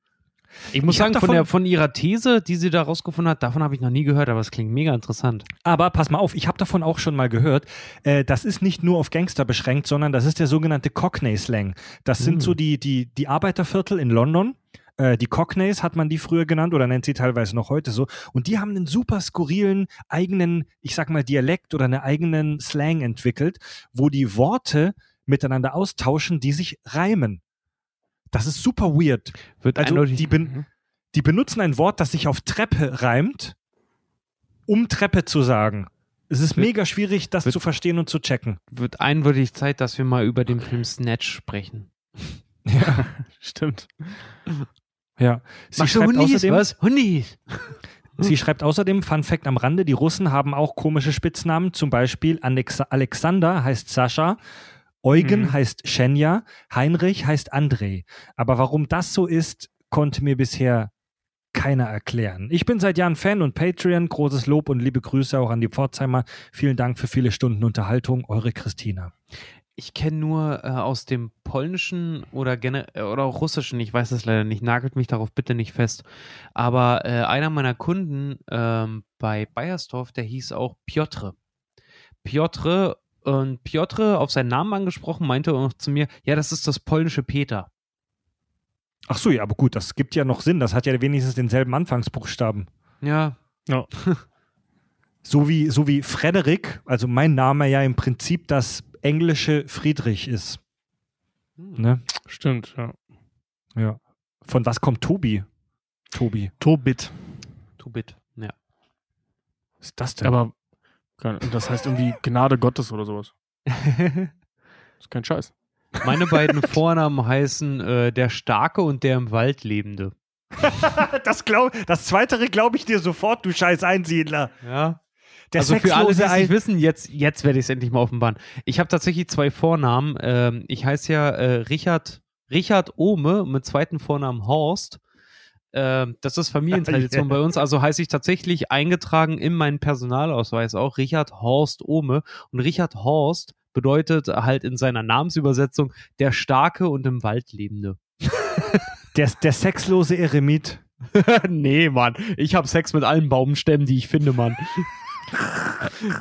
Ich 0.73 0.83
muss 0.83 0.95
Ich 0.95 0.99
sagen, 0.99 1.15
von, 1.15 1.31
der, 1.31 1.45
von 1.45 1.67
ihrer 1.67 1.93
These, 1.93 2.41
die 2.41 2.57
sie 2.57 2.71
da 2.71 2.83
rausgefunden 2.83 3.31
hat, 3.31 3.43
davon 3.43 3.63
habe 3.63 3.75
ich 3.75 3.81
noch 3.81 3.91
nie 3.91 4.05
gehört, 4.05 4.29
aber 4.29 4.41
es 4.41 4.51
klingt 4.51 4.73
mega 4.73 4.95
interessant. 4.95 5.45
Aber 5.63 5.91
pass 5.91 6.11
mal 6.11 6.19
auf, 6.19 6.35
ich 6.35 6.49
habe 6.49 6.59
davon 6.59 6.83
auch 6.83 6.99
schon 6.99 7.17
mal 7.17 7.29
gehört. 7.29 7.67
Äh, 8.03 8.25
das 8.25 8.45
ist 8.45 8.63
nicht 8.63 8.83
nur 8.83 8.99
auf 8.99 9.11
Gangster 9.11 9.45
beschränkt, 9.45 9.87
sondern 9.87 10.13
das 10.13 10.25
ist 10.25 10.39
der 10.39 10.47
sogenannte 10.47 10.91
Cockney-Slang. 10.91 11.75
Das 12.05 12.19
sind 12.19 12.43
so 12.43 12.55
die, 12.55 12.79
die, 12.79 13.07
die 13.07 13.29
Arbeiterviertel 13.29 13.99
in 13.99 14.11
London. 14.11 14.55
Äh, 14.97 15.17
die 15.17 15.27
Cockneys 15.27 15.83
hat 15.83 15.97
man 15.97 16.09
die 16.09 16.19
früher 16.19 16.47
genannt 16.47 16.75
oder 16.75 16.87
nennt 16.87 17.05
sie 17.05 17.15
teilweise 17.15 17.55
noch 17.57 17.71
heute 17.71 17.91
so. 17.91 18.07
Und 18.33 18.47
die 18.47 18.59
haben 18.59 18.71
einen 18.71 18.87
super 18.87 19.21
skurrilen 19.21 19.87
eigenen, 20.09 20.65
ich 20.81 20.95
sag 20.95 21.11
mal, 21.11 21.25
Dialekt 21.25 21.75
oder 21.75 21.87
einen 21.87 22.01
eigenen 22.01 22.61
Slang 22.61 23.01
entwickelt, 23.01 23.59
wo 23.93 24.09
die 24.09 24.37
Worte 24.37 24.95
miteinander 25.27 25.75
austauschen, 25.75 26.41
die 26.41 26.53
sich 26.53 26.79
reimen. 26.85 27.41
Das 28.35 28.47
ist 28.47 28.63
super 28.63 28.95
weird. 28.95 29.33
Wird 29.63 29.79
Also 29.79 30.05
die, 30.05 30.27
ben 30.27 30.67
die 31.15 31.23
benutzen 31.23 31.61
ein 31.61 31.79
Wort, 31.79 32.01
das 32.01 32.11
sich 32.13 32.27
auf 32.27 32.41
Treppe 32.41 33.01
reimt, 33.03 33.55
um 34.67 34.89
Treppe 34.89 35.25
zu 35.25 35.43
sagen. 35.43 35.87
Es 36.29 36.41
ist 36.41 36.57
Wird- 36.57 36.67
mega 36.67 36.85
schwierig, 36.87 37.31
das 37.31 37.45
wird- 37.45 37.53
zu 37.53 37.61
verstehen 37.61 37.99
und 37.99 38.09
zu 38.11 38.19
checken. 38.19 38.59
wird 38.71 39.01
eindeutig 39.01 39.55
Zeit, 39.55 39.81
dass 39.81 39.97
wir 39.99 40.05
mal 40.05 40.25
über 40.25 40.45
den 40.45 40.61
Film 40.61 40.85
Snatch 40.85 41.29
sprechen. 41.31 41.91
Ja, 42.67 43.05
Stimmt. 43.41 43.89
ja. 45.19 45.43
Sie 45.71 45.83
Machst 45.83 45.95
du 45.95 45.99
schreibt 46.01 46.17
Hundis? 46.17 46.35
außerdem, 46.37 46.55
Was? 46.55 46.81
Hundis? 46.81 47.39
Sie 48.17 48.37
schreibt 48.39 48.63
außerdem, 48.63 49.03
Fun 49.03 49.23
Fact 49.23 49.47
am 49.47 49.59
Rande, 49.59 49.85
die 49.85 49.93
Russen 49.93 50.33
haben 50.33 50.55
auch 50.55 50.75
komische 50.75 51.13
Spitznamen, 51.13 51.75
zum 51.75 51.91
Beispiel 51.91 52.39
Alex 52.41 52.81
Alexander 52.81 53.65
heißt 53.65 53.91
Sascha, 53.91 54.39
Eugen 55.05 55.43
Mhm. 55.43 55.53
heißt 55.53 55.87
Schenja, 55.87 56.45
Heinrich 56.75 57.27
heißt 57.27 57.53
André. 57.55 58.05
Aber 58.37 58.59
warum 58.59 58.89
das 58.89 59.15
so 59.15 59.27
ist, 59.27 59.71
konnte 59.91 60.25
mir 60.25 60.37
bisher 60.37 60.91
keiner 61.53 61.85
erklären. 61.85 62.49
Ich 62.51 62.67
bin 62.67 62.81
seit 62.81 62.99
Jahren 62.99 63.15
Fan 63.15 63.41
und 63.41 63.55
Patreon. 63.55 64.09
Großes 64.09 64.47
Lob 64.47 64.69
und 64.69 64.81
liebe 64.81 65.01
Grüße 65.01 65.39
auch 65.39 65.51
an 65.51 65.61
die 65.61 65.69
Pforzheimer. 65.69 66.25
Vielen 66.53 66.77
Dank 66.77 66.99
für 66.99 67.07
viele 67.07 67.31
Stunden 67.31 67.63
Unterhaltung. 67.63 68.25
Eure 68.29 68.51
Christina. 68.51 69.13
Ich 69.77 69.93
kenne 69.95 70.17
nur 70.17 70.65
äh, 70.65 70.69
aus 70.69 71.05
dem 71.05 71.33
polnischen 71.45 72.25
oder, 72.33 72.63
äh, 72.63 73.03
oder 73.03 73.25
auch 73.25 73.41
russischen, 73.41 73.79
ich 73.81 73.93
weiß 73.93 74.13
es 74.13 74.25
leider 74.25 74.45
nicht, 74.45 74.63
nagelt 74.63 74.97
mich 74.97 75.07
darauf 75.09 75.33
bitte 75.33 75.55
nicht 75.55 75.73
fest. 75.73 76.03
Aber 76.55 77.03
äh, 77.05 77.23
einer 77.25 77.51
meiner 77.51 77.75
Kunden 77.75 78.39
ähm, 78.51 79.05
bei 79.19 79.47
Bayersdorf, 79.47 80.13
der 80.13 80.25
hieß 80.25 80.53
auch 80.53 80.77
Piotr. 80.87 81.35
Piotr 82.25 82.97
und 83.25 83.63
Piotr 83.65 84.21
auf 84.21 84.31
seinen 84.31 84.49
Namen 84.49 84.73
angesprochen, 84.73 85.27
meinte 85.27 85.55
auch 85.55 85.73
zu 85.73 85.91
mir, 85.91 86.09
ja, 86.23 86.37
das 86.37 86.53
ist 86.53 86.67
das 86.67 86.79
polnische 86.79 87.23
Peter. 87.23 87.71
Ach 89.09 89.19
so, 89.19 89.31
ja, 89.31 89.43
aber 89.43 89.55
gut, 89.55 89.77
das 89.77 89.95
gibt 89.95 90.15
ja 90.15 90.25
noch 90.25 90.41
Sinn. 90.41 90.61
Das 90.61 90.73
hat 90.73 90.87
ja 90.87 91.01
wenigstens 91.01 91.35
denselben 91.35 91.75
Anfangsbuchstaben. 91.75 92.69
Ja, 93.03 93.37
So 95.27 95.49
wie, 95.49 95.71
so 95.71 95.87
wie 95.87 96.03
Frederik, 96.03 96.83
also 96.85 97.09
mein 97.09 97.35
Name 97.35 97.67
ja 97.69 97.83
im 97.83 97.95
Prinzip 97.95 98.47
das 98.47 98.85
englische 99.01 99.67
Friedrich 99.69 100.29
ist. 100.29 100.61
Ne? 101.57 102.03
Stimmt, 102.27 102.75
ja. 102.77 102.93
Ja. 103.75 104.01
Von 104.43 104.67
was 104.67 104.83
kommt 104.83 105.01
Tobi? 105.01 105.43
Tobi. 106.11 106.53
Tobit. 106.61 107.11
Tubit. 107.79 108.17
Ja. 108.37 108.51
Was 109.79 109.87
ist 109.87 110.01
das 110.01 110.15
denn? 110.15 110.29
Aber 110.29 110.53
das 111.19 111.71
heißt 111.71 111.87
irgendwie 111.87 112.15
Gnade 112.23 112.59
Gottes 112.59 112.93
oder 112.93 113.05
sowas. 113.05 113.33
ist 114.99 115.11
kein 115.11 115.25
Scheiß. 115.25 115.53
Meine 116.05 116.27
beiden 116.27 116.63
Vornamen 116.69 117.25
heißen 117.27 117.81
äh, 117.81 118.13
der 118.13 118.29
Starke 118.29 118.83
und 118.83 119.03
der 119.03 119.17
im 119.17 119.31
Wald 119.31 119.65
Lebende. 119.65 120.13
das, 121.25 121.45
glaub, 121.45 121.73
das 121.87 122.07
Zweitere 122.07 122.47
glaube 122.47 122.77
ich 122.77 122.85
dir 122.85 122.99
sofort, 122.99 123.45
du 123.47 123.53
scheiß 123.53 123.83
Einsiedler. 123.83 124.51
Ja. 124.65 125.01
Der 125.53 125.61
also 125.61 125.77
für 125.77 125.95
alle, 125.95 126.15
die 126.15 126.23
es 126.23 126.33
nicht 126.33 126.49
wissen, 126.49 126.79
jetzt, 126.79 127.09
jetzt 127.09 127.45
werde 127.45 127.59
ich 127.59 127.67
es 127.67 127.71
endlich 127.71 127.93
mal 127.93 128.01
offenbaren. 128.01 128.37
Ich 128.65 128.81
habe 128.81 128.89
tatsächlich 128.89 129.29
zwei 129.29 129.51
Vornamen. 129.51 130.17
Ähm, 130.21 130.65
ich 130.69 130.85
heiße 130.85 131.13
ja 131.13 131.29
äh, 131.31 131.55
Richard, 131.63 132.23
Richard 132.51 132.93
Ohme 132.97 133.45
mit 133.45 133.65
zweiten 133.65 133.99
Vornamen 133.99 134.47
Horst. 134.47 135.01
Ähm, 135.75 136.17
das 136.21 136.39
ist 136.39 136.49
Familientradition 136.51 137.29
bei 137.29 137.41
uns. 137.41 137.59
Also 137.59 137.83
heiße 137.83 138.01
ich 138.01 138.09
tatsächlich 138.09 138.71
eingetragen 138.71 139.39
in 139.39 139.55
meinen 139.55 139.81
Personalausweis 139.81 140.75
auch 140.75 140.97
Richard 140.97 141.33
Horst 141.33 141.83
Ohme. 141.85 142.23
Und 142.53 142.61
Richard 142.61 142.95
Horst 142.95 143.55
bedeutet 143.75 144.29
halt 144.29 144.65
in 144.65 144.77
seiner 144.77 145.03
Namensübersetzung 145.03 145.93
der 146.21 146.33
Starke 146.33 146.89
und 146.89 147.05
im 147.07 147.23
Wald 147.23 147.53
Lebende. 147.53 147.99
der, 149.17 149.31
der 149.43 149.53
sexlose 149.53 150.17
Eremit. 150.17 150.81
nee, 151.49 151.91
Mann. 151.91 152.15
Ich 152.37 152.55
habe 152.55 152.69
Sex 152.69 152.93
mit 152.93 153.03
allen 153.03 153.29
Baumstämmen, 153.29 153.87
die 153.87 153.99
ich 153.99 154.09
finde, 154.09 154.33
Mann. 154.33 154.57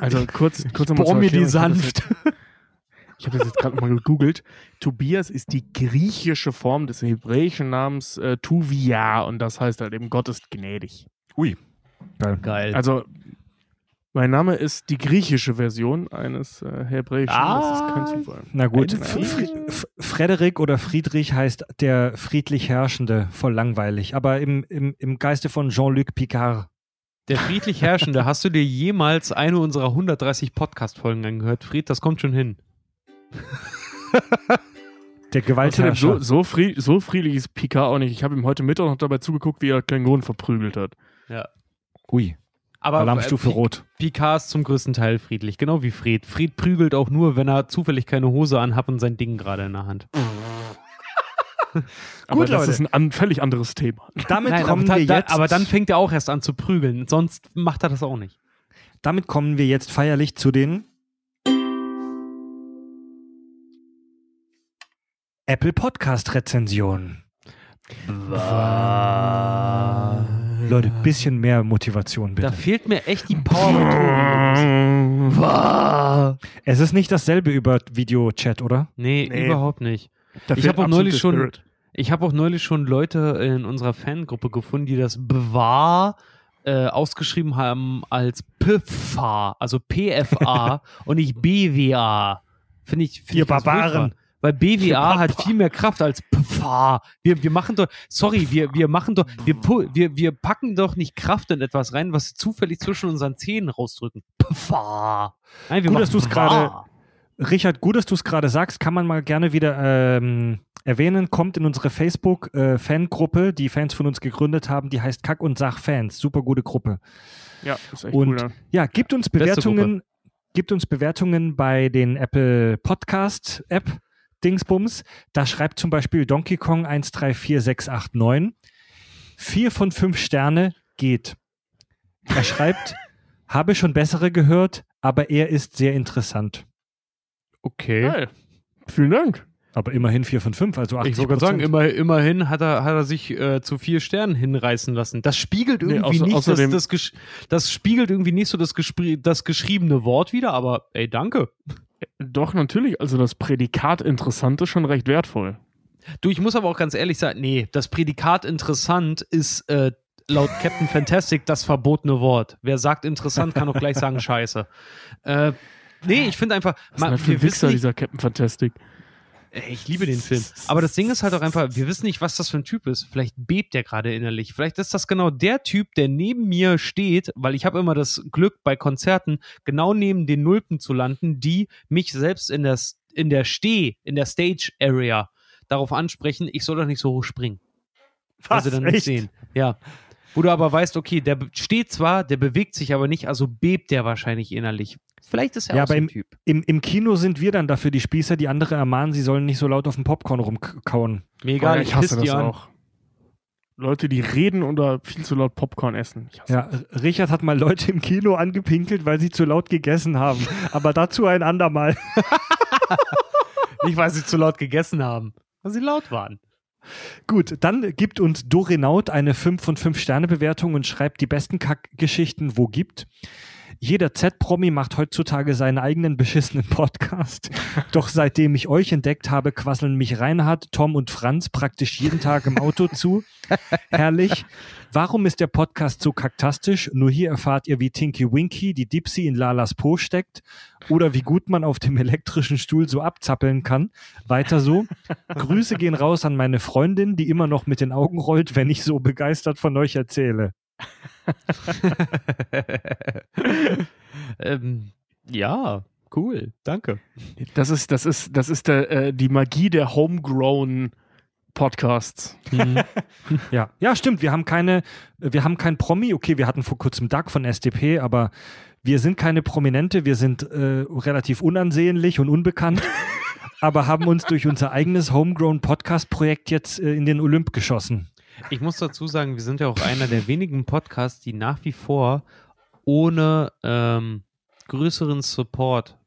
Also 0.00 0.26
kurz, 0.26 0.64
kurz 0.72 0.90
nochmal 0.90 1.04
Bohr 1.04 1.14
zur 1.14 1.20
mir 1.20 1.30
die 1.30 1.42
Erklärung, 1.42 1.74
sanft. 1.74 2.02
Ich 3.18 3.26
habe 3.26 3.38
das 3.38 3.46
jetzt 3.46 3.58
gerade 3.58 3.76
mal 3.80 3.88
gegoogelt. 3.94 4.42
Tobias 4.80 5.30
ist 5.30 5.52
die 5.52 5.72
griechische 5.72 6.52
Form 6.52 6.86
des 6.86 7.02
hebräischen 7.02 7.70
Namens 7.70 8.18
äh, 8.18 8.36
Tuvia 8.38 9.22
und 9.22 9.38
das 9.38 9.60
heißt 9.60 9.80
halt 9.80 9.92
eben 9.94 10.10
Gott 10.10 10.28
ist 10.28 10.50
gnädig. 10.50 11.06
Ui. 11.36 11.56
Geil. 12.18 12.38
Geil. 12.42 12.74
Also 12.74 13.04
mein 14.16 14.30
Name 14.30 14.54
ist 14.54 14.90
die 14.90 14.98
griechische 14.98 15.54
Version 15.54 16.06
eines 16.12 16.62
äh, 16.62 16.84
hebräischen. 16.84 17.34
das 17.34 17.80
ist 17.80 17.94
kein 17.94 18.02
Ah. 18.02 18.06
Zufall. 18.06 18.42
Na 18.52 18.66
gut, 18.68 18.96
Frederik 19.98 20.60
oder 20.60 20.78
Friedrich 20.78 21.32
heißt 21.32 21.64
der 21.80 22.16
friedlich 22.16 22.68
Herrschende, 22.68 23.26
voll 23.32 23.52
langweilig. 23.54 24.14
Aber 24.14 24.40
im, 24.40 24.64
im, 24.68 24.94
im 24.98 25.18
Geiste 25.18 25.48
von 25.48 25.70
Jean-Luc 25.70 26.14
Picard. 26.14 26.68
Der 27.28 27.38
friedlich 27.38 27.80
Herrschende, 27.82 28.24
hast 28.24 28.44
du 28.44 28.50
dir 28.50 28.62
jemals 28.62 29.32
eine 29.32 29.58
unserer 29.58 29.86
130 29.88 30.54
Podcast-Folgen 30.54 31.24
angehört? 31.24 31.64
Fried, 31.64 31.88
das 31.90 32.00
kommt 32.00 32.20
schon 32.20 32.34
hin. 32.34 32.56
Der 35.32 35.42
Gewaltherrscher. 35.42 36.18
so, 36.18 36.18
so, 36.20 36.44
fried, 36.44 36.80
so 36.80 37.00
friedlich 37.00 37.34
ist 37.34 37.54
Picard 37.54 37.86
auch 37.92 37.98
nicht. 37.98 38.12
Ich 38.12 38.22
habe 38.22 38.36
ihm 38.36 38.44
heute 38.44 38.62
Mittag 38.62 38.86
noch 38.86 38.96
dabei 38.96 39.18
zugeguckt, 39.18 39.62
wie 39.62 39.70
er 39.70 39.82
Klingonen 39.82 40.22
verprügelt 40.22 40.76
hat. 40.76 40.92
Ja. 41.28 41.48
Ui, 42.12 42.36
Aber 42.78 42.98
Alarmstufe 43.00 43.48
äh, 43.48 43.52
rot. 43.52 43.84
Pi- 43.98 44.04
Picard 44.10 44.36
ist 44.42 44.50
zum 44.50 44.62
größten 44.62 44.92
Teil 44.92 45.18
friedlich, 45.18 45.58
genau 45.58 45.82
wie 45.82 45.90
Fried. 45.90 46.24
Fried 46.26 46.54
prügelt 46.54 46.94
auch 46.94 47.10
nur, 47.10 47.34
wenn 47.34 47.48
er 47.48 47.66
zufällig 47.66 48.06
keine 48.06 48.28
Hose 48.28 48.60
anhat 48.60 48.86
und 48.88 49.00
sein 49.00 49.16
Ding 49.16 49.36
gerade 49.36 49.64
in 49.64 49.72
der 49.72 49.86
Hand. 49.86 50.06
Aber 52.28 52.40
Gut, 52.42 52.50
das 52.50 52.60
Leute. 52.60 52.70
ist 52.70 52.80
ein 52.80 52.92
an, 52.92 53.10
völlig 53.10 53.42
anderes 53.42 53.74
Thema. 53.74 54.08
Damit 54.28 54.52
Nein, 54.52 54.62
kommen 54.62 54.88
aber, 54.88 55.00
wir 55.00 55.06
da, 55.06 55.16
jetzt. 55.16 55.30
da, 55.30 55.34
aber 55.34 55.48
dann 55.48 55.66
fängt 55.66 55.90
er 55.90 55.96
auch 55.96 56.12
erst 56.12 56.30
an 56.30 56.40
zu 56.40 56.54
prügeln, 56.54 57.08
sonst 57.08 57.50
macht 57.54 57.82
er 57.82 57.88
das 57.88 58.04
auch 58.04 58.16
nicht. 58.16 58.38
damit 59.02 59.26
kommen 59.26 59.58
wir 59.58 59.66
jetzt 59.66 59.90
feierlich 59.90 60.36
zu 60.36 60.52
den 60.52 60.84
Apple 65.46 65.72
Podcast 65.74 66.34
Rezensionen. 66.34 67.22
Leute, 70.70 70.90
bisschen 71.02 71.36
mehr 71.38 71.62
Motivation 71.62 72.34
Da 72.34 72.48
bitte. 72.48 72.56
fehlt 72.62 72.88
mir 72.88 73.06
echt 73.06 73.28
die 73.28 73.36
Power. 73.36 73.76
Es 76.64 76.80
ist 76.80 76.94
nicht 76.94 77.12
dasselbe 77.12 77.50
über 77.50 77.78
Videochat, 77.92 78.62
oder? 78.62 78.88
nee, 78.96 79.28
Nee. 79.30 79.44
überhaupt 79.46 79.82
nicht. 79.82 80.10
Da 80.46 80.54
Ich 80.54 80.62
fehlt 80.62 80.78
hab 80.78 80.84
auch 80.84 80.88
neulich 80.88 81.18
schon- 81.18 81.34
Spirit. 81.34 81.62
Ich 81.92 82.10
habe 82.10 82.24
auch 82.26 82.32
neulich 82.32 82.62
schon 82.62 82.86
Leute 82.86 83.18
in 83.42 83.64
unserer 83.66 83.92
Fangruppe 83.92 84.48
gefunden, 84.50 84.86
die 84.86 84.96
das 84.96 85.16
Bewahr 85.20 86.16
äh, 86.64 86.86
ausgeschrieben 86.86 87.54
haben 87.56 88.02
als 88.08 88.42
PFA, 88.58 89.54
also 89.60 89.78
PFA 89.78 90.80
und 91.04 91.16
nicht 91.16 91.40
BWA. 91.40 92.42
Finde 92.82 93.04
ich, 93.04 93.20
find 93.22 93.34
Ihr 93.36 93.42
ich 93.42 93.48
Barbaren. 93.48 94.14
Weil 94.44 94.52
BWA 94.52 95.18
hat 95.20 95.42
viel 95.42 95.54
mehr 95.54 95.70
Kraft 95.70 96.02
als 96.02 96.20
PFA. 96.20 97.00
Wir, 97.22 97.42
wir 97.42 97.50
machen 97.50 97.76
doch, 97.76 97.86
sorry, 98.10 98.46
wir, 98.50 98.74
wir 98.74 98.88
machen 98.88 99.14
doch, 99.14 99.24
wir, 99.46 99.56
wir, 99.94 100.14
wir 100.18 100.32
packen 100.32 100.76
doch 100.76 100.96
nicht 100.96 101.16
Kraft 101.16 101.50
in 101.50 101.62
etwas 101.62 101.94
rein, 101.94 102.12
was 102.12 102.34
zufällig 102.34 102.78
zwischen 102.78 103.08
unseren 103.08 103.38
Zähnen 103.38 103.70
rausdrücken. 103.70 104.22
PFA. 104.38 105.34
Nein, 105.70 105.82
wir 105.82 105.88
Gut, 105.90 105.98
machen 105.98 106.12
dass 106.12 106.28
Bewahr. 106.28 106.86
gerade- 107.38 107.50
Richard, 107.50 107.80
gut, 107.80 107.96
dass 107.96 108.04
du 108.04 108.14
es 108.14 108.22
gerade 108.22 108.50
sagst, 108.50 108.80
kann 108.80 108.92
man 108.92 109.06
mal 109.06 109.22
gerne 109.22 109.54
wieder 109.54 110.18
ähm, 110.18 110.60
erwähnen, 110.84 111.30
kommt 111.30 111.56
in 111.56 111.64
unsere 111.64 111.88
Facebook-Fangruppe, 111.88 113.54
die 113.54 113.70
Fans 113.70 113.94
von 113.94 114.06
uns 114.06 114.20
gegründet 114.20 114.68
haben, 114.68 114.90
die 114.90 115.00
heißt 115.00 115.22
Kack 115.22 115.40
und 115.42 115.56
Sach 115.56 115.78
Fans. 115.78 116.18
Super 116.18 116.42
gute 116.42 116.62
Gruppe. 116.62 117.00
Ja, 117.62 117.78
ist 117.92 118.04
echt 118.04 118.14
Und 118.14 118.28
cool. 118.28 118.36
Ja. 118.38 118.82
Ja, 118.82 118.86
gibt 118.88 119.14
uns 119.14 119.30
Bewertungen, 119.30 120.02
gibt 120.52 120.70
uns 120.70 120.84
Bewertungen 120.84 121.56
bei 121.56 121.88
den 121.88 122.16
Apple 122.18 122.76
Podcast 122.76 123.64
App 123.70 123.90
Dingsbums. 124.44 125.02
Da 125.32 125.46
schreibt 125.46 125.78
zum 125.78 125.90
Beispiel 125.90 126.26
Donkey 126.26 126.56
Kong 126.56 126.86
134689. 126.86 128.52
Vier 129.36 129.70
von 129.70 129.90
fünf 129.90 130.18
Sterne 130.18 130.74
geht. 130.96 131.36
Er 132.24 132.44
schreibt, 132.44 132.94
habe 133.48 133.74
schon 133.74 133.92
bessere 133.94 134.30
gehört, 134.30 134.84
aber 135.00 135.30
er 135.30 135.48
ist 135.48 135.76
sehr 135.76 135.94
interessant. 135.94 136.66
Okay. 137.62 138.02
Geil. 138.02 138.28
Vielen 138.86 139.10
Dank. 139.10 139.46
Aber 139.76 139.90
immerhin 139.92 140.22
vier 140.22 140.40
von 140.40 140.54
fünf, 140.54 140.78
also 140.78 140.98
80 140.98 141.10
Ich 141.12 141.18
wollte 141.18 141.28
gerade 141.30 141.40
sagen, 141.40 141.58
immer, 141.60 141.88
immerhin 141.88 142.48
hat 142.48 142.60
er, 142.60 142.84
hat 142.84 142.94
er 142.94 143.02
sich 143.02 143.30
äh, 143.32 143.60
zu 143.60 143.76
vier 143.76 143.98
Sternen 143.98 144.36
hinreißen 144.36 144.94
lassen. 144.94 145.20
Das 145.20 145.36
spiegelt 145.36 145.82
Nee, 145.82 145.94
irgendwie 145.94 146.20
außer- 146.20 146.24
nicht 146.26 146.36
das, 146.36 146.48
außerdem- 146.48 146.70
das, 146.70 146.88
gesch- 146.88 147.12
das 147.48 147.72
spiegelt 147.72 148.08
irgendwie 148.10 148.30
nicht 148.30 148.46
so 148.48 148.56
das, 148.56 148.72
das 149.18 149.42
geschriebene 149.42 150.04
Wort 150.04 150.32
wieder, 150.32 150.52
aber 150.52 150.86
ey, 150.92 151.08
danke. 151.10 151.48
Doch, 152.18 152.54
natürlich. 152.54 153.00
Also 153.00 153.18
das 153.18 153.34
Prädikat 153.34 154.00
interessant 154.00 154.60
ist 154.60 154.68
schon 154.68 154.84
recht 154.84 155.08
wertvoll. 155.08 155.56
Du, 156.20 156.30
ich 156.30 156.40
muss 156.40 156.54
aber 156.56 156.68
auch 156.68 156.76
ganz 156.76 156.94
ehrlich 156.94 157.18
sagen, 157.18 157.40
nee, 157.40 157.68
das 157.72 157.88
Prädikat 157.88 158.44
interessant 158.44 159.22
ist 159.22 159.68
äh, 159.70 159.92
laut 160.28 160.50
Captain 160.60 160.88
Fantastic 160.88 161.46
das 161.46 161.64
verbotene 161.64 162.20
Wort. 162.20 162.58
Wer 162.62 162.78
sagt 162.78 163.04
interessant, 163.04 163.54
kann 163.54 163.68
auch 163.68 163.78
gleich 163.78 163.96
sagen 163.96 164.20
scheiße. 164.20 164.66
Äh, 165.22 165.52
nee, 166.06 166.28
ich 166.28 166.36
finde 166.36 166.54
einfach, 166.54 166.74
Was 166.92 167.02
ist 167.02 167.08
denn 167.08 167.18
für 167.18 167.26
wir 167.28 167.42
Wichser, 167.42 167.66
nicht, 167.68 167.76
dieser 167.76 167.94
Captain 167.94 168.20
Fantastic? 168.20 168.72
Ey, 169.54 169.72
Ich 169.72 169.86
liebe 169.86 170.04
den 170.04 170.18
Film. 170.18 170.44
Aber 170.66 170.80
das 170.80 170.94
Ding 170.94 171.10
ist 171.10 171.22
halt 171.22 171.32
auch 171.32 171.40
einfach, 171.40 171.68
wir 171.70 171.86
wissen 171.86 172.06
nicht, 172.06 172.20
was 172.20 172.36
das 172.36 172.50
für 172.50 172.58
ein 172.58 172.64
Typ 172.64 172.88
ist. 172.88 173.06
Vielleicht 173.10 173.34
bebt 173.36 173.72
der 173.72 173.84
gerade 173.84 174.12
innerlich. 174.12 174.52
Vielleicht 174.52 174.78
ist 174.78 174.92
das 174.92 175.06
genau 175.06 175.30
der 175.30 175.62
Typ, 175.62 175.94
der 175.94 176.08
neben 176.08 176.48
mir 176.48 176.76
steht, 176.76 177.30
weil 177.36 177.54
ich 177.54 177.64
habe 177.64 177.78
immer 177.78 177.94
das 177.94 178.24
Glück, 178.32 178.58
bei 178.64 178.74
Konzerten 178.74 179.38
genau 179.64 179.94
neben 179.94 180.26
den 180.26 180.42
Nulpen 180.42 180.80
zu 180.80 180.92
landen, 180.92 181.38
die 181.38 181.68
mich 181.88 182.10
selbst 182.12 182.50
in 182.50 182.64
der, 182.64 182.78
in 183.12 183.30
der 183.30 183.44
Steh, 183.44 183.96
in 184.02 184.16
der 184.16 184.26
Stage 184.26 184.72
Area 184.80 185.30
darauf 185.68 185.92
ansprechen, 185.92 186.48
ich 186.52 186.64
soll 186.64 186.76
doch 186.76 186.86
nicht 186.86 187.00
so 187.00 187.12
hoch 187.12 187.24
springen. 187.24 187.60
Weil 188.48 188.62
sie 188.62 188.70
dann 188.72 188.82
nicht 188.82 189.04
sehen. 189.04 189.30
Ja. 189.54 189.78
Wo 190.34 190.42
du 190.42 190.50
aber 190.50 190.70
weißt, 190.72 190.96
okay, 190.96 191.20
der 191.20 191.38
steht 191.52 191.92
zwar, 191.92 192.24
der 192.24 192.36
bewegt 192.36 192.74
sich 192.74 192.92
aber 192.92 193.08
nicht, 193.08 193.28
also 193.28 193.46
bebt 193.48 193.90
der 193.90 194.04
wahrscheinlich 194.04 194.52
innerlich. 194.52 194.98
Vielleicht 195.26 195.56
ist 195.56 195.70
er 195.70 195.76
Ja, 195.76 195.82
auch 195.84 195.86
so 195.88 195.92
aber 195.94 195.98
ein 195.98 196.02
im, 196.04 196.08
Typ. 196.08 196.26
im, 196.44 196.62
im 196.66 196.80
Kino 196.80 197.16
sind 197.16 197.40
wir 197.40 197.52
dann 197.52 197.66
dafür 197.68 197.90
die 197.90 198.00
Spießer, 198.00 198.36
die 198.36 198.48
andere 198.48 198.74
ermahnen, 198.74 199.12
sie 199.12 199.22
sollen 199.22 199.46
nicht 199.46 199.58
so 199.58 199.68
laut 199.68 199.86
auf 199.88 199.94
dem 199.94 200.04
Popcorn 200.04 200.40
rumkauen. 200.40 201.22
Mir 201.44 201.54
egal, 201.56 201.72
Oh 201.72 201.76
ja, 201.76 201.82
ich, 201.82 201.88
ich 201.88 201.94
hasse 201.94 202.16
das 202.20 202.28
an. 202.30 202.42
auch. 202.42 202.68
Leute, 203.76 204.08
die 204.08 204.20
reden 204.20 204.62
oder 204.62 205.00
viel 205.02 205.24
zu 205.24 205.34
laut 205.34 205.56
Popcorn 205.56 205.96
essen. 205.96 206.30
Ja, 206.48 206.68
Richard 207.02 207.30
hat 207.30 207.42
mal 207.42 207.58
Leute 207.58 207.90
im 207.90 208.00
Kino 208.00 208.34
angepinkelt, 208.36 209.04
weil 209.04 209.18
sie 209.18 209.30
zu 209.30 209.44
laut 209.44 209.68
gegessen 209.68 210.16
haben. 210.18 210.46
Aber 210.70 210.92
dazu 210.92 211.26
ein 211.26 211.42
andermal. 211.42 211.96
Nicht, 213.84 213.96
weil 213.96 214.10
sie 214.10 214.24
zu 214.24 214.36
laut 214.36 214.58
gegessen 214.58 215.02
haben, 215.02 215.34
weil 215.62 215.72
sie 215.72 215.80
laut 215.80 216.10
waren. 216.10 216.38
Gut, 217.26 217.56
dann 217.60 217.94
gibt 217.96 218.20
uns 218.20 218.48
Dorenaut 218.48 219.10
eine 219.10 219.34
5 219.34 219.62
von 219.62 219.76
5 219.76 219.98
Sterne 219.98 220.26
Bewertung 220.28 220.74
und 220.74 220.86
schreibt 220.86 221.20
die 221.20 221.26
besten 221.26 221.58
Kackgeschichten, 221.58 222.56
wo 222.56 222.66
gibt. 222.66 223.06
Jeder 223.80 224.14
Z-Promi 224.14 224.70
macht 224.70 224.96
heutzutage 224.96 225.54
seinen 225.54 225.78
eigenen 225.78 226.16
beschissenen 226.16 226.66
Podcast. 226.66 227.50
Doch 227.92 228.08
seitdem 228.08 228.54
ich 228.54 228.68
euch 228.68 228.92
entdeckt 228.92 229.30
habe, 229.30 229.52
quasseln 229.52 229.96
mich 229.96 230.20
Reinhard, 230.20 230.72
Tom 230.72 230.94
und 230.96 231.10
Franz 231.10 231.48
praktisch 231.48 232.00
jeden 232.00 232.20
Tag 232.20 232.46
im 232.46 232.58
Auto 232.58 232.88
zu. 232.88 233.24
Herrlich. 233.90 234.44
Warum 234.92 235.26
ist 235.26 235.40
der 235.40 235.48
Podcast 235.48 236.02
so 236.02 236.12
kaktastisch? 236.12 236.90
Nur 236.92 237.10
hier 237.10 237.30
erfahrt 237.30 237.66
ihr, 237.66 237.80
wie 237.80 237.90
Tinky 237.90 238.30
Winky 238.32 238.74
die 238.74 238.86
Dipsy 238.86 239.26
in 239.26 239.34
Lalas 239.34 239.74
Po 239.74 239.96
steckt 239.96 240.42
oder 240.88 241.14
wie 241.14 241.22
gut 241.22 241.48
man 241.48 241.64
auf 241.64 241.78
dem 241.78 241.96
elektrischen 241.96 242.58
Stuhl 242.58 242.88
so 242.88 243.00
abzappeln 243.00 243.62
kann. 243.62 243.90
Weiter 244.26 244.60
so. 244.60 244.86
Grüße 245.28 245.76
gehen 245.76 245.94
raus 245.94 246.24
an 246.24 246.36
meine 246.36 246.60
Freundin, 246.60 247.16
die 247.16 247.28
immer 247.28 247.46
noch 247.46 247.66
mit 247.66 247.80
den 247.80 247.92
Augen 247.92 248.18
rollt, 248.18 248.56
wenn 248.56 248.70
ich 248.70 248.84
so 248.84 249.00
begeistert 249.00 249.58
von 249.58 249.76
euch 249.76 249.96
erzähle. 249.96 250.52
ähm, 254.38 254.92
ja, 255.28 255.84
cool, 256.14 256.52
danke. 256.64 257.00
Das 257.54 257.70
ist, 257.70 257.90
das 257.90 258.06
ist, 258.06 258.36
das 258.36 258.48
ist 258.48 258.68
der, 258.68 258.90
äh, 258.90 259.12
die 259.12 259.28
Magie 259.28 259.70
der 259.70 259.94
Homegrown 259.94 260.92
Podcasts. 261.54 262.36
Ja, 263.50 263.70
ja, 263.80 263.96
stimmt. 263.96 264.20
Wir 264.20 264.32
haben 264.32 264.44
keine, 264.44 264.82
wir 265.18 265.44
haben 265.44 265.56
kein 265.56 265.78
Promi. 265.78 266.12
Okay, 266.12 266.36
wir 266.36 266.46
hatten 266.46 266.62
vor 266.62 266.76
kurzem 266.76 267.08
Doug 267.08 267.24
von 267.28 267.44
SDP, 267.44 268.00
aber 268.00 268.30
wir 268.82 268.98
sind 268.98 269.16
keine 269.16 269.40
Prominente. 269.40 270.04
Wir 270.04 270.14
sind 270.14 270.42
äh, 270.42 270.84
relativ 270.90 271.40
unansehnlich 271.40 272.20
und 272.20 272.28
unbekannt, 272.28 272.82
aber 273.62 273.86
haben 273.86 274.06
uns 274.06 274.24
durch 274.24 274.46
unser 274.46 274.72
eigenes 274.72 275.10
Homegrown 275.10 275.60
Podcast-Projekt 275.60 276.50
jetzt 276.50 276.80
äh, 276.80 276.92
in 276.92 277.06
den 277.06 277.20
Olymp 277.20 277.54
geschossen. 277.54 278.08
Ich 278.50 278.60
muss 278.60 278.76
dazu 278.78 279.06
sagen, 279.06 279.34
wir 279.34 279.42
sind 279.42 279.60
ja 279.60 279.68
auch 279.68 279.80
einer 279.80 280.06
der 280.06 280.26
wenigen 280.26 280.64
Podcasts, 280.64 281.20
die 281.20 281.32
nach 281.32 281.58
wie 281.62 281.72
vor 281.72 282.22
ohne 282.84 283.52
ähm, 283.62 284.22
größeren 284.68 285.22
Support 285.22 285.98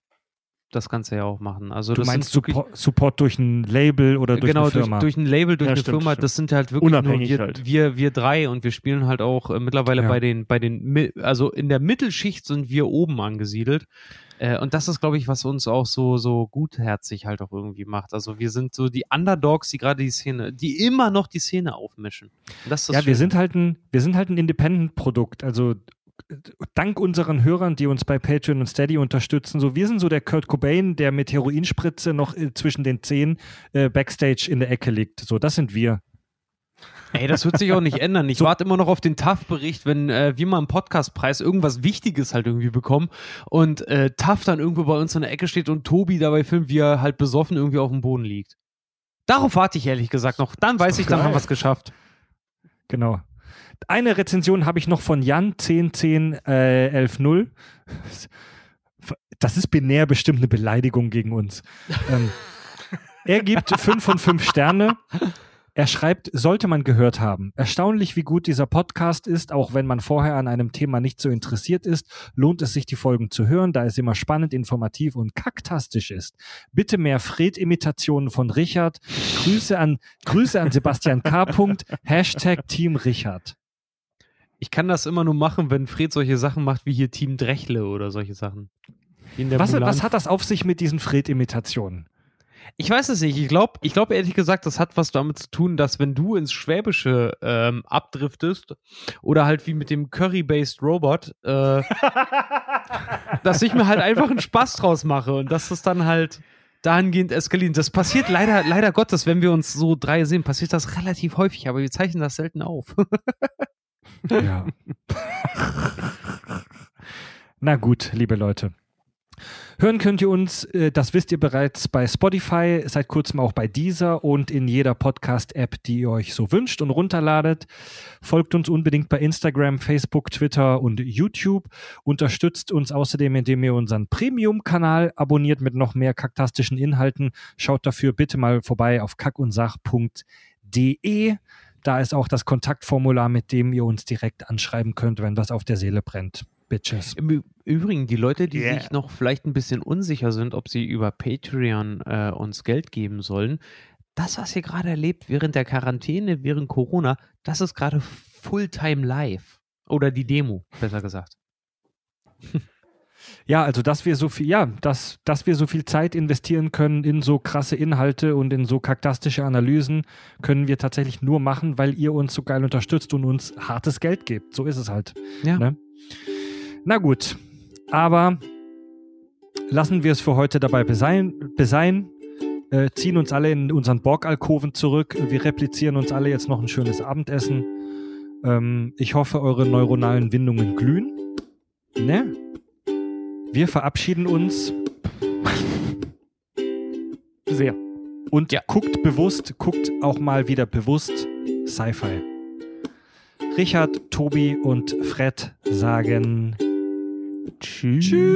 das 0.71 0.89
Ganze 0.89 1.15
ja 1.15 1.23
auch 1.23 1.39
machen. 1.39 1.71
Also 1.71 1.93
Du 1.93 2.03
meinst 2.03 2.31
Support, 2.31 2.75
Support 2.75 3.19
durch 3.21 3.39
ein 3.39 3.63
Label 3.63 4.17
oder 4.17 4.35
durch 4.35 4.49
genau, 4.51 4.63
eine 4.63 4.71
durch, 4.71 4.83
Firma? 4.83 4.99
durch 4.99 5.15
ein 5.15 5.25
Label, 5.25 5.55
durch 5.55 5.67
Ja, 5.67 5.71
eine 5.73 5.81
stimmt, 5.81 5.97
Firma, 5.99 6.11
stimmt. 6.11 6.23
das 6.23 6.35
sind 6.35 6.51
halt 6.51 6.71
wirklich 6.73 6.87
Unabhängig 6.91 7.29
nur 7.29 7.39
wir, 7.39 7.45
halt. 7.45 7.65
wir, 7.65 7.97
wir 7.97 8.11
drei 8.11 8.49
und 8.49 8.63
wir 8.65 8.71
spielen 8.71 9.07
halt 9.07 9.21
auch 9.21 9.49
äh, 9.49 9.59
mittlerweile 9.61 10.01
Ja. 10.03 10.07
bei 10.09 10.19
den, 10.19 10.45
bei 10.45 10.59
den, 10.59 11.11
also 11.21 11.51
in 11.51 11.69
der 11.69 11.79
Mittelschicht 11.79 12.45
sind 12.45 12.69
wir 12.69 12.87
oben 12.87 13.19
angesiedelt. 13.21 13.85
Äh, 14.39 14.59
und 14.59 14.73
das 14.73 14.87
ist, 14.87 14.99
glaube 14.99 15.17
ich, 15.17 15.27
was 15.27 15.45
uns 15.45 15.67
auch 15.67 15.85
so, 15.85 16.17
so 16.17 16.47
gutherzig 16.47 17.25
halt 17.25 17.41
auch 17.41 17.51
irgendwie 17.51 17.85
macht. 17.85 18.13
Also 18.13 18.39
wir 18.39 18.49
sind 18.49 18.73
so 18.73 18.89
die 18.89 19.03
Underdogs, 19.09 19.69
die 19.69 19.77
gerade 19.77 20.03
die 20.03 20.11
Szene, 20.11 20.53
die 20.53 20.85
immer 20.85 21.09
noch 21.09 21.27
die 21.27 21.39
Szene 21.39 21.75
aufmischen. 21.75 22.31
Ja, 22.95 23.05
wir 23.05 23.15
sind 23.15 23.35
halt 23.35 23.55
ein, 23.55 23.77
wir 23.91 24.01
sind 24.01 24.15
halt 24.15 24.29
ein 24.29 24.37
Independent-Produkt. 24.37 25.43
Also 25.43 25.75
dank 26.73 26.99
unseren 26.99 27.43
Hörern, 27.43 27.75
die 27.75 27.87
uns 27.87 28.03
bei 28.03 28.19
Patreon 28.19 28.59
und 28.59 28.67
Steady 28.67 28.97
unterstützen, 28.97 29.59
so 29.59 29.75
wir 29.75 29.87
sind 29.87 29.99
so 29.99 30.09
der 30.09 30.21
Kurt 30.21 30.47
Cobain, 30.47 30.95
der 30.95 31.11
mit 31.11 31.31
Heroinspritze 31.31 32.13
noch 32.13 32.35
äh, 32.35 32.53
zwischen 32.53 32.83
den 32.83 33.03
Zehen 33.03 33.37
äh, 33.73 33.89
backstage 33.89 34.47
in 34.49 34.59
der 34.59 34.69
Ecke 34.71 34.91
liegt. 34.91 35.21
So, 35.21 35.39
das 35.39 35.55
sind 35.55 35.73
wir. 35.73 36.01
Ey, 37.13 37.27
das 37.27 37.45
wird 37.45 37.57
sich 37.57 37.71
auch 37.71 37.81
nicht 37.81 37.99
ändern. 37.99 38.27
Ich 38.29 38.41
warte 38.41 38.63
immer 38.63 38.77
noch 38.77 38.87
auf 38.87 39.01
den 39.01 39.15
TAF-Bericht, 39.15 39.85
wenn 39.85 40.09
äh, 40.09 40.33
wir 40.35 40.45
mal 40.45 40.59
im 40.59 40.67
Podcastpreis 40.67 41.39
irgendwas 41.39 41.83
Wichtiges 41.83 42.33
halt 42.33 42.47
irgendwie 42.47 42.69
bekommen 42.69 43.09
und 43.49 43.87
äh, 43.87 44.11
TAF 44.15 44.43
dann 44.43 44.59
irgendwo 44.59 44.83
bei 44.83 44.97
uns 44.97 45.15
in 45.15 45.21
der 45.21 45.31
Ecke 45.31 45.47
steht 45.47 45.69
und 45.69 45.85
Tobi 45.85 46.19
dabei 46.19 46.43
filmt, 46.43 46.69
wie 46.69 46.79
er 46.79 47.01
halt 47.01 47.17
besoffen 47.17 47.55
irgendwie 47.55 47.79
auf 47.79 47.91
dem 47.91 48.01
Boden 48.01 48.23
liegt. 48.23 48.57
Darauf 49.25 49.55
warte 49.55 49.77
ich 49.77 49.87
ehrlich 49.87 50.09
gesagt 50.09 50.39
noch. 50.39 50.55
Dann 50.55 50.79
weiß 50.79 50.99
ich, 50.99 51.07
dann 51.07 51.23
haben 51.23 51.33
wir 51.33 51.37
es 51.37 51.47
geschafft. 51.47 51.91
Genau. 52.87 53.21
Eine 53.87 54.17
Rezension 54.17 54.65
habe 54.65 54.79
ich 54.79 54.87
noch 54.87 55.01
von 55.01 55.21
Jan 55.21 55.53
1010 55.59 56.33
äh, 56.45 56.89
110. 56.93 57.51
Das 59.39 59.57
ist 59.57 59.67
binär 59.67 60.05
bestimmt 60.05 60.39
eine 60.39 60.47
Beleidigung 60.47 61.09
gegen 61.09 61.31
uns. 61.31 61.61
ähm, 62.09 62.31
er 63.25 63.43
gibt 63.43 63.69
5 63.69 64.03
von 64.03 64.17
5 64.17 64.43
Sterne. 64.43 64.97
Er 65.77 65.85
schreibt, 65.85 66.31
sollte 66.33 66.67
man 66.67 66.83
gehört 66.83 67.19
haben. 67.19 67.53
Erstaunlich, 67.55 68.15
wie 68.15 68.23
gut 68.23 68.47
dieser 68.47 68.65
Podcast 68.65 69.27
ist, 69.27 69.51
auch 69.51 69.75
wenn 69.75 69.85
man 69.85 69.99
vorher 69.99 70.33
an 70.33 70.47
einem 70.47 70.71
Thema 70.71 70.99
nicht 70.99 71.21
so 71.21 71.29
interessiert 71.29 71.85
ist, 71.85 72.31
lohnt 72.33 72.63
es 72.63 72.73
sich, 72.73 72.87
die 72.87 72.95
Folgen 72.95 73.29
zu 73.29 73.47
hören, 73.47 73.73
da 73.73 73.85
es 73.85 73.99
immer 73.99 74.15
spannend, 74.15 74.55
informativ 74.55 75.15
und 75.15 75.35
kaktastisch 75.35 76.09
ist. 76.09 76.35
Bitte 76.71 76.97
mehr 76.97 77.19
Fred-Imitationen 77.19 78.31
von 78.31 78.49
Richard. 78.49 78.97
Grüße 79.43 79.77
an, 79.77 79.99
Grüße 80.25 80.59
an 80.59 80.71
Sebastian 80.71 81.21
K. 81.21 81.45
Hashtag 82.03 82.67
Team 82.67 82.95
Richard. 82.95 83.53
Ich 84.57 84.71
kann 84.71 84.87
das 84.87 85.05
immer 85.05 85.23
nur 85.23 85.35
machen, 85.35 85.69
wenn 85.69 85.85
Fred 85.85 86.11
solche 86.11 86.39
Sachen 86.39 86.63
macht 86.63 86.87
wie 86.87 86.93
hier 86.93 87.11
Team 87.11 87.37
Drechle 87.37 87.85
oder 87.85 88.09
solche 88.09 88.33
Sachen. 88.33 88.71
Was, 89.37 89.73
was 89.73 90.01
hat 90.01 90.15
das 90.15 90.25
auf 90.25 90.43
sich 90.43 90.65
mit 90.65 90.79
diesen 90.79 90.97
Fred-Imitationen? 90.97 92.09
Ich 92.75 92.89
weiß 92.89 93.09
es 93.09 93.21
nicht. 93.21 93.37
Ich 93.37 93.47
glaube, 93.47 93.79
ich 93.81 93.93
glaub 93.93 94.11
ehrlich 94.11 94.33
gesagt, 94.33 94.65
das 94.65 94.79
hat 94.79 94.97
was 94.97 95.11
damit 95.11 95.39
zu 95.39 95.49
tun, 95.49 95.77
dass 95.77 95.99
wenn 95.99 96.13
du 96.13 96.35
ins 96.35 96.51
Schwäbische 96.51 97.33
ähm, 97.41 97.83
abdriftest 97.85 98.75
oder 99.21 99.45
halt 99.45 99.65
wie 99.67 99.73
mit 99.73 99.89
dem 99.89 100.09
Curry-based 100.09 100.81
Robot, 100.81 101.33
äh, 101.43 101.81
dass 103.43 103.61
ich 103.61 103.73
mir 103.73 103.87
halt 103.87 103.99
einfach 103.99 104.29
einen 104.29 104.41
Spaß 104.41 104.73
draus 104.73 105.03
mache 105.03 105.33
und 105.33 105.51
dass 105.51 105.69
das 105.69 105.81
dann 105.81 106.05
halt 106.05 106.41
dahingehend 106.81 107.31
eskaliert. 107.31 107.77
Das 107.77 107.89
passiert 107.89 108.29
leider, 108.29 108.63
leider 108.63 108.91
Gottes, 108.91 109.25
wenn 109.25 109.41
wir 109.41 109.51
uns 109.51 109.73
so 109.73 109.95
drei 109.95 110.25
sehen, 110.25 110.43
passiert 110.43 110.73
das 110.73 110.97
relativ 110.97 111.37
häufig, 111.37 111.67
aber 111.69 111.79
wir 111.79 111.91
zeichnen 111.91 112.21
das 112.21 112.35
selten 112.35 112.61
auf. 112.61 112.95
Ja. 114.29 114.65
Na 117.59 117.75
gut, 117.75 118.11
liebe 118.13 118.35
Leute. 118.35 118.73
Hören 119.79 119.99
könnt 119.99 120.21
ihr 120.21 120.29
uns, 120.29 120.63
äh, 120.63 120.91
das 120.91 121.13
wisst 121.13 121.31
ihr 121.31 121.39
bereits 121.39 121.87
bei 121.87 122.07
Spotify, 122.07 122.81
seit 122.87 123.07
kurzem 123.07 123.39
auch 123.39 123.51
bei 123.51 123.67
Deezer 123.67 124.23
und 124.23 124.49
in 124.49 124.67
jeder 124.67 124.95
Podcast-App, 124.95 125.75
die 125.83 125.99
ihr 125.99 126.09
euch 126.09 126.33
so 126.33 126.51
wünscht 126.51 126.81
und 126.81 126.89
runterladet. 126.89 127.67
Folgt 128.19 128.55
uns 128.55 128.69
unbedingt 128.69 129.07
bei 129.07 129.19
Instagram, 129.19 129.77
Facebook, 129.77 130.31
Twitter 130.31 130.81
und 130.81 130.99
YouTube. 130.99 131.67
Unterstützt 132.03 132.71
uns 132.71 132.91
außerdem, 132.91 133.35
indem 133.35 133.63
ihr 133.63 133.75
unseren 133.75 134.07
Premium-Kanal 134.07 135.13
abonniert 135.15 135.61
mit 135.61 135.75
noch 135.75 135.93
mehr 135.93 136.15
kaktastischen 136.15 136.79
Inhalten. 136.79 137.29
Schaut 137.55 137.85
dafür 137.85 138.13
bitte 138.13 138.39
mal 138.39 138.63
vorbei 138.63 139.03
auf 139.03 139.17
kackundsach.de. 139.17 141.35
Da 141.83 141.99
ist 141.99 142.15
auch 142.15 142.27
das 142.27 142.45
Kontaktformular, 142.45 143.29
mit 143.29 143.51
dem 143.51 143.73
ihr 143.73 143.85
uns 143.85 144.05
direkt 144.05 144.49
anschreiben 144.49 144.95
könnt, 144.95 145.21
wenn 145.21 145.37
was 145.37 145.51
auf 145.51 145.63
der 145.63 145.77
Seele 145.77 146.01
brennt. 146.01 146.47
Bitches. 146.69 147.13
Im 147.13 147.43
Übrigen, 147.63 148.07
die 148.07 148.15
Leute, 148.15 148.47
die 148.47 148.59
Yeah. 148.59 148.79
sich 148.79 148.91
noch 148.91 149.09
vielleicht 149.09 149.45
ein 149.45 149.53
bisschen 149.53 149.81
unsicher 149.81 150.31
sind, 150.31 150.53
ob 150.53 150.67
sie 150.69 150.85
über 150.85 151.11
Patreon 151.11 152.01
äh, 152.05 152.31
uns 152.31 152.63
Geld 152.63 152.91
geben 152.91 153.21
sollen, 153.21 153.59
das, 154.15 154.37
was 154.37 154.55
ihr 154.55 154.61
gerade 154.63 154.89
erlebt 154.89 155.29
während 155.29 155.55
der 155.55 155.63
Quarantäne, 155.63 156.43
während 156.43 156.67
Corona, 156.67 157.17
das 157.43 157.61
ist 157.61 157.75
gerade 157.75 158.01
Fulltime 158.01 159.05
live. 159.05 159.59
Oder 159.87 160.11
die 160.11 160.25
Demo, 160.25 160.65
besser 160.79 161.01
gesagt. 161.01 161.33
Ja, 163.45 163.63
also 163.63 163.81
dass 163.81 164.05
wir 164.05 164.15
so 164.15 164.29
viel, 164.29 164.47
ja, 164.47 164.67
dass, 164.81 165.19
dass 165.25 165.47
wir 165.47 165.55
so 165.55 165.67
viel 165.67 165.83
Zeit 165.85 166.15
investieren 166.15 166.71
können 166.71 167.03
in 167.03 167.21
so 167.21 167.39
krasse 167.39 167.75
Inhalte 167.75 168.35
und 168.35 168.53
in 168.53 168.65
so 168.65 168.79
kaktastische 168.79 169.43
Analysen, 169.43 170.03
können 170.41 170.67
wir 170.67 170.77
tatsächlich 170.77 171.21
nur 171.21 171.39
machen, 171.39 171.77
weil 171.77 171.97
ihr 171.97 172.13
uns 172.13 172.33
so 172.33 172.43
geil 172.43 172.63
unterstützt 172.63 173.13
und 173.13 173.25
uns 173.25 173.53
hartes 173.57 173.99
Geld 173.99 174.25
gebt. 174.25 174.55
So 174.55 174.65
ist 174.65 174.77
es 174.77 174.89
halt. 174.89 175.13
Ja. 175.43 175.57
Ne? 175.57 175.75
Na 176.85 176.97
gut, 176.97 177.37
aber 177.91 178.37
lassen 179.69 180.03
wir 180.03 180.11
es 180.11 180.21
für 180.21 180.35
heute 180.35 180.59
dabei 180.59 180.83
besein, 180.83 181.33
besein 181.55 182.09
äh, 182.71 182.89
ziehen 182.95 183.17
uns 183.17 183.31
alle 183.31 183.51
in 183.51 183.71
unseren 183.71 184.01
Borgalkoven 184.01 184.73
zurück. 184.73 185.15
Wir 185.29 185.43
replizieren 185.43 185.95
uns 185.95 186.11
alle 186.11 186.29
jetzt 186.29 186.47
noch 186.49 186.61
ein 186.61 186.67
schönes 186.67 187.01
Abendessen. 187.01 187.65
Ähm, 188.43 188.93
ich 188.97 189.15
hoffe, 189.15 189.41
eure 189.41 189.65
neuronalen 189.65 190.31
Windungen 190.31 190.75
glühen. 190.75 191.13
Ne? 191.97 192.33
Wir 193.51 193.67
verabschieden 193.67 194.27
uns 194.27 194.73
Sehr. 197.49 197.73
und 198.29 198.51
Ja. 198.51 198.61
guckt 198.67 199.01
bewusst, 199.03 199.57
guckt 199.57 199.91
auch 200.01 200.19
mal 200.19 200.47
wieder 200.47 200.65
bewusst 200.65 201.27
Sci-Fi. 201.65 202.36
Richard, 203.57 204.11
Tobi 204.11 204.55
und 204.55 204.95
Fred 205.03 205.53
sagen 205.63 206.55
Tschüss. 207.59 208.05
Tschüss. 208.05 208.27